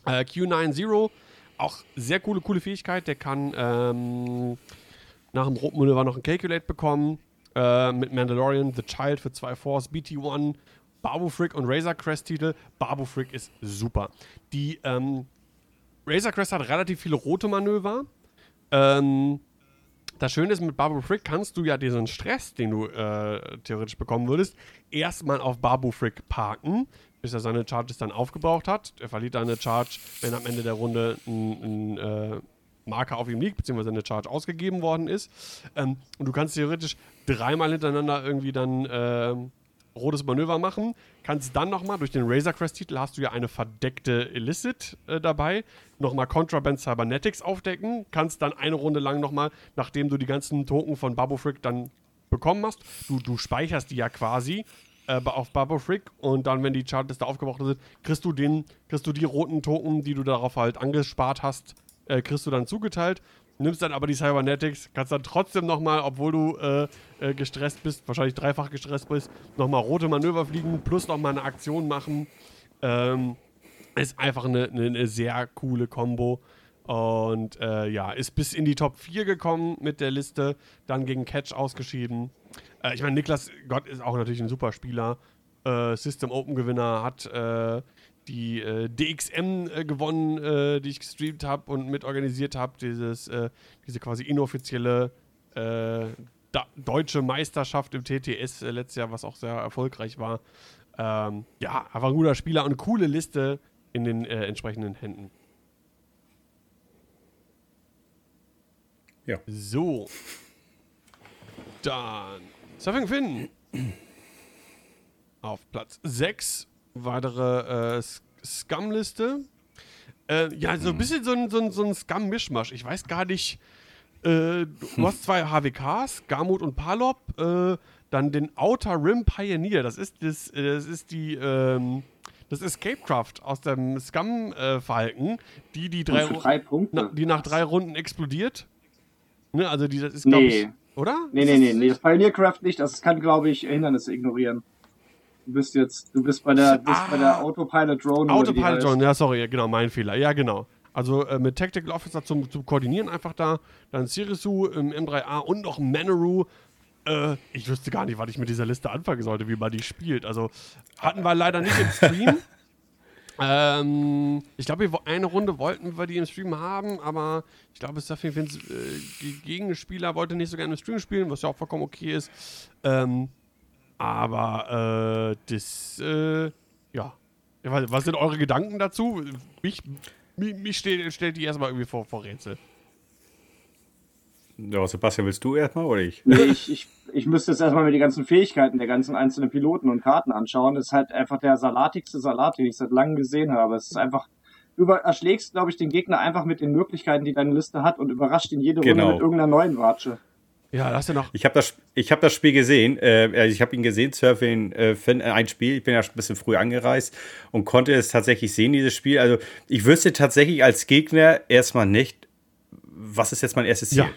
Äh, 0.06 0.22
Q90, 0.22 1.10
auch 1.58 1.78
sehr 1.96 2.20
coole, 2.20 2.42
coole 2.42 2.60
Fähigkeit. 2.60 3.08
Der 3.08 3.16
kann 3.16 3.54
ähm, 3.56 4.58
nach 5.34 5.48
dem 5.48 5.58
roten 5.58 5.86
noch 5.86 6.18
ein 6.18 6.24
Calculate 6.24 6.66
bekommen. 6.66 7.20
Äh, 7.54 7.92
mit 7.92 8.14
Mandalorian, 8.14 8.74
The 8.74 8.84
Child 8.84 9.20
für 9.20 9.32
zwei 9.32 9.56
Force, 9.56 9.92
BT1 9.92 10.56
Babu 11.02 11.30
Frick 11.30 11.56
und 11.56 11.66
Razor 11.66 11.96
Crest 11.96 12.28
Titel. 12.28 12.54
Babu 12.80 13.06
Frick 13.06 13.34
ist 13.34 13.52
super. 13.62 14.10
Die 14.54 14.80
ähm, 14.84 15.26
Razor 16.12 16.34
Crest 16.34 16.52
hat 16.52 16.68
relativ 16.68 17.00
viele 17.00 17.16
rote 17.16 17.48
Manöver. 17.48 18.04
Ähm, 18.72 19.40
das 20.20 20.34
Schöne 20.34 20.52
ist, 20.52 20.60
mit 20.60 20.76
Babu 20.76 21.00
Frick 21.00 21.24
kannst 21.24 21.56
du 21.56 21.64
ja 21.64 21.78
diesen 21.78 22.06
Stress, 22.06 22.54
den 22.54 22.72
du 22.72 22.86
äh, 22.86 23.58
theoretisch 23.64 23.98
bekommen 23.98 24.28
würdest, 24.28 24.56
erstmal 24.92 25.40
auf 25.40 25.60
Babu 25.60 25.92
Frick 25.92 26.28
parken, 26.28 26.88
bis 27.22 27.34
er 27.34 27.40
seine 27.40 27.66
Charges 27.68 27.98
dann 27.98 28.12
aufgebraucht 28.12 28.68
hat. 28.68 28.94
Er 29.00 29.08
verliert 29.08 29.36
dann 29.36 29.44
eine 29.44 29.56
Charge, 29.56 30.00
wenn 30.20 30.34
am 30.34 30.46
Ende 30.46 30.64
der 30.64 30.74
Runde 30.74 31.18
ein, 31.26 31.64
ein 31.64 31.98
äh, 31.98 32.42
Marker 32.86 33.18
auf 33.18 33.30
ihm 33.30 33.40
liegt, 33.40 33.56
beziehungsweise 33.58 33.90
eine 33.90 34.06
Charge 34.06 34.30
ausgegeben 34.30 34.82
worden 34.82 35.08
ist. 35.08 35.32
Ähm, 35.78 35.96
und 36.20 36.26
du 36.26 36.34
kannst 36.34 36.56
theoretisch 36.56 36.98
dreimal 37.26 37.72
hintereinander 37.72 38.24
irgendwie 38.24 38.52
dann 38.52 38.86
äh, 38.86 39.36
rotes 39.96 40.24
Manöver 40.24 40.60
machen. 40.60 40.96
Kannst 41.24 41.56
dann 41.56 41.70
nochmal, 41.70 41.98
durch 41.98 42.12
den 42.12 42.24
Razor 42.26 42.54
Crest-Titel 42.54 42.98
hast 42.98 43.18
du 43.18 43.22
ja 43.22 43.32
eine 43.32 43.48
verdeckte 43.48 44.30
Illicit 44.34 44.98
äh, 45.08 45.20
dabei, 45.20 45.64
nochmal 46.00 46.28
Contraband 46.28 46.80
Cybernetics 46.80 47.42
aufdecken. 47.42 48.06
Kannst 48.12 48.42
dann 48.42 48.54
eine 48.54 48.76
Runde 48.76 49.00
lang 49.00 49.20
nochmal, 49.20 49.52
nachdem 49.76 50.10
du 50.10 50.18
die 50.18 50.26
ganzen 50.26 50.66
Token 50.66 50.96
von 50.96 51.16
Babu 51.16 51.38
Frick 51.38 51.62
dann 51.62 51.92
bekommen 52.30 52.66
hast, 52.66 52.80
du, 53.10 53.20
du 53.20 53.38
speicherst 53.38 53.92
die 53.92 53.98
ja 53.98 54.10
quasi 54.10 54.66
äh, 55.08 55.22
auf 55.26 55.52
Babu 55.52 55.78
Frick 55.78 56.10
und 56.20 56.48
dann, 56.48 56.64
wenn 56.64 56.74
die 56.74 56.84
Charts 56.84 57.18
da 57.18 57.26
aufgebraucht 57.26 57.62
sind, 57.62 57.80
kriegst 58.04 58.26
du 58.26 58.32
den, 58.32 58.66
kriegst 58.88 59.06
du 59.06 59.12
die 59.12 59.26
roten 59.26 59.62
Token, 59.62 60.04
die 60.04 60.14
du 60.14 60.24
darauf 60.24 60.56
halt 60.56 60.78
angespart 60.78 61.44
hast, 61.44 61.76
äh, 62.06 62.22
kriegst 62.22 62.46
du 62.46 62.52
dann 62.52 62.68
zugeteilt 62.68 63.22
nimmst 63.62 63.82
dann 63.82 63.94
aber 63.94 64.08
die 64.08 64.14
Cybernetics, 64.14 64.90
kannst 64.94 65.12
dann 65.12 65.24
trotzdem 65.24 65.66
nochmal, 65.66 66.02
obwohl 66.02 66.32
du 66.32 66.58
äh, 66.58 66.88
äh, 67.20 67.34
gestresst 67.34 67.84
bist, 67.84 68.08
wahrscheinlich 68.08 68.34
dreifach 68.34 68.70
gestresst 68.70 69.10
bist, 69.10 69.32
nochmal 69.58 69.82
rote 69.82 70.08
Manöver 70.08 70.46
fliegen, 70.46 70.82
plus 70.84 71.08
nochmal 71.08 71.32
eine 71.32 71.44
Aktion 71.44 71.88
machen. 71.88 72.28
Ähm, 72.82 73.36
ist 73.96 74.18
einfach 74.20 74.46
eine, 74.46 74.66
eine, 74.66 74.86
eine 74.86 75.08
sehr 75.08 75.48
coole 75.48 75.88
Combo. 75.88 76.42
Und 76.84 77.60
äh, 77.62 77.88
ja, 77.88 78.12
ist 78.12 78.32
bis 78.32 78.54
in 78.54 78.66
die 78.66 78.76
Top 78.76 78.98
4 78.98 79.26
gekommen 79.26 79.78
mit 79.80 80.02
der 80.02 80.12
Liste, 80.12 80.56
dann 80.88 81.06
gegen 81.06 81.26
Catch 81.26 81.54
ausgeschieden. 81.54 82.32
Äh, 82.84 82.96
ich 82.96 83.02
meine, 83.02 83.14
Niklas 83.14 83.52
Gott 83.68 83.88
ist 83.88 84.02
auch 84.02 84.18
natürlich 84.18 84.42
ein 84.42 84.50
super 84.50 84.72
Spieler. 84.72 85.18
Äh, 85.64 85.96
System 85.96 86.32
Open 86.32 86.56
Gewinner, 86.56 87.04
hat 87.04 87.28
äh, 87.28 87.82
die 88.28 88.62
äh, 88.62 88.88
DXM 88.90 89.68
äh, 89.68 89.86
gewonnen, 89.86 90.38
äh, 90.38 90.80
die 90.80 90.90
ich 90.90 91.00
gestreamt 91.00 91.44
habe 91.44 91.72
und 91.72 91.90
mitorganisiert 91.90 92.56
habe. 92.56 92.74
Dieses, 92.80 93.28
äh, 93.28 93.50
diese 93.88 94.00
quasi 94.00 94.24
inoffizielle 94.24 95.12
äh, 95.56 96.08
deutsche 96.76 97.22
Meisterschaft 97.22 97.96
im 97.96 98.04
TTS 98.04 98.62
äh, 98.62 98.72
letztes 98.72 98.96
Jahr, 98.96 99.12
was 99.12 99.24
auch 99.24 99.36
sehr 99.36 99.54
erfolgreich 99.54 100.18
war. 100.20 100.40
Ähm, 100.98 101.46
ja, 101.60 101.88
einfach 101.94 102.10
ein 102.10 102.14
guter 102.14 102.36
Spieler 102.36 102.62
und 102.62 102.68
eine 102.68 102.76
coole 102.76 103.08
Liste 103.08 103.60
in 103.94 104.04
den 104.04 104.26
entsprechenden 104.26 104.96
Händen. 104.96 105.32
Ja. 109.26 109.40
So. 109.48 110.08
Dann 111.82 112.42
Surfing 112.78 113.08
Finn. 113.08 113.50
Auf 115.42 115.60
Platz 115.72 116.00
6 116.04 116.68
weitere 116.94 117.98
äh, 117.98 118.02
Scum-Liste. 118.44 119.42
Äh, 120.30 120.54
ja, 120.56 120.78
so 120.78 120.90
ein 120.90 120.98
bisschen 120.98 121.24
so 121.24 121.32
ein, 121.32 121.50
so 121.50 121.60
ein, 121.60 121.72
so 121.72 121.84
ein 121.84 121.94
Scum-Mischmasch. 121.94 122.72
Ich 122.72 122.84
weiß 122.84 123.06
gar 123.06 123.26
nicht. 123.26 123.60
Äh, 124.24 124.66
du 124.66 125.08
hast 125.08 125.24
zwei 125.24 125.46
HWKs, 125.46 126.24
Garmut 126.28 126.62
und 126.62 126.76
Palop. 126.76 127.18
Äh, 127.40 127.78
dann 128.10 128.32
den 128.32 128.56
Outer 128.58 129.02
Rim 129.04 129.26
Pioneer. 129.26 129.84
Das 129.84 129.98
ist, 129.98 130.22
das, 130.22 130.50
äh, 130.50 130.76
das 130.76 130.86
ist 130.86 131.12
die. 131.12 131.36
Ähm, 131.36 132.04
das 132.50 132.62
Escapecraft 132.62 133.42
aus 133.44 133.62
dem 133.62 133.98
Scum-Falken, 133.98 135.38
die, 135.74 135.90
die, 135.90 136.04
drei, 136.04 136.26
drei 136.26 136.62
na, 136.92 137.10
die 137.14 137.26
nach 137.26 137.42
drei 137.42 137.64
Runden 137.64 137.96
explodiert. 137.96 138.68
Ne, 139.54 139.70
also 139.70 139.88
die, 139.88 140.00
das 140.00 140.14
ist, 140.14 140.24
glaube 140.24 140.46
nee. 140.46 140.62
ich, 140.64 140.68
oder? 140.98 141.30
Nee, 141.32 141.46
nee, 141.46 141.58
nee, 141.58 141.74
nee, 141.74 141.88
das 141.88 142.00
Pioneercraft 142.00 142.62
nicht, 142.62 142.80
das 142.80 143.02
kann, 143.02 143.22
glaube 143.22 143.50
ich, 143.50 143.62
Hindernisse 143.62 144.14
ignorieren. 144.14 144.64
Du 145.46 145.54
bist 145.54 145.74
jetzt, 145.76 146.14
du 146.14 146.22
bist 146.24 146.44
bei 146.44 146.54
der, 146.54 146.78
bist 146.78 147.00
Ah. 147.00 147.08
bei 147.10 147.18
der 147.18 147.44
Autopilot 147.44 148.04
Drone. 148.06 148.32
Autopilot. 148.32 148.84
Drone, 148.84 149.04
ja, 149.04 149.14
sorry, 149.14 149.40
ja, 149.40 149.48
genau, 149.48 149.68
mein 149.68 149.90
Fehler. 149.90 150.16
Ja, 150.16 150.34
genau. 150.34 150.68
Also 150.94 151.26
äh, 151.26 151.40
mit 151.40 151.58
Tactical 151.58 151.92
Officer 151.92 152.24
zum, 152.24 152.50
zum 152.52 152.66
Koordinieren 152.66 153.10
einfach 153.10 153.34
da, 153.34 153.60
dann 153.92 154.08
Sirisu 154.08 154.68
im 154.68 154.92
M3A 154.92 155.40
und 155.40 155.62
noch 155.62 155.80
Manaru. 155.80 156.46
Äh, 157.06 157.38
ich 157.54 157.68
wüsste 157.68 157.90
gar 157.92 158.06
nicht, 158.06 158.18
was 158.18 158.30
ich 158.30 158.38
mit 158.38 158.50
dieser 158.50 158.66
Liste 158.66 158.92
anfangen 158.92 159.24
sollte, 159.24 159.48
wie 159.48 159.56
man 159.56 159.72
die 159.72 159.82
spielt. 159.82 160.26
Also 160.26 160.52
hatten 161.00 161.24
wir 161.24 161.34
leider 161.34 161.62
nicht 161.62 161.80
im 161.80 161.90
Stream. 161.90 162.38
ähm, 163.40 164.44
ich 164.58 164.66
glaube, 164.66 164.90
eine 165.06 165.26
Runde 165.26 165.58
wollten 165.58 165.98
wir 165.98 166.06
die 166.06 166.18
im 166.18 166.26
Stream 166.26 166.60
haben, 166.60 167.00
aber 167.00 167.44
ich 167.74 167.80
glaube, 167.80 168.00
Stephanie 168.02 168.36
Vince, 168.36 168.60
äh, 168.60 169.00
ge- 169.20 169.34
Gegenspieler 169.46 170.14
wollte 170.16 170.36
nicht 170.36 170.50
so 170.50 170.58
gerne 170.58 170.74
im 170.74 170.78
Stream 170.78 171.00
spielen, 171.00 171.30
was 171.30 171.42
ja 171.42 171.50
auch 171.50 171.56
vollkommen 171.56 171.84
okay 171.84 172.14
ist. 172.14 172.30
Ähm, 172.84 173.30
aber 174.02 175.32
äh, 175.32 175.36
das, 175.52 176.00
äh, 176.00 176.52
ja. 176.94 177.14
Was 177.64 177.92
was 177.92 178.04
sind 178.06 178.16
eure 178.16 178.38
Gedanken 178.40 178.80
dazu? 178.80 179.22
Mich, 179.62 179.82
mich, 180.36 180.56
mich 180.56 180.78
stellt, 180.78 181.14
stellt 181.14 181.38
die 181.38 181.44
erstmal 181.44 181.70
irgendwie 181.70 181.86
vor, 181.86 182.06
vor 182.06 182.24
Rätsel. 182.24 182.58
Ja, 184.58 184.86
Sebastian, 184.88 185.26
willst 185.26 185.44
du 185.44 185.56
erstmal 185.56 185.86
oder 185.86 186.02
ich? 186.02 186.24
Nee, 186.26 186.36
ich, 186.36 186.72
ich, 186.72 186.88
ich 187.14 187.26
müsste 187.26 187.52
jetzt 187.52 187.62
erstmal 187.62 187.84
mir 187.84 187.92
die 187.92 188.00
ganzen 188.00 188.26
Fähigkeiten 188.26 188.78
der 188.80 188.88
ganzen 188.88 189.16
einzelnen 189.16 189.50
Piloten 189.50 189.90
und 189.90 190.02
Karten 190.02 190.32
anschauen. 190.32 190.76
Das 190.76 190.88
ist 190.88 190.92
halt 190.92 191.12
einfach 191.12 191.40
der 191.40 191.58
salatigste 191.58 192.20
Salat, 192.20 192.58
den 192.58 192.66
ich 192.66 192.78
seit 192.78 192.92
langem 192.92 193.16
gesehen 193.16 193.52
habe. 193.52 193.76
Es 193.76 193.90
ist 193.90 193.98
einfach, 193.98 194.28
du 194.76 194.84
über, 194.84 194.98
erschlägst, 194.98 195.54
glaube 195.54 195.72
ich, 195.72 195.78
den 195.78 195.90
Gegner 195.90 196.20
einfach 196.20 196.46
mit 196.46 196.62
den 196.62 196.72
Möglichkeiten, 196.72 197.26
die 197.26 197.34
deine 197.34 197.54
Liste 197.54 197.84
hat 197.84 198.00
und 198.00 198.10
überrascht 198.10 198.52
ihn 198.52 198.62
jede 198.62 198.82
Genau. 198.82 199.04
Runde 199.04 199.14
mit 199.14 199.22
irgendeiner 199.22 199.48
neuen 199.48 199.78
Watsche. 199.78 200.18
Ja, 200.72 200.98
ist 200.98 201.10
ja 201.10 201.14
noch. 201.14 201.30
Ich 201.34 201.44
habe 201.44 201.54
das, 201.54 201.76
ich 201.96 202.12
hab 202.12 202.22
das 202.22 202.34
Spiel 202.34 202.54
gesehen. 202.54 202.98
Äh, 202.98 203.48
ich 203.48 203.62
habe 203.62 203.76
ihn 203.76 203.84
gesehen, 203.84 204.14
Surfing, 204.14 204.72
äh, 204.72 204.92
äh, 204.94 205.22
ein 205.24 205.48
Spiel. 205.48 205.78
Ich 205.78 205.84
bin 205.84 205.94
ja 205.94 206.02
schon 206.02 206.14
ein 206.14 206.16
bisschen 206.16 206.38
früh 206.38 206.56
angereist 206.56 207.16
und 207.52 207.66
konnte 207.66 207.94
es 207.94 208.08
tatsächlich 208.08 208.54
sehen, 208.54 208.72
dieses 208.72 208.96
Spiel. 208.96 209.20
Also, 209.20 209.38
ich 209.68 209.84
wüsste 209.84 210.14
tatsächlich 210.14 210.64
als 210.64 210.88
Gegner 210.88 211.42
erstmal 211.50 211.86
nicht, 211.86 212.28
was 212.84 213.34
ist 213.34 213.42
jetzt 213.42 213.56
mein 213.56 213.66
erstes 213.66 213.90
Ziel. 213.90 214.00
Ja, 214.00 214.10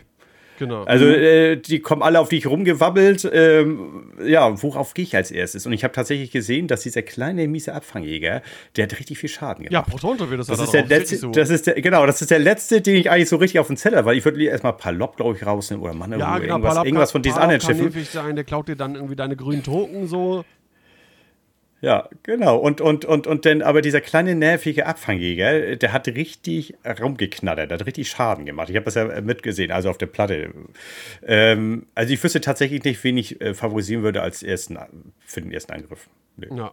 genau. 0.58 0.84
Also, 0.84 1.06
äh, 1.06 1.56
die 1.56 1.80
kommen 1.80 2.02
alle 2.02 2.20
auf 2.20 2.28
dich 2.28 2.46
rumgewabbelt. 2.46 3.28
Ähm, 3.32 4.12
ja, 4.24 4.62
worauf 4.62 4.94
gehe 4.94 5.04
ich 5.04 5.14
als 5.16 5.30
erstes? 5.30 5.66
Und 5.66 5.72
ich 5.72 5.84
habe 5.84 5.92
tatsächlich 5.94 6.30
gesehen, 6.30 6.66
dass 6.68 6.82
dieser 6.82 7.02
kleine, 7.02 7.46
miese 7.48 7.74
Abfangjäger, 7.74 8.42
der 8.76 8.84
hat 8.84 8.98
richtig 8.98 9.18
viel 9.18 9.28
Schaden 9.28 9.64
ja, 9.64 9.70
gemacht. 9.70 9.90
Protonto 9.90 10.30
wird 10.30 10.40
das, 10.40 10.46
Das 10.46 10.58
ja 10.58 10.64
ist, 10.64 10.72
der 10.72 10.84
letzte, 10.86 11.16
so. 11.16 11.30
das 11.30 11.50
ist 11.50 11.66
der, 11.66 11.74
genau, 11.80 12.06
das 12.06 12.20
ist 12.22 12.30
der 12.30 12.38
letzte, 12.38 12.80
den 12.80 12.96
ich 12.96 13.10
eigentlich 13.10 13.28
so 13.28 13.36
richtig 13.36 13.58
auf 13.60 13.66
den 13.66 13.76
Zeller, 13.76 14.04
weil 14.04 14.16
ich 14.16 14.24
würde 14.24 14.42
erstmal 14.44 14.74
Palop, 14.74 15.16
glaube 15.16 15.36
ich, 15.36 15.44
rausnehmen 15.46 15.84
oder 15.84 15.94
Mann, 15.94 16.12
ja, 16.12 16.38
genau, 16.38 16.54
irgendwas, 16.56 16.74
Palab- 16.74 16.84
irgendwas 16.86 17.12
von 17.12 17.22
diesen 17.22 17.34
Palab 17.36 17.50
anderen 17.50 17.76
kann 17.78 17.92
Schiffen. 17.92 18.04
sein, 18.12 18.34
der 18.36 18.44
klaut 18.44 18.68
dir 18.68 18.76
dann 18.76 18.94
irgendwie 18.94 19.16
deine 19.16 19.36
grünen 19.36 19.62
Token 19.62 20.06
so. 20.06 20.44
Ja, 21.84 22.08
genau. 22.22 22.56
Und, 22.56 22.80
und, 22.80 23.04
und, 23.04 23.26
und 23.26 23.44
dann 23.44 23.60
aber 23.60 23.82
dieser 23.82 24.00
kleine 24.00 24.34
nervige 24.34 24.86
Abfangjäger, 24.86 25.76
der 25.76 25.92
hat 25.92 26.08
richtig 26.08 26.72
rumgeknattert, 26.98 27.70
hat 27.70 27.84
richtig 27.84 28.08
Schaden 28.08 28.46
gemacht. 28.46 28.70
Ich 28.70 28.76
habe 28.76 28.86
das 28.86 28.94
ja 28.94 29.20
mitgesehen, 29.20 29.70
also 29.70 29.90
auf 29.90 29.98
der 29.98 30.06
Platte. 30.06 30.50
Ähm, 31.26 31.86
also 31.94 32.14
ich 32.14 32.24
wüsste 32.24 32.40
tatsächlich 32.40 32.84
nicht, 32.84 33.04
wen 33.04 33.18
ich 33.18 33.38
äh, 33.42 33.52
favorisieren 33.52 34.02
würde 34.02 34.22
als 34.22 34.42
ersten 34.42 34.78
für 35.26 35.42
den 35.42 35.52
ersten 35.52 35.72
Angriff. 35.72 36.08
Nee. 36.38 36.48
Ja. 36.56 36.72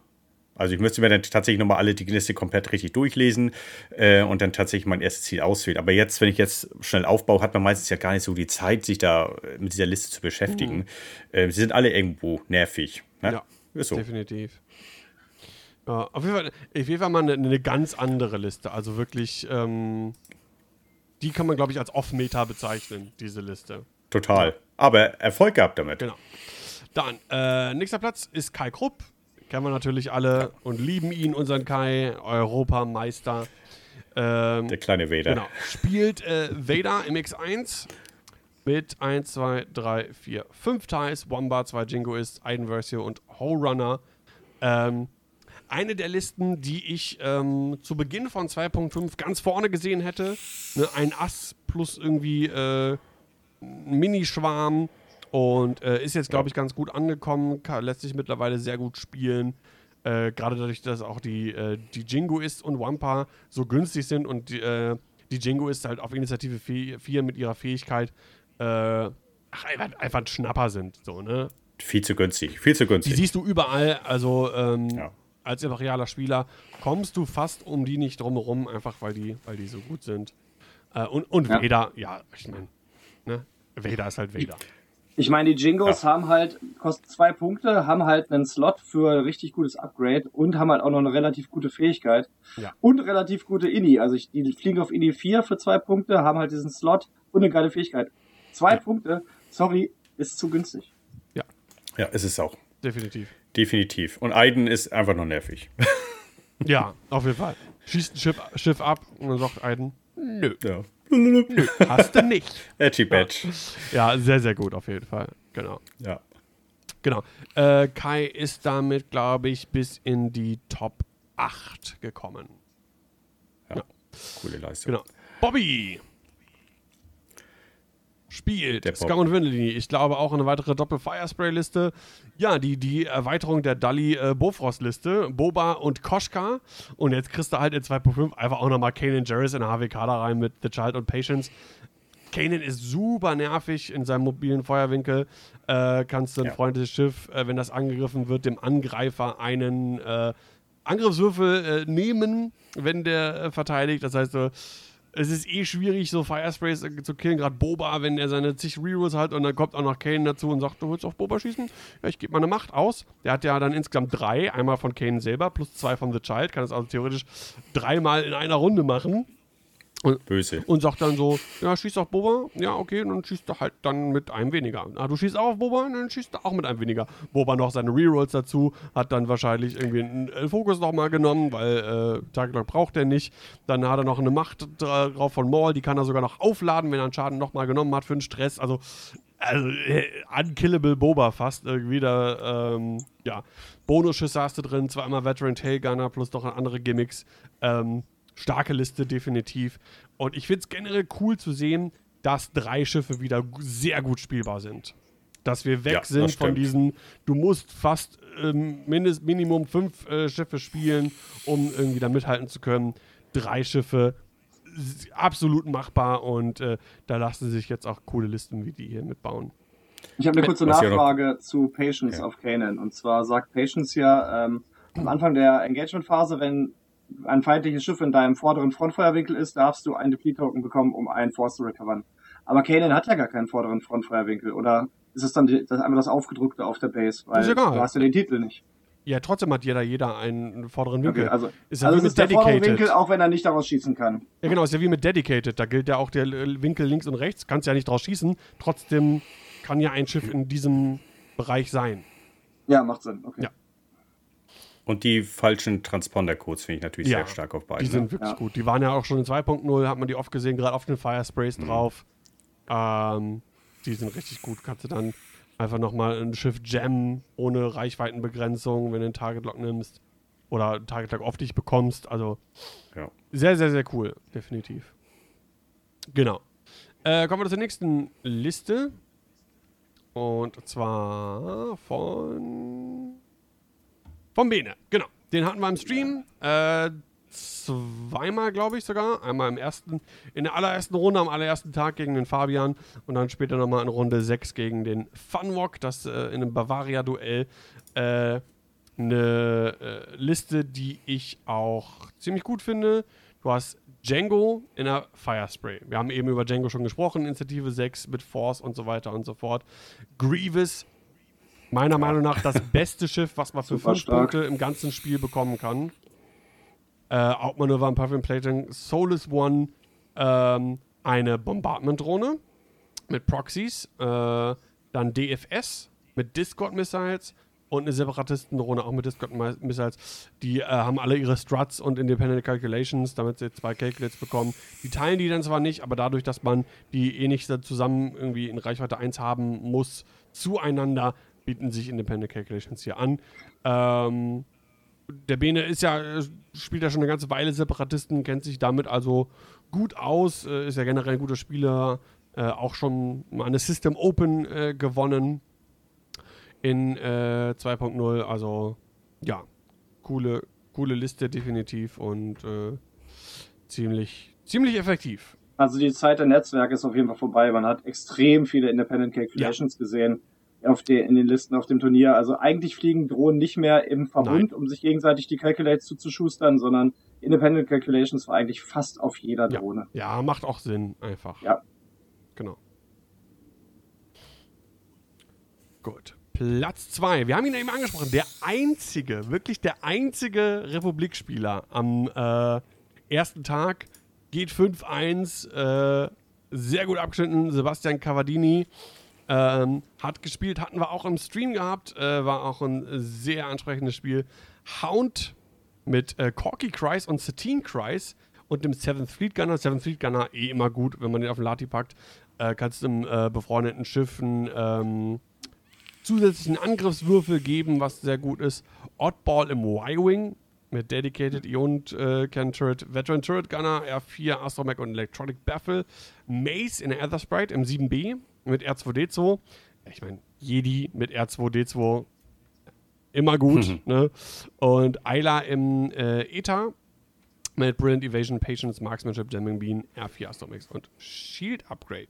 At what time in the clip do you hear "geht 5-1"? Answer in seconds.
394.32-395.50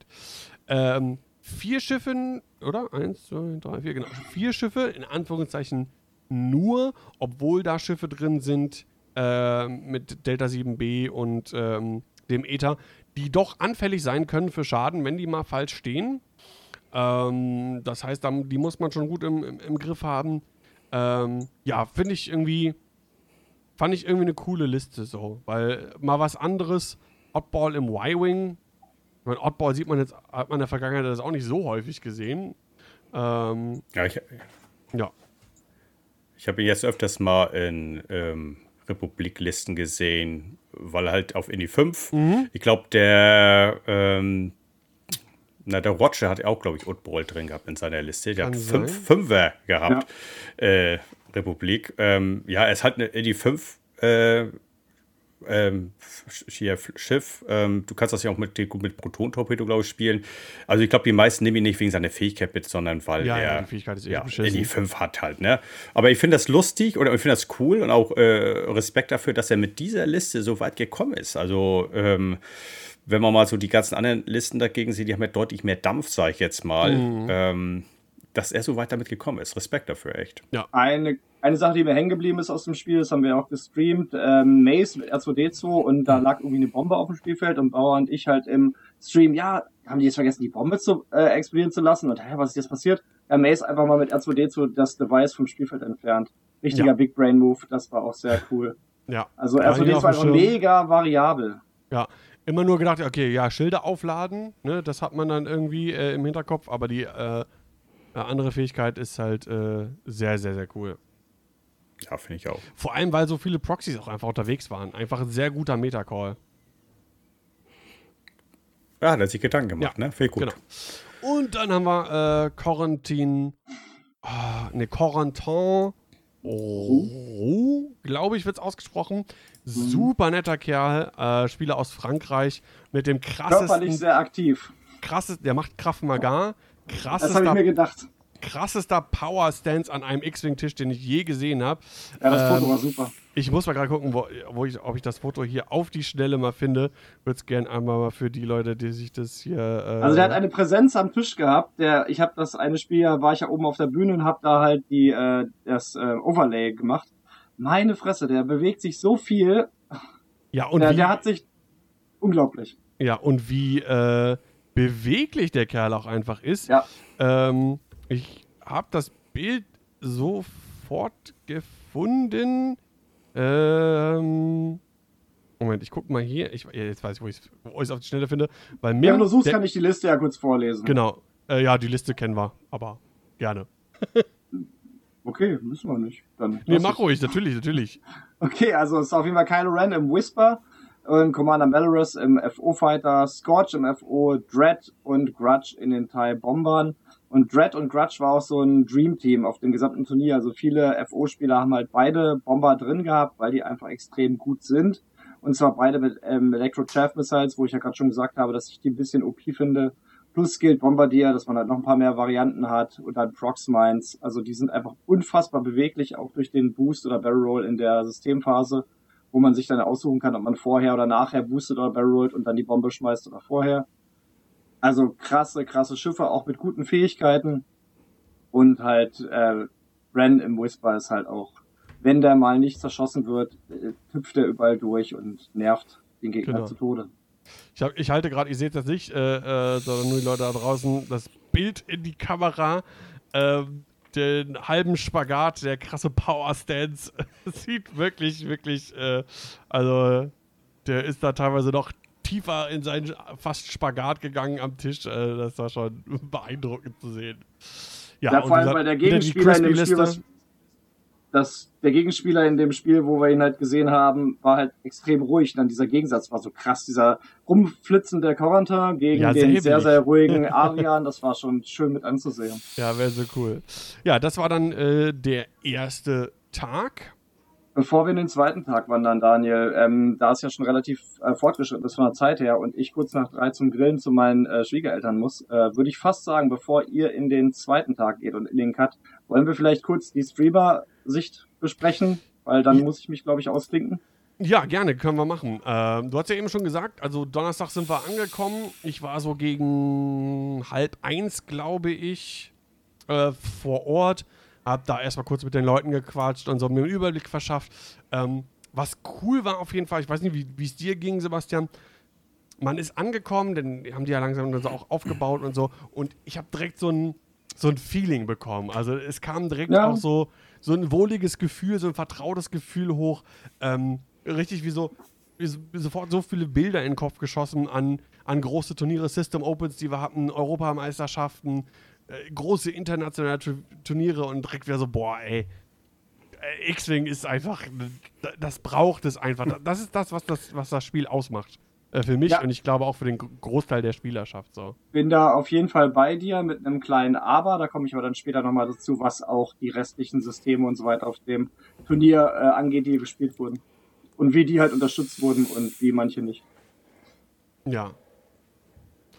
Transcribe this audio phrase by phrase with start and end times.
[0.68, 2.92] Ähm, vier Schiffen, oder?
[2.92, 4.06] Eins, zwei, drei, vier, genau.
[4.30, 5.88] Vier Schiffe, in Anführungszeichen
[6.28, 8.86] nur, obwohl da Schiffe drin sind
[9.16, 12.78] äh, mit Delta 7B und ähm, dem Ether,
[13.16, 16.20] die doch anfällig sein können für Schaden, wenn die mal falsch stehen.
[16.92, 20.42] Ähm, das heißt, die muss man schon gut im, im, im Griff haben.
[20.92, 22.74] Ähm, ja, finde ich irgendwie,
[23.76, 26.98] fand ich irgendwie eine coole Liste so, weil mal was anderes,
[27.32, 28.58] Oddball im Y-Wing,
[29.20, 31.64] ich meine, Oddball sieht man jetzt, hat man in der Vergangenheit das auch nicht so
[31.64, 32.54] häufig gesehen.
[33.14, 34.20] Ähm, Ja, ich,
[34.92, 35.12] ja,
[36.36, 38.56] ich habe jetzt öfters mal in ähm,
[38.88, 42.48] Republiklisten gesehen, weil halt auf Indie 5, Mhm.
[42.52, 44.52] ich glaube, der, ähm,
[45.64, 48.34] Na, der Roger hat auch, glaube ich, Utbol drin gehabt in seiner Liste.
[48.34, 49.00] Der Kann hat fünf sein.
[49.02, 50.10] Fünfer gehabt.
[50.56, 50.98] Äh,
[51.34, 51.94] Republik.
[51.98, 54.46] Ähm, ja, es hat eine, die fünf äh,
[55.48, 55.92] ähm,
[56.48, 57.44] hier Schiff.
[57.48, 60.24] Ähm, du kannst das ja auch mit, gut mit Proton-Torpedo, glaube ich, spielen.
[60.66, 63.38] Also ich glaube, die meisten nehmen ihn nicht wegen seiner Fähigkeit mit, sondern weil Ja,
[63.38, 65.60] ja, er die Fähigkeit ist echt ja, die 5 hat halt, ne?
[65.94, 69.32] Aber ich finde das lustig oder ich finde das cool und auch äh, Respekt dafür,
[69.32, 71.36] dass er mit dieser Liste so weit gekommen ist.
[71.36, 72.38] Also, ähm,
[73.04, 75.76] wenn man mal so die ganzen anderen Listen dagegen sieht, die haben ja deutlich mehr
[75.76, 76.92] Dampf, sage ich jetzt mal.
[76.92, 77.84] Mhm.
[78.34, 79.56] Dass er so weit damit gekommen ist.
[79.56, 80.42] Respekt dafür, echt.
[80.72, 83.48] Eine, eine Sache, die mir hängen geblieben ist aus dem Spiel, das haben wir auch
[83.48, 87.70] gestreamt, ähm, Maze mit R2D2 und da lag irgendwie eine Bombe auf dem Spielfeld und
[87.70, 91.24] Bauer und ich halt im Stream, ja, haben die jetzt vergessen, die Bombe zu äh,
[91.36, 93.02] explodieren zu lassen und hä, was ist jetzt passiert?
[93.28, 96.30] Ja, Maze einfach mal mit R2D2 das Device vom Spielfeld entfernt.
[96.62, 96.92] Richtiger Ja.
[96.92, 98.76] Big Brain Move, das war auch sehr cool.
[99.08, 99.26] Ja.
[99.36, 101.60] Also War hier R2D2 auf dem einfach mega variabel.
[101.90, 102.06] Ja,
[102.46, 106.24] immer nur gedacht, okay, ja, Schilder aufladen, ne, das hat man dann irgendwie äh, im
[106.24, 107.44] Hinterkopf, aber die äh,
[108.14, 110.98] andere Fähigkeit ist halt äh, sehr, sehr, sehr cool.
[112.10, 112.60] Ja, finde ich auch.
[112.74, 114.94] Vor allem, weil so viele Proxys auch einfach unterwegs waren.
[114.94, 116.36] Einfach ein sehr guter Metacall.
[119.00, 120.12] Ja, hat er sich Gedanken gemacht, Ja, ne?
[120.16, 120.42] Ich gut.
[120.42, 120.52] Genau.
[121.22, 123.54] Und dann haben wir äh, Quarantin.
[124.22, 125.92] ah, ne, Corentin.
[126.44, 129.24] Oh, glaube ich, wird es ausgesprochen.
[129.64, 134.72] Super netter Kerl, äh, Spieler aus Frankreich mit dem Körperlich krassesten, sehr aktiv.
[135.00, 136.02] krasses, der macht Kraft
[136.86, 138.06] Maga, Das habe ich krassester, mir gedacht.
[138.40, 141.80] krassester Power Stance an einem X-Wing-Tisch, den ich je gesehen habe.
[142.20, 143.10] Ja, das Ähm, Foto war super.
[143.34, 146.02] Ich muss mal gerade gucken, wo, wo ich, ob ich das Foto hier auf die
[146.02, 146.90] Schnelle mal finde.
[147.24, 149.58] Würde es gerne einmal mal für die Leute, die sich das hier.
[149.58, 151.78] Äh, Also der hat eine Präsenz am Tisch gehabt.
[151.78, 154.40] Der, ich habe das eine Spiel, war ich ja oben auf der Bühne und habe
[154.42, 157.08] da halt die äh, das äh, Overlay gemacht.
[157.56, 159.68] Meine Fresse, der bewegt sich so viel.
[160.50, 161.46] ja, und Der, wie, der hat sich
[162.20, 162.76] unglaublich.
[162.98, 164.36] ja, und wie äh,
[164.74, 166.68] beweglich der Kerl auch einfach ist.
[166.68, 166.84] Ja.
[167.18, 167.78] Ähm,
[168.08, 169.64] ich habe das Bild
[170.00, 172.76] sofort gefunden.
[173.34, 174.80] Ähm,
[175.60, 176.52] Moment, ich guck mal hier.
[176.52, 177.40] Ich, jetzt weiß ich, wo ich
[177.80, 178.48] es auf die Schnelle finde.
[178.80, 180.84] Weil mir, Wenn du suchst, kann ich die Liste ja kurz vorlesen.
[180.84, 181.22] Genau.
[181.48, 182.98] Äh, ja, die Liste kennen wir, aber
[183.38, 183.66] gerne.
[185.24, 186.24] Okay, müssen wir nicht.
[186.36, 188.00] Dann Nee, mach ruhig, natürlich, natürlich.
[188.40, 190.60] Okay, also es ist auf jeden Fall Kylo Ren im Whisper,
[191.06, 196.94] und Commander Malorus im FO-Fighter, Scorch im FO, Dread und Grudge in den TIE Bombern.
[197.28, 200.34] Und Dread und Grudge war auch so ein Dream-Team auf dem gesamten Turnier.
[200.34, 205.02] Also viele FO-Spieler haben halt beide Bomber drin gehabt, weil die einfach extrem gut sind.
[205.40, 208.80] Und zwar beide mit ähm, Electro-Chaff-Missiles, wo ich ja gerade schon gesagt habe, dass ich
[208.80, 209.92] die ein bisschen OP finde.
[210.34, 213.00] Plus Skilled Bombardier, dass man halt noch ein paar mehr Varianten hat.
[213.00, 214.18] Und dann Prox Mines.
[214.20, 218.04] Also die sind einfach unfassbar beweglich, auch durch den Boost oder Barrel Roll in der
[218.04, 218.84] Systemphase,
[219.32, 222.34] wo man sich dann aussuchen kann, ob man vorher oder nachher boostet oder Barrel rollt
[222.34, 223.86] und dann die Bombe schmeißt oder vorher.
[224.80, 227.64] Also krasse, krasse Schiffe, auch mit guten Fähigkeiten.
[228.50, 229.64] Und halt äh,
[230.14, 231.52] Ren im Whisper ist halt auch,
[232.02, 236.54] wenn der mal nicht zerschossen wird, äh, hüpft er überall durch und nervt den Gegner
[236.54, 236.66] Genau.
[236.66, 237.08] zu Tode.
[237.74, 240.42] Ich, hab, ich halte gerade, ihr seht das nicht, äh, äh, sondern nur die Leute
[240.42, 242.82] da draußen, das Bild in die Kamera,
[243.32, 243.84] ähm,
[244.16, 247.12] den halben Spagat, der krasse Power Stance.
[247.46, 249.24] Sieht wirklich, wirklich, äh,
[249.68, 250.30] also
[250.86, 255.06] der ist da teilweise noch tiefer in seinen fast Spagat gegangen am Tisch.
[255.06, 257.44] Äh, das war schon beeindruckend zu sehen.
[258.20, 259.76] Ja, und vor allem, weil der Gegenspieler in dem.
[259.76, 260.20] Spiel, was,
[261.32, 265.22] dass der Gegenspieler in dem Spiel, wo wir ihn halt gesehen haben, war halt extrem
[265.22, 265.54] ruhig.
[265.54, 267.18] Und dann dieser Gegensatz war so krass, dieser
[267.48, 269.62] rumflitzende Corentin gegen Ja, den säbelig.
[269.62, 272.60] sehr, sehr ruhigen Arian, das war schon schön mit anzusehen.
[272.76, 273.62] Ja, wäre so cool.
[274.04, 277.14] Ja, das war dann äh, der erste Tag.
[277.74, 281.34] Bevor wir in den zweiten Tag wandern, Daniel, ähm, da es ja schon relativ äh,
[281.34, 284.44] fortgeschritten ist von der Zeit her und ich kurz nach drei zum Grillen zu meinen
[284.44, 288.34] äh, Schwiegereltern muss, äh, würde ich fast sagen, bevor ihr in den zweiten Tag geht
[288.34, 288.98] und in den Cut,
[289.32, 292.84] wollen wir vielleicht kurz die Streamer-Sicht besprechen, weil dann Ja.
[292.84, 293.98] muss ich mich, glaube ich, ausklinken.
[294.38, 295.60] Ja, gerne, können wir machen.
[295.64, 298.72] Ähm, du hast ja eben schon gesagt, also Donnerstag sind wir angekommen.
[298.82, 302.52] Ich war so gegen halb eins, glaube ich,
[303.08, 304.24] äh, vor Ort.
[304.64, 307.72] Hab da erstmal kurz mit den Leuten gequatscht und so mir einen Überblick verschafft.
[308.10, 311.68] Ähm, was cool war auf jeden Fall, ich weiß nicht, wie es dir ging, Sebastian.
[312.60, 315.70] Man ist angekommen, denn die haben die ja langsam so auch aufgebaut und so.
[315.92, 317.14] Und ich habe direkt so ein,
[317.54, 318.70] so ein Feeling bekommen.
[318.70, 319.88] Also es kam direkt Ja.
[319.90, 320.30] auch so,
[320.60, 323.22] so ein wohliges Gefühl, so ein vertrautes Gefühl hoch.
[323.60, 324.90] Ähm, richtig wie so,
[325.38, 329.42] wie so sofort so viele Bilder in den Kopf geschossen an, an große Turniere, System
[329.42, 331.66] Opens, die wir hatten, Europameisterschaften,
[332.08, 335.46] äh, große internationale Tu- Turniere und direkt wieder so, boah, ey,
[336.40, 337.62] äh, X-Wing ist einfach,
[338.38, 339.46] das braucht es einfach.
[339.62, 341.58] Das ist das, was das, was das Spiel ausmacht.
[341.92, 342.40] Äh, für mich Ja.
[342.42, 344.74] und ich glaube auch für den Gro- Großteil der Spielerschaft so.
[344.92, 348.02] Bin da auf jeden Fall bei dir mit einem kleinen Aber, da komme ich aber
[348.02, 351.50] dann später nochmal dazu, was auch die restlichen Systeme und so weiter auf dem
[351.86, 353.60] Turnier äh, angeht, die gespielt wurden.
[354.16, 356.42] Und wie die halt unterstützt wurden und wie manche nicht.
[357.66, 357.90] Ja.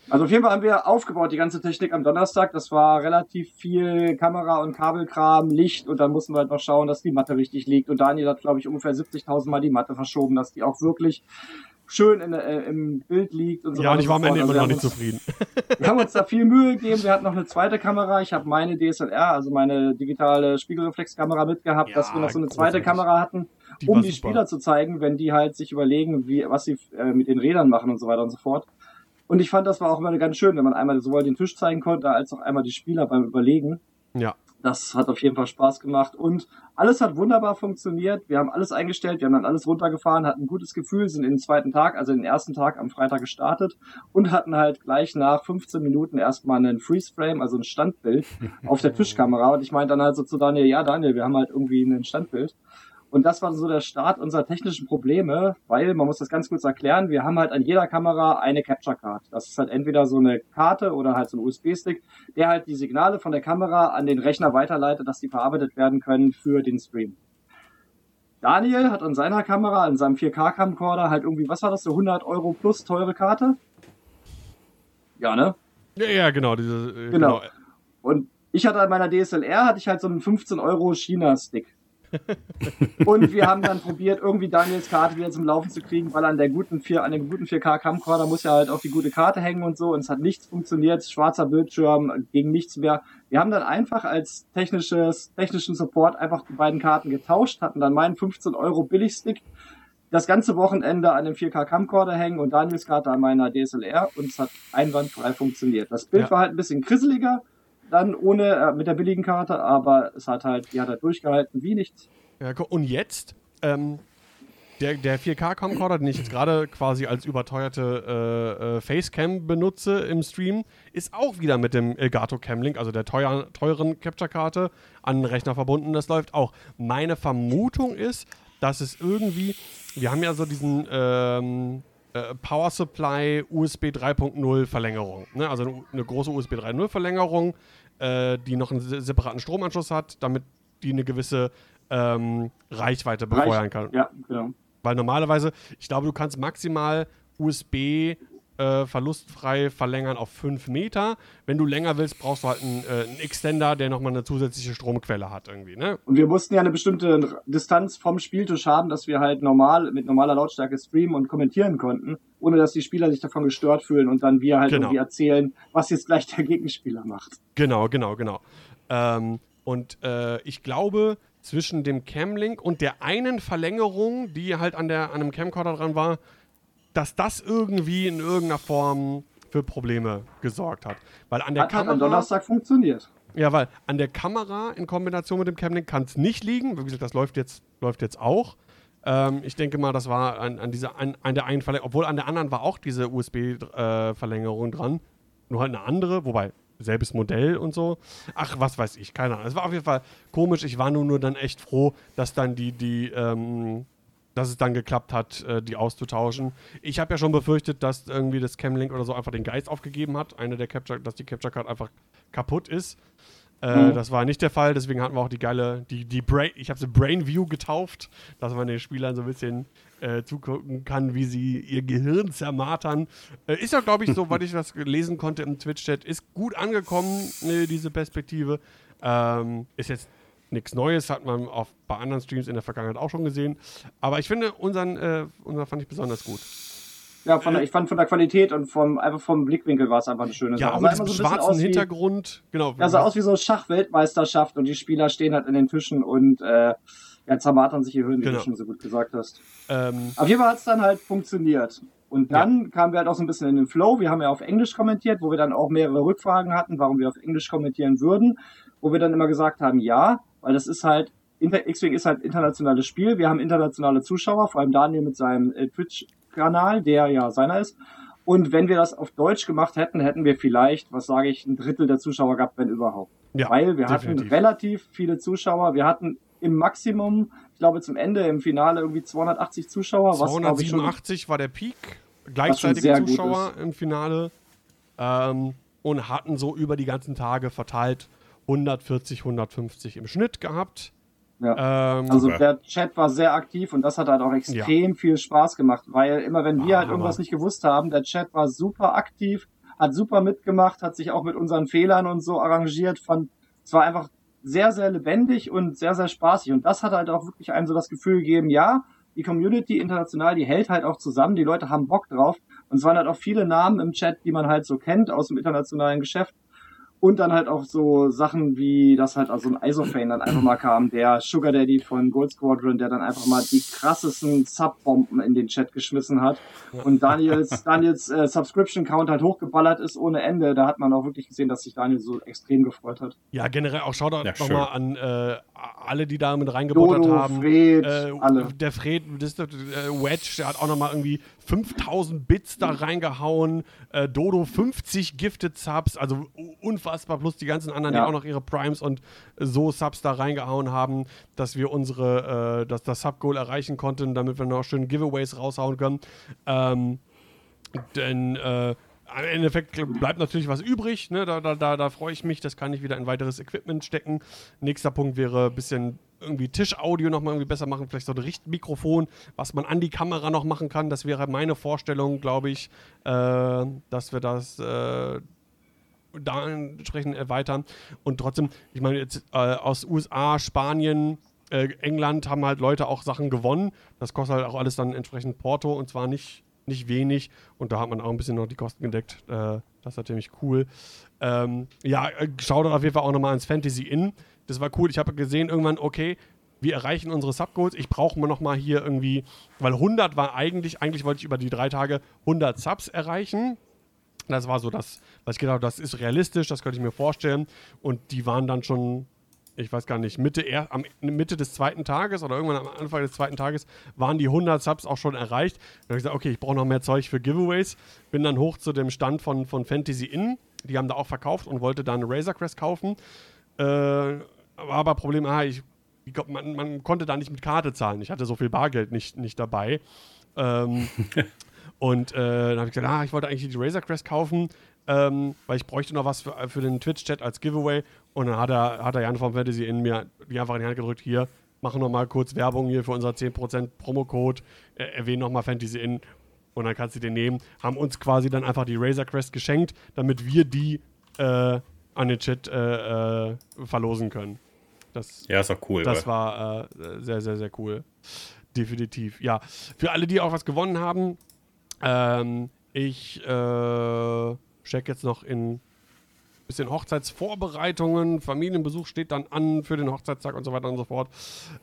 [0.09, 2.51] Also auf jeden Fall haben wir aufgebaut, die ganze Technik am Donnerstag.
[2.53, 6.87] Das war relativ viel Kamera und Kabelkram, Licht und dann mussten wir halt noch schauen,
[6.87, 7.89] dass die Matte richtig liegt.
[7.89, 11.23] Und Daniel hat, glaube ich, ungefähr 70.000 Mal die Matte verschoben, dass die auch wirklich
[11.93, 14.49] schön in, äh, im Bild liegt und so ja, und ich war am Ende immer
[14.49, 15.19] Also noch nicht zufrieden.
[15.79, 17.01] Wir haben uns da viel Mühe gegeben.
[17.03, 18.21] Wir hatten noch eine zweite Kamera.
[18.21, 22.47] Ich habe meine DSLR, also meine digitale Spiegelreflexkamera mitgehabt, Ja, dass wir noch so eine
[22.47, 22.83] zweite großartig.
[22.85, 23.47] Kamera hatten,
[23.81, 24.29] Die um die super.
[24.29, 27.69] Spieler zu zeigen, wenn die halt sich überlegen, wie, was sie äh, mit den Rädern
[27.69, 28.65] machen und so weiter und so fort.
[29.27, 31.55] Und ich fand, das war auch immer ganz schön, wenn man einmal sowohl den Tisch
[31.55, 33.79] zeigen konnte, als auch einmal die Spieler beim Überlegen.
[34.13, 34.35] Ja.
[34.64, 38.30] Das hat auf jeden Fall Spaß gemacht und alles hat wunderbar funktioniert.
[38.30, 41.31] Wir haben alles eingestellt, wir haben dann alles runtergefahren, hatten ein gutes Gefühl, sind in
[41.31, 43.77] den zweiten Tag, also den ersten Tag am Freitag gestartet
[44.14, 48.26] und hatten halt gleich nach 15 Minuten erstmal einen Freeze-Frame, also ein Standbild
[48.65, 49.53] auf der Tischkamera.
[49.53, 52.06] Und ich meinte dann halt so zu Daniel, ja Daniel, wir haben halt irgendwie ein
[52.06, 52.56] Standbild.
[53.14, 56.64] Und das war so der Start unserer technischen Probleme, weil man muss das ganz kurz
[56.64, 59.22] erklären, wir haben halt an jeder Kamera eine Capture Card.
[59.30, 62.02] Das ist halt entweder so eine Karte oder halt so ein USB-Stick,
[62.35, 65.99] der halt die Signale von der Kamera an den Rechner weiterleitet, dass die verarbeitet werden
[65.99, 67.15] können für den Stream.
[68.41, 72.23] Daniel hat an seiner Kamera, an seinem 4K-Camcorder halt irgendwie, was war das, so 100
[72.23, 73.57] Euro plus teure Karte?
[75.19, 75.53] Ja, ne?
[75.98, 76.56] Ja, ja, genau.
[76.56, 77.41] Diese, äh, Genau.
[78.02, 81.68] Und ich hatte an meiner DSLR, hatte ich halt so einen 15 Euro China-Stick.
[83.06, 86.38] und wir haben dann probiert, irgendwie Daniels Karte wieder zum Laufen zu kriegen, weil an
[86.38, 89.41] der guten 4, an dem guten 4K Camcorder muss ja halt auch die gute Karte
[89.41, 93.02] hängen und so und es hat nichts funktioniert, schwarzer Bildschirm, ging nichts mehr.
[93.30, 97.94] Wir haben dann einfach als technisches, technischen Support einfach die beiden Karten getauscht, hatten dann
[97.94, 99.41] meinen 15 Euro Billigstick
[100.11, 104.26] das ganze Wochenende an dem 4K Camcorder hängen und Daniels Karte an meiner DSLR und
[104.26, 105.91] es hat einwandfrei funktioniert.
[105.91, 106.31] Das Bild Ja.
[106.31, 107.41] war halt ein bisschen krisseliger,
[107.93, 111.61] dann ohne äh, mit der billigen Karte, aber es hat halt, die hat halt durchgehalten
[111.61, 112.09] wie nichts.
[112.39, 113.99] Ja, und jetzt, ähm,
[114.81, 120.23] der, der 4K-Camcorder, den ich jetzt gerade quasi als überteuerte äh, äh, Facecam benutze im
[120.23, 124.71] Stream, ist auch wieder mit dem Elgato Camlink, also der teuer, teuren Capture-Karte,
[125.03, 125.93] an den Rechner verbunden.
[125.93, 126.51] Das läuft auch.
[126.77, 128.27] Meine Vermutung ist,
[128.59, 129.55] dass es irgendwie,
[129.93, 131.83] wir haben ja so diesen ähm,
[132.13, 135.49] äh, Power Supply USB 3.0 Verlängerung, ne?
[135.49, 137.55] also eine, eine große USB 3.0 Verlängerung,
[138.03, 140.43] äh, die noch einen se- separaten Stromanschluss hat, damit
[140.84, 141.51] die eine gewisse
[141.89, 143.89] ähm, Reichweite befeuern kann.
[143.93, 144.49] Ja, genau.
[144.84, 147.07] Weil normalerweise, ich glaube, du kannst maximal
[147.38, 148.15] USB
[148.64, 151.18] äh, verlustfrei verlängern auf 5 Meter.
[151.45, 154.73] Wenn du länger willst, brauchst du halt einen, äh, einen Extender, der nochmal eine zusätzliche
[154.73, 155.99] Stromquelle hat irgendwie, ne?
[156.06, 160.06] Und wir mussten ja eine bestimmte Distanz vom Spieltisch haben, dass wir halt normal mit
[160.06, 164.23] normaler Lautstärke streamen und kommentieren konnten, ohne dass die Spieler sich davon gestört fühlen und
[164.23, 164.88] dann wir halt Genau.
[164.88, 167.34] irgendwie erzählen, was jetzt gleich der Gegenspieler macht.
[167.56, 168.40] Genau, genau, genau.
[168.90, 174.88] Ähm, und äh, ich glaube, zwischen dem Camlink und der einen Verlängerung, die halt an,
[174.88, 176.19] der, an einem Camcorder dran war,
[176.93, 180.97] dass das irgendwie in irgendeiner Form für Probleme gesorgt hat.
[181.29, 181.93] Weil an der Hat Kamera.
[181.93, 183.09] am Donnerstag funktioniert.
[183.35, 186.77] Ja, weil an der Kamera in Kombination mit dem Camlink kann es nicht liegen.
[186.77, 188.57] Wie gesagt, das läuft jetzt, läuft jetzt auch.
[189.05, 192.05] Ähm, ich denke mal, das war an, an dieser an, an der einen Verlängerung, obwohl
[192.05, 194.99] an der anderen war auch diese USB-Verlängerung dran.
[195.49, 197.97] Nur halt eine andere, wobei selbes Modell und so.
[198.35, 199.47] Ach, was weiß ich, keine Ahnung.
[199.47, 200.01] Es war auf jeden Fall
[200.31, 200.63] komisch.
[200.63, 203.85] Ich war nur, nur dann echt froh, dass dann die, die, ähm,
[204.35, 206.53] dass es dann geklappt hat, äh, die auszutauschen.
[206.81, 210.18] Ich habe ja schon befürchtet, dass irgendwie das Camlink oder so einfach den Geist aufgegeben
[210.18, 210.39] hat.
[210.39, 211.89] Eine der Capture, dass die Capture Card einfach
[212.31, 212.97] kaputt ist.
[213.61, 213.93] Äh, Mhm.
[213.93, 216.69] Das war nicht der Fall, deswegen hatten wir auch die geile, die, die Brain, ich
[216.69, 219.65] habe sie Brain View getauft, dass man den Spielern so ein bisschen
[220.01, 223.07] äh, zugucken kann, wie sie ihr Gehirn zermartern.
[223.47, 226.57] Äh, ist ja, glaube ich, so, weil ich das lesen konnte im Twitch-Chat, ist gut
[226.57, 228.60] angekommen, äh, diese Perspektive.
[229.01, 230.10] Ähm, ist jetzt
[230.53, 233.57] nichts Neues, hat man auf, bei anderen Streams in der Vergangenheit auch schon gesehen.
[233.99, 236.39] Aber ich finde, unseren, äh, unseren fand ich besonders gut.
[237.25, 240.07] Ja, von der, ich fand von der Qualität und vom, einfach vom Blickwinkel war es
[240.09, 240.75] einfach eine schöne Ja, Sache.
[240.75, 242.43] auch Sah mit so schwarzen aus wie- Hintergrund.
[242.51, 242.75] Genau.
[242.77, 246.41] Ja, sah aus wie so Schachweltmeisterschaft und die Spieler stehen halt in den Tischen und
[246.41, 246.73] äh,
[247.25, 248.39] ja, zermartern sich ihr Hirn, wie Genau.
[248.39, 249.39] du schon so gut gesagt hast.
[249.69, 251.81] ähm, Auf jeden Fall hat es dann halt funktioniert.
[252.09, 253.99] Und dann kamen wir halt auch so ein bisschen in den Flow.
[253.99, 257.07] Wir haben ja auf Englisch kommentiert, wo wir dann auch mehrere Rückfragen hatten, warum wir
[257.07, 258.38] auf Englisch kommentieren würden.
[258.81, 262.85] Wo wir dann immer gesagt haben, ja, weil das ist halt, X-Wing ist halt internationales
[262.85, 263.17] Spiel.
[263.17, 267.75] Wir haben internationale Zuschauer, vor allem Daniel mit seinem äh, Twitch-Kanal, der ja seiner ist.
[268.25, 271.57] Und wenn wir das auf Deutsch gemacht hätten, hätten wir vielleicht, was sage ich, ein
[271.57, 273.11] Drittel der Zuschauer gehabt, wenn überhaupt.
[273.33, 274.25] ja, Weil wir definitiv.
[274.25, 275.73] hatten relativ viele Zuschauer.
[275.73, 280.61] Wir hatten im Maximum, ich glaube zum Ende im Finale irgendwie 280 Zuschauer, was glaube
[280.61, 281.75] ich schon 287 war der Peak
[282.33, 284.31] gleichzeitige Zuschauer im Finale
[284.97, 288.09] ähm, und hatten so über die ganzen Tage verteilt
[288.47, 290.93] 140, 150 im Schnitt gehabt.
[291.39, 291.99] Ja.
[291.99, 295.55] Ähm, Also der Chat war sehr aktiv und das hat halt auch extrem viel Spaß
[295.55, 297.21] gemacht, weil immer wenn wir Ah, halt irgendwas Hammer.
[297.21, 299.47] nicht gewusst haben, der Chat war super aktiv,
[299.79, 303.29] hat super mitgemacht, hat sich auch mit unseren Fehlern und so arrangiert, fand,
[303.65, 304.09] es war einfach
[304.43, 307.73] sehr, sehr lebendig und sehr, sehr spaßig und das hat halt auch wirklich einem so
[307.73, 308.83] das Gefühl gegeben, ja,
[309.15, 312.37] die Community international, die hält halt auch zusammen, die Leute haben Bock drauf
[312.69, 315.27] und es waren halt auch viele Namen im Chat, die man halt so kennt aus
[315.27, 316.33] dem internationalen Geschäft
[317.03, 320.55] und dann halt auch so Sachen wie, dass halt also ein Isofane dann einfach mal
[320.55, 325.34] kam, der Sugar Daddy von Gold Squadron, der dann einfach mal die krassesten Subbomben in
[325.34, 326.39] den Chat geschmissen hat.
[326.85, 330.55] Und Daniels, Daniels äh, Subscription Count halt hochgeballert ist ohne Ende.
[330.55, 333.17] Da hat man auch wirklich gesehen, dass sich Daniel so extrem gefreut hat.
[333.31, 335.35] ja, generell auch Shoutout Ja, nochmal an äh,
[335.85, 337.40] alle, die da mit reingebuttert Dodo, haben.
[337.40, 338.45] Fred, Äh, alle.
[338.53, 343.64] Der Fred, das äh, Wedge, der hat auch nochmal irgendwie 5000 Bits da reingehauen.
[343.91, 346.26] Äh, Dodo 50 Gifted Subs, also
[346.61, 347.18] unfassbar.
[347.19, 348.02] Plus die ganzen anderen, Ja.
[348.02, 349.02] die auch noch ihre Primes und
[349.38, 354.38] so Subs da reingehauen haben, dass wir unsere, äh, dass das Sub-Goal erreichen konnten, damit
[354.40, 355.99] wir noch schön Giveaways raushauen können.
[356.45, 356.99] Ähm,
[357.95, 358.76] denn äh,
[359.19, 361.11] im Endeffekt bleibt natürlich was übrig.
[361.11, 361.26] Ne?
[361.26, 362.40] Da, da, da, da freue ich mich.
[362.40, 364.19] Das kann ich wieder in weiteres Equipment stecken.
[364.60, 367.88] Nächster Punkt wäre ein bisschen irgendwie Tischaudio nochmal irgendwie besser machen.
[367.90, 370.90] Vielleicht so ein Richtmikrofon, was man an die Kamera noch machen kann.
[370.90, 372.69] Das wäre meine Vorstellung, glaube ich,
[373.03, 375.19] äh, dass wir das äh,
[376.14, 377.65] da entsprechend erweitern.
[378.03, 381.18] Und trotzdem, ich meine, jetzt äh, aus USA, Spanien,
[381.49, 383.72] äh, England haben halt Leute auch Sachen gewonnen.
[383.99, 387.30] Das kostet halt auch alles dann entsprechend Porto und zwar nicht, nicht wenig.
[387.57, 389.23] Und da hat man auch ein bisschen noch die Kosten gedeckt.
[389.27, 390.65] Äh, das ist natürlich cool.
[391.22, 394.14] Ähm, ja, äh, schaut auf jeden Fall auch nochmal ans Fantasy Inn.
[394.48, 394.90] Das war cool.
[394.90, 396.18] Ich habe gesehen irgendwann, okay,
[396.61, 397.76] wir erreichen unsere Subgoals.
[397.76, 399.23] Ich brauche mal nochmal hier irgendwie,
[399.60, 403.57] weil 100 war eigentlich, eigentlich wollte ich über die drei Tage 100 Subs erreichen.
[404.27, 406.91] Das war so das, was ich gedacht habe, das ist realistisch, das könnte ich mir
[406.91, 407.48] vorstellen.
[407.81, 409.06] Und die waren dann schon,
[409.55, 413.01] ich weiß gar nicht, Mitte, er, am, Mitte des zweiten Tages oder irgendwann am Anfang
[413.01, 415.57] des zweiten Tages waren die 100 Subs auch schon erreicht.
[415.57, 417.77] Dann habe ich gesagt, okay, ich brauche noch mehr Zeug für Giveaways.
[418.11, 420.38] Bin dann hoch zu dem Stand von, von Fantasy Inn.
[420.63, 422.95] Die haben da auch verkauft und wollte da eine Razor Crest kaufen.
[423.57, 424.21] Äh, war
[424.55, 425.61] aber Problem, ah, ich,
[426.27, 428.01] man, man konnte da nicht mit Karte zahlen.
[428.01, 429.81] Ich hatte so viel Bargeld nicht, nicht dabei.
[430.35, 430.88] Ähm,
[431.84, 434.47] und äh, dann habe ich gesagt, ah, ich wollte eigentlich die Razor Crest kaufen,
[434.88, 437.84] ähm, weil ich bräuchte noch was für, für den Twitch-Chat als Giveaway.
[438.14, 440.65] Und dann hat er, hat der Jan vom Fantasy in mir die einfach in die
[440.65, 441.27] Hand gedrückt, hier,
[441.60, 444.43] machen noch mal kurz Werbung hier für unser 10% Promocode,
[444.76, 445.99] äh, erwähnen noch mal Fantasy in
[446.53, 447.39] und dann kannst du den nehmen.
[447.61, 450.80] Haben uns quasi dann einfach die Razor Crest geschenkt, damit wir die
[451.18, 451.60] äh,
[451.95, 453.35] an den Chat äh, äh,
[453.65, 454.39] verlosen können.
[454.93, 455.84] Das, Ja, ist auch cool.
[455.84, 457.84] das war äh, sehr, sehr, sehr cool.
[458.55, 459.19] Definitiv.
[459.19, 459.41] Ja,
[459.77, 461.18] für alle, die auch was gewonnen haben,
[461.84, 465.60] ähm, ich äh, check jetzt noch in
[466.47, 471.10] bisschen Hochzeitsvorbereitungen, Familienbesuch steht dann an für den Hochzeitstag und so weiter und so fort.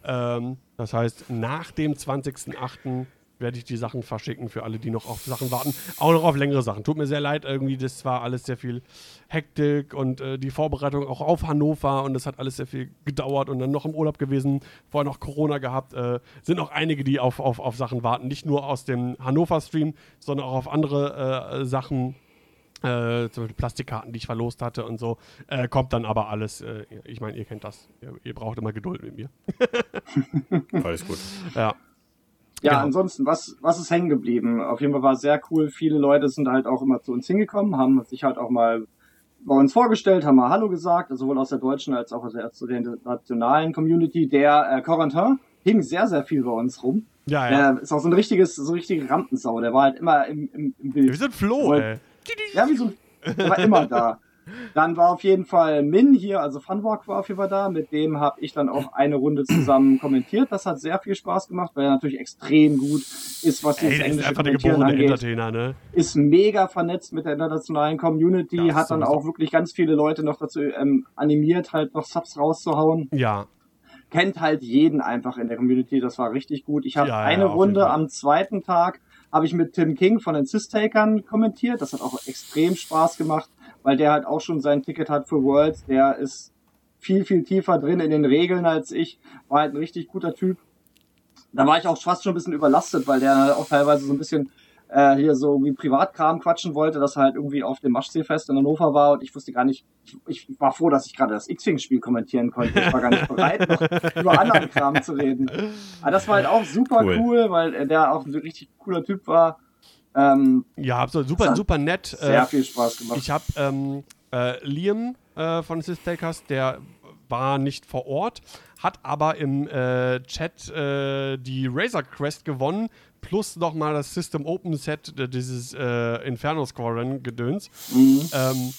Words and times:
Ähm, 0.04 0.56
das 0.76 0.92
heißt, 0.92 1.30
nach 1.30 1.70
dem 1.70 1.94
20.08. 1.94 3.06
werde 3.40 3.58
ich 3.58 3.64
die 3.64 3.76
Sachen 3.76 4.02
verschicken 4.02 4.48
für 4.48 4.62
alle, 4.62 4.78
die 4.78 4.90
noch 4.90 5.08
auf 5.08 5.22
Sachen 5.22 5.50
warten. 5.50 5.74
Auch 5.98 6.12
noch 6.12 6.24
auf 6.24 6.36
längere 6.36 6.62
Sachen. 6.62 6.84
Tut 6.84 6.96
mir 6.96 7.06
sehr 7.06 7.20
leid, 7.20 7.44
irgendwie, 7.44 7.76
das 7.76 8.04
war 8.04 8.22
alles 8.22 8.44
sehr 8.44 8.56
viel 8.56 8.82
Hektik 9.28 9.94
und 9.94 10.20
äh, 10.20 10.38
die 10.38 10.50
Vorbereitung 10.50 11.06
auch 11.06 11.20
auf 11.20 11.42
Hannover 11.44 12.04
und 12.04 12.14
das 12.14 12.26
hat 12.26 12.38
alles 12.38 12.56
sehr 12.56 12.66
viel 12.66 12.90
gedauert 13.04 13.48
und 13.48 13.58
dann 13.58 13.70
noch 13.70 13.84
im 13.84 13.94
Urlaub 13.94 14.18
gewesen, 14.18 14.60
vorher 14.88 15.04
noch 15.04 15.20
Corona 15.20 15.58
gehabt. 15.58 15.92
Äh, 15.94 16.20
sind 16.42 16.58
auch 16.60 16.70
einige, 16.70 17.04
die 17.04 17.20
auf, 17.20 17.40
auf, 17.40 17.58
auf 17.58 17.76
Sachen 17.76 18.02
warten. 18.02 18.28
Nicht 18.28 18.46
nur 18.46 18.66
aus 18.66 18.84
dem 18.84 19.16
Hannover-Stream, 19.18 19.94
sondern 20.18 20.46
auch 20.46 20.54
auf 20.54 20.68
andere 20.68 21.60
äh, 21.60 21.64
Sachen 21.64 22.14
äh, 22.82 23.28
zum 23.30 23.44
Beispiel 23.44 23.56
Plastikkarten, 23.56 24.12
die 24.12 24.18
ich 24.18 24.26
verlost 24.26 24.62
hatte 24.62 24.84
und 24.84 24.98
so. 24.98 25.18
Äh, 25.48 25.68
kommt 25.68 25.92
dann 25.92 26.04
aber 26.04 26.28
alles. 26.28 26.60
Äh, 26.60 26.86
ich 27.04 27.20
meine, 27.20 27.36
ihr 27.36 27.44
kennt 27.44 27.64
das. 27.64 27.88
Ihr, 28.00 28.14
ihr 28.24 28.34
braucht 28.34 28.58
immer 28.58 28.72
Geduld 28.72 29.02
mit 29.02 29.16
mir. 29.16 29.30
Alles 30.82 31.06
gut. 31.06 31.18
Ja. 31.54 31.74
Ja, 32.62 32.72
Genau. 32.72 32.84
ansonsten, 32.84 33.26
was, 33.26 33.56
was 33.60 33.78
ist 33.80 33.90
hängen 33.90 34.08
geblieben? 34.08 34.62
Auf 34.62 34.80
jeden 34.80 34.92
Fall 34.92 35.02
war 35.02 35.12
es 35.12 35.20
sehr 35.20 35.40
cool. 35.50 35.70
Viele 35.70 35.98
Leute 35.98 36.28
sind 36.28 36.48
halt 36.48 36.66
auch 36.66 36.82
immer 36.82 37.00
zu 37.00 37.12
uns 37.12 37.26
hingekommen, 37.26 37.76
haben 37.76 38.02
sich 38.04 38.24
halt 38.24 38.38
auch 38.38 38.50
mal 38.50 38.86
bei 39.44 39.54
uns 39.54 39.72
vorgestellt, 39.72 40.24
haben 40.24 40.36
mal 40.36 40.50
Hallo 40.50 40.68
gesagt, 40.68 41.10
also 41.10 41.24
sowohl 41.24 41.38
aus 41.38 41.48
der 41.48 41.58
deutschen 41.58 41.94
als 41.94 42.12
auch 42.12 42.24
aus 42.24 42.34
der, 42.34 42.50
internationalen 42.76 43.72
Community. 43.72 44.28
Der 44.28 44.70
äh, 44.70 44.82
Corentin 44.82 45.38
hing 45.62 45.82
sehr, 45.82 46.06
sehr 46.06 46.24
viel 46.24 46.42
bei 46.42 46.50
uns 46.50 46.82
rum. 46.82 47.06
Ja, 47.26 47.50
ja. 47.50 47.72
Der 47.72 47.82
ist 47.82 47.92
auch 47.92 48.00
so 48.00 48.08
ein 48.08 48.12
richtiges, 48.12 48.56
so 48.56 48.72
richtige 48.72 49.08
Rampensau. 49.08 49.60
Der 49.60 49.72
war 49.72 49.84
halt 49.84 49.98
immer 49.98 50.26
im, 50.26 50.50
im, 50.52 50.74
im 50.78 50.92
Bild. 50.92 51.08
Wir 51.08 51.16
sind 51.16 51.34
Flo, 51.34 51.74
ey. 51.74 51.96
Ja, 52.52 52.68
wie 52.68 52.76
so 52.76 52.92
der 53.24 53.48
war 53.48 53.58
immer 53.58 53.86
da. 53.86 54.18
Dann 54.74 54.96
war 54.96 55.10
auf 55.10 55.22
jeden 55.24 55.44
Fall 55.44 55.82
Min 55.82 56.12
hier, 56.14 56.40
also 56.40 56.60
Funwalk 56.60 57.06
war 57.08 57.20
auf 57.20 57.28
jeden 57.28 57.38
Fall 57.38 57.48
da. 57.48 57.68
Mit 57.68 57.92
dem 57.92 58.20
habe 58.20 58.40
ich 58.40 58.52
dann 58.52 58.68
auch 58.68 58.92
eine 58.92 59.16
Runde 59.16 59.44
zusammen 59.44 59.98
kommentiert. 59.98 60.48
Das 60.50 60.66
hat 60.66 60.80
sehr 60.80 60.98
viel 60.98 61.14
Spaß 61.14 61.48
gemacht, 61.48 61.72
weil 61.74 61.84
er 61.84 61.90
natürlich 61.90 62.18
extrem 62.18 62.78
gut 62.78 63.00
ist, 63.00 63.64
was 63.64 63.78
Ey, 63.78 63.88
dieses 63.88 63.98
ist 63.98 64.04
englische 64.04 64.28
einfach 64.28 64.42
der 64.42 64.52
Kommentieren 64.52 64.82
angeht. 64.82 65.00
Entertainer, 65.10 65.50
ne? 65.50 65.74
Ist 65.92 66.16
mega 66.16 66.68
vernetzt 66.68 67.12
mit 67.12 67.24
der 67.24 67.32
internationalen 67.34 67.98
Community, 67.98 68.68
Das 68.68 68.76
hat 68.76 68.90
dann 68.90 69.02
auch 69.02 69.24
wirklich 69.24 69.50
ganz 69.50 69.72
viele 69.72 69.94
Leute 69.94 70.22
noch 70.22 70.38
dazu 70.38 70.60
ähm, 70.60 71.06
animiert, 71.16 71.72
halt 71.72 71.94
noch 71.94 72.04
Subs 72.04 72.38
rauszuhauen 72.38 73.08
Ja. 73.12 73.46
kennt 74.10 74.40
halt 74.40 74.62
jeden 74.62 75.00
einfach 75.00 75.38
in 75.38 75.48
der 75.48 75.56
Community. 75.56 76.00
Das 76.00 76.18
war 76.18 76.32
richtig 76.32 76.64
gut. 76.64 76.84
Ich 76.86 76.96
habe 76.96 77.08
Ja, 77.08 77.20
ja, 77.20 77.26
eine 77.26 77.48
auf 77.48 77.56
Runde 77.56 77.88
am 77.88 78.08
zweiten 78.08 78.62
Tag 78.62 79.00
habe 79.32 79.46
ich 79.46 79.52
mit 79.52 79.74
Tim 79.74 79.94
King 79.94 80.18
von 80.20 80.34
den 80.34 80.44
Sis-Takern 80.44 81.24
kommentiert. 81.24 81.80
Das 81.80 81.92
hat 81.92 82.00
auch 82.00 82.18
extrem 82.26 82.74
Spaß 82.74 83.16
gemacht, 83.16 83.48
weil 83.82 83.96
der 83.96 84.12
halt 84.12 84.26
auch 84.26 84.40
schon 84.40 84.60
sein 84.60 84.82
Ticket 84.82 85.08
hat 85.10 85.28
für 85.28 85.42
Worlds. 85.42 85.84
Der 85.86 86.16
ist 86.16 86.52
viel, 86.98 87.24
viel 87.24 87.42
tiefer 87.44 87.78
drin 87.78 88.00
in 88.00 88.10
den 88.10 88.24
Regeln 88.24 88.66
als 88.66 88.90
ich. 88.92 89.18
War 89.48 89.60
halt 89.60 89.74
ein 89.74 89.78
richtig 89.78 90.08
guter 90.08 90.34
Typ. 90.34 90.58
Da 91.52 91.66
war 91.66 91.78
ich 91.78 91.86
auch 91.86 92.00
fast 92.00 92.22
schon 92.22 92.32
ein 92.32 92.34
bisschen 92.34 92.52
überlastet, 92.52 93.08
weil 93.08 93.20
der 93.20 93.36
halt 93.36 93.54
auch 93.54 93.66
teilweise 93.66 94.04
so 94.04 94.12
ein 94.12 94.18
bisschen 94.18 94.50
äh, 94.88 95.16
hier 95.16 95.34
so 95.34 95.62
wie 95.64 95.72
Privatkram 95.72 96.40
quatschen 96.40 96.74
wollte, 96.74 97.00
dass 97.00 97.16
er 97.16 97.22
halt 97.22 97.34
irgendwie 97.36 97.62
auf 97.64 97.80
dem 97.80 97.92
Maschseefest 97.92 98.50
in 98.50 98.56
Hannover 98.56 98.92
war 98.92 99.12
und 99.12 99.22
ich 99.22 99.34
wusste 99.34 99.52
gar 99.52 99.64
nicht, 99.64 99.84
ich, 100.26 100.48
ich 100.48 100.60
war 100.60 100.72
froh, 100.72 100.90
dass 100.90 101.06
ich 101.06 101.16
gerade 101.16 101.32
das 101.32 101.48
X-Wing-Spiel 101.48 102.00
kommentieren 102.00 102.50
konnte. 102.50 102.78
Ich 102.80 102.92
war 102.92 103.00
gar 103.00 103.10
nicht 103.10 103.26
bereit, 103.28 103.68
noch 103.68 103.80
über 104.16 104.38
anderen 104.40 104.68
Kram 104.70 105.00
zu 105.02 105.12
reden. 105.12 105.50
Aber 106.02 106.10
das 106.10 106.26
war 106.28 106.36
halt 106.36 106.46
auch 106.46 106.64
super 106.64 107.02
Cool. 107.04 107.18
cool, 107.20 107.50
weil 107.50 107.86
der 107.86 108.12
auch 108.12 108.26
ein 108.26 108.34
richtig 108.34 108.68
cooler 108.78 109.02
Typ 109.04 109.26
war. 109.26 109.58
Ähm, 110.14 110.64
Ja, 110.76 110.98
absolut. 110.98 111.28
Super, 111.28 111.54
super 111.56 111.78
nett. 111.78 112.06
sehr 112.06 112.42
Äh, 112.42 112.46
viel 112.46 112.64
Spaß 112.64 112.98
gemacht. 112.98 113.18
Ich 113.18 113.30
habe 113.30 113.44
ähm, 113.56 114.04
äh, 114.32 114.64
Liam 114.66 115.16
äh, 115.36 115.62
von 115.62 115.80
Sith 115.82 116.02
Takers, 116.04 116.44
der 116.44 116.78
war 117.28 117.58
nicht 117.58 117.86
vor 117.86 118.06
Ort, 118.06 118.40
hat 118.80 118.98
aber 119.04 119.36
im 119.36 119.68
äh, 119.68 120.20
Chat 120.24 120.68
äh, 120.70 121.36
die 121.36 121.68
Razor 121.72 122.02
Crest 122.02 122.44
gewonnen, 122.44 122.88
plus 123.20 123.54
nochmal 123.56 123.94
das 123.94 124.12
System 124.12 124.44
Open 124.46 124.76
Set, 124.76 125.14
äh, 125.18 125.28
dieses 125.28 125.72
äh, 125.74 126.26
Inferno 126.26 126.66
Squadron 126.66 127.22
Gedöns. 127.22 127.70
Ähm, 127.94 128.72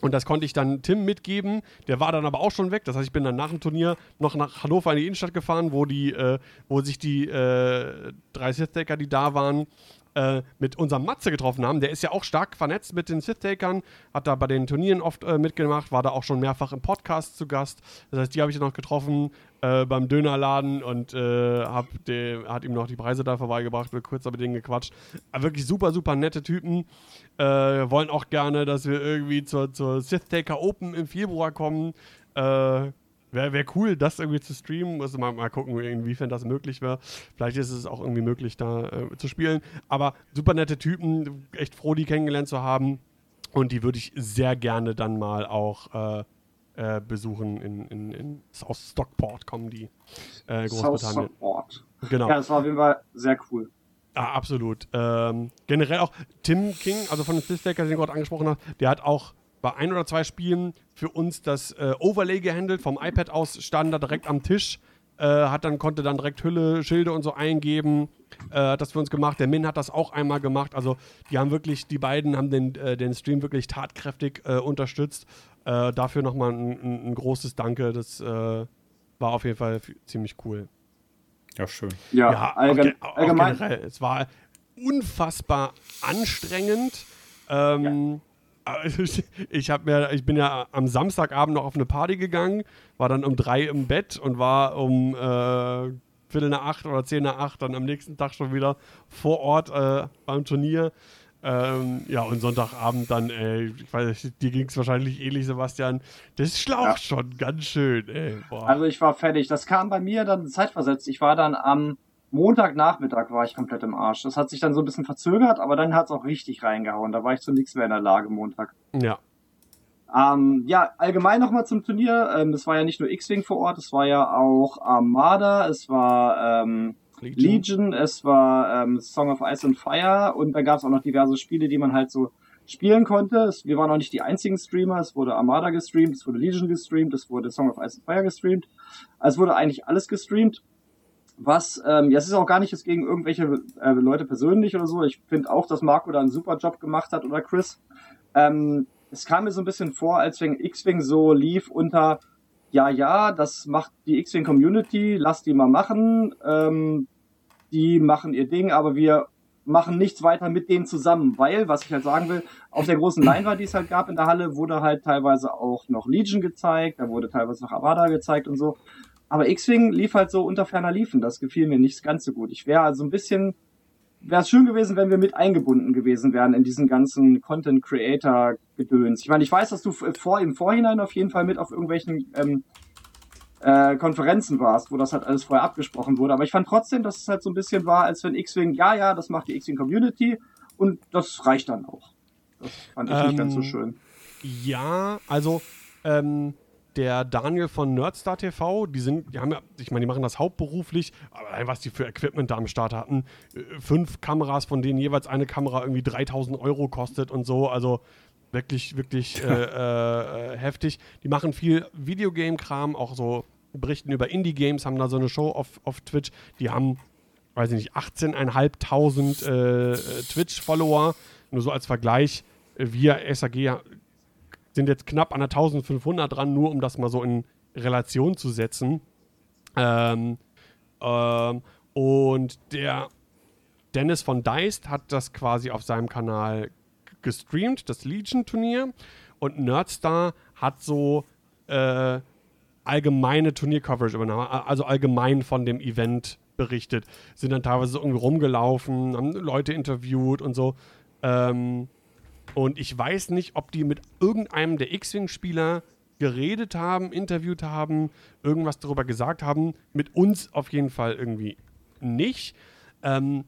und 0.00 0.12
das 0.12 0.24
konnte 0.24 0.44
ich 0.46 0.52
dann 0.52 0.82
Tim 0.82 1.04
mitgeben. 1.04 1.60
Der 1.86 2.00
war 2.00 2.10
dann 2.12 2.26
aber 2.26 2.40
auch 2.40 2.50
schon 2.50 2.70
weg. 2.72 2.84
Das 2.86 2.96
heißt, 2.96 3.06
ich 3.06 3.12
bin 3.12 3.22
dann 3.24 3.36
nach 3.36 3.50
dem 3.50 3.60
Turnier 3.60 3.96
noch 4.18 4.34
nach 4.34 4.64
Hannover 4.64 4.90
in 4.92 4.98
die 4.98 5.06
Innenstadt 5.06 5.32
gefahren, 5.34 5.70
wo, 5.70 5.84
die, 5.84 6.12
äh, 6.12 6.38
wo 6.68 6.80
sich 6.80 6.98
die 6.98 7.28
äh, 7.28 8.12
drei 8.32 8.52
Sith-Taker, 8.52 8.96
die 8.96 9.08
da 9.08 9.34
waren, 9.34 9.66
äh, 10.14 10.42
mit 10.58 10.76
unserem 10.76 11.04
Matze 11.04 11.30
getroffen 11.30 11.64
haben. 11.64 11.80
Der 11.80 11.90
ist 11.90 12.02
ja 12.02 12.10
auch 12.10 12.24
stark 12.24 12.56
vernetzt 12.56 12.94
mit 12.94 13.08
den 13.08 13.20
Sith-Takern, 13.20 13.82
hat 14.12 14.26
da 14.26 14.34
bei 14.34 14.46
den 14.46 14.66
Turnieren 14.66 15.00
oft 15.00 15.24
äh, 15.24 15.38
mitgemacht, 15.38 15.92
war 15.92 16.02
da 16.02 16.10
auch 16.10 16.22
schon 16.22 16.40
mehrfach 16.40 16.72
im 16.72 16.80
Podcast 16.80 17.36
zu 17.36 17.46
Gast. 17.46 17.80
Das 18.10 18.20
heißt, 18.20 18.34
die 18.34 18.40
habe 18.40 18.50
ich 18.50 18.58
noch 18.58 18.72
getroffen 18.72 19.30
äh, 19.60 19.86
beim 19.86 20.08
Dönerladen 20.08 20.82
und 20.82 21.14
äh, 21.14 21.64
hab 21.64 21.86
de, 22.04 22.44
hat 22.46 22.64
ihm 22.64 22.74
noch 22.74 22.86
die 22.86 22.96
Preise 22.96 23.24
da 23.24 23.36
vorbeigebracht, 23.36 23.90
kurz 24.02 24.24
mit 24.24 24.40
denen 24.40 24.54
gequatscht. 24.54 24.92
Aber 25.30 25.44
wirklich 25.44 25.66
super, 25.66 25.92
super 25.92 26.16
nette 26.16 26.42
Typen. 26.42 26.84
Äh, 27.38 27.44
wollen 27.44 28.10
auch 28.10 28.28
gerne, 28.28 28.64
dass 28.64 28.86
wir 28.86 29.00
irgendwie 29.00 29.44
zur, 29.44 29.72
zur 29.72 30.02
Sith 30.02 30.28
Taker 30.28 30.60
Open 30.60 30.94
im 30.94 31.06
Februar 31.06 31.52
kommen. 31.52 31.94
Äh, 32.34 32.92
Wäre 33.32 33.52
wär 33.52 33.64
cool, 33.74 33.96
das 33.96 34.18
irgendwie 34.18 34.40
zu 34.40 34.54
streamen. 34.54 34.98
Muss 34.98 35.16
mal, 35.16 35.32
mal 35.32 35.48
gucken, 35.48 35.78
inwiefern 35.80 36.28
das 36.28 36.44
möglich 36.44 36.82
wäre. 36.82 36.98
Vielleicht 37.34 37.56
ist 37.56 37.70
es 37.70 37.86
auch 37.86 38.00
irgendwie 38.00 38.20
möglich, 38.20 38.58
da 38.58 38.88
äh, 38.88 39.16
zu 39.16 39.26
spielen. 39.26 39.62
Aber 39.88 40.14
super 40.34 40.52
nette 40.52 40.78
Typen, 40.78 41.48
echt 41.52 41.74
froh, 41.74 41.94
die 41.94 42.04
kennengelernt 42.04 42.46
zu 42.46 42.58
haben. 42.60 43.00
Und 43.52 43.72
die 43.72 43.82
würde 43.82 43.98
ich 43.98 44.12
sehr 44.14 44.54
gerne 44.54 44.94
dann 44.94 45.18
mal 45.18 45.46
auch 45.46 46.20
äh, 46.20 46.24
äh, 46.74 47.00
besuchen. 47.00 47.60
In, 47.60 47.86
in, 47.86 48.12
in, 48.12 48.42
aus 48.62 48.90
Stockport 48.90 49.46
kommen 49.46 49.70
die. 49.70 49.88
Äh, 50.46 50.68
South 50.68 50.82
Großbritannien. 50.82 51.30
Support. 51.30 51.84
Genau. 52.10 52.28
Ja, 52.28 52.36
das 52.36 52.50
war 52.50 52.58
auf 52.58 52.64
jeden 52.64 52.76
Fall 52.76 53.02
sehr 53.14 53.38
cool. 53.50 53.70
Ja, 54.14 54.32
absolut. 54.32 54.88
Ähm, 54.92 55.50
generell 55.66 56.00
auch 56.00 56.12
Tim 56.42 56.74
King, 56.74 56.96
also 57.10 57.24
von 57.24 57.36
den 57.36 57.42
Sith-Staker, 57.42 57.84
den 57.84 57.92
du 57.92 57.96
gerade 57.96 58.12
angesprochen 58.12 58.48
hast, 58.48 58.60
der 58.78 58.90
hat 58.90 59.00
auch 59.00 59.32
bei 59.62 59.74
ein 59.76 59.90
oder 59.92 60.04
zwei 60.04 60.24
Spielen 60.24 60.74
für 60.94 61.08
uns 61.08 61.40
das 61.40 61.72
äh, 61.72 61.94
Overlay 62.00 62.40
gehandelt. 62.40 62.82
Vom 62.82 62.98
iPad 63.00 63.30
aus 63.30 63.62
stand 63.64 63.92
da 63.94 63.98
direkt 63.98 64.26
am 64.28 64.42
Tisch, 64.42 64.80
äh, 65.18 65.24
hat 65.24 65.64
dann, 65.64 65.78
konnte 65.78 66.02
dann 66.02 66.16
direkt 66.16 66.42
Hülle, 66.44 66.82
Schilde 66.84 67.12
und 67.12 67.22
so 67.22 67.32
eingeben. 67.34 68.08
Äh, 68.50 68.56
hat 68.58 68.80
das 68.80 68.92
für 68.92 68.98
uns 68.98 69.08
gemacht. 69.10 69.38
Der 69.40 69.46
Min 69.46 69.66
hat 69.66 69.76
das 69.76 69.88
auch 69.88 70.12
einmal 70.12 70.40
gemacht. 70.40 70.74
Also 70.74 70.96
die 71.30 71.38
haben 71.38 71.50
wirklich, 71.50 71.86
die 71.86 71.98
beiden 71.98 72.36
haben 72.36 72.50
den, 72.50 72.74
äh, 72.74 72.96
den 72.96 73.14
Stream 73.14 73.40
wirklich 73.42 73.66
tatkräftig 73.68 74.42
äh, 74.44 74.56
unterstützt. 74.58 75.26
Äh, 75.64 75.92
dafür 75.92 76.22
nochmal 76.22 76.50
ein, 76.52 76.70
ein, 76.72 77.06
ein 77.10 77.14
großes 77.14 77.54
Danke. 77.54 77.92
Das 77.92 78.20
äh, 78.20 78.24
war 78.26 78.66
auf 79.32 79.44
jeden 79.44 79.56
Fall 79.56 79.80
ziemlich 80.06 80.34
cool. 80.44 80.66
Ja, 81.56 81.68
schön. 81.68 81.90
Ja, 82.10 82.32
Ja, 82.32 82.52
allgemein, 82.56 82.78
auch, 82.78 82.82
ge- 82.82 82.94
auch 83.10 83.16
allgemein 83.16 83.56
generell. 83.58 83.84
Es 83.84 84.00
war 84.00 84.26
unfassbar 84.76 85.74
anstrengend. 86.00 87.04
Ähm, 87.48 87.86
also 87.86 88.20
ich, 88.84 89.24
ich, 89.50 89.70
hab 89.70 89.84
mir, 89.84 90.12
ich 90.12 90.24
bin 90.24 90.36
ja 90.36 90.66
am 90.72 90.86
Samstagabend 90.86 91.54
noch 91.54 91.64
auf 91.64 91.74
eine 91.74 91.86
Party 91.86 92.16
gegangen, 92.16 92.62
war 92.98 93.08
dann 93.08 93.24
um 93.24 93.36
drei 93.36 93.62
im 93.62 93.86
Bett 93.86 94.18
und 94.18 94.38
war 94.38 94.76
um 94.76 95.14
äh, 95.14 95.92
Viertel 96.28 96.48
nach 96.48 96.64
acht 96.64 96.86
oder 96.86 97.04
zehn 97.04 97.22
nach 97.22 97.38
acht 97.38 97.60
dann 97.62 97.74
am 97.74 97.84
nächsten 97.84 98.16
Tag 98.16 98.34
schon 98.34 98.54
wieder 98.54 98.76
vor 99.08 99.40
Ort 99.40 99.70
äh, 99.70 100.06
beim 100.24 100.44
Turnier. 100.44 100.92
Ähm, 101.44 102.02
ja, 102.06 102.22
und 102.22 102.40
Sonntagabend 102.40 103.10
dann, 103.10 103.28
ey, 103.28 103.74
ich 103.76 103.92
weiß 103.92 104.24
nicht, 104.24 104.40
dir 104.40 104.50
ging 104.52 104.68
es 104.68 104.76
wahrscheinlich 104.76 105.20
ähnlich, 105.20 105.44
Sebastian. 105.44 106.00
Das 106.36 106.58
schlaucht 106.60 106.84
Ja. 106.86 106.96
schon 106.98 107.36
ganz 107.36 107.64
schön, 107.64 108.08
ey. 108.08 108.36
Boah. 108.48 108.68
Also 108.68 108.84
ich 108.84 109.00
war 109.00 109.12
fertig. 109.14 109.48
Das 109.48 109.66
kam 109.66 109.90
bei 109.90 109.98
mir 109.98 110.24
dann 110.24 110.46
zeitversetzt. 110.46 111.08
Ich 111.08 111.20
war 111.20 111.34
dann 111.34 111.56
am 111.56 111.98
Montagnachmittag 112.32 113.30
war 113.30 113.44
ich 113.44 113.54
komplett 113.54 113.82
im 113.82 113.94
Arsch. 113.94 114.22
Das 114.22 114.36
hat 114.36 114.50
sich 114.50 114.58
dann 114.58 114.74
so 114.74 114.80
ein 114.80 114.84
bisschen 114.84 115.04
verzögert, 115.04 115.60
aber 115.60 115.76
dann 115.76 115.94
hat 115.94 116.06
es 116.06 116.10
auch 116.10 116.24
richtig 116.24 116.62
reingehauen. 116.62 117.12
Da 117.12 117.22
war 117.22 117.34
ich 117.34 117.40
zu 117.40 117.52
nichts 117.52 117.74
mehr 117.74 117.84
in 117.84 117.90
der 117.90 118.00
Lage 118.00 118.28
Montag. 118.28 118.74
ja. 118.92 119.18
Ähm, 120.14 120.64
ja, 120.66 120.90
allgemein 120.98 121.40
nochmal 121.40 121.64
zum 121.64 121.84
Turnier. 121.84 122.34
Ähm, 122.36 122.52
es 122.52 122.66
war 122.66 122.76
ja 122.76 122.84
nicht 122.84 123.00
nur 123.00 123.10
X-Wing 123.10 123.44
vor 123.44 123.56
Ort, 123.56 123.78
es 123.78 123.94
war 123.94 124.06
ja 124.06 124.36
auch 124.36 124.78
Armada, 124.82 125.66
es 125.68 125.88
war 125.88 126.64
ähm, 126.64 126.96
Legion, 127.20 127.94
es 127.94 128.22
war 128.22 128.82
ähm, 128.82 129.00
Song 129.00 129.30
of 129.30 129.40
Ice 129.40 129.66
and 129.66 129.78
Fire 129.78 130.34
und 130.34 130.52
da 130.52 130.60
gab 130.60 130.78
es 130.78 130.84
auch 130.84 130.90
noch 130.90 131.00
diverse 131.00 131.38
Spiele, 131.38 131.68
die 131.68 131.78
man 131.78 131.94
halt 131.94 132.10
so 132.10 132.30
spielen 132.66 133.04
konnte. 133.04 133.50
Wir 133.64 133.76
waren 133.78 133.90
auch 133.90 133.96
nicht 133.96 134.12
die 134.12 134.20
einzigen 134.20 134.58
Streamer. 134.58 134.98
Es 134.98 135.16
wurde 135.16 135.34
Armada 135.34 135.70
gestreamt, 135.70 136.14
es 136.14 136.26
wurde 136.26 136.38
Legion 136.38 136.68
gestreamt, 136.68 137.14
es 137.14 137.30
wurde 137.30 137.50
Song 137.50 137.70
of 137.70 137.78
Ice 137.78 137.96
and 137.96 138.04
Fire 138.04 138.22
gestreamt. 138.22 138.68
Also 139.18 139.36
es 139.36 139.38
wurde 139.40 139.56
eigentlich 139.56 139.86
alles 139.86 140.08
gestreamt. 140.08 140.62
Was, 141.38 141.82
ähm, 141.86 142.10
ja, 142.10 142.18
es 142.18 142.26
ist 142.26 142.34
auch 142.34 142.46
gar 142.46 142.60
nicht 142.60 142.72
jetzt 142.72 142.84
gegen 142.84 143.04
irgendwelche 143.04 143.44
äh, 143.80 143.90
Leute 143.92 144.24
persönlich 144.24 144.76
oder 144.76 144.86
so. 144.86 145.02
Ich 145.02 145.20
finde 145.26 145.50
auch, 145.50 145.66
dass 145.66 145.82
Marco 145.82 146.12
da 146.12 146.20
einen 146.20 146.30
super 146.30 146.56
Job 146.56 146.78
gemacht 146.78 147.12
hat 147.12 147.24
oder 147.24 147.40
Chris. 147.40 147.80
Ähm, 148.34 148.86
es 149.10 149.26
kam 149.26 149.44
mir 149.44 149.50
so 149.50 149.60
ein 149.60 149.64
bisschen 149.64 149.92
vor, 149.92 150.18
als 150.18 150.40
wenn 150.40 150.58
X-Wing 150.58 151.00
so 151.00 151.32
lief 151.32 151.70
unter, 151.70 152.20
ja, 152.70 152.88
ja, 152.88 153.32
das 153.32 153.66
macht 153.66 153.92
die 154.06 154.18
X-Wing 154.18 154.44
Community, 154.44 155.16
lass 155.18 155.42
die 155.42 155.54
mal 155.54 155.68
machen. 155.68 156.34
Ähm, 156.44 157.08
die 157.72 157.98
machen 157.98 158.34
ihr 158.34 158.48
Ding, 158.48 158.70
aber 158.70 158.94
wir 158.94 159.26
machen 159.64 159.98
nichts 159.98 160.22
weiter 160.22 160.48
mit 160.48 160.68
denen 160.68 160.86
zusammen, 160.86 161.38
weil, 161.38 161.68
was 161.68 161.84
ich 161.84 161.92
halt 161.92 162.04
sagen 162.04 162.28
will, 162.28 162.42
auf 162.70 162.86
der 162.86 162.96
großen 162.96 163.22
Leinwand, 163.22 163.60
die 163.60 163.64
es 163.64 163.74
halt 163.74 163.88
gab 163.88 164.08
in 164.08 164.16
der 164.16 164.26
Halle, 164.26 164.56
wurde 164.56 164.80
halt 164.80 165.04
teilweise 165.04 165.52
auch 165.54 165.88
noch 165.88 166.06
Legion 166.06 166.40
gezeigt, 166.40 166.98
da 166.98 167.08
wurde 167.08 167.30
teilweise 167.30 167.62
noch 167.62 167.72
Avada 167.72 168.06
gezeigt 168.06 168.48
und 168.48 168.56
so. 168.56 168.76
Aber 169.32 169.48
X-Wing 169.48 169.92
lief 169.92 170.12
halt 170.12 170.30
so 170.30 170.44
unter 170.44 170.66
ferner 170.66 170.92
Liefen, 170.92 171.22
das 171.22 171.40
gefiel 171.40 171.66
mir 171.66 171.78
nicht 171.78 172.02
ganz 172.02 172.26
so 172.26 172.34
gut. 172.34 172.52
Ich 172.52 172.66
wäre 172.66 172.82
also 172.82 173.02
ein 173.02 173.08
bisschen, 173.08 173.54
wäre 174.20 174.42
es 174.42 174.50
schön 174.50 174.66
gewesen, 174.66 174.94
wenn 174.94 175.08
wir 175.08 175.16
mit 175.16 175.34
eingebunden 175.34 175.94
gewesen 175.94 176.34
wären 176.34 176.52
in 176.52 176.64
diesen 176.64 176.86
ganzen 176.86 177.40
Content 177.40 177.82
Creator 177.82 178.56
Gedöns. 178.76 179.22
Ich 179.22 179.28
meine, 179.30 179.42
ich 179.42 179.50
weiß, 179.50 179.70
dass 179.70 179.80
du 179.80 179.90
vor 179.92 180.38
im 180.38 180.54
Vorhinein 180.54 181.00
auf 181.00 181.14
jeden 181.14 181.30
Fall 181.30 181.44
mit 181.44 181.56
auf 181.56 181.70
irgendwelchen 181.70 182.30
ähm, 182.34 182.62
äh, 183.60 183.96
Konferenzen 183.96 184.60
warst, 184.60 184.92
wo 184.92 184.98
das 184.98 185.14
halt 185.14 185.24
alles 185.24 185.44
vorher 185.44 185.64
abgesprochen 185.64 186.18
wurde. 186.18 186.34
Aber 186.34 186.44
ich 186.44 186.50
fand 186.50 186.68
trotzdem, 186.68 187.02
dass 187.02 187.16
es 187.16 187.26
halt 187.26 187.42
so 187.42 187.48
ein 187.48 187.54
bisschen 187.54 187.86
war, 187.86 188.04
als 188.04 188.22
wenn 188.24 188.34
X-Wing, 188.34 188.74
ja, 188.74 188.94
ja, 188.94 189.14
das 189.14 189.30
macht 189.30 189.48
die 189.48 189.56
X-Wing 189.56 189.76
Community 189.76 190.38
und 190.76 191.00
das 191.10 191.46
reicht 191.46 191.70
dann 191.70 191.86
auch. 191.86 192.12
Das 192.60 192.70
fand 192.92 193.08
ich 193.08 193.16
nicht 193.28 193.38
ganz 193.38 193.54
so 193.54 193.60
Ähm, 193.60 193.64
schön. 193.64 193.96
Ja, 194.42 195.20
also 195.26 195.62
ähm, 196.04 196.52
der 196.96 197.24
Daniel 197.24 197.68
von 197.68 197.94
Nerdstar 197.94 198.36
TV, 198.36 198.86
die 198.86 199.00
sind, 199.00 199.34
die 199.34 199.38
haben 199.38 199.52
ja, 199.52 199.60
ich 199.78 199.90
meine, 199.90 200.00
die 200.00 200.06
machen 200.06 200.22
das 200.22 200.38
hauptberuflich, 200.38 201.12
aber 201.30 201.66
was 201.66 201.80
die 201.80 201.90
für 201.90 202.06
Equipment 202.06 202.50
da 202.50 202.56
am 202.56 202.66
Start 202.66 202.92
hatten, 202.92 203.24
äh, 203.54 203.60
fünf 203.80 204.20
Kameras, 204.20 204.64
von 204.64 204.82
denen 204.82 204.98
jeweils 204.98 205.26
eine 205.26 205.46
Kamera 205.46 205.82
irgendwie 205.82 206.02
3000 206.02 206.58
Euro 206.60 206.88
kostet 206.88 207.30
und 207.30 207.44
so, 207.44 207.68
also 207.68 208.00
wirklich, 208.52 208.96
wirklich 208.96 209.42
äh, 209.42 209.46
äh, 209.46 210.52
äh, 210.54 210.58
heftig. 210.58 210.98
Die 211.22 211.28
machen 211.28 211.52
viel 211.52 211.86
Videogame-Kram, 211.92 212.94
auch 212.94 213.14
so 213.14 213.44
berichten 213.72 214.12
über 214.12 214.30
Indie-Games, 214.30 214.84
haben 214.86 214.98
da 214.98 215.08
so 215.08 215.16
eine 215.16 215.28
Show 215.28 215.50
auf, 215.50 215.80
auf 215.84 216.00
Twitch, 216.02 216.30
die 216.60 216.70
haben, 216.70 216.98
weiß 217.54 217.72
ich 217.72 217.76
nicht, 217.76 217.92
18.500 217.94 219.46
äh, 219.46 219.92
äh, 219.92 220.22
Twitch-Follower, 220.22 221.14
nur 221.50 221.62
so 221.62 221.70
als 221.70 221.86
Vergleich, 221.86 222.44
äh, 222.76 222.86
wir 222.90 223.20
SAG 223.32 223.80
sind 224.72 224.88
jetzt 224.88 225.06
knapp 225.06 225.32
an 225.32 225.40
der 225.40 225.48
1500 225.48 226.32
dran, 226.32 226.52
nur 226.54 226.70
um 226.70 226.80
das 226.80 226.98
mal 226.98 227.08
so 227.08 227.22
in 227.22 227.44
Relation 227.76 228.36
zu 228.36 228.50
setzen. 228.50 229.00
Ähm, 229.76 230.38
ähm, 231.00 231.62
und 231.94 232.58
der 232.72 233.08
Dennis 233.94 234.22
von 234.22 234.42
Deist 234.42 234.88
hat 234.88 235.12
das 235.12 235.32
quasi 235.32 235.70
auf 235.70 235.82
seinem 235.82 236.08
Kanal 236.08 236.70
gestreamt, 237.20 237.88
das 237.88 238.04
Legion-Turnier. 238.04 238.92
Und 239.38 239.58
Nerdstar 239.58 240.34
hat 240.54 240.80
so 240.80 241.24
äh, 241.66 242.20
allgemeine 242.84 243.54
Turnier-Coverage 243.54 244.16
übernommen, 244.16 244.46
also 244.46 244.84
allgemein 244.84 245.42
von 245.42 245.64
dem 245.64 245.80
Event 245.80 246.38
berichtet. 246.56 247.06
Sind 247.34 247.52
dann 247.52 247.62
teilweise 247.62 247.92
so 247.92 247.98
irgendwie 248.00 248.18
rumgelaufen, 248.20 249.16
haben 249.16 249.32
Leute 249.32 249.72
interviewt 249.72 250.42
und 250.42 250.54
so. 250.54 250.74
Ähm, 251.22 251.88
und 252.54 252.78
ich 252.78 252.96
weiß 252.96 253.30
nicht, 253.30 253.56
ob 253.56 253.72
die 253.72 253.84
mit 253.84 254.02
irgendeinem 254.20 254.78
der 254.78 254.92
X-Wing-Spieler 254.92 255.82
geredet 256.18 256.74
haben, 256.74 257.12
interviewt 257.12 257.62
haben, 257.62 258.10
irgendwas 258.42 258.78
darüber 258.78 259.04
gesagt 259.04 259.42
haben. 259.42 259.74
Mit 259.92 260.14
uns 260.14 260.52
auf 260.52 260.72
jeden 260.72 260.90
Fall 260.90 261.14
irgendwie 261.14 261.56
nicht. 262.00 262.54
Ähm, 263.02 263.44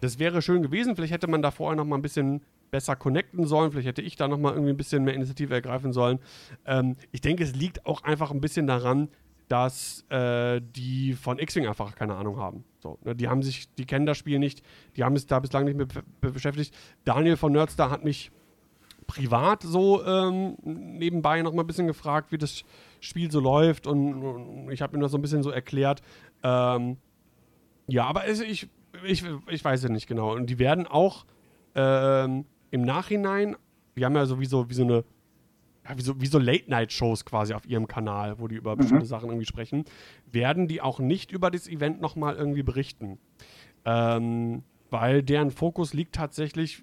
das 0.00 0.18
wäre 0.18 0.42
schön 0.42 0.62
gewesen. 0.62 0.94
Vielleicht 0.94 1.12
hätte 1.12 1.26
man 1.26 1.40
da 1.40 1.50
vorher 1.50 1.76
noch 1.76 1.86
mal 1.86 1.96
ein 1.96 2.02
bisschen 2.02 2.42
besser 2.70 2.96
connecten 2.96 3.46
sollen. 3.46 3.70
Vielleicht 3.70 3.88
hätte 3.88 4.02
ich 4.02 4.16
da 4.16 4.28
noch 4.28 4.38
mal 4.38 4.52
irgendwie 4.52 4.72
ein 4.72 4.76
bisschen 4.76 5.04
mehr 5.04 5.14
Initiative 5.14 5.54
ergreifen 5.54 5.92
sollen. 5.92 6.18
Ähm, 6.66 6.96
ich 7.12 7.22
denke, 7.22 7.44
es 7.44 7.54
liegt 7.54 7.86
auch 7.86 8.02
einfach 8.02 8.30
ein 8.30 8.40
bisschen 8.40 8.66
daran, 8.66 9.08
dass 9.48 10.04
äh, 10.10 10.60
die 10.60 11.12
von 11.12 11.38
X-Wing 11.38 11.66
einfach 11.66 11.94
keine 11.94 12.14
Ahnung 12.14 12.38
haben. 12.38 12.64
So, 12.80 12.98
ne, 13.04 13.14
die 13.14 13.28
haben 13.28 13.42
sich, 13.42 13.72
die 13.74 13.84
kennen 13.84 14.06
das 14.06 14.18
Spiel 14.18 14.38
nicht, 14.38 14.62
die 14.96 15.04
haben 15.04 15.16
sich 15.16 15.26
da 15.26 15.38
bislang 15.38 15.64
nicht 15.64 15.76
mit 15.76 15.92
be 16.20 16.32
beschäftigt. 16.32 16.74
Daniel 17.04 17.36
von 17.36 17.52
Nerdstar 17.52 17.90
hat 17.90 18.04
mich 18.04 18.30
privat 19.06 19.62
so 19.62 20.04
ähm, 20.04 20.56
nebenbei 20.64 21.40
noch 21.42 21.52
mal 21.52 21.62
ein 21.62 21.66
bisschen 21.66 21.86
gefragt, 21.86 22.32
wie 22.32 22.38
das 22.38 22.64
Spiel 23.00 23.30
so 23.30 23.40
läuft 23.40 23.86
und, 23.86 24.14
und 24.14 24.70
ich 24.72 24.82
habe 24.82 24.96
ihm 24.96 25.00
das 25.00 25.12
so 25.12 25.18
ein 25.18 25.22
bisschen 25.22 25.42
so 25.42 25.50
erklärt. 25.50 26.02
Ähm, 26.42 26.96
ja, 27.86 28.04
aber 28.06 28.26
es, 28.26 28.40
ich, 28.40 28.68
ich, 29.04 29.24
ich 29.48 29.64
weiß 29.64 29.84
es 29.84 29.90
nicht 29.90 30.08
genau. 30.08 30.34
Und 30.34 30.50
die 30.50 30.58
werden 30.58 30.86
auch 30.86 31.24
ähm, 31.76 32.46
im 32.70 32.82
Nachhinein, 32.82 33.56
die 33.96 34.04
haben 34.04 34.16
ja 34.16 34.26
sowieso 34.26 34.68
wie 34.68 34.74
so 34.74 34.82
eine 34.82 35.04
ja, 35.88 35.96
wie 35.96 36.02
so, 36.02 36.20
wie 36.20 36.26
so 36.26 36.38
Late-Night-Shows 36.38 37.24
quasi 37.24 37.54
auf 37.54 37.66
ihrem 37.66 37.86
Kanal, 37.86 38.38
wo 38.38 38.48
die 38.48 38.56
über 38.56 38.76
bestimmte 38.76 39.06
Sachen 39.06 39.28
irgendwie 39.28 39.46
sprechen, 39.46 39.84
werden 40.30 40.68
die 40.68 40.80
auch 40.80 40.98
nicht 40.98 41.30
über 41.32 41.50
das 41.50 41.68
Event 41.68 42.00
nochmal 42.00 42.36
irgendwie 42.36 42.62
berichten. 42.62 43.18
Ähm, 43.84 44.62
weil 44.90 45.22
deren 45.22 45.50
Fokus 45.50 45.94
liegt 45.94 46.14
tatsächlich 46.14 46.82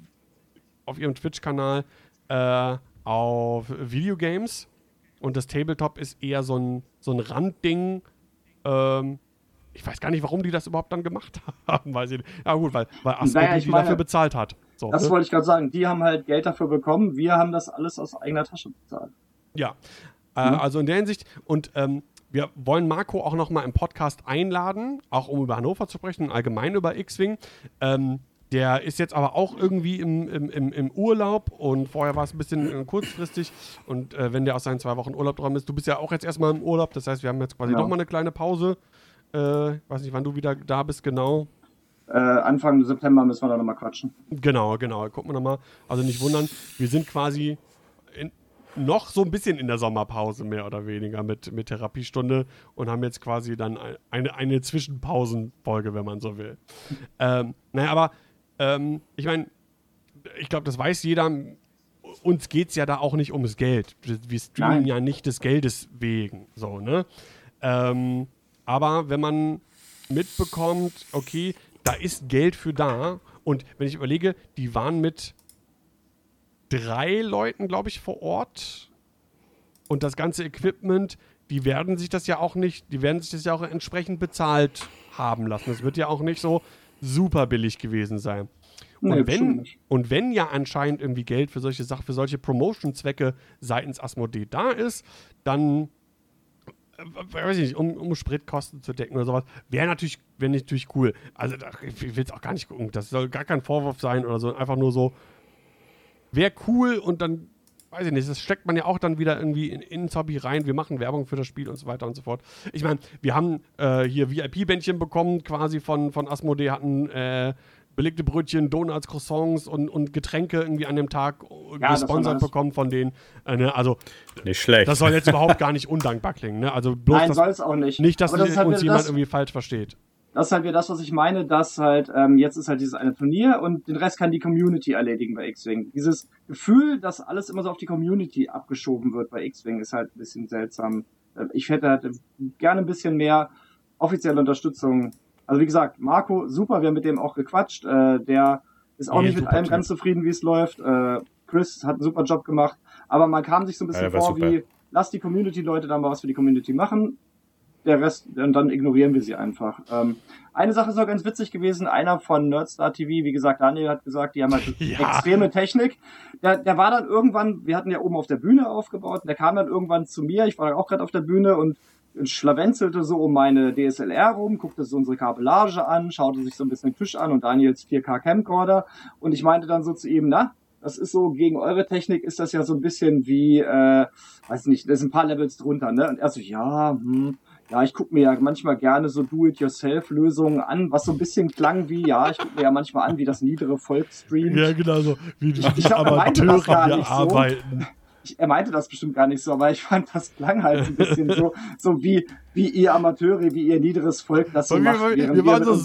auf 0.85 0.99
ihrem 0.99 1.15
Twitch-Kanal 1.15 1.85
äh, 2.29 2.77
auf 3.03 3.65
Videogames 3.69 4.67
und 5.19 5.37
das 5.37 5.47
Tabletop 5.47 5.97
ist 5.97 6.21
eher 6.21 6.43
so 6.43 6.57
ein, 6.57 6.83
so 6.99 7.11
ein 7.11 7.19
Randding. 7.19 8.01
Ähm, 8.65 9.19
ich 9.73 9.85
weiß 9.85 9.99
gar 9.99 10.11
nicht, 10.11 10.21
warum 10.21 10.43
die 10.43 10.51
das 10.51 10.67
überhaupt 10.67 10.91
dann 10.91 11.03
gemacht 11.03 11.41
haben. 11.67 11.95
Ich 12.03 12.09
nicht. 12.11 12.25
Ja 12.45 12.53
gut, 12.55 12.73
weil, 12.73 12.87
weil 13.03 13.15
Asmodee 13.15 13.47
Naja, 13.47 13.59
die 13.59 13.71
dafür 13.71 13.95
bezahlt 13.95 14.35
hat. 14.35 14.55
So, 14.83 14.91
Das 14.91 15.03
ne? 15.03 15.09
wollte 15.11 15.23
ich 15.23 15.31
gerade 15.31 15.45
sagen. 15.45 15.71
Die 15.71 15.87
haben 15.87 16.03
halt 16.03 16.25
Geld 16.25 16.45
dafür 16.45 16.67
bekommen. 16.67 17.15
Wir 17.15 17.33
haben 17.37 17.53
das 17.53 17.69
alles 17.69 17.99
aus 17.99 18.19
eigener 18.21 18.43
Tasche 18.43 18.69
bezahlt. 18.69 19.11
Ja, 19.55 19.75
äh, 20.35 20.41
also 20.41 20.79
in 20.79 20.85
der 20.85 20.97
Hinsicht 20.97 21.25
und 21.45 21.71
ähm, 21.75 22.03
wir 22.31 22.49
wollen 22.55 22.87
Marco 22.87 23.21
auch 23.21 23.35
noch 23.35 23.49
mal 23.49 23.61
im 23.61 23.71
Podcast 23.71 24.21
einladen, 24.25 25.01
auch 25.09 25.27
um 25.29 25.41
über 25.43 25.55
Hannover 25.55 25.87
zu 25.87 25.99
sprechen, 25.99 26.31
allgemein 26.31 26.75
über 26.75 26.97
X-Wing. 26.97 27.37
Ähm, 27.79 28.19
der 28.51 28.81
ist 28.81 28.99
jetzt 28.99 29.13
aber 29.13 29.35
auch 29.35 29.55
irgendwie 29.57 29.99
im, 29.99 30.27
im, 30.27 30.73
im, 30.73 30.91
Urlaub 30.91 31.51
und 31.57 31.87
vorher 31.87 32.15
war 32.15 32.23
es 32.23 32.33
ein 32.33 32.37
bisschen 32.37 32.81
äh, 32.81 32.83
kurzfristig. 32.83 33.51
Und 33.87 34.13
äh, 34.15 34.33
wenn 34.33 34.43
der 34.45 34.55
aus 34.55 34.63
seinen 34.63 34.79
zwei 34.79 34.97
Wochen 34.97 35.15
Urlaub 35.15 35.37
dran 35.37 35.55
ist, 35.55 35.69
du 35.69 35.73
bist 35.73 35.87
ja 35.87 35.97
auch 35.97 36.11
jetzt 36.11 36.25
erstmal 36.25 36.51
im 36.53 36.61
Urlaub, 36.61 36.93
das 36.93 37.07
heißt, 37.07 37.23
wir 37.23 37.29
haben 37.29 37.39
jetzt 37.39 37.57
quasi 37.57 37.71
Ja. 37.71 37.79
noch 37.79 37.87
mal 37.87 37.95
eine 37.95 38.05
kleine 38.05 38.31
Pause. 38.31 38.77
Äh, 39.31 39.37
weiß 39.87 40.01
nicht, 40.01 40.13
wann 40.13 40.23
du 40.23 40.35
wieder 40.35 40.55
da 40.55 40.83
bist, 40.83 41.03
genau. 41.03 41.47
Äh, 42.13 42.17
Anfang 42.17 42.83
September 42.85 43.25
müssen 43.25 43.41
wir 43.43 43.49
da 43.49 43.57
nochmal 43.57 43.75
quatschen. 43.75 44.13
Genau, 44.29 44.77
genau. 44.77 45.09
Gucken 45.09 45.29
wir 45.31 45.33
nochmal. 45.33 45.57
Also 45.87 46.03
nicht 46.03 46.21
wundern, 46.21 46.47
wir 46.77 46.87
sind 46.87 47.07
quasi 47.07 47.57
in, 48.15 48.31
noch 48.75 49.07
so 49.09 49.23
ein 49.23 49.31
bisschen 49.31 49.57
in 49.57 49.65
der 49.65 49.79
Sommerpause, 49.79 50.43
mehr 50.43 50.65
oder 50.65 50.85
weniger, 50.85 51.23
mit, 51.23 51.51
mit 51.51 51.67
Therapiestunde 51.69 52.45
und 52.75 52.89
haben 52.89 53.03
jetzt 53.03 53.19
quasi 53.19 53.55
dann 53.57 53.77
ein- 53.77 53.97
eine, 54.11 54.35
eine 54.35 54.61
Zwischenpausenfolge, 54.61 55.93
wenn 55.95 56.05
man 56.05 56.19
so 56.19 56.37
will. 56.37 56.57
Ähm, 57.19 57.55
naja, 57.71 57.91
aber 57.91 58.11
ähm, 58.59 59.01
ich 59.15 59.25
meine, 59.25 59.47
ich 60.39 60.49
glaube, 60.49 60.65
das 60.65 60.77
weiß 60.77 61.03
jeder. 61.03 61.31
Uns 62.21 62.47
geht 62.47 62.69
es 62.69 62.75
ja 62.75 62.85
da 62.85 62.97
auch 62.99 63.15
nicht 63.15 63.33
ums 63.33 63.57
Geld. 63.57 63.95
Wir 64.03 64.39
streamen 64.39 64.77
Nein. 64.79 64.85
ja 64.85 64.99
nicht 64.99 65.25
des 65.25 65.39
Geldes 65.39 65.89
wegen. 65.97 66.45
So, 66.55 66.79
ne? 66.79 67.07
Ähm, 67.61 68.27
aber 68.65 69.09
wenn 69.09 69.19
man 69.19 69.61
mitbekommt, 70.09 70.93
okay, 71.11 71.55
da 71.83 71.93
ist 71.93 72.29
Geld 72.29 72.55
für 72.55 72.73
da. 72.73 73.19
Und 73.43 73.65
wenn 73.77 73.87
ich 73.87 73.95
überlege, 73.95 74.35
die 74.57 74.73
waren 74.73 74.99
mit 75.01 75.33
drei 76.69 77.21
Leuten, 77.21 77.67
glaube 77.67 77.89
ich, 77.89 77.99
vor 77.99 78.21
Ort. 78.21 78.89
Und 79.87 80.03
das 80.03 80.15
ganze 80.15 80.43
Equipment, 80.43 81.17
die 81.49 81.65
werden 81.65 81.97
sich 81.97 82.09
das 82.09 82.25
ja 82.25 82.39
auch 82.39 82.55
nicht, 82.55 82.91
die 82.91 83.01
werden 83.01 83.21
sich 83.21 83.31
das 83.31 83.43
ja 83.43 83.53
auch 83.53 83.61
entsprechend 83.61 84.19
bezahlt 84.19 84.87
haben 85.11 85.47
lassen. 85.47 85.69
Das 85.69 85.83
wird 85.83 85.97
ja 85.97 86.07
auch 86.07 86.21
nicht 86.21 86.41
so 86.41 86.61
super 87.01 87.47
billig 87.47 87.77
gewesen 87.77 88.17
sein. 88.17 88.47
Nee, 89.01 89.19
und, 89.19 89.27
wenn, 89.27 89.65
und 89.89 90.09
wenn 90.09 90.31
ja 90.31 90.47
anscheinend 90.47 91.01
irgendwie 91.01 91.25
Geld 91.25 91.51
für 91.51 91.59
solche 91.59 91.83
Sachen, 91.83 92.03
für 92.03 92.13
solche 92.13 92.37
Promotion-Zwecke 92.37 93.35
seitens 93.59 93.99
Asmodee 93.99 94.47
da 94.49 94.71
ist, 94.71 95.05
dann 95.43 95.89
weiß 96.97 97.57
ich 97.57 97.63
nicht, 97.63 97.75
um, 97.75 97.93
um 97.93 98.15
Spritkosten 98.15 98.81
zu 98.81 98.93
decken 98.93 99.15
oder 99.15 99.25
sowas, 99.25 99.43
wäre 99.69 99.87
natürlich, 99.87 100.19
wäre 100.37 100.51
natürlich 100.51 100.87
cool. 100.95 101.13
Also 101.33 101.55
ich 101.81 102.15
will 102.15 102.23
es 102.23 102.31
auch 102.31 102.41
gar 102.41 102.53
nicht 102.53 102.67
gucken. 102.67 102.91
Das 102.91 103.09
soll 103.09 103.29
gar 103.29 103.45
kein 103.45 103.61
Vorwurf 103.61 103.99
sein 103.99 104.25
oder 104.25 104.39
so. 104.39 104.55
Einfach 104.55 104.75
nur 104.75 104.91
so, 104.91 105.13
wäre 106.31 106.51
cool 106.67 106.97
und 106.97 107.21
dann, 107.21 107.49
weiß 107.91 108.07
ich 108.07 108.11
nicht, 108.11 108.29
das 108.29 108.39
steckt 108.39 108.65
man 108.65 108.75
ja 108.75 108.85
auch 108.85 108.97
dann 108.97 109.17
wieder 109.17 109.37
irgendwie 109.37 109.69
in, 109.69 109.81
ins 109.81 110.15
Hobby 110.15 110.37
rein. 110.37 110.65
Wir 110.65 110.73
machen 110.73 110.99
Werbung 110.99 111.25
für 111.25 111.35
das 111.35 111.47
Spiel 111.47 111.69
und 111.69 111.77
so 111.77 111.85
weiter 111.85 112.07
und 112.07 112.15
so 112.15 112.21
fort. 112.21 112.41
Ich 112.73 112.83
meine, 112.83 112.99
wir 113.21 113.35
haben 113.35 113.61
äh, 113.77 114.03
hier 114.03 114.29
VIP-Bändchen 114.29 114.99
bekommen, 114.99 115.43
quasi 115.43 115.79
von, 115.79 116.11
von 116.11 116.27
Asmodee, 116.27 116.71
hatten 116.71 117.09
äh, 117.09 117.53
belegte 117.95 118.23
Brötchen, 118.23 118.69
Donuts, 118.69 119.07
Croissants 119.07 119.67
und, 119.67 119.89
und 119.89 120.13
Getränke 120.13 120.61
irgendwie 120.61 120.85
an 120.85 120.95
dem 120.95 121.09
Tag 121.09 121.43
Ja, 121.79 121.91
gesponsert 121.93 122.39
bekommen 122.39 122.71
von 122.71 122.89
denen. 122.89 123.11
Äh, 123.45 123.57
ne? 123.57 123.75
Also, 123.75 123.97
Nicht 124.43 124.59
schlecht. 124.61 124.87
das 124.87 124.99
soll 124.99 125.11
jetzt 125.11 125.27
überhaupt 125.27 125.57
gar 125.59 125.71
nicht 125.71 125.87
undankbar 125.89 126.33
klingen. 126.33 126.59
Ne? 126.59 126.71
Also 126.73 126.95
bloß, 126.95 127.17
Nein, 127.17 127.33
soll 127.33 127.49
es 127.49 127.61
auch 127.61 127.75
nicht. 127.75 127.99
nicht, 127.99 128.19
dass 128.21 128.31
das 128.31 128.57
halt 128.57 128.67
uns 128.67 128.77
wieder 128.77 128.83
jemand 128.83 128.99
das, 129.01 129.07
irgendwie 129.07 129.25
falsch 129.25 129.51
versteht. 129.51 129.95
das 130.33 130.47
ist 130.47 130.51
halt 130.51 130.63
wieder 130.63 130.73
das, 130.73 130.89
was 130.89 130.99
ich 131.01 131.11
meine, 131.11 131.45
dass 131.45 131.77
halt, 131.77 132.11
ähm, 132.15 132.37
jetzt 132.37 132.57
ist 132.57 132.67
halt 132.67 132.81
dieses 132.81 132.95
eine 132.95 133.13
Turnier 133.13 133.59
und 133.61 133.87
den 133.87 133.95
Rest 133.95 134.17
kann 134.17 134.31
die 134.31 134.39
Community 134.39 134.93
erledigen 134.93 135.35
bei 135.35 135.47
X-Wing. 135.49 135.91
Dieses 135.93 136.27
Gefühl, 136.47 136.99
dass 136.99 137.21
alles 137.21 137.49
immer 137.49 137.61
so 137.63 137.69
auf 137.69 137.77
die 137.77 137.85
Community 137.85 138.49
abgeschoben 138.49 139.13
wird 139.13 139.29
bei 139.29 139.43
X-Wing, 139.45 139.79
ist 139.79 139.93
halt 139.93 140.15
ein 140.15 140.17
bisschen 140.19 140.47
seltsam. 140.47 141.05
Äh, 141.35 141.45
Ich 141.53 141.69
hätte 141.69 141.87
halt 141.89 142.07
gerne 142.57 142.81
ein 142.81 142.87
bisschen 142.87 143.15
mehr 143.17 143.51
offizielle 143.99 144.39
Unterstützung. 144.39 145.11
Also 145.45 145.61
wie 145.61 145.65
gesagt, 145.65 145.99
Marco, 145.99 146.47
super, 146.47 146.81
wir 146.81 146.87
haben 146.87 146.93
mit 146.95 147.05
dem 147.05 147.19
auch 147.19 147.35
gequatscht. 147.35 147.85
Äh, 147.85 148.19
der 148.19 148.61
ist 148.97 149.11
auch 149.11 149.21
Nee, 149.21 149.27
nicht 149.29 149.35
mit 149.35 149.47
allem 149.47 149.67
ganz 149.67 149.87
zufrieden, 149.87 150.23
wie 150.23 150.29
es 150.29 150.41
läuft. 150.41 150.79
Äh, 150.79 151.19
Chris 151.47 151.83
hat 151.83 151.95
einen 151.95 152.01
super 152.03 152.23
Job 152.23 152.45
gemacht, 152.45 152.77
aber 153.07 153.27
man 153.27 153.43
kam 153.43 153.65
sich 153.65 153.77
so 153.77 153.85
ein 153.85 153.87
bisschen 153.87 154.03
Ja, 154.05 154.09
vor 154.19 154.35
super. 154.35 154.51
wie, 154.51 154.63
lass 154.91 155.09
die 155.09 155.19
Community-Leute 155.19 155.87
da 155.87 155.97
mal 155.97 156.09
was 156.11 156.21
für 156.21 156.27
die 156.27 156.33
Community 156.33 156.73
machen 156.73 157.17
der 157.85 157.99
Rest, 157.99 158.27
und 158.37 158.53
dann 158.53 158.69
ignorieren 158.69 159.13
wir 159.13 159.21
sie 159.21 159.35
einfach. 159.35 159.81
Ähm, 159.91 160.15
eine 160.53 160.71
Sache 160.71 160.91
ist 160.91 160.95
noch 160.95 161.05
ganz 161.05 161.25
witzig 161.25 161.51
gewesen, 161.51 161.85
einer 161.85 162.19
von 162.21 162.47
Nerdstar 162.47 162.93
TV, 162.93 163.09
wie 163.09 163.31
gesagt, 163.33 163.59
Daniel 163.59 163.89
hat 163.89 164.05
gesagt, 164.05 164.35
die 164.35 164.43
haben 164.43 164.53
halt 164.53 164.63
Ja. 164.79 164.99
extreme 164.99 165.49
Technik. 165.49 165.97
Der, 166.41 166.57
der 166.57 166.77
war 166.77 166.91
dann 166.91 167.07
irgendwann, 167.07 167.65
wir 167.65 167.75
hatten 167.75 167.91
ja 167.91 167.99
oben 167.99 168.15
auf 168.15 168.27
der 168.27 168.37
Bühne 168.37 168.69
aufgebaut, 168.69 169.23
der 169.27 169.35
kam 169.35 169.57
dann 169.57 169.67
irgendwann 169.67 170.05
zu 170.05 170.23
mir, 170.23 170.45
ich 170.45 170.57
war 170.57 170.69
dann 170.69 170.77
auch 170.77 170.87
gerade 170.87 171.03
auf 171.03 171.11
der 171.11 171.21
Bühne 171.21 171.57
und 171.57 171.77
schlawenzelte 172.23 173.03
so 173.03 173.17
um 173.17 173.33
meine 173.33 173.73
DSLR 173.73 174.31
rum, 174.31 174.57
guckte 174.57 174.83
so 174.83 174.97
unsere 174.97 175.17
Kabellage 175.17 175.87
an, 175.87 176.11
schaute 176.11 176.43
sich 176.43 176.55
so 176.55 176.63
ein 176.63 176.69
bisschen 176.69 176.91
den 176.91 176.97
Tisch 176.97 177.15
an 177.15 177.31
und 177.31 177.43
Daniels 177.43 177.87
4K 177.89 178.19
Camcorder 178.19 178.85
und 179.19 179.33
ich 179.33 179.43
meinte 179.43 179.67
dann 179.67 179.83
so 179.83 179.93
zu 179.93 180.09
ihm, 180.09 180.27
na, 180.29 180.53
das 180.81 180.97
ist 180.97 181.11
so, 181.11 181.31
gegen 181.31 181.57
eure 181.57 181.85
Technik 181.85 182.23
ist 182.23 182.39
das 182.39 182.51
ja 182.51 182.63
so 182.63 182.73
ein 182.73 182.81
bisschen 182.81 183.25
wie, 183.25 183.59
äh, 183.59 184.05
weiß 184.47 184.65
nicht, 184.67 184.89
das 184.89 184.99
sind 184.99 185.09
ein 185.09 185.11
paar 185.11 185.25
Levels 185.25 185.57
drunter, 185.57 185.91
ne? 185.93 186.09
Und 186.09 186.19
er 186.19 186.29
so, 186.29 186.41
ja, 186.41 186.91
hm, 186.91 187.37
ja, 187.71 187.83
ich 187.83 187.93
gucke 187.93 188.13
mir 188.13 188.23
ja 188.23 188.37
manchmal 188.39 188.75
gerne 188.75 189.07
so 189.07 189.23
Do-it-yourself-Lösungen 189.23 190.59
an, 190.59 190.91
was 190.91 191.05
so 191.05 191.13
ein 191.13 191.17
bisschen 191.17 191.49
klang 191.49 191.87
wie, 191.87 192.05
ja, 192.05 192.29
ich 192.29 192.37
gucke 192.37 192.55
mir 192.55 192.63
ja 192.63 192.71
manchmal 192.71 193.09
an, 193.09 193.17
wie 193.17 193.25
das 193.25 193.41
niedere 193.41 193.77
Volk 193.77 194.07
streamt. 194.11 194.57
Ja, 194.57 194.73
genau 194.73 194.99
so. 194.99 195.17
Wie 195.39 195.53
die 195.53 195.61
Ich 195.77 195.85
glaub, 195.85 196.05
meinte 196.11 196.45
das 196.45 196.65
gar 196.65 196.95
nicht 196.95 197.07
so. 197.07 197.27
Ich, 198.23 198.39
er 198.39 198.47
meinte 198.47 198.71
das 198.71 198.87
bestimmt 198.87 199.13
gar 199.15 199.27
nicht 199.27 199.43
so, 199.43 199.53
aber 199.53 199.71
ich 199.71 199.81
fand, 199.81 200.07
das 200.13 200.33
klang 200.35 200.63
halt 200.63 200.87
ein 200.87 200.95
bisschen 200.95 201.29
so, 201.29 201.53
so 201.77 202.01
wie, 202.03 202.27
wie 202.53 202.69
ihr 202.69 202.93
Amateure, 202.93 203.51
wie 203.53 203.67
ihr 203.67 203.79
niederes 203.79 204.21
Volk 204.21 204.47
das 204.53 204.67
so 204.69 204.75
Wir- 204.75 204.81
macht, 204.81 204.99
wir- 205.01 205.17
während 205.17 205.35
wir 205.35 205.45
waren 205.45 205.59
mit 205.59 205.67
so 205.67 205.75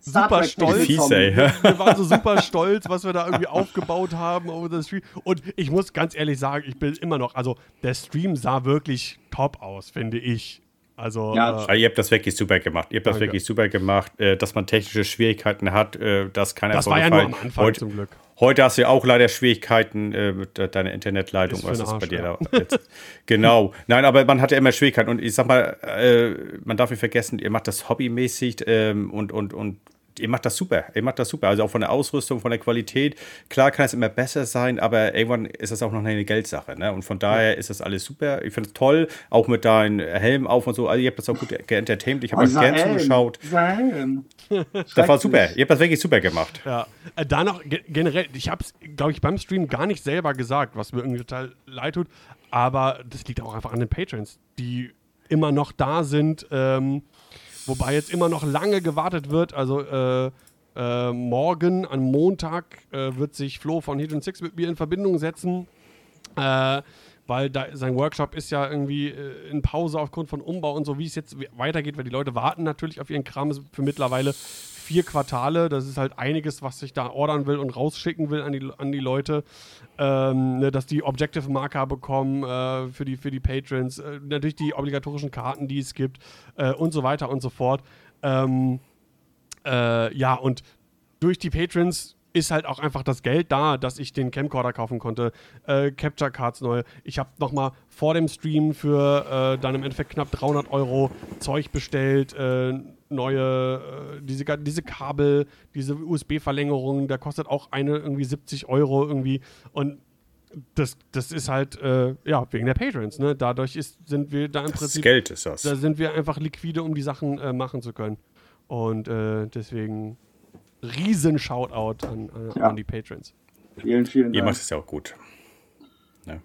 super 0.00 0.42
stolz. 0.44 0.86
Fies. 0.86 1.10
Wir 1.10 1.78
waren 1.78 1.96
so 1.96 2.04
super 2.04 2.40
stolz, 2.40 2.88
was 2.88 3.04
wir 3.04 3.12
da 3.12 3.26
irgendwie 3.26 3.46
aufgebaut 3.46 4.12
haben 4.14 4.48
over 4.48 4.68
the 4.74 4.82
Stream. 4.82 5.02
Und 5.24 5.42
ich 5.56 5.70
muss 5.70 5.92
ganz 5.92 6.14
ehrlich 6.16 6.38
sagen, 6.38 6.64
ich 6.66 6.78
bin 6.78 6.94
immer 6.94 7.18
noch, 7.18 7.34
also 7.34 7.56
der 7.82 7.94
Stream 7.94 8.34
sah 8.36 8.64
wirklich 8.64 9.18
top 9.30 9.60
aus, 9.62 9.90
finde 9.90 10.18
ich. 10.18 10.62
Also, 10.96 11.34
Ja, 11.36 11.50
äh, 11.50 11.62
Aber 11.64 11.74
ihr 11.76 11.86
habt 11.88 11.98
das 11.98 12.10
wirklich 12.10 12.36
super 12.36 12.58
gemacht. 12.58 12.88
Ihr 12.90 12.96
habt 12.98 13.06
das 13.06 13.14
Danke. 13.14 13.26
wirklich 13.26 13.44
super 13.44 13.68
gemacht, 13.68 14.18
äh, 14.18 14.36
dass 14.36 14.54
man 14.56 14.66
technische 14.66 15.04
Schwierigkeiten 15.04 15.70
hat, 15.72 15.94
äh, 15.96 16.28
dass 16.32 16.54
keiner 16.56 16.74
das 16.74 16.86
war 16.86 16.98
ja 16.98 17.08
nur 17.10 17.20
am 17.20 17.34
Anfang 17.34 17.64
Heute, 17.64 17.80
zum 17.80 17.90
Glück. 17.92 18.08
Heute 18.40 18.62
hast 18.64 18.78
du 18.78 18.82
ja 18.82 18.88
auch 18.88 19.04
leider 19.04 19.28
Schwierigkeiten 19.28 20.12
äh, 20.12 20.32
mit 20.32 20.58
de- 20.58 20.68
deiner 20.68 20.92
Internetleitung. 20.92 21.58
Ist 21.58 21.64
Was 21.66 21.80
ist 21.80 21.98
bei 21.98 22.06
dir 22.06 22.22
da? 22.22 22.38
Genau. 23.26 23.72
Nein, 23.86 24.04
aber 24.04 24.24
man 24.24 24.40
hat 24.40 24.50
ja 24.52 24.58
immer 24.58 24.72
Schwierigkeiten. 24.72 25.10
Und 25.10 25.20
ich 25.22 25.34
sag 25.34 25.46
mal, 25.46 25.76
äh, 25.82 26.58
man 26.64 26.76
darf 26.76 26.90
nicht 26.90 27.00
vergessen, 27.00 27.38
ihr 27.38 27.50
macht 27.50 27.68
das 27.68 27.88
hobbymäßig 27.88 28.64
ähm, 28.66 29.10
und, 29.10 29.32
und, 29.32 29.52
und 29.54 29.78
ihr 30.20 30.28
macht 30.28 30.44
das 30.46 30.56
super. 30.56 30.84
Ihr 30.94 31.02
macht 31.02 31.18
das 31.18 31.28
super. 31.28 31.48
Also 31.48 31.64
auch 31.64 31.70
von 31.70 31.80
der 31.80 31.90
Ausrüstung, 31.90 32.40
von 32.40 32.50
der 32.50 32.58
Qualität. 32.60 33.16
Klar 33.48 33.70
kann 33.70 33.86
es 33.86 33.94
immer 33.94 34.08
besser 34.08 34.46
sein, 34.46 34.78
aber 34.78 35.14
irgendwann 35.14 35.46
ist 35.46 35.70
das 35.72 35.82
auch 35.82 35.92
noch 35.92 36.00
eine 36.04 36.24
Geldsache. 36.24 36.78
Ne? 36.78 36.92
Und 36.92 37.04
von 37.04 37.18
daher 37.18 37.56
ist 37.56 37.70
das 37.70 37.80
alles 37.80 38.04
super. 38.04 38.44
Ich 38.44 38.52
finde 38.54 38.68
es 38.68 38.74
toll, 38.74 39.08
auch 39.30 39.48
mit 39.48 39.64
deinem 39.64 40.00
Helm 40.00 40.46
auf 40.46 40.66
und 40.66 40.74
so. 40.74 40.88
Also 40.88 41.00
ihr 41.02 41.08
habt 41.10 41.18
das 41.18 41.28
auch 41.28 41.38
gut 41.38 41.48
geentertaint. 41.66 42.24
Ich 42.24 42.32
habe 42.32 42.42
Oh, 42.42 42.44
euch 42.44 42.50
dieser 42.50 42.72
gern 42.72 42.88
zugeschaut. 42.88 43.38
Helm. 43.50 44.24
Das 44.94 45.06
war 45.08 45.18
super. 45.18 45.50
Ihr 45.56 45.62
habt 45.62 45.70
das 45.70 45.78
wirklich 45.78 46.00
super 46.00 46.20
gemacht. 46.20 46.60
Ja, 46.64 46.86
äh, 47.16 47.26
da 47.26 47.44
noch 47.44 47.62
ge 47.64 47.80
generell, 47.88 48.26
ich 48.32 48.48
habe 48.48 48.64
es, 48.64 48.72
glaube 48.96 49.12
ich, 49.12 49.20
beim 49.20 49.36
Stream 49.38 49.68
gar 49.68 49.86
nicht 49.86 50.02
selber 50.02 50.32
gesagt, 50.32 50.74
was 50.74 50.92
mir 50.92 51.00
irgendwie 51.00 51.18
total 51.18 51.52
leid 51.66 51.94
tut, 51.94 52.06
aber 52.50 53.00
das 53.08 53.26
liegt 53.26 53.42
auch 53.42 53.54
einfach 53.54 53.72
an 53.72 53.80
den 53.80 53.88
Patrons, 53.88 54.38
die 54.58 54.90
immer 55.28 55.52
noch 55.52 55.72
da 55.72 56.02
sind. 56.04 56.46
Ähm, 56.50 57.02
wobei 57.68 57.94
jetzt 57.94 58.10
immer 58.10 58.28
noch 58.28 58.44
lange 58.44 58.80
gewartet 58.80 59.30
wird. 59.30 59.54
Also 59.54 59.80
äh, 59.80 60.30
äh, 60.76 61.12
morgen, 61.12 61.86
am 61.86 62.00
Montag, 62.00 62.78
äh, 62.92 63.16
wird 63.16 63.34
sich 63.34 63.58
Flo 63.58 63.80
von 63.80 63.98
Hidden 63.98 64.22
Six 64.22 64.40
mit 64.40 64.56
mir 64.56 64.68
in 64.68 64.76
Verbindung 64.76 65.18
setzen. 65.18 65.66
Äh, 66.36 66.82
weil 67.26 67.50
da, 67.50 67.66
sein 67.74 67.94
Workshop 67.94 68.34
ist 68.34 68.50
ja 68.50 68.68
irgendwie 68.68 69.08
äh, 69.08 69.50
in 69.50 69.60
Pause 69.60 70.00
aufgrund 70.00 70.30
von 70.30 70.40
Umbau 70.40 70.72
und 70.72 70.86
so, 70.86 70.98
wie 70.98 71.04
es 71.04 71.14
jetzt 71.14 71.36
weitergeht, 71.56 71.96
weil 71.96 72.04
die 72.04 72.10
Leute 72.10 72.34
warten 72.34 72.62
natürlich 72.62 73.00
auf 73.00 73.10
ihren 73.10 73.22
Kram 73.22 73.52
für 73.70 73.82
mittlerweile 73.82 74.34
vier 74.88 75.02
Quartale. 75.02 75.68
Das 75.68 75.86
ist 75.86 75.98
halt 75.98 76.18
einiges, 76.18 76.62
was 76.62 76.82
ich 76.82 76.94
da 76.94 77.10
ordern 77.10 77.46
will 77.46 77.58
und 77.58 77.76
rausschicken 77.76 78.30
will 78.30 78.40
an 78.40 78.52
die, 78.52 78.70
an 78.78 78.90
die 78.90 79.00
Leute. 79.00 79.44
Ähm, 79.98 80.60
ne, 80.60 80.70
dass 80.70 80.86
die 80.86 81.02
Objective-Marker 81.02 81.86
bekommen 81.86 82.42
äh, 82.42 82.88
für, 82.88 83.04
die, 83.04 83.18
für 83.18 83.30
die 83.30 83.38
Patrons. 83.38 83.98
Äh, 83.98 84.20
natürlich 84.26 84.56
die 84.56 84.72
obligatorischen 84.72 85.30
Karten, 85.30 85.68
die 85.68 85.78
es 85.78 85.92
gibt 85.92 86.20
äh, 86.56 86.72
und 86.72 86.92
so 86.92 87.02
weiter 87.02 87.28
und 87.28 87.42
so 87.42 87.50
fort. 87.50 87.82
Ähm, 88.22 88.80
äh, 89.66 90.16
ja, 90.16 90.34
und 90.34 90.62
durch 91.20 91.38
die 91.38 91.50
Patrons 91.50 92.16
ist 92.32 92.50
halt 92.50 92.64
auch 92.64 92.78
einfach 92.78 93.02
das 93.02 93.22
Geld 93.22 93.52
da, 93.52 93.76
dass 93.76 93.98
ich 93.98 94.14
den 94.14 94.30
Camcorder 94.30 94.72
kaufen 94.72 94.98
konnte. 94.98 95.32
Äh, 95.66 95.90
Capture 95.90 96.30
Cards 96.30 96.62
neu. 96.62 96.82
Ich 97.04 97.18
habe 97.18 97.28
nochmal 97.38 97.72
vor 97.88 98.14
dem 98.14 98.26
Stream 98.28 98.72
für 98.72 99.54
äh, 99.54 99.58
dann 99.60 99.74
im 99.74 99.82
Endeffekt 99.82 100.10
knapp 100.10 100.30
300 100.30 100.70
Euro 100.70 101.10
Zeug 101.40 101.72
bestellt. 101.72 102.32
Äh, 102.34 102.80
neue, 103.10 104.16
äh, 104.18 104.20
diese, 104.22 104.44
diese 104.58 104.82
Kabel, 104.82 105.46
diese 105.74 105.94
USB-Verlängerung, 105.96 107.08
da 107.08 107.18
kostet 107.18 107.46
auch 107.46 107.72
eine 107.72 107.96
irgendwie 107.96 108.24
70 108.24 108.68
Euro 108.68 109.06
irgendwie. 109.06 109.40
Und 109.72 109.98
das, 110.74 110.96
das 111.12 111.30
ist 111.32 111.48
halt, 111.48 111.80
äh, 111.82 112.14
ja, 112.24 112.46
wegen 112.50 112.66
der 112.66 112.74
Patrons, 112.74 113.18
ne? 113.18 113.36
Dadurch 113.36 113.76
ist, 113.76 113.98
sind 114.08 114.32
wir 114.32 114.48
da 114.48 114.60
im 114.60 114.70
Das 114.70 114.80
Prinzip. 114.80 115.02
Geld 115.02 115.30
ist 115.30 115.44
das. 115.46 115.62
Da 115.62 115.74
sind 115.76 115.98
wir 115.98 116.14
einfach 116.14 116.38
liquide, 116.38 116.82
um 116.82 116.94
die 116.94 117.02
Sachen 117.02 117.38
äh, 117.38 117.52
machen 117.52 117.82
zu 117.82 117.92
können. 117.92 118.16
Und 118.66 119.08
äh, 119.08 119.46
deswegen 119.46 120.16
riesen 120.82 121.38
Shoutout 121.38 122.06
an, 122.06 122.30
an, 122.30 122.52
Ja. 122.56 122.68
an 122.68 122.76
die 122.76 122.84
Patrons. 122.84 123.34
Vielen, 123.76 124.06
vielen 124.06 124.32
Ihr 124.34 124.40
Dank. 124.40 124.52
macht 124.52 124.62
es 124.62 124.70
ja 124.70 124.76
auch 124.78 124.86
gut. 124.86 125.14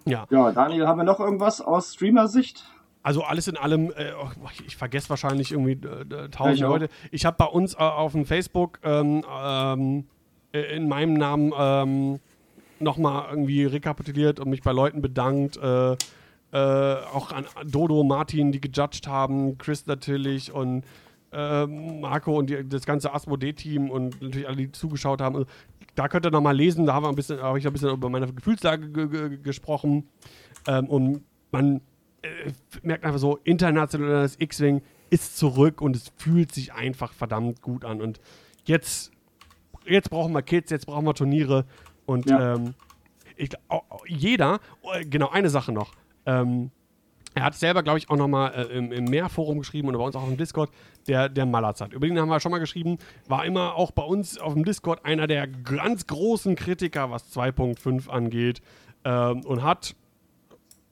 Ja, 0.06 0.26
Ja, 0.30 0.52
Daniel, 0.52 0.86
haben 0.86 0.98
wir 0.98 1.04
noch 1.04 1.20
irgendwas 1.20 1.60
aus 1.60 1.94
Streamer-Sicht? 1.94 2.64
Also 3.04 3.22
alles 3.22 3.46
in 3.48 3.56
allem, 3.58 3.92
äh, 3.96 4.12
oh, 4.18 4.30
ich, 4.66 4.76
vergesse 4.76 5.10
wahrscheinlich 5.10 5.52
irgendwie 5.52 5.86
äh, 5.86 6.04
Ja, 6.10 6.28
tausend 6.28 6.64
auch. 6.64 6.70
Leute. 6.70 6.88
Ich 7.12 7.26
habe 7.26 7.36
bei 7.38 7.44
uns 7.44 7.74
äh, 7.74 7.76
auf 7.76 8.12
dem 8.12 8.24
Facebook 8.24 8.80
ähm, 8.82 9.22
ähm, 9.30 10.06
äh, 10.52 10.74
in 10.74 10.88
meinem 10.88 11.12
Namen 11.12 11.52
ähm, 11.56 12.18
nochmal 12.80 13.26
irgendwie 13.28 13.66
rekapituliert 13.66 14.40
und 14.40 14.48
mich 14.48 14.62
bei 14.62 14.72
Leuten 14.72 15.02
bedankt. 15.02 15.58
Äh, 15.58 15.92
äh, 15.92 15.96
auch 17.12 17.30
an 17.30 17.44
Dodo, 17.66 18.04
Martin, 18.04 18.52
die 18.52 18.60
gejudged 18.60 19.06
haben, 19.06 19.58
Chris 19.58 19.86
natürlich 19.86 20.50
und 20.50 20.84
äh, 21.30 21.66
Marco 21.66 22.38
und 22.38 22.48
die, 22.48 22.66
das 22.66 22.86
ganze 22.86 23.12
Asmodee-Team 23.12 23.90
und 23.90 24.22
natürlich 24.22 24.48
alle, 24.48 24.56
die 24.56 24.72
zugeschaut 24.72 25.20
haben. 25.20 25.36
Also, 25.36 25.46
da 25.94 26.08
könnt 26.08 26.24
ihr 26.24 26.30
nochmal 26.30 26.56
lesen, 26.56 26.86
da 26.86 26.94
habe 26.94 27.20
ich 27.58 27.66
ein 27.66 27.72
bisschen 27.72 27.90
über 27.90 28.08
meine 28.08 28.32
Gefühlslage 28.32 28.88
ge 28.88 29.08
ge 29.08 29.38
gesprochen. 29.42 30.08
Ähm, 30.66 30.86
und 30.88 31.22
man 31.52 31.82
äh, 32.24 32.52
merkt 32.82 33.04
einfach 33.04 33.18
so, 33.20 33.38
internationales 33.44 34.36
X-Wing 34.38 34.82
ist 35.10 35.36
zurück 35.36 35.80
und 35.80 35.94
es 35.96 36.12
fühlt 36.16 36.52
sich 36.52 36.72
einfach 36.72 37.12
verdammt 37.12 37.62
gut 37.62 37.84
an. 37.84 38.00
Und 38.00 38.20
jetzt, 38.64 39.12
jetzt 39.86 40.10
brauchen 40.10 40.32
wir 40.32 40.42
Kids, 40.42 40.70
jetzt 40.70 40.86
brauchen 40.86 41.04
wir 41.04 41.14
Turniere. 41.14 41.64
Und 42.06 42.28
Ja. 42.28 42.54
ähm, 42.54 42.74
ich, 43.36 43.50
jeder, 44.06 44.60
äh, 44.92 45.04
genau 45.04 45.28
eine 45.30 45.50
Sache 45.50 45.72
noch. 45.72 45.92
Ähm, 46.26 46.70
er 47.36 47.42
hat 47.44 47.54
selber, 47.56 47.82
glaube 47.82 47.98
ich, 47.98 48.08
auch 48.10 48.16
nochmal 48.16 48.54
äh, 48.54 48.76
im, 48.78 48.92
im 48.92 49.04
Mehrforum 49.06 49.58
geschrieben 49.58 49.88
und 49.88 49.98
bei 49.98 50.04
uns 50.04 50.14
auch 50.14 50.26
im 50.28 50.36
Discord, 50.36 50.70
der, 51.08 51.28
der 51.28 51.46
Malazat. 51.46 51.92
Über 51.92 52.06
den 52.06 52.18
haben 52.18 52.28
wir 52.28 52.38
schon 52.38 52.52
mal 52.52 52.58
geschrieben, 52.60 52.98
war 53.26 53.44
immer 53.44 53.74
auch 53.74 53.90
bei 53.90 54.04
uns 54.04 54.38
auf 54.38 54.54
dem 54.54 54.64
Discord 54.64 55.04
einer 55.04 55.26
der 55.26 55.48
ganz 55.48 56.06
großen 56.06 56.54
Kritiker, 56.54 57.10
was 57.10 57.36
2.5 57.36 58.08
angeht 58.08 58.62
ähm, 59.04 59.40
und 59.44 59.64
hat 59.64 59.96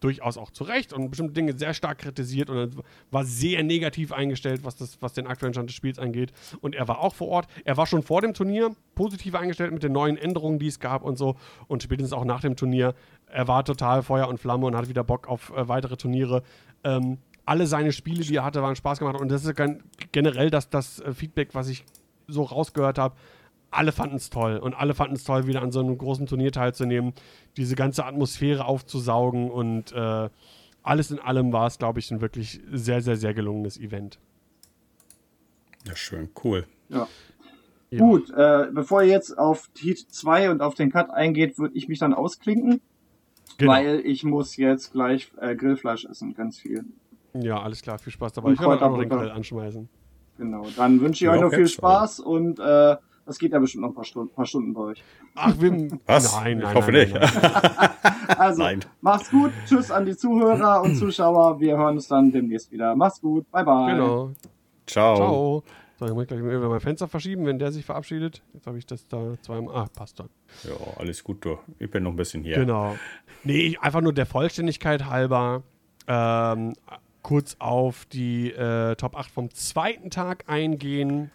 durchaus 0.02 0.36
auch 0.36 0.50
zu 0.50 0.64
Recht 0.64 0.92
und 0.92 1.10
bestimmte 1.10 1.34
Dinge 1.34 1.56
sehr 1.56 1.74
stark 1.74 1.98
kritisiert 1.98 2.50
und 2.50 2.76
war 3.10 3.24
sehr 3.24 3.62
negativ 3.62 4.12
eingestellt, 4.12 4.64
was, 4.64 4.76
das, 4.76 5.00
was 5.00 5.12
den 5.12 5.26
aktuellen 5.26 5.54
Stand 5.54 5.68
des 5.68 5.76
Spiels 5.76 5.98
angeht. 5.98 6.32
Und 6.60 6.74
er 6.74 6.88
war 6.88 7.00
auch 7.00 7.14
vor 7.14 7.28
Ort. 7.28 7.46
Er 7.64 7.76
war 7.76 7.86
schon 7.86 8.02
vor 8.02 8.20
dem 8.20 8.34
Turnier 8.34 8.74
positiv 8.94 9.34
eingestellt 9.34 9.72
mit 9.72 9.82
den 9.82 9.92
neuen 9.92 10.16
Änderungen, 10.16 10.58
die 10.58 10.66
es 10.66 10.80
gab 10.80 11.02
und 11.02 11.16
so. 11.16 11.36
Und 11.68 11.82
spätestens 11.82 12.12
auch 12.12 12.24
nach 12.24 12.40
dem 12.40 12.56
Turnier. 12.56 12.94
Er 13.26 13.48
war 13.48 13.64
total 13.64 14.02
Feuer 14.02 14.28
und 14.28 14.38
Flamme 14.38 14.66
und 14.66 14.76
hat 14.76 14.88
wieder 14.88 15.04
Bock 15.04 15.28
auf 15.28 15.50
äh, 15.50 15.68
weitere 15.68 15.96
Turniere. 15.96 16.42
Ähm, 16.84 17.18
alle 17.44 17.66
seine 17.66 17.92
Spiele, 17.92 18.24
die 18.24 18.36
er 18.36 18.44
hatte, 18.44 18.62
waren 18.62 18.76
Spaß 18.76 18.98
gemacht. 18.98 19.20
Und 19.20 19.30
das 19.30 19.44
ist 19.44 19.60
generell 20.12 20.50
das, 20.50 20.68
das 20.68 21.00
äh, 21.00 21.12
Feedback, 21.12 21.54
was 21.54 21.68
ich 21.68 21.84
so 22.28 22.42
rausgehört 22.42 22.98
habe. 22.98 23.14
Alle 23.72 23.90
fanden 23.92 24.16
es 24.16 24.30
toll 24.30 24.58
und 24.58 24.74
alle 24.74 24.94
fanden 24.94 25.16
es 25.16 25.24
toll, 25.24 25.46
wieder 25.46 25.62
an 25.62 25.72
so 25.72 25.80
einem 25.80 25.96
großen 25.98 26.26
Turnier 26.26 26.52
teilzunehmen, 26.52 27.14
diese 27.56 27.74
ganze 27.74 28.04
Atmosphäre 28.04 28.64
aufzusaugen 28.66 29.50
und 29.50 29.92
äh, 29.92 30.28
alles 30.82 31.10
in 31.10 31.18
allem 31.18 31.52
war 31.52 31.66
es, 31.66 31.78
glaube 31.78 31.98
ich, 31.98 32.10
ein 32.10 32.20
wirklich 32.20 32.60
sehr, 32.70 33.00
sehr, 33.00 33.16
sehr 33.16 33.34
gelungenes 33.34 33.78
Event. 33.78 34.18
Ja, 35.86 35.96
schön, 35.96 36.28
cool. 36.44 36.66
Ja. 36.88 37.08
Ja. 37.90 37.98
Gut, 37.98 38.30
äh, 38.30 38.68
bevor 38.72 39.02
ihr 39.02 39.08
jetzt 39.10 39.36
auf 39.38 39.68
Heat 39.78 39.98
2 39.98 40.50
und 40.50 40.62
auf 40.62 40.74
den 40.74 40.90
Cut 40.90 41.10
eingeht, 41.10 41.58
würde 41.58 41.76
ich 41.76 41.88
mich 41.88 41.98
dann 41.98 42.14
ausklinken, 42.14 42.80
Genau. 43.58 43.72
weil 43.72 44.00
ich 44.06 44.24
muss 44.24 44.56
jetzt 44.56 44.92
gleich 44.92 45.30
äh, 45.38 45.54
Grillfleisch 45.54 46.06
essen, 46.06 46.34
ganz 46.34 46.58
viel. 46.58 46.84
Ja, 47.34 47.60
alles 47.60 47.82
klar, 47.82 47.98
viel 47.98 48.12
Spaß 48.12 48.32
dabei. 48.32 48.48
Und 48.48 48.54
Ich 48.54 48.60
werde 48.60 48.82
auch 48.84 48.90
noch 48.92 48.98
den. 48.98 49.08
Grill 49.10 49.30
anschmeißen. 49.30 49.88
Genau, 50.38 50.66
dann 50.76 51.00
wünsche 51.02 51.24
ich 51.24 51.26
Ja, 51.26 51.32
euch 51.32 51.40
noch 51.40 51.48
okay, 51.48 51.56
viel. 51.56 51.68
Spaß 51.68 52.20
und 52.20 52.58
äh, 52.58 52.96
das 53.26 53.38
geht 53.38 53.52
ja 53.52 53.58
bestimmt 53.58 53.82
noch 53.82 53.90
ein 53.90 53.94
paar 53.94 54.04
Stunden, 54.04 54.34
paar 54.34 54.46
Stunden 54.46 54.72
bei 54.74 54.80
euch. 54.82 55.02
Ach, 55.34 55.54
wir. 55.58 55.98
Was? 56.06 56.32
Nein, 56.40 56.58
Ich 56.58 56.64
nein, 56.64 56.74
hoffe 56.74 56.92
nein, 56.92 57.00
nicht. 57.08 57.14
Nein, 57.14 57.30
nein. 57.42 57.90
Also, 58.38 58.62
Nein. 58.62 58.80
macht's 59.00 59.30
gut, 59.30 59.52
tschüss 59.66 59.90
an 59.90 60.06
die 60.06 60.16
Zuhörer 60.16 60.82
und 60.82 60.96
Zuschauer, 60.96 61.60
wir 61.60 61.76
hören 61.76 61.96
uns 61.96 62.08
dann 62.08 62.32
demnächst 62.32 62.70
wieder. 62.72 62.94
Macht's 62.96 63.20
gut, 63.20 63.50
bye 63.50 63.64
bye. 63.64 63.92
Genau. 63.92 64.30
Ciao. 64.86 65.16
Ciao. 65.16 65.62
So, 65.98 66.06
ich 66.06 66.12
muss 66.14 66.26
gleich 66.26 66.40
mal 66.40 66.58
mein 66.68 66.80
Fenster 66.80 67.06
verschieben, 67.08 67.44
wenn 67.46 67.58
der 67.58 67.70
sich 67.72 67.84
verabschiedet. 67.84 68.42
Jetzt 68.54 68.66
habe 68.66 68.78
ich 68.78 68.86
das 68.86 69.06
da 69.06 69.34
zweimal. 69.42 69.74
Ah, 69.76 69.86
passt 69.94 70.18
dann. 70.18 70.28
Ja, 70.64 70.72
alles 70.98 71.22
gut, 71.22 71.44
du. 71.44 71.58
Ich 71.78 71.90
bin 71.90 72.02
noch 72.04 72.10
ein 72.10 72.16
bisschen 72.16 72.42
hier. 72.42 72.56
Genau. 72.56 72.96
Nee, 73.44 73.58
ich- 73.60 73.80
einfach 73.80 74.00
nur 74.00 74.12
der 74.12 74.26
Vollständigkeit 74.26 75.04
halber 75.06 75.62
ähm, 76.08 76.72
kurz 77.22 77.56
auf 77.58 78.06
die 78.06 78.50
äh, 78.52 78.96
Top 78.96 79.16
8 79.16 79.30
vom 79.30 79.50
zweiten 79.54 80.10
Tag 80.10 80.44
eingehen. 80.48 81.30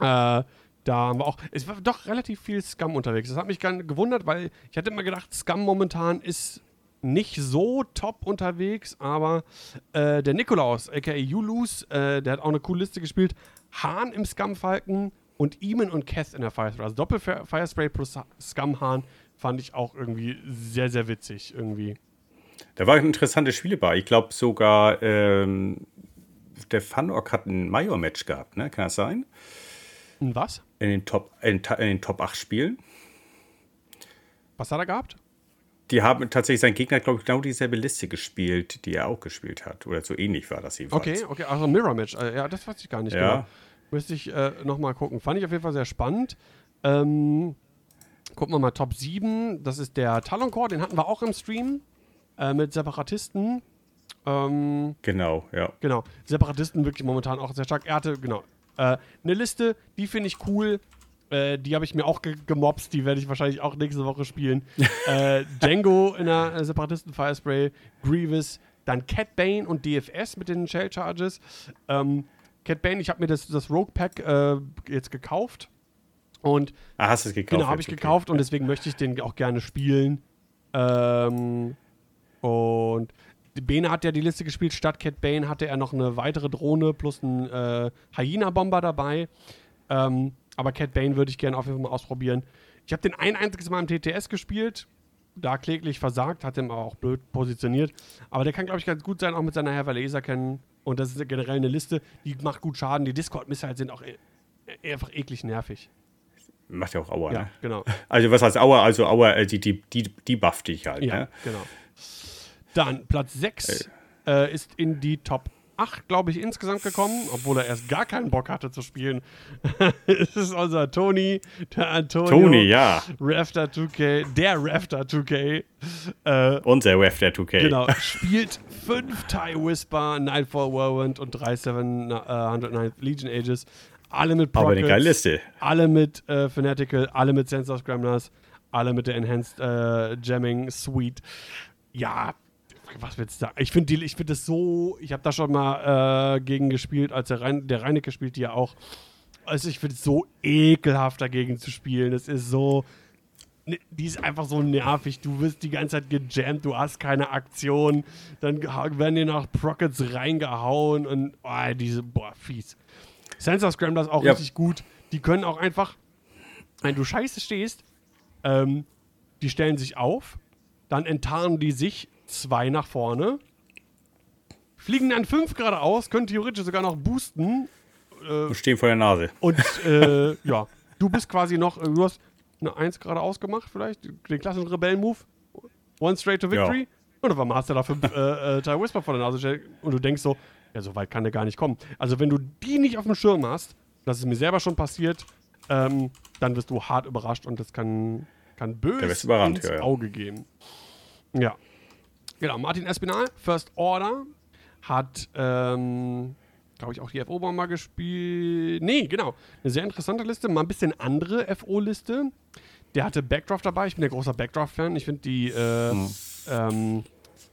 Äh, 0.00 0.42
da 0.86 0.94
haben 0.94 1.18
wir 1.18 1.26
auch, 1.26 1.36
es 1.50 1.66
war 1.66 1.80
doch 1.80 2.06
relativ 2.06 2.40
viel 2.40 2.62
Scum 2.62 2.94
unterwegs. 2.94 3.28
Das 3.28 3.36
hat 3.36 3.46
mich 3.46 3.58
ganz 3.58 3.86
gewundert, 3.86 4.24
weil 4.24 4.50
ich 4.70 4.78
hatte 4.78 4.90
immer 4.90 5.02
gedacht, 5.02 5.34
Scum 5.34 5.60
momentan 5.60 6.20
ist 6.20 6.62
nicht 7.02 7.36
so 7.36 7.84
top 7.94 8.24
unterwegs, 8.24 8.96
aber 8.98 9.44
äh, 9.92 10.22
der 10.22 10.34
Nikolaus, 10.34 10.88
aka 10.88 11.14
Julus, 11.14 11.82
äh, 11.84 12.22
der 12.22 12.34
hat 12.34 12.40
auch 12.40 12.48
eine 12.48 12.60
coole 12.60 12.80
Liste 12.80 13.00
gespielt. 13.00 13.34
Hahn 13.72 14.12
im 14.12 14.24
Scum-Falken 14.24 15.12
und 15.36 15.62
Eamon 15.62 15.90
und 15.90 16.06
Keth 16.06 16.34
in 16.34 16.40
der 16.40 16.50
Firespray. 16.50 16.84
Also 16.84 16.94
Doppel-Firespray 16.94 17.88
plus 17.88 18.18
Scum-Hahn 18.40 19.04
fand 19.36 19.60
ich 19.60 19.74
auch 19.74 19.94
irgendwie 19.94 20.38
sehr, 20.46 20.88
sehr 20.88 21.08
witzig 21.08 21.52
irgendwie. 21.54 21.94
Da 22.76 22.86
war 22.86 22.96
ein 22.96 23.06
interessantes 23.06 23.56
Spiel 23.56 23.76
bei. 23.76 23.96
Ich 23.96 24.04
glaube 24.04 24.32
sogar, 24.32 25.02
ähm, 25.02 25.86
der 26.70 26.80
Funrock 26.80 27.32
hat 27.32 27.46
ein 27.46 27.68
Major-Match 27.68 28.24
gehabt, 28.24 28.56
ne? 28.56 28.70
Kann 28.70 28.86
das 28.86 28.94
sein? 28.94 29.26
Und 30.20 30.34
was? 30.34 30.62
In 30.78 30.88
den 30.90 31.04
Top, 31.04 31.32
in, 31.42 31.56
in 31.78 31.86
den 31.86 32.00
Top 32.00 32.20
8 32.20 32.36
Spielen. 32.36 32.78
Was 34.56 34.70
hat 34.72 34.78
er 34.78 34.86
gehabt? 34.86 35.16
Die 35.90 36.02
haben 36.02 36.28
tatsächlich 36.30 36.60
sein 36.60 36.74
Gegner, 36.74 36.98
glaube 37.00 37.20
ich, 37.20 37.24
genau 37.24 37.40
dieselbe 37.40 37.76
Liste 37.76 38.08
gespielt, 38.08 38.84
die 38.86 38.94
er 38.94 39.06
auch 39.06 39.20
gespielt 39.20 39.66
hat. 39.66 39.86
Oder 39.86 40.02
so 40.02 40.16
ähnlich 40.18 40.50
war 40.50 40.60
das 40.60 40.78
jedenfalls. 40.78 41.06
Okay, 41.22 41.24
okay, 41.28 41.44
also 41.44 41.66
Mirror 41.68 41.94
Match. 41.94 42.14
Äh, 42.14 42.34
ja, 42.34 42.48
das 42.48 42.66
weiß 42.66 42.80
ich 42.82 42.88
gar 42.88 43.02
nicht 43.02 43.14
Ja. 43.14 43.30
genau. 43.30 43.46
Müsste 43.92 44.14
ich 44.14 44.32
äh, 44.32 44.52
nochmal 44.64 44.94
gucken. 44.94 45.20
Fand 45.20 45.38
ich 45.38 45.44
auf 45.44 45.52
jeden 45.52 45.62
Fall 45.62 45.72
sehr 45.72 45.84
spannend. 45.84 46.36
Ähm, 46.82 47.54
gucken 48.34 48.52
wir 48.54 48.58
mal 48.58 48.72
Top 48.72 48.94
7. 48.94 49.62
Das 49.62 49.78
ist 49.78 49.96
der 49.96 50.22
Talon 50.22 50.50
Core, 50.50 50.68
den 50.68 50.80
hatten 50.80 50.96
wir 50.96 51.06
auch 51.06 51.22
im 51.22 51.32
Stream 51.32 51.82
äh, 52.36 52.52
mit 52.52 52.72
Separatisten. 52.72 53.62
Ähm, 54.24 54.96
Genau, 55.02 55.46
ja. 55.52 55.72
genau. 55.78 56.02
Separatisten 56.24 56.84
wirklich 56.84 57.04
momentan 57.04 57.38
auch 57.38 57.54
sehr 57.54 57.64
stark. 57.64 57.86
Er 57.86 57.94
hatte, 57.94 58.18
genau. 58.18 58.42
Äh, 58.76 58.96
eine 59.24 59.34
Liste, 59.34 59.76
die 59.96 60.06
finde 60.06 60.28
ich 60.28 60.46
cool. 60.46 60.80
Äh, 61.30 61.58
die 61.58 61.74
habe 61.74 61.84
ich 61.84 61.94
mir 61.94 62.04
auch 62.04 62.22
ge 62.22 62.36
gemobst. 62.46 62.92
Die 62.92 63.04
werde 63.04 63.20
ich 63.20 63.28
wahrscheinlich 63.28 63.60
auch 63.60 63.76
nächste 63.76 64.04
Woche 64.04 64.24
spielen. 64.24 64.62
äh, 65.06 65.44
Django 65.60 66.14
in 66.14 66.26
der 66.26 66.54
äh, 66.54 66.64
Separatisten 66.64 67.12
Firespray, 67.12 67.72
Grievous, 68.02 68.60
dann 68.84 69.06
Cat 69.06 69.34
Bane 69.36 69.66
und 69.66 69.84
DFS 69.84 70.36
mit 70.36 70.48
den 70.48 70.66
Shell 70.68 70.92
Charges. 70.92 71.40
Ähm, 71.88 72.24
Cat 72.64 72.82
Bane, 72.82 73.00
ich 73.00 73.08
habe 73.08 73.20
mir 73.20 73.26
das, 73.26 73.46
das 73.48 73.70
Rogue 73.70 73.92
Pack 73.92 74.20
äh, 74.20 74.56
jetzt 74.88 75.10
gekauft. 75.10 75.68
Und 76.42 76.72
Ah, 76.96 77.08
hast 77.08 77.24
du 77.24 77.30
es 77.30 77.34
gekauft? 77.34 77.58
Genau, 77.58 77.68
habe 77.68 77.80
ich 77.80 77.88
okay. 77.88 77.96
gekauft 77.96 78.30
und 78.30 78.38
deswegen 78.38 78.66
möchte 78.66 78.88
ich 78.88 78.94
den 78.96 79.20
auch 79.20 79.34
gerne 79.34 79.60
spielen. 79.60 80.22
Ähm, 80.72 81.76
und 82.40 83.12
Bane 83.62 83.90
hat 83.90 84.04
ja 84.04 84.12
die 84.12 84.20
Liste 84.20 84.44
gespielt. 84.44 84.72
Statt 84.72 84.98
Cat 85.00 85.20
Bane 85.20 85.48
hatte 85.48 85.66
er 85.66 85.76
noch 85.76 85.92
eine 85.92 86.16
weitere 86.16 86.48
Drohne 86.48 86.92
plus 86.94 87.22
einen 87.22 87.48
äh, 87.48 87.90
Hyena-Bomber 88.16 88.80
dabei. 88.80 89.28
Ähm, 89.88 90.32
aber 90.56 90.72
Cat 90.72 90.94
Bane 90.94 91.16
würde 91.16 91.30
ich 91.30 91.38
gerne 91.38 91.56
auf 91.56 91.66
jeden 91.66 91.78
Fall 91.78 91.90
mal 91.90 91.94
ausprobieren. 91.94 92.42
Ich 92.86 92.92
habe 92.92 93.02
den 93.02 93.14
ein 93.14 93.36
einziges 93.36 93.68
Mal 93.70 93.80
im 93.80 93.86
TTS 93.86 94.28
gespielt. 94.28 94.86
Da 95.34 95.58
kläglich 95.58 95.98
versagt, 95.98 96.44
hat 96.44 96.56
den 96.56 96.70
aber 96.70 96.82
auch 96.82 96.94
blöd 96.94 97.20
positioniert. 97.32 97.92
Aber 98.30 98.44
der 98.44 98.54
kann, 98.54 98.64
glaube 98.64 98.78
ich, 98.78 98.86
ganz 98.86 99.02
gut 99.02 99.20
sein, 99.20 99.34
auch 99.34 99.42
mit 99.42 99.52
seiner 99.52 99.72
Herr 99.72 99.84
Laser 99.92 100.22
kennen. 100.22 100.60
Und 100.82 100.98
das 100.98 101.14
ist 101.14 101.28
generell 101.28 101.56
eine 101.56 101.68
Liste, 101.68 102.00
die 102.24 102.36
macht 102.42 102.60
gut 102.62 102.78
Schaden. 102.78 103.04
Die 103.04 103.12
Discord-Missiles 103.12 103.76
sind 103.76 103.90
auch 103.90 104.02
e 104.02 104.16
einfach 104.90 105.12
eklig 105.12 105.44
nervig. 105.44 105.90
Macht 106.68 106.94
ja 106.94 107.00
auch 107.00 107.10
Aua, 107.10 107.32
Ja, 107.32 107.38
ne? 107.42 107.50
genau. 107.60 107.84
Also 108.08 108.30
was 108.30 108.40
heißt 108.42 108.56
Aua? 108.56 108.82
Also 108.82 109.04
Aua, 109.06 109.32
äh, 109.32 109.46
die, 109.46 109.60
die, 109.60 109.82
die, 109.92 110.04
die 110.04 110.36
bufft 110.36 110.68
dich 110.68 110.86
halt, 110.86 111.04
Ja, 111.04 111.16
ne? 111.20 111.28
genau. 111.44 111.62
Dann 112.76 113.06
Platz 113.06 113.32
6 113.34 113.90
äh, 114.26 114.52
ist 114.52 114.72
in 114.76 115.00
die 115.00 115.18
Top 115.18 115.48
8, 115.78 116.08
glaube 116.08 116.30
ich, 116.30 116.40
insgesamt 116.40 116.82
gekommen, 116.82 117.28
obwohl 117.32 117.58
er 117.58 117.66
erst 117.66 117.88
gar 117.88 118.06
keinen 118.06 118.30
Bock 118.30 118.48
hatte 118.48 118.70
zu 118.70 118.82
spielen. 118.82 119.20
es 120.06 120.36
ist 120.36 120.54
unser 120.54 120.90
Tony, 120.90 121.40
der 121.76 121.90
Antonio. 121.90 122.28
Tony, 122.30 122.62
ja. 122.62 123.02
Rafter 123.20 123.64
2K, 123.64 124.32
der 124.34 124.56
Rafter 124.58 125.02
2K. 125.02 125.64
Äh, 126.24 126.60
Unser 126.64 126.98
Ref 126.98 127.18
der 127.18 127.34
2K. 127.34 127.60
genau, 127.60 127.86
spielt 127.98 128.58
5 128.86 129.24
TIE 129.24 129.54
Whisper, 129.56 130.18
Nightfall 130.18 130.72
Whirlwind 130.72 131.18
und 131.18 131.30
3 131.32 131.56
709 131.56 132.92
Legion 133.00 133.30
Ages. 133.30 133.66
Alle 134.08 134.34
mit 134.34 134.56
Aber 134.56 134.68
eine 134.68 134.80
Prockets, 134.80 134.88
geile 134.88 135.04
Liste. 135.04 135.40
alle 135.60 135.88
mit 135.88 136.26
äh, 136.28 136.48
Fanatical, 136.48 137.08
alle 137.12 137.32
mit 137.32 137.48
Sensor 137.48 137.78
Scramblers, 137.78 138.30
alle 138.70 138.94
mit 138.94 139.06
der 139.08 139.16
Enhanced 139.16 139.60
äh, 139.60 140.16
Jamming 140.22 140.70
Suite. 140.70 141.20
Ja, 141.92 142.34
was 143.00 143.18
willst 143.18 143.40
du 143.40 143.46
sagen? 143.46 143.54
Ich 143.58 143.72
finde 143.72 143.96
find 143.96 144.30
das 144.30 144.46
so, 144.46 144.96
ich 145.00 145.12
habe 145.12 145.22
da 145.22 145.32
schon 145.32 145.52
mal 145.52 146.36
äh, 146.36 146.40
gegen 146.40 146.70
gespielt, 146.70 147.12
als 147.12 147.28
der, 147.28 147.40
Rein, 147.40 147.66
der 147.66 147.82
Reinecke 147.82 148.12
spielt 148.12 148.36
die 148.36 148.40
ja 148.42 148.52
auch. 148.52 148.74
Also 149.44 149.68
ich 149.68 149.78
finde 149.78 149.94
es 149.94 150.02
so 150.02 150.26
ekelhaft 150.42 151.20
dagegen 151.20 151.58
zu 151.58 151.70
spielen. 151.70 152.10
Das 152.10 152.28
ist 152.28 152.50
so, 152.50 152.84
ne, 153.64 153.78
die 153.90 154.06
ist 154.06 154.22
einfach 154.22 154.44
so 154.44 154.62
nervig. 154.62 155.20
Du 155.20 155.40
wirst 155.40 155.62
die 155.62 155.70
ganze 155.70 156.02
Zeit 156.02 156.10
gejammt, 156.10 156.64
du 156.64 156.76
hast 156.76 156.98
keine 156.98 157.30
Aktion. 157.30 158.04
Dann 158.40 158.62
werden 158.62 159.14
dir 159.14 159.26
noch 159.26 159.50
Prockets 159.50 160.12
reingehauen 160.14 161.06
und 161.06 161.34
oh, 161.42 161.74
diese, 161.74 162.02
boah, 162.02 162.32
fies. 162.34 162.76
Sensor 163.38 163.70
Scramblers 163.70 164.08
auch 164.08 164.24
Ja. 164.24 164.32
richtig 164.32 164.54
gut. 164.54 164.82
Die 165.12 165.20
können 165.20 165.44
auch 165.44 165.58
einfach, 165.58 165.94
wenn 166.82 166.94
du 166.94 167.04
scheiße 167.04 167.40
stehst, 167.40 167.84
ähm, 168.42 168.84
die 169.42 169.50
stellen 169.50 169.76
sich 169.76 169.96
auf, 169.96 170.38
dann 170.88 171.06
enttarnen 171.06 171.58
die 171.58 171.72
sich 171.72 172.08
zwei 172.26 172.70
nach 172.70 172.86
vorne, 172.86 173.38
fliegen 174.76 175.10
dann 175.10 175.24
fünf 175.24 175.54
geradeaus, 175.54 176.10
können 176.10 176.26
theoretisch 176.26 176.64
sogar 176.64 176.82
noch 176.82 176.96
boosten 176.96 177.68
Und 178.28 178.54
stehen 178.56 178.76
vor 178.76 178.88
der 178.88 178.96
Nase. 178.96 179.30
und 179.40 179.58
äh, 179.84 180.36
ja, 180.44 180.66
du 180.98 181.08
bist 181.08 181.28
quasi 181.28 181.58
noch, 181.58 181.78
äh, 181.78 181.84
du 181.84 182.04
hast 182.04 182.20
eine 182.60 182.76
Eins 182.76 182.98
geradeaus 182.98 183.38
gemacht 183.40 183.68
vielleicht, 183.70 184.04
den 184.04 184.38
klassischen 184.38 184.68
Rebellen-Move, 184.68 185.18
One 186.00 186.16
straight 186.16 186.40
to 186.40 186.50
victory 186.50 186.88
und 187.20 187.32
auf 187.32 187.38
einmal 187.38 187.58
hast 187.58 187.70
du 187.70 187.74
da 187.74 187.82
fünf 187.82 188.02
äh, 188.04 188.58
äh, 188.58 188.62
TIE 188.62 188.80
Whisper 188.80 189.02
vor 189.02 189.14
der 189.14 189.22
Nase 189.22 189.60
und 189.82 189.92
du 189.92 189.98
denkst 189.98 190.22
so, 190.22 190.36
ja, 190.74 190.82
so 190.82 190.94
weit 190.94 191.10
kann 191.10 191.24
der 191.24 191.32
gar 191.32 191.44
nicht 191.44 191.56
kommen. 191.56 191.78
Also 191.98 192.18
wenn 192.20 192.28
du 192.28 192.38
die 192.38 192.78
nicht 192.78 192.98
auf 192.98 193.04
dem 193.04 193.14
Schirm 193.14 193.46
hast, 193.46 193.74
das 194.04 194.18
ist 194.18 194.26
mir 194.26 194.36
selber 194.36 194.60
schon 194.60 194.76
passiert, 194.76 195.24
ähm, 195.68 196.10
dann 196.38 196.54
wirst 196.54 196.70
du 196.70 196.82
hart 196.82 197.06
überrascht 197.06 197.46
und 197.46 197.58
das 197.58 197.72
kann, 197.72 198.26
kann 198.56 198.76
böse 198.76 199.06
ins 199.06 199.22
ja, 199.64 199.74
ja. 199.74 199.80
Auge 199.80 200.10
gehen. 200.10 200.44
Ja. 201.32 201.56
Genau, 202.40 202.58
Martin 202.58 202.86
Espinal, 202.86 203.26
First 203.36 203.70
Order, 203.76 204.24
hat, 204.82 205.28
ähm, 205.34 206.34
glaube 206.78 206.92
ich, 206.92 207.00
auch 207.00 207.10
die 207.10 207.20
FO-Bomber 207.20 207.66
gespielt. 207.66 208.82
Nee, 208.82 209.06
genau. 209.06 209.34
Eine 209.62 209.70
sehr 209.70 209.84
interessante 209.84 210.22
Liste, 210.24 210.48
mal 210.48 210.60
ein 210.62 210.68
bisschen 210.68 210.98
andere 211.00 211.46
FO-Liste. 211.54 212.30
Der 212.94 213.04
hatte 213.04 213.22
Backdraft 213.22 213.64
dabei. 213.66 213.86
Ich 213.88 213.94
bin 213.96 214.02
der 214.02 214.10
großer 214.10 214.32
Backdraft-Fan. 214.34 214.94
Ich 214.96 215.04
finde 215.04 215.20
die 215.22 215.48
äh, 215.48 215.90
Hm. 215.90 216.08
ähm, 216.50 217.04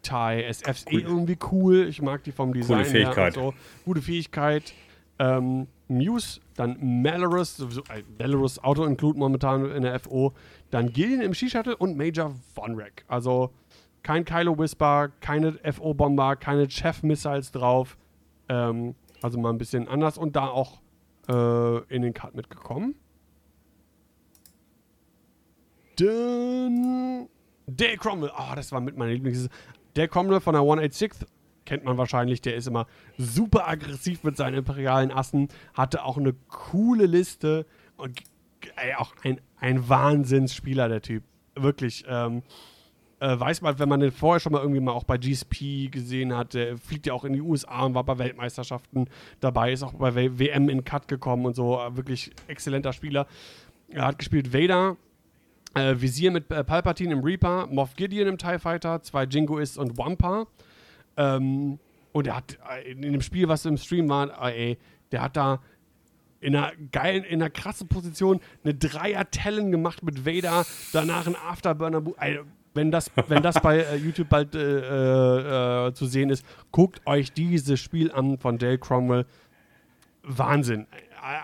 Thai 0.01 0.43
SFs 0.43 0.85
eh 0.89 0.97
irgendwie 0.99 1.37
cool. 1.51 1.87
Ich 1.87 2.01
mag 2.01 2.23
die 2.23 2.31
vom 2.31 2.53
Design 2.53 2.79
her 2.79 2.85
Fähigkeit. 2.85 3.37
und 3.37 3.43
so. 3.43 3.53
Gute 3.85 4.01
Fähigkeit. 4.01 4.73
Ähm, 5.19 5.67
Muse, 5.87 6.39
dann 6.55 6.77
Malorus, 7.01 7.55
sowieso, 7.57 7.81
äh, 7.83 8.03
Malorus 8.19 8.61
Auto-Include 8.63 9.17
momentan 9.19 9.69
in 9.71 9.83
der 9.83 9.97
FO. 9.99 10.33
Dann 10.71 10.91
Gillian 10.91 11.21
im 11.21 11.33
Ski-Shuttle 11.33 11.77
und 11.77 11.97
Major 11.97 12.33
Vonrek. 12.55 13.05
Also 13.07 13.51
kein 14.03 14.25
Kylo 14.25 14.57
Whisper, 14.59 15.09
keine 15.21 15.53
FO-Bomber, 15.53 16.35
keine 16.35 16.69
Chef-Missiles 16.69 17.51
drauf. 17.51 17.97
Ähm, 18.49 18.95
also 19.21 19.39
mal 19.39 19.49
ein 19.49 19.57
bisschen 19.57 19.87
anders 19.87 20.17
und 20.17 20.35
da 20.35 20.47
auch 20.47 20.81
äh, 21.29 21.77
in 21.93 22.01
den 22.01 22.13
Cut 22.13 22.35
mitgekommen. 22.35 22.95
Dann 25.97 27.29
Dale 27.67 27.97
Cromwell. 27.97 28.31
Ah, 28.35 28.55
das 28.55 28.71
war 28.71 28.81
mit 28.81 28.97
meiner 28.97 29.11
Lieblings. 29.11 29.49
Dale 29.93 30.07
Cromwell 30.09 30.41
von 30.41 30.53
der 30.53 30.61
186 30.61 31.27
kennt 31.65 31.85
man 31.85 31.97
wahrscheinlich. 31.97 32.41
Der 32.41 32.55
ist 32.55 32.67
immer 32.67 32.87
super 33.17 33.67
aggressiv 33.67 34.23
mit 34.23 34.35
seinen 34.35 34.55
imperialen 34.55 35.11
Assen. 35.11 35.47
Hatte 35.73 36.03
auch 36.03 36.17
eine 36.17 36.33
coole 36.49 37.05
Liste 37.05 37.65
und 37.95 38.21
ey, 38.75 38.95
auch 38.95 39.13
ein, 39.23 39.39
ein 39.57 39.87
Wahnsinnsspieler, 39.87 40.89
der 40.89 41.01
Typ. 41.01 41.23
Wirklich. 41.55 42.03
Ähm, 42.07 42.43
äh, 43.19 43.39
weiß 43.39 43.61
man, 43.61 43.79
wenn 43.79 43.89
man 43.89 43.99
den 43.99 44.11
vorher 44.11 44.39
schon 44.39 44.51
mal 44.51 44.61
irgendwie 44.61 44.79
mal 44.79 44.91
auch 44.91 45.03
bei 45.05 45.17
GSP 45.17 45.89
gesehen 45.89 46.35
hat, 46.35 46.53
der 46.53 46.77
fliegt 46.77 47.05
ja 47.05 47.13
auch 47.13 47.23
in 47.25 47.33
die 47.33 47.41
USA 47.41 47.83
und 47.85 47.93
war 47.95 48.03
bei 48.03 48.17
Weltmeisterschaften 48.17 49.07
dabei, 49.39 49.71
ist 49.71 49.83
auch 49.83 49.93
bei 49.93 50.13
W- 50.15 50.31
WM 50.39 50.69
in 50.69 50.83
Cut 50.83 51.07
gekommen 51.07 51.45
und 51.45 51.55
so, 51.55 51.79
äh, 51.79 51.95
wirklich 51.95 52.31
exzellenter 52.47 52.93
Spieler. 52.93 53.27
Er 53.89 54.05
hat 54.07 54.19
gespielt 54.19 54.53
Vader, 54.53 54.97
äh, 55.75 55.95
Visier 55.97 56.31
mit 56.31 56.51
äh, 56.51 56.63
Palpatine 56.63 57.13
im 57.13 57.19
Reaper, 57.19 57.67
Moff 57.67 57.95
Gideon 57.95 58.27
im 58.27 58.37
TIE 58.37 58.59
Fighter, 58.59 59.01
zwei 59.03 59.23
Jingoists 59.23 59.77
und 59.77 59.97
Wampa. 59.97 60.47
Ähm, 61.17 61.79
und 62.11 62.27
er 62.27 62.37
hat 62.37 62.57
äh, 62.69 62.91
in 62.91 63.01
dem 63.01 63.21
Spiel, 63.21 63.47
was 63.47 63.65
im 63.65 63.77
Stream 63.77 64.09
war, 64.09 64.29
äh, 64.49 64.69
ey, 64.69 64.77
der 65.11 65.21
hat 65.21 65.37
da 65.37 65.61
in 66.41 66.55
einer 66.55 66.73
geilen, 66.91 67.23
in 67.23 67.41
einer 67.41 67.49
krassen 67.49 67.87
Position 67.87 68.41
eine 68.63 68.73
Dreier-Tellen 68.73 69.71
gemacht 69.71 70.03
mit 70.03 70.25
Vader, 70.25 70.65
danach 70.91 71.25
ein 71.25 71.35
Afterburner. 71.35 72.03
Also, 72.17 72.41
wenn 72.73 72.91
das, 72.91 73.11
wenn 73.27 73.43
das 73.43 73.59
bei 73.61 73.79
äh, 73.79 73.95
YouTube 73.97 74.29
bald 74.29 74.55
äh, 74.55 74.59
äh, 74.59 75.87
äh, 75.87 75.93
zu 75.93 76.05
sehen 76.05 76.29
ist, 76.29 76.45
guckt 76.71 77.01
euch 77.05 77.31
dieses 77.33 77.79
Spiel 77.79 78.11
an 78.11 78.37
von 78.37 78.57
Dale 78.57 78.77
Cromwell. 78.77 79.25
Wahnsinn. 80.23 80.87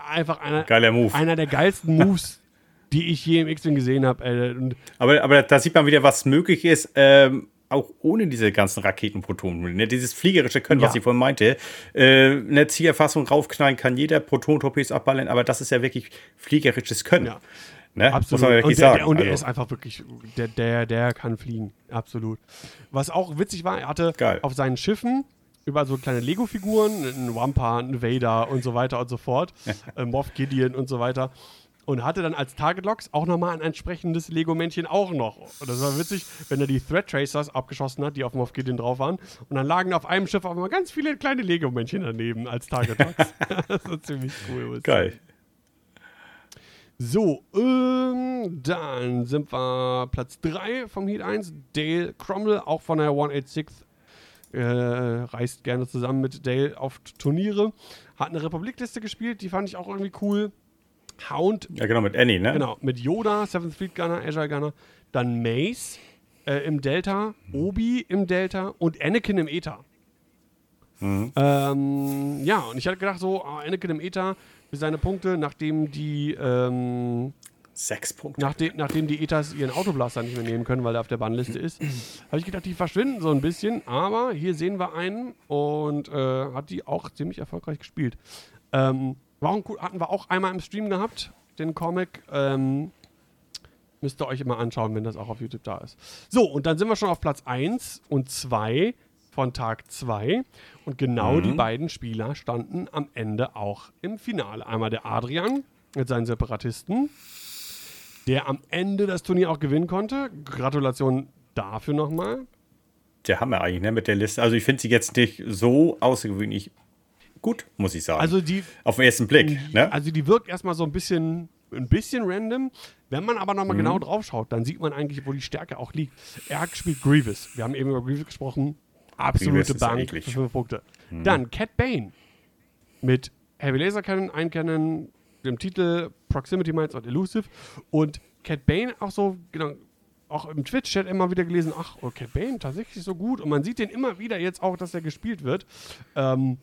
Einfach 0.08 0.40
einer, 0.40 0.66
einer 1.14 1.36
der 1.36 1.46
geilsten 1.46 1.96
Moves, 1.96 2.40
die 2.92 3.08
ich 3.10 3.24
je 3.24 3.40
im 3.40 3.48
X-Wing 3.48 3.74
gesehen 3.74 4.04
habe. 4.04 4.24
Äh, 4.24 4.74
Aber, 4.98 5.22
aber 5.22 5.42
da 5.42 5.58
sieht 5.58 5.74
man 5.74 5.86
wieder, 5.86 6.02
was 6.02 6.24
möglich 6.24 6.64
ist, 6.64 6.90
ähm, 6.96 7.48
auch 7.68 7.88
ohne 8.00 8.26
diese 8.26 8.50
ganzen 8.50 8.82
Raketenprotonen. 8.82 9.76
Ne? 9.76 9.86
Dieses 9.86 10.12
fliegerische 10.12 10.60
Können, 10.60 10.80
Ja. 10.80 10.88
was 10.88 10.96
ich 10.96 11.02
vorhin 11.02 11.18
meinte. 11.20 11.56
Äh, 11.94 12.30
eine 12.32 12.66
Zielerfassung 12.66 13.26
raufknallen 13.28 13.76
kann 13.76 13.96
jeder, 13.96 14.18
Proton-Torpedos 14.18 14.90
abballern, 14.92 15.28
aber 15.28 15.44
das 15.44 15.60
ist 15.60 15.70
ja 15.70 15.80
wirklich 15.80 16.10
fliegerisches 16.36 17.04
Können. 17.04 17.26
Ja. 17.26 17.40
Ne? 17.94 18.12
Absolut. 18.12 18.40
Muss 18.40 18.48
man 18.48 18.50
wirklich 18.50 18.76
und 18.76 18.80
der, 18.80 18.88
sagen. 18.88 18.98
Der, 18.98 19.08
und 19.08 19.16
er 19.18 19.22
Also, 19.24 19.34
ist 19.34 19.44
einfach 19.44 19.70
wirklich, 19.70 20.04
der, 20.36 20.48
der, 20.48 20.86
der 20.86 21.12
kann 21.12 21.36
fliegen. 21.38 21.72
Absolut. 21.90 22.38
Was 22.90 23.10
auch 23.10 23.38
witzig 23.38 23.64
war, 23.64 23.80
er 23.80 23.88
hatte 23.88 24.12
Geil. 24.16 24.38
auf 24.42 24.54
seinen 24.54 24.76
Schiffen 24.76 25.24
überall 25.66 25.86
so 25.86 25.96
kleine 25.98 26.20
Lego-Figuren, 26.20 27.04
ein 27.04 27.34
Wampa, 27.34 27.78
ein 27.78 28.00
Vader 28.02 28.48
und 28.50 28.62
so 28.64 28.74
weiter 28.74 28.98
und 29.00 29.08
so 29.08 29.16
fort, 29.16 29.52
äh, 29.96 30.04
Moff 30.04 30.32
Gideon 30.34 30.74
und 30.74 30.88
so 30.88 30.98
weiter. 31.00 31.30
Und 31.86 32.04
hatte 32.04 32.22
dann 32.22 32.34
als 32.34 32.54
Target-Logs 32.54 33.08
auch 33.12 33.26
nochmal 33.26 33.52
ein 33.54 33.60
entsprechendes 33.60 34.28
Lego-Männchen 34.28 34.86
auch 34.86 35.10
noch. 35.12 35.38
Und 35.60 35.68
das 35.68 35.80
war 35.80 35.98
witzig, 35.98 36.24
wenn 36.48 36.60
er 36.60 36.66
die 36.68 36.78
Threat 36.80 37.08
Tracers 37.08 37.52
abgeschossen 37.52 38.04
hat, 38.04 38.16
die 38.16 38.22
auf 38.22 38.32
Moff 38.34 38.52
Gideon 38.52 38.76
drauf 38.76 39.00
waren. 39.00 39.16
Und 39.48 39.56
dann 39.56 39.66
lagen 39.66 39.92
auf 39.92 40.06
einem 40.06 40.26
Schiff 40.28 40.44
auf 40.44 40.52
einmal 40.52 40.68
ganz 40.68 40.90
viele 40.92 41.16
kleine 41.16 41.42
Lego-Männchen 41.42 42.02
daneben 42.02 42.46
als 42.46 42.66
Target-Logs. 42.68 43.14
das 43.68 43.84
war 43.84 44.02
ziemlich 44.02 44.32
cool. 44.50 44.80
geil. 44.82 45.18
So, 47.02 47.42
ähm, 47.54 48.60
dann 48.62 49.24
sind 49.24 49.50
wir 49.50 50.06
Platz 50.12 50.38
3 50.42 50.86
vom 50.86 51.08
Heat 51.08 51.22
1. 51.22 51.54
Dale 51.72 52.12
Cromwell, 52.12 52.58
auch 52.58 52.82
von 52.82 52.98
der 52.98 53.08
186. 53.08 53.74
Äh, 54.52 54.60
reist 54.60 55.64
gerne 55.64 55.88
zusammen 55.88 56.20
mit 56.20 56.46
Dale 56.46 56.78
auf 56.78 57.00
Turniere. 57.16 57.72
Hat 58.16 58.28
eine 58.28 58.42
Republikliste 58.42 59.00
gespielt, 59.00 59.40
die 59.40 59.48
fand 59.48 59.66
ich 59.66 59.76
auch 59.76 59.88
irgendwie 59.88 60.12
cool. 60.20 60.52
Hound, 61.30 61.70
Ja, 61.72 61.86
genau, 61.86 62.02
mit 62.02 62.14
Annie, 62.18 62.38
ne? 62.38 62.52
genau, 62.52 62.76
mit 62.82 62.98
Yoda, 62.98 63.46
Seventh 63.46 63.74
Fleet 63.74 63.94
Gunner, 63.94 64.20
Agile 64.22 64.48
Gunner. 64.50 64.74
Dann 65.10 65.40
Mace 65.40 65.98
äh, 66.46 66.66
im 66.66 66.82
Delta, 66.82 67.34
Obi 67.50 68.04
im 68.08 68.26
Delta 68.26 68.74
und 68.76 69.02
Anakin 69.02 69.38
im 69.38 69.48
Eta. 69.48 69.84
Ähm, 71.02 72.44
ja, 72.44 72.58
und 72.58 72.76
ich 72.76 72.86
hatte 72.86 72.98
gedacht, 72.98 73.20
so, 73.20 73.42
ah, 73.42 73.60
Anakin 73.60 73.90
im 73.90 74.00
Eta 74.00 74.36
seine 74.76 74.98
Punkte, 74.98 75.36
nachdem 75.36 75.90
die, 75.90 76.34
ähm, 76.34 77.32
Sechs 77.72 78.12
Punkte. 78.12 78.42
Nachdem, 78.42 78.76
nachdem 78.76 79.06
die 79.06 79.22
Etas 79.22 79.54
ihren 79.54 79.70
Autoblaster 79.70 80.22
nicht 80.22 80.36
mehr 80.36 80.44
nehmen 80.44 80.64
können, 80.64 80.84
weil 80.84 80.96
er 80.96 81.00
auf 81.00 81.08
der 81.08 81.16
Bannliste 81.16 81.58
ist, 81.58 81.80
habe 82.26 82.38
ich 82.38 82.44
gedacht, 82.44 82.66
die 82.66 82.74
verschwinden 82.74 83.22
so 83.22 83.30
ein 83.30 83.40
bisschen. 83.40 83.86
Aber 83.86 84.32
hier 84.32 84.54
sehen 84.54 84.78
wir 84.78 84.92
einen 84.92 85.34
und 85.46 86.08
äh, 86.08 86.52
hat 86.52 86.68
die 86.68 86.86
auch 86.86 87.08
ziemlich 87.08 87.38
erfolgreich 87.38 87.78
gespielt. 87.78 88.18
Ähm, 88.72 89.16
war 89.40 89.52
auch 89.52 89.64
gut, 89.64 89.80
hatten 89.80 89.98
wir 89.98 90.10
auch 90.10 90.28
einmal 90.28 90.52
im 90.52 90.60
Stream 90.60 90.90
gehabt, 90.90 91.32
den 91.58 91.74
Comic. 91.74 92.22
Ähm, 92.30 92.90
müsst 94.02 94.20
ihr 94.20 94.26
euch 94.26 94.40
immer 94.40 94.58
anschauen, 94.58 94.94
wenn 94.94 95.04
das 95.04 95.16
auch 95.16 95.28
auf 95.28 95.40
YouTube 95.40 95.62
da 95.64 95.78
ist. 95.78 95.96
So, 96.28 96.44
und 96.44 96.66
dann 96.66 96.76
sind 96.76 96.88
wir 96.88 96.96
schon 96.96 97.08
auf 97.08 97.20
Platz 97.20 97.42
1 97.46 98.02
und 98.08 98.30
2 98.30 98.94
von 99.30 99.52
Tag 99.52 99.90
2. 99.90 100.42
Und 100.84 100.98
genau 100.98 101.34
Mhm. 101.34 101.42
die 101.42 101.52
beiden 101.52 101.88
Spieler 101.88 102.34
standen 102.34 102.88
am 102.92 103.08
Ende 103.14 103.56
auch 103.56 103.90
im 104.02 104.18
Finale. 104.18 104.66
Einmal 104.66 104.90
der 104.90 105.06
Adrian 105.06 105.64
mit 105.96 106.08
seinen 106.08 106.26
Separatisten, 106.26 107.10
der 108.26 108.48
am 108.48 108.58
Ende 108.70 109.06
das 109.06 109.22
Turnier 109.22 109.50
auch 109.50 109.58
gewinnen 109.60 109.86
konnte. 109.86 110.30
Gratulation 110.44 111.28
dafür 111.54 111.94
nochmal. 111.94 112.46
Der 113.26 113.40
Hammer 113.40 113.60
eigentlich, 113.60 113.82
ne, 113.82 113.92
mit 113.92 114.08
der 114.08 114.14
Liste. 114.14 114.42
Also 114.42 114.56
ich 114.56 114.64
finde 114.64 114.82
sie 114.82 114.88
jetzt 114.88 115.16
nicht 115.16 115.42
so 115.46 115.98
außergewöhnlich 116.00 116.70
gut, 117.42 117.66
muss 117.76 117.94
ich 117.94 118.04
sagen. 118.04 118.20
Also 118.20 118.40
die, 118.40 118.62
Auf 118.84 118.96
den 118.96 119.04
ersten 119.04 119.26
Blick, 119.26 119.58
ne? 119.74 119.92
also 119.92 120.10
die 120.10 120.26
wirkt 120.26 120.48
erstmal 120.48 120.74
so 120.74 120.84
ein 120.84 120.92
bisschen, 120.92 121.48
ein 121.72 121.86
bisschen 121.88 122.22
random. 122.24 122.70
Wenn 123.10 123.24
man 123.24 123.36
aber 123.38 123.52
Mhm. 123.52 123.58
nochmal 123.60 123.76
genau 123.76 123.98
drauf 123.98 124.24
schaut, 124.24 124.52
dann 124.52 124.64
sieht 124.64 124.80
man 124.80 124.92
eigentlich, 124.92 125.26
wo 125.26 125.32
die 125.32 125.40
Stärke 125.40 125.78
auch 125.78 125.92
liegt. 125.92 126.12
Er 126.48 126.60
hat 126.60 126.70
gespielt 126.70 127.00
Grievous. 127.02 127.50
Wir 127.56 127.64
haben 127.64 127.74
eben 127.74 127.90
über 127.90 128.02
Grievous 128.02 128.26
gesprochen. 128.26 128.76
Absolute 129.20 129.74
Bank 129.74 130.10
für 130.10 130.22
fünf 130.22 130.52
Punkte. 130.52 130.82
Dann 131.10 131.50
Cat 131.50 131.76
Bane 131.76 132.12
mit 133.02 133.32
Heavy 133.58 133.78
Laser 133.78 134.02
Cannon, 134.02 134.30
Einkennen, 134.30 135.12
dem 135.44 135.58
Titel 135.58 136.10
Proximity 136.28 136.72
Mines 136.72 136.94
und 136.94 137.06
Elusive. 137.06 137.44
Und 137.90 138.20
Cat 138.42 138.64
Bane 138.66 138.94
auch 139.00 139.10
so, 139.10 139.36
genau, 139.52 139.74
auch 140.28 140.48
im 140.48 140.64
Twitch-Chat 140.64 141.06
immer 141.06 141.30
wieder 141.30 141.44
gelesen, 141.44 141.72
ach, 141.76 141.96
oh, 142.00 142.10
Cat 142.10 142.32
Bane 142.32 142.58
tatsächlich 142.58 143.04
so 143.04 143.14
gut. 143.14 143.40
Und 143.40 143.48
man 143.48 143.64
sieht 143.64 143.78
den 143.78 143.90
immer 143.90 144.18
wieder 144.18 144.38
jetzt 144.38 144.62
auch, 144.62 144.76
dass 144.76 144.94
er 144.94 145.00
gespielt 145.00 145.42
wird. 145.42 145.66
Ähm, 146.14 146.58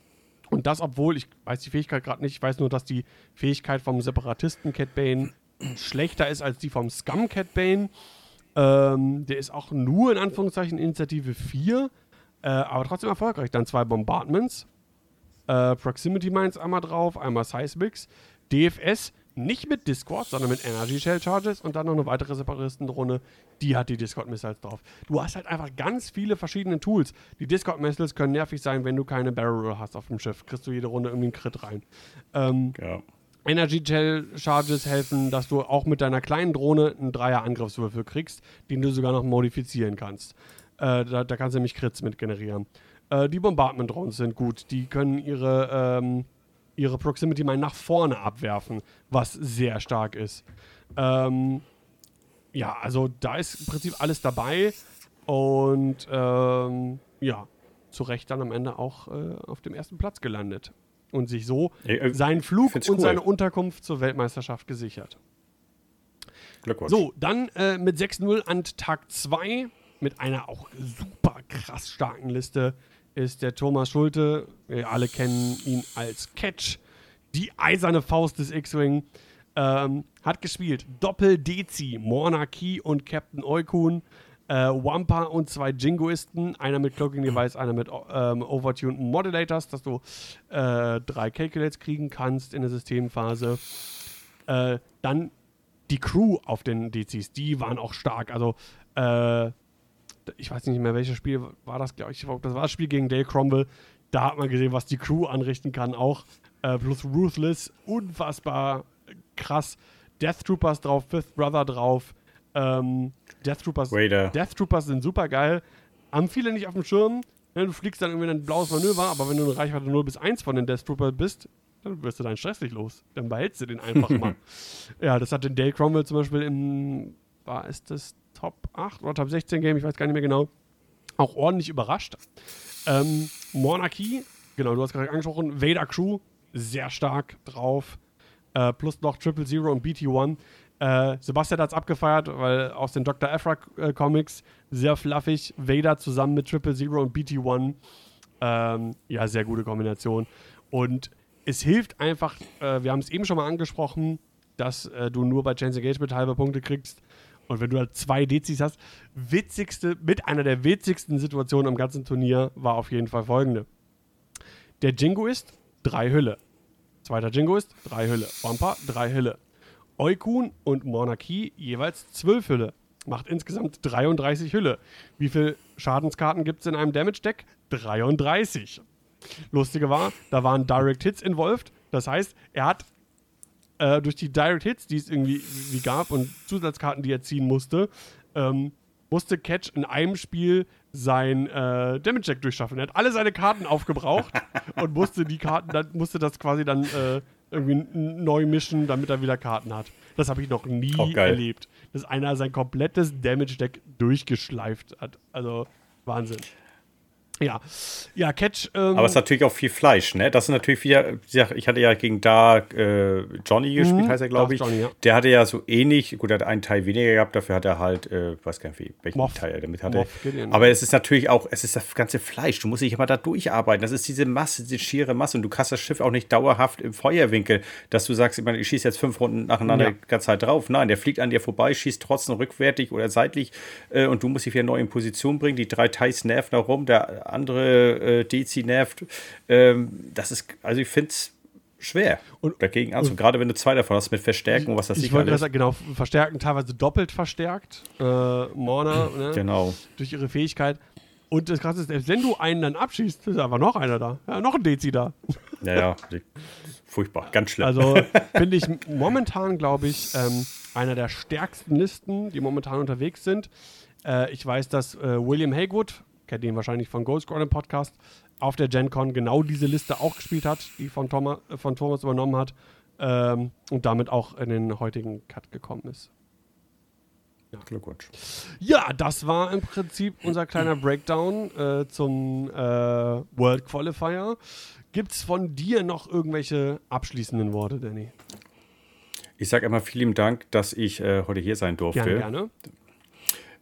und 0.49 0.65
das, 0.65 0.81
obwohl, 0.81 1.17
ich 1.17 1.27
weiß 1.43 1.59
die 1.59 1.69
Fähigkeit 1.69 2.03
gerade 2.03 2.21
nicht, 2.21 2.35
ich 2.35 2.41
weiß 2.41 2.59
nur, 2.59 2.69
dass 2.69 2.85
die 2.85 3.03
Fähigkeit 3.33 3.81
vom 3.81 4.01
Separatisten 4.01 4.73
Cat 4.73 4.95
Bane 4.95 5.33
schlechter 5.75 6.27
ist 6.27 6.41
als 6.41 6.57
die 6.57 6.69
vom 6.69 6.89
Scum 6.89 7.27
Cat 7.29 7.53
Bane. 7.53 7.89
Ähm, 8.55 9.25
der 9.25 9.37
ist 9.37 9.53
auch 9.53 9.71
nur 9.71 10.11
in 10.11 10.17
Anführungszeichen 10.17 10.79
Initiative 10.79 11.35
4, 11.35 11.91
äh, 12.41 12.49
aber 12.49 12.85
trotzdem 12.85 13.09
erfolgreich. 13.09 13.51
Dann 13.51 13.65
zwei 13.65 13.85
Bombardments, 13.85 14.67
äh, 15.47 15.75
Proximity 15.75 16.29
Mines 16.29 16.57
einmal 16.57 16.81
drauf, 16.81 17.17
einmal 17.17 17.43
Seismics, 17.43 18.07
DFS 18.51 19.13
nicht 19.37 19.69
mit 19.69 19.87
Discord, 19.87 20.27
sondern 20.27 20.49
mit 20.49 20.65
Energy 20.65 20.99
Shell 20.99 21.21
Charges 21.21 21.61
und 21.61 21.75
dann 21.75 21.85
noch 21.85 21.93
eine 21.93 22.05
weitere 22.07 22.33
Separatistenrunde, 22.33 23.21
die 23.61 23.77
hat 23.77 23.89
die 23.89 23.97
Discord 23.97 24.27
Missiles 24.27 24.59
drauf. 24.59 24.81
Du 25.07 25.21
hast 25.21 25.35
halt 25.35 25.45
einfach 25.45 25.69
ganz 25.75 26.09
viele 26.09 26.35
verschiedene 26.35 26.79
Tools. 26.79 27.13
Die 27.39 27.45
Discord 27.45 27.79
Missiles 27.79 28.15
können 28.15 28.31
nervig 28.33 28.61
sein, 28.61 28.83
wenn 28.83 28.95
du 28.95 29.05
keine 29.05 29.31
Barrel 29.31 29.67
Roll 29.67 29.77
hast 29.77 29.95
auf 29.95 30.07
dem 30.07 30.17
Schiff. 30.17 30.45
Kriegst 30.47 30.65
du 30.65 30.71
jede 30.71 30.87
Runde 30.87 31.09
irgendwie 31.09 31.27
einen 31.27 31.33
Crit 31.33 31.63
rein. 31.63 31.83
Ähm, 32.33 32.73
Ja. 32.79 33.01
Energy 33.45 33.79
Gel 33.79 34.27
Charges 34.35 34.85
helfen, 34.85 35.31
dass 35.31 35.47
du 35.47 35.61
auch 35.61 35.85
mit 35.85 36.01
deiner 36.01 36.19
kleinen 36.19 36.51
Drohne 36.51 36.95
einen 36.99 37.13
Dreier 37.13 37.43
Angriffswürfel 37.43 38.03
kriegst, 38.03 38.41
den 38.69 38.81
du 38.81 38.91
sogar 38.91 39.13
noch 39.13 39.23
modifizieren 39.23 39.95
kannst. 39.95 40.35
Äh, 40.77 41.05
da, 41.05 41.23
da 41.23 41.37
kannst 41.37 41.55
du 41.55 41.59
nämlich 41.59 41.73
Crits 41.73 42.01
mit 42.01 42.17
generieren. 42.17 42.67
Äh, 43.09 43.29
die 43.29 43.39
Bombardment 43.39 43.89
Drones 43.91 44.17
sind 44.17 44.35
gut. 44.35 44.69
Die 44.71 44.85
können 44.85 45.17
ihre, 45.17 45.69
ähm, 46.01 46.25
ihre 46.75 46.97
Proximity 46.97 47.43
Mine 47.43 47.57
nach 47.57 47.73
vorne 47.73 48.19
abwerfen, 48.19 48.81
was 49.09 49.33
sehr 49.33 49.79
stark 49.79 50.15
ist. 50.15 50.43
Ähm, 50.95 51.61
ja, 52.53 52.77
also 52.81 53.09
da 53.19 53.35
ist 53.37 53.61
im 53.61 53.65
Prinzip 53.67 53.95
alles 53.99 54.21
dabei 54.21 54.73
und 55.25 56.07
ähm, 56.11 56.99
ja, 57.19 57.47
zu 57.89 58.03
Recht 58.03 58.29
dann 58.29 58.41
am 58.41 58.51
Ende 58.51 58.77
auch 58.77 59.07
äh, 59.07 59.35
auf 59.47 59.61
dem 59.61 59.73
ersten 59.73 59.97
Platz 59.97 60.21
gelandet 60.21 60.71
und 61.11 61.27
sich 61.27 61.45
so 61.45 61.71
Äh, 61.85 62.13
seinen 62.13 62.41
Flug 62.41 62.75
und 62.75 62.87
cool. 62.89 62.99
seine 62.99 63.21
Unterkunft 63.21 63.83
zur 63.83 63.99
Weltmeisterschaft 63.99 64.67
gesichert. 64.67 65.17
Glückwunsch. 66.63 66.91
So, 66.91 67.13
dann 67.17 67.49
äh, 67.55 67.77
mit 67.77 67.97
6-0 67.97 68.43
an 68.43 68.63
Tag 68.63 69.11
2 69.11 69.69
mit 70.01 70.19
einer 70.19 70.49
auch 70.49 70.67
super 70.77 71.41
krass 71.47 71.89
starken 71.89 72.29
Liste 72.29 72.73
ist 73.17 73.41
der 73.41 73.55
Thomas 73.55 73.89
Schulte. 73.89 74.47
Wir 74.67 74.91
alle 74.91 75.07
kennen 75.07 75.57
ihn 75.65 75.83
als 75.95 76.35
Catch. 76.35 76.77
Die 77.33 77.51
eiserne 77.57 78.01
Faust 78.01 78.37
des 78.37 78.51
X-Wing. 78.51 79.03
Ähm, 79.55 80.03
hat 80.21 80.41
gespielt 80.41 80.85
Doppel-Dezi, 80.99 81.97
Monarchie 81.99 82.79
und 82.79 83.07
Captain 83.07 83.43
Eukun. 83.43 84.03
Äh, 84.47 84.53
Wampa 84.53 85.23
und 85.23 85.49
zwei 85.49 85.71
Jingoisten. 85.71 86.55
Einer 86.57 86.77
mit 86.77 86.95
Cloaking 86.95 87.23
Device, 87.23 87.55
einer 87.55 87.73
mit 87.73 87.89
ähm, 87.89 88.43
Overtuned 88.43 88.99
Modulators, 88.99 89.67
dass 89.67 89.81
du 89.81 89.99
äh, 90.49 91.01
drei 91.01 91.31
Calculates 91.31 91.79
kriegen 91.79 92.11
kannst 92.11 92.53
in 92.53 92.61
der 92.61 92.69
Systemphase. 92.69 93.57
Äh, 94.45 94.77
dann 95.01 95.31
die 95.89 95.97
Crew 95.97 96.37
auf 96.45 96.61
den 96.61 96.91
DCs, 96.91 97.31
die 97.31 97.59
waren 97.59 97.79
auch 97.79 97.93
stark. 97.93 98.31
Also, 98.31 98.55
äh, 98.95 99.51
ich 100.37 100.51
weiß 100.51 100.65
nicht 100.67 100.79
mehr, 100.79 100.93
welches 100.93 101.15
Spiel 101.15 101.41
war 101.65 101.79
das, 101.79 101.95
glaube 101.95 102.11
ich. 102.11 102.25
Das 102.41 102.53
war 102.53 102.63
das 102.63 102.71
Spiel 102.71 102.87
gegen 102.87 103.09
Dale 103.09 103.25
Cromwell. 103.25 103.67
Da 104.11 104.31
hat 104.31 104.37
man 104.37 104.49
gesehen, 104.49 104.71
was 104.71 104.85
die 104.85 104.97
Crew 104.97 105.25
anrichten 105.25 105.71
kann 105.71 105.93
auch. 105.93 106.25
Äh, 106.61 106.77
plus 106.77 107.05
Ruthless, 107.05 107.73
unfassbar 107.85 108.85
krass. 109.35 109.77
Death 110.21 110.43
Troopers 110.45 110.81
drauf, 110.81 111.05
Fifth 111.09 111.35
Brother 111.35 111.65
drauf. 111.65 112.13
Ähm, 112.55 113.13
Death 113.45 113.63
Troopers 113.63 113.91
Raider. 113.91 114.29
Death 114.29 114.55
Troopers 114.55 114.85
sind 114.85 115.03
super 115.03 115.27
geil. 115.27 115.61
Haben 116.11 116.29
viele 116.29 116.51
nicht 116.53 116.67
auf 116.67 116.73
dem 116.73 116.83
Schirm. 116.83 117.21
Ne, 117.53 117.65
du 117.65 117.71
fliegst 117.71 118.01
dann 118.01 118.11
irgendwie 118.11 118.29
ein 118.29 118.43
blaues 118.43 118.71
Manöver, 118.71 119.03
aber 119.03 119.29
wenn 119.29 119.37
du 119.37 119.43
eine 119.45 119.57
Reichweite 119.57 119.89
0 119.89 120.03
bis 120.03 120.17
1 120.17 120.41
von 120.41 120.55
den 120.55 120.65
Death 120.65 120.85
Troopers 120.85 121.13
bist, 121.15 121.49
dann 121.83 122.01
wirst 122.03 122.19
du 122.19 122.23
deinen 122.23 122.37
Stress 122.37 122.61
nicht 122.61 122.73
los. 122.73 123.03
Dann 123.13 123.29
behältst 123.29 123.61
du 123.61 123.65
den 123.65 123.79
einfach 123.79 124.09
mal. 124.11 124.35
Ja, 125.01 125.19
das 125.19 125.31
hat 125.31 125.43
den 125.43 125.55
Dale 125.55 125.73
Cromwell 125.73 126.05
zum 126.05 126.17
Beispiel 126.17 126.41
im, 126.43 127.15
war 127.45 127.67
es 127.67 127.83
das 127.83 128.15
Top 128.37 128.55
8 128.73 129.01
oder 129.03 129.13
Top 129.15 129.29
16 129.29 129.61
Game, 129.61 129.77
ich 129.77 129.83
weiß 129.83 129.95
gar 129.95 130.05
nicht 130.05 130.13
mehr 130.13 130.21
genau, 130.21 130.47
auch 131.17 131.35
ordentlich 131.35 131.69
überrascht. 131.69 132.15
Ähm, 132.85 133.29
Monarchy, 133.53 134.23
genau, 134.55 134.75
du 134.75 134.81
hast 134.83 134.93
gerade 134.93 135.09
angesprochen, 135.09 135.59
Vader 135.61 135.85
Crew, 135.87 136.19
sehr 136.53 136.89
stark 136.89 137.37
drauf. 137.45 137.97
Äh, 138.53 138.73
plus 138.73 139.01
noch 139.01 139.17
Triple 139.17 139.45
Zero 139.45 139.71
und 139.71 139.85
BT1. 139.85 140.37
Äh, 140.79 141.17
Sebastian 141.19 141.59
hat 141.59 141.71
es 141.71 141.73
abgefeiert, 141.73 142.27
weil 142.27 142.71
aus 142.71 142.91
den 142.91 143.03
Dr. 143.03 143.31
Aphra 143.31 143.57
äh, 143.77 143.93
Comics 143.93 144.43
sehr 144.69 144.95
fluffig. 144.95 145.53
Vader 145.57 145.97
zusammen 145.97 146.35
mit 146.35 146.47
Triple 146.47 146.75
Zero 146.75 147.01
und 147.01 147.15
BT1. 147.15 147.73
Ähm, 148.39 148.95
ja, 149.07 149.27
sehr 149.27 149.45
gute 149.45 149.63
Kombination. 149.63 150.27
Und 150.69 151.09
es 151.45 151.61
hilft 151.61 151.99
einfach, 151.99 152.35
äh, 152.59 152.83
wir 152.83 152.91
haben 152.91 152.99
es 152.99 153.09
eben 153.09 153.25
schon 153.25 153.37
mal 153.37 153.47
angesprochen, 153.47 154.19
dass 154.57 154.85
äh, 154.87 155.09
du 155.09 155.23
nur 155.23 155.43
bei 155.43 155.53
Chance 155.53 155.79
Engagement 155.79 156.13
halbe 156.13 156.35
Punkte 156.35 156.61
kriegst. 156.61 157.01
Und 157.47 157.59
wenn 157.59 157.69
du 157.69 157.77
da 157.77 157.91
zwei 157.91 158.25
Dezis 158.25 158.59
hast, 158.59 158.79
witzigste, 159.15 159.97
mit 160.01 160.27
einer 160.27 160.43
der 160.43 160.63
witzigsten 160.63 161.19
Situationen 161.19 161.67
am 161.67 161.75
ganzen 161.75 162.05
Turnier 162.05 162.51
war 162.55 162.75
auf 162.75 162.91
jeden 162.91 163.07
Fall 163.07 163.23
folgende. 163.23 163.65
Der 164.81 164.91
Jingoist, 164.91 165.53
drei 165.83 166.11
Hülle. 166.11 166.37
Zweiter 167.03 167.29
Jingoist, 167.29 167.73
drei 167.85 168.07
Hülle. 168.07 168.27
Wampa, 168.41 168.75
drei 168.85 169.13
Hülle. 169.13 169.37
Eukun 169.97 170.51
und 170.63 170.85
Monarchie 170.85 171.53
jeweils 171.55 172.11
zwölf 172.11 172.49
Hülle. 172.49 172.73
Macht 173.05 173.27
insgesamt 173.27 173.79
33 173.81 174.51
Hülle. 174.51 174.79
Wie 175.17 175.29
viele 175.29 175.55
Schadenskarten 175.77 176.43
gibt 176.43 176.59
es 176.59 176.65
in 176.65 176.75
einem 176.75 176.91
Damage-Deck? 176.91 177.45
33. 177.69 178.81
Lustige 179.51 179.89
war, 179.89 180.11
da 180.29 180.43
waren 180.43 180.67
Direct 180.67 181.03
Hits 181.03 181.21
involved. 181.21 181.71
Das 181.91 182.07
heißt, 182.07 182.35
er 182.53 182.65
hat 182.65 182.85
äh, 183.79 184.01
durch 184.01 184.15
die 184.15 184.31
Direct 184.31 184.63
Hits, 184.63 184.87
die 184.87 184.97
es 184.97 185.09
irgendwie 185.09 185.41
wie 185.71 185.79
gab 185.79 186.11
und 186.11 186.29
Zusatzkarten, 186.47 187.03
die 187.03 187.11
er 187.11 187.21
ziehen 187.21 187.47
musste, 187.47 187.89
ähm, 188.35 188.71
musste 189.09 189.37
Catch 189.37 189.71
in 189.75 189.85
einem 189.85 190.15
Spiel 190.15 190.65
sein 190.91 191.47
äh, 191.47 191.99
Damage 191.99 192.25
Deck 192.27 192.41
durchschaffen. 192.41 192.77
Er 192.77 192.83
hat 192.83 192.95
alle 192.95 193.11
seine 193.11 193.31
Karten 193.31 193.65
aufgebraucht 193.65 194.33
und 194.75 194.93
musste 194.93 195.25
die 195.25 195.37
Karten, 195.37 195.69
dann 195.69 195.89
musste 195.93 196.19
das 196.19 196.39
quasi 196.39 196.65
dann 196.65 196.83
äh, 196.83 197.21
irgendwie 197.51 197.85
neu 197.93 198.45
mischen, 198.45 198.87
damit 198.87 199.09
er 199.09 199.21
wieder 199.21 199.37
Karten 199.37 199.73
hat. 199.73 199.85
Das 200.17 200.29
habe 200.29 200.41
ich 200.41 200.49
noch 200.49 200.65
nie 200.65 200.91
geil. 200.91 201.31
erlebt, 201.31 201.69
dass 201.93 202.03
einer 202.03 202.35
sein 202.35 202.51
komplettes 202.51 203.21
Damage 203.21 203.57
Deck 203.57 203.81
durchgeschleift 203.97 204.97
hat. 204.99 205.17
Also 205.31 205.67
Wahnsinn. 206.05 206.37
Ja, 207.39 207.61
ja, 208.15 208.33
Catch. 208.33 208.69
Ähm, 208.73 208.97
Aber 208.97 209.05
es 209.05 209.11
ist 209.11 209.15
natürlich 209.15 209.43
auch 209.43 209.51
viel 209.51 209.69
Fleisch, 209.69 210.15
ne? 210.15 210.31
Das 210.31 210.45
ist 210.45 210.49
natürlich 210.49 210.83
wieder, 210.83 211.13
ich 211.31 211.67
hatte 211.67 211.79
ja 211.79 211.93
gegen 211.93 212.19
da 212.19 212.57
äh, 212.57 213.23
Johnny 213.45 213.75
gespielt, 213.75 214.05
mhm, 214.05 214.09
heißt 214.09 214.21
er, 214.21 214.29
glaube 214.29 214.55
ich. 214.55 214.59
Johnny, 214.59 214.81
ja. 214.81 214.89
Der 215.03 215.15
hatte 215.15 215.29
ja 215.29 215.45
so 215.45 215.61
ähnlich, 215.67 216.17
gut, 216.17 216.31
er 216.31 216.35
hat 216.35 216.43
einen 216.43 216.61
Teil 216.61 216.85
weniger 216.85 217.13
gehabt, 217.13 217.35
dafür 217.35 217.55
hat 217.55 217.65
er 217.65 217.77
halt, 217.77 218.11
äh, 218.11 218.35
weiß 218.43 218.59
gar 218.59 218.71
nicht, 218.71 218.93
welchen 219.03 219.17
Moff. 219.17 219.33
Teil 219.35 219.51
er 219.51 219.61
damit 219.61 219.83
hatte. 219.83 219.99
Moff, 219.99 220.09
Aber 220.49 220.67
es 220.67 220.81
ist 220.81 220.93
natürlich 220.93 221.29
auch, 221.29 221.47
es 221.51 221.63
ist 221.63 221.75
das 221.75 221.93
ganze 221.93 222.17
Fleisch. 222.17 222.59
Du 222.59 222.67
musst 222.67 222.81
dich 222.81 222.93
immer 222.93 223.05
da 223.05 223.17
durcharbeiten. 223.17 223.81
Das 223.81 223.91
ist 223.91 224.07
diese 224.07 224.25
Masse, 224.25 224.63
diese 224.63 224.79
schiere 224.79 225.13
Masse. 225.13 225.37
Und 225.37 225.43
du 225.43 225.49
kannst 225.49 225.71
das 225.71 225.79
Schiff 225.79 226.01
auch 226.01 226.11
nicht 226.11 226.31
dauerhaft 226.33 226.81
im 226.81 226.93
Feuerwinkel, 226.93 227.61
dass 227.89 228.05
du 228.05 228.13
sagst, 228.13 228.39
ich, 228.39 228.45
meine, 228.45 228.57
ich 228.57 228.67
schieße 228.67 228.87
jetzt 228.87 228.97
fünf 228.97 229.19
Runden 229.19 229.45
nacheinander 229.45 229.85
ja. 229.85 229.91
die 229.91 230.07
ganze 230.07 230.27
Zeit 230.27 230.41
drauf. 230.41 230.69
Nein, 230.69 230.87
der 230.87 230.97
fliegt 230.97 231.19
an 231.19 231.29
dir 231.29 231.39
vorbei, 231.39 231.73
schießt 231.73 232.01
trotzdem 232.01 232.35
rückwärtig 232.35 232.91
oder 232.91 233.09
seitlich 233.09 233.51
äh, 233.89 234.07
und 234.07 234.23
du 234.23 234.29
musst 234.29 234.45
dich 234.45 234.53
wieder 234.53 234.63
neu 234.63 234.79
in 234.79 234.89
Position 234.89 235.37
bringen. 235.37 235.55
Die 235.55 235.67
drei 235.67 235.87
Teils 235.87 236.23
nerven 236.25 236.49
da 236.51 236.57
rum, 236.57 236.85
der 236.85 237.26
andere 237.33 238.19
äh, 238.19 238.23
Dezi 238.25 238.63
nervt. 238.63 239.05
Ähm, 239.47 239.89
das 240.13 240.31
ist, 240.31 240.47
also 240.63 240.81
ich 240.81 240.87
finde 240.87 241.09
es 241.09 241.33
schwer 241.79 242.19
und, 242.41 242.61
dagegen 242.61 242.93
anzu. 242.93 243.11
Und, 243.11 243.17
gerade 243.17 243.39
wenn 243.39 243.47
du 243.47 243.53
zwei 243.53 243.75
davon 243.75 243.97
hast 243.97 244.11
mit 244.11 244.21
Verstärken 244.21 244.75
was 244.75 244.87
das 244.87 244.97
Ich 244.97 245.11
wollte 245.11 245.37
sagen, 245.37 245.53
genau, 245.53 245.75
verstärken, 245.95 246.39
teilweise 246.39 246.73
doppelt 246.73 247.11
verstärkt. 247.11 247.83
Äh, 247.99 248.03
Morna, 248.03 249.09
ne? 249.15 249.31
Genau. 249.33 249.73
Durch 249.97 250.13
ihre 250.13 250.29
Fähigkeit. 250.29 250.79
Und 251.29 251.49
das 251.49 251.59
Krasse 251.59 251.81
ist, 251.81 251.87
selbst 251.87 252.07
wenn 252.07 252.21
du 252.21 252.35
einen 252.37 252.61
dann 252.61 252.75
abschießt, 252.75 253.27
ist 253.27 253.37
einfach 253.37 253.57
noch 253.57 253.75
einer 253.75 253.99
da. 253.99 254.17
Ja, 254.27 254.39
noch 254.39 254.55
ein 254.55 254.63
Dezi 254.63 254.91
da. 254.91 255.13
Ja, 255.61 255.75
ja. 255.75 255.95
Furchtbar, 256.85 257.27
ganz 257.31 257.51
schlimm. 257.51 257.67
Also 257.67 257.99
finde 258.35 258.55
ich 258.55 258.63
momentan, 258.87 259.57
glaube 259.57 259.87
ich, 259.87 260.13
ähm, 260.15 260.45
einer 260.73 260.95
der 260.95 261.09
stärksten 261.09 261.75
Listen, 261.75 262.31
die 262.31 262.39
momentan 262.39 262.79
unterwegs 262.79 263.25
sind. 263.25 263.49
Äh, 264.05 264.31
ich 264.31 264.45
weiß, 264.45 264.69
dass 264.69 264.95
äh, 264.95 265.17
William 265.19 265.53
Haywood 265.53 266.01
kennt 266.27 266.43
ihn 266.43 266.55
wahrscheinlich 266.55 266.89
von 266.89 267.03
Squadron 267.03 267.49
Podcast, 267.49 267.95
auf 268.39 268.55
der 268.55 268.67
Gen 268.67 268.89
Con 268.89 269.13
genau 269.13 269.43
diese 269.43 269.65
Liste 269.65 269.99
auch 269.99 270.15
gespielt 270.15 270.45
hat, 270.45 270.59
die 270.77 270.89
von, 270.89 271.09
Thomas, 271.09 271.39
von 271.55 271.75
Thomas 271.75 272.03
übernommen 272.03 272.35
hat 272.35 272.53
ähm, 272.99 273.51
und 273.71 273.85
damit 273.85 274.09
auch 274.09 274.37
in 274.37 274.49
den 274.49 274.79
heutigen 274.79 275.27
Cut 275.27 275.51
gekommen 275.51 275.83
ist. 275.89 276.11
Ja. 277.51 277.59
Glückwunsch. 277.65 278.09
Ja, 278.59 278.91
das 278.91 279.25
war 279.25 279.53
im 279.53 279.61
Prinzip 279.61 280.15
unser 280.23 280.45
kleiner 280.45 280.75
Breakdown 280.75 281.49
äh, 281.57 281.87
zum 281.87 282.49
äh, 282.49 282.53
World 282.55 283.65
Qualifier. 283.65 284.37
Gibt 284.91 285.13
es 285.13 285.23
von 285.23 285.55
dir 285.55 285.83
noch 285.83 286.09
irgendwelche 286.09 286.81
abschließenden 286.89 287.53
Worte, 287.53 287.79
Danny? 287.79 288.11
Ich 289.37 289.49
sage 289.49 289.65
einmal 289.65 289.81
vielen 289.81 290.13
Dank, 290.13 290.49
dass 290.51 290.73
ich 290.73 290.99
äh, 290.99 291.23
heute 291.27 291.39
hier 291.39 291.55
sein 291.55 291.77
durfte. 291.77 292.03
Gerne, 292.03 292.19
gerne. 292.19 292.49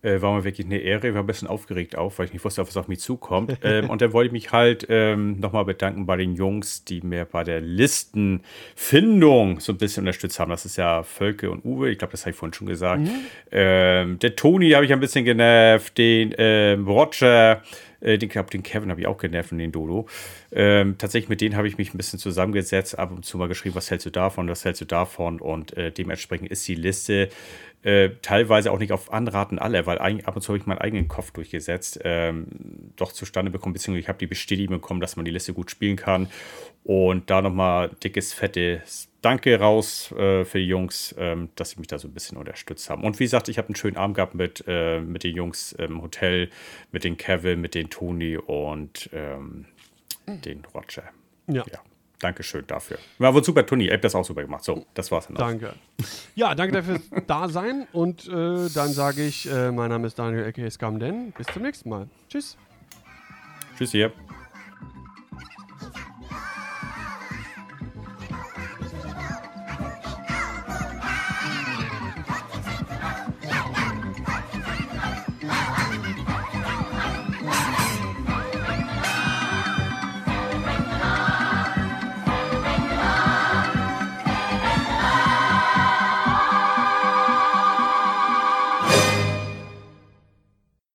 Äh, 0.05 0.21
war 0.21 0.35
mir 0.35 0.43
wirklich 0.43 0.67
eine 0.67 0.77
Ehre. 0.77 1.07
Ich 1.07 1.13
war 1.15 1.23
ein 1.23 1.25
bisschen 1.25 1.47
aufgeregt 1.47 1.97
auch, 1.97 2.13
weil 2.17 2.27
ich 2.27 2.33
nicht 2.33 2.45
wusste, 2.45 2.61
was 2.61 2.77
auf 2.77 2.87
mich 2.87 2.99
zukommt. 2.99 3.57
ähm, 3.63 3.89
und 3.89 4.01
dann 4.01 4.13
wollte 4.13 4.27
ich 4.27 4.33
mich 4.33 4.51
halt 4.51 4.85
ähm, 4.87 5.39
nochmal 5.39 5.65
bedanken 5.65 6.05
bei 6.05 6.15
den 6.15 6.35
Jungs, 6.35 6.83
die 6.83 7.01
mir 7.01 7.25
bei 7.25 7.43
der 7.43 7.59
Listenfindung 7.59 9.59
so 9.59 9.73
ein 9.73 9.79
bisschen 9.79 10.01
unterstützt 10.01 10.39
haben. 10.39 10.51
Das 10.51 10.65
ist 10.65 10.77
ja 10.77 11.01
Völke 11.01 11.49
und 11.49 11.65
Uwe. 11.65 11.89
Ich 11.89 11.97
glaube, 11.97 12.11
das 12.11 12.21
habe 12.21 12.31
ich 12.31 12.35
vorhin 12.35 12.53
schon 12.53 12.67
gesagt. 12.67 13.01
Mhm. 13.01 13.09
Ähm, 13.51 14.19
der 14.19 14.35
Toni 14.35 14.69
habe 14.71 14.85
ich 14.85 14.93
ein 14.93 14.99
bisschen 14.99 15.25
genervt. 15.25 15.97
Den 15.97 16.35
ähm, 16.37 16.87
Roger. 16.87 17.63
Äh, 17.99 18.19
den, 18.19 18.29
den 18.29 18.61
Kevin 18.61 18.91
habe 18.91 19.01
ich 19.01 19.07
auch 19.07 19.17
genervt 19.17 19.51
und 19.51 19.57
den 19.57 19.71
Dodo. 19.71 20.07
Ähm, 20.51 20.95
tatsächlich 20.99 21.29
mit 21.29 21.41
denen 21.41 21.55
habe 21.55 21.67
ich 21.67 21.79
mich 21.79 21.93
ein 21.93 21.97
bisschen 21.97 22.19
zusammengesetzt, 22.19 22.99
ab 22.99 23.11
und 23.11 23.25
zu 23.25 23.37
mal 23.37 23.47
geschrieben, 23.47 23.75
was 23.75 23.89
hältst 23.89 24.05
du 24.05 24.11
davon, 24.11 24.47
was 24.47 24.63
hältst 24.63 24.81
du 24.81 24.85
davon 24.85 25.39
und 25.39 25.75
äh, 25.75 25.91
dementsprechend 25.91 26.51
ist 26.51 26.67
die 26.67 26.75
Liste 26.75 27.29
äh, 27.85 28.15
teilweise 28.23 28.71
auch 28.71 28.79
nicht 28.79 28.91
auf 28.91 29.13
Anraten 29.13 29.59
aller, 29.59 29.85
weil 29.85 29.99
ab 29.99 30.35
und 30.35 30.41
zu 30.41 30.47
habe 30.49 30.57
ich 30.57 30.65
meinen 30.65 30.79
eigenen 30.79 31.07
Kopf 31.07 31.29
durchgesetzt, 31.29 31.99
ähm, 32.03 32.47
doch 32.95 33.11
zustande 33.11 33.51
bekommen, 33.51 33.73
beziehungsweise 33.73 33.99
ich 33.99 34.07
habe 34.07 34.17
die 34.17 34.25
Bestätigung 34.25 34.77
bekommen, 34.77 35.01
dass 35.01 35.17
man 35.17 35.23
die 35.23 35.31
Liste 35.31 35.53
gut 35.53 35.69
spielen 35.69 35.95
kann. 35.95 36.27
Und 36.83 37.29
da 37.29 37.43
nochmal 37.43 37.91
dickes, 38.03 38.33
fettes 38.33 39.09
Danke 39.21 39.59
raus 39.59 40.11
äh, 40.13 40.45
für 40.45 40.57
die 40.57 40.67
Jungs, 40.67 41.13
ähm, 41.19 41.49
dass 41.55 41.71
sie 41.71 41.79
mich 41.79 41.87
da 41.87 41.99
so 41.99 42.07
ein 42.07 42.13
bisschen 42.13 42.39
unterstützt 42.39 42.89
haben. 42.89 43.03
Und 43.03 43.19
wie 43.19 43.25
gesagt, 43.25 43.49
ich 43.49 43.59
habe 43.59 43.67
einen 43.67 43.75
schönen 43.75 43.97
Abend 43.97 44.15
gehabt 44.15 44.33
mit, 44.33 44.63
äh, 44.67 44.99
mit 44.99 45.23
den 45.23 45.35
Jungs 45.35 45.71
im 45.73 46.01
Hotel, 46.01 46.49
mit 46.91 47.03
den 47.03 47.17
Kevin, 47.17 47.61
mit 47.61 47.75
den 47.75 47.91
Toni 47.91 48.37
und 48.37 49.11
ähm, 49.13 49.65
den 50.27 50.65
Roger. 50.73 51.03
ja. 51.47 51.63
ja. 51.71 51.79
Dankeschön 52.19 52.65
dafür. 52.67 52.97
War 53.19 53.33
wohl 53.33 53.43
super, 53.43 53.65
Toni. 53.65 53.85
Ihr 53.85 53.93
habt 53.93 54.03
das 54.03 54.15
auch 54.15 54.25
super 54.25 54.43
gemacht. 54.43 54.63
So, 54.63 54.85
das 54.93 55.11
war's 55.11 55.27
dann. 55.27 55.35
Danke. 55.35 55.73
Ja, 56.35 56.55
danke 56.55 56.73
dafür 56.73 56.99
Dasein. 57.27 57.87
Und 57.91 58.27
äh, 58.27 58.69
dann 58.73 58.89
sage 58.93 59.23
ich, 59.25 59.49
äh, 59.51 59.71
mein 59.71 59.89
Name 59.89 60.07
ist 60.07 60.17
Daniel, 60.17 60.45
a.k.a. 60.45 60.69
Scamden. 60.69 61.33
Bis 61.37 61.47
zum 61.47 61.61
nächsten 61.61 61.89
Mal. 61.89 62.07
Tschüss. 62.29 62.57
Tschüss 63.77 63.91
hier. 63.91 64.11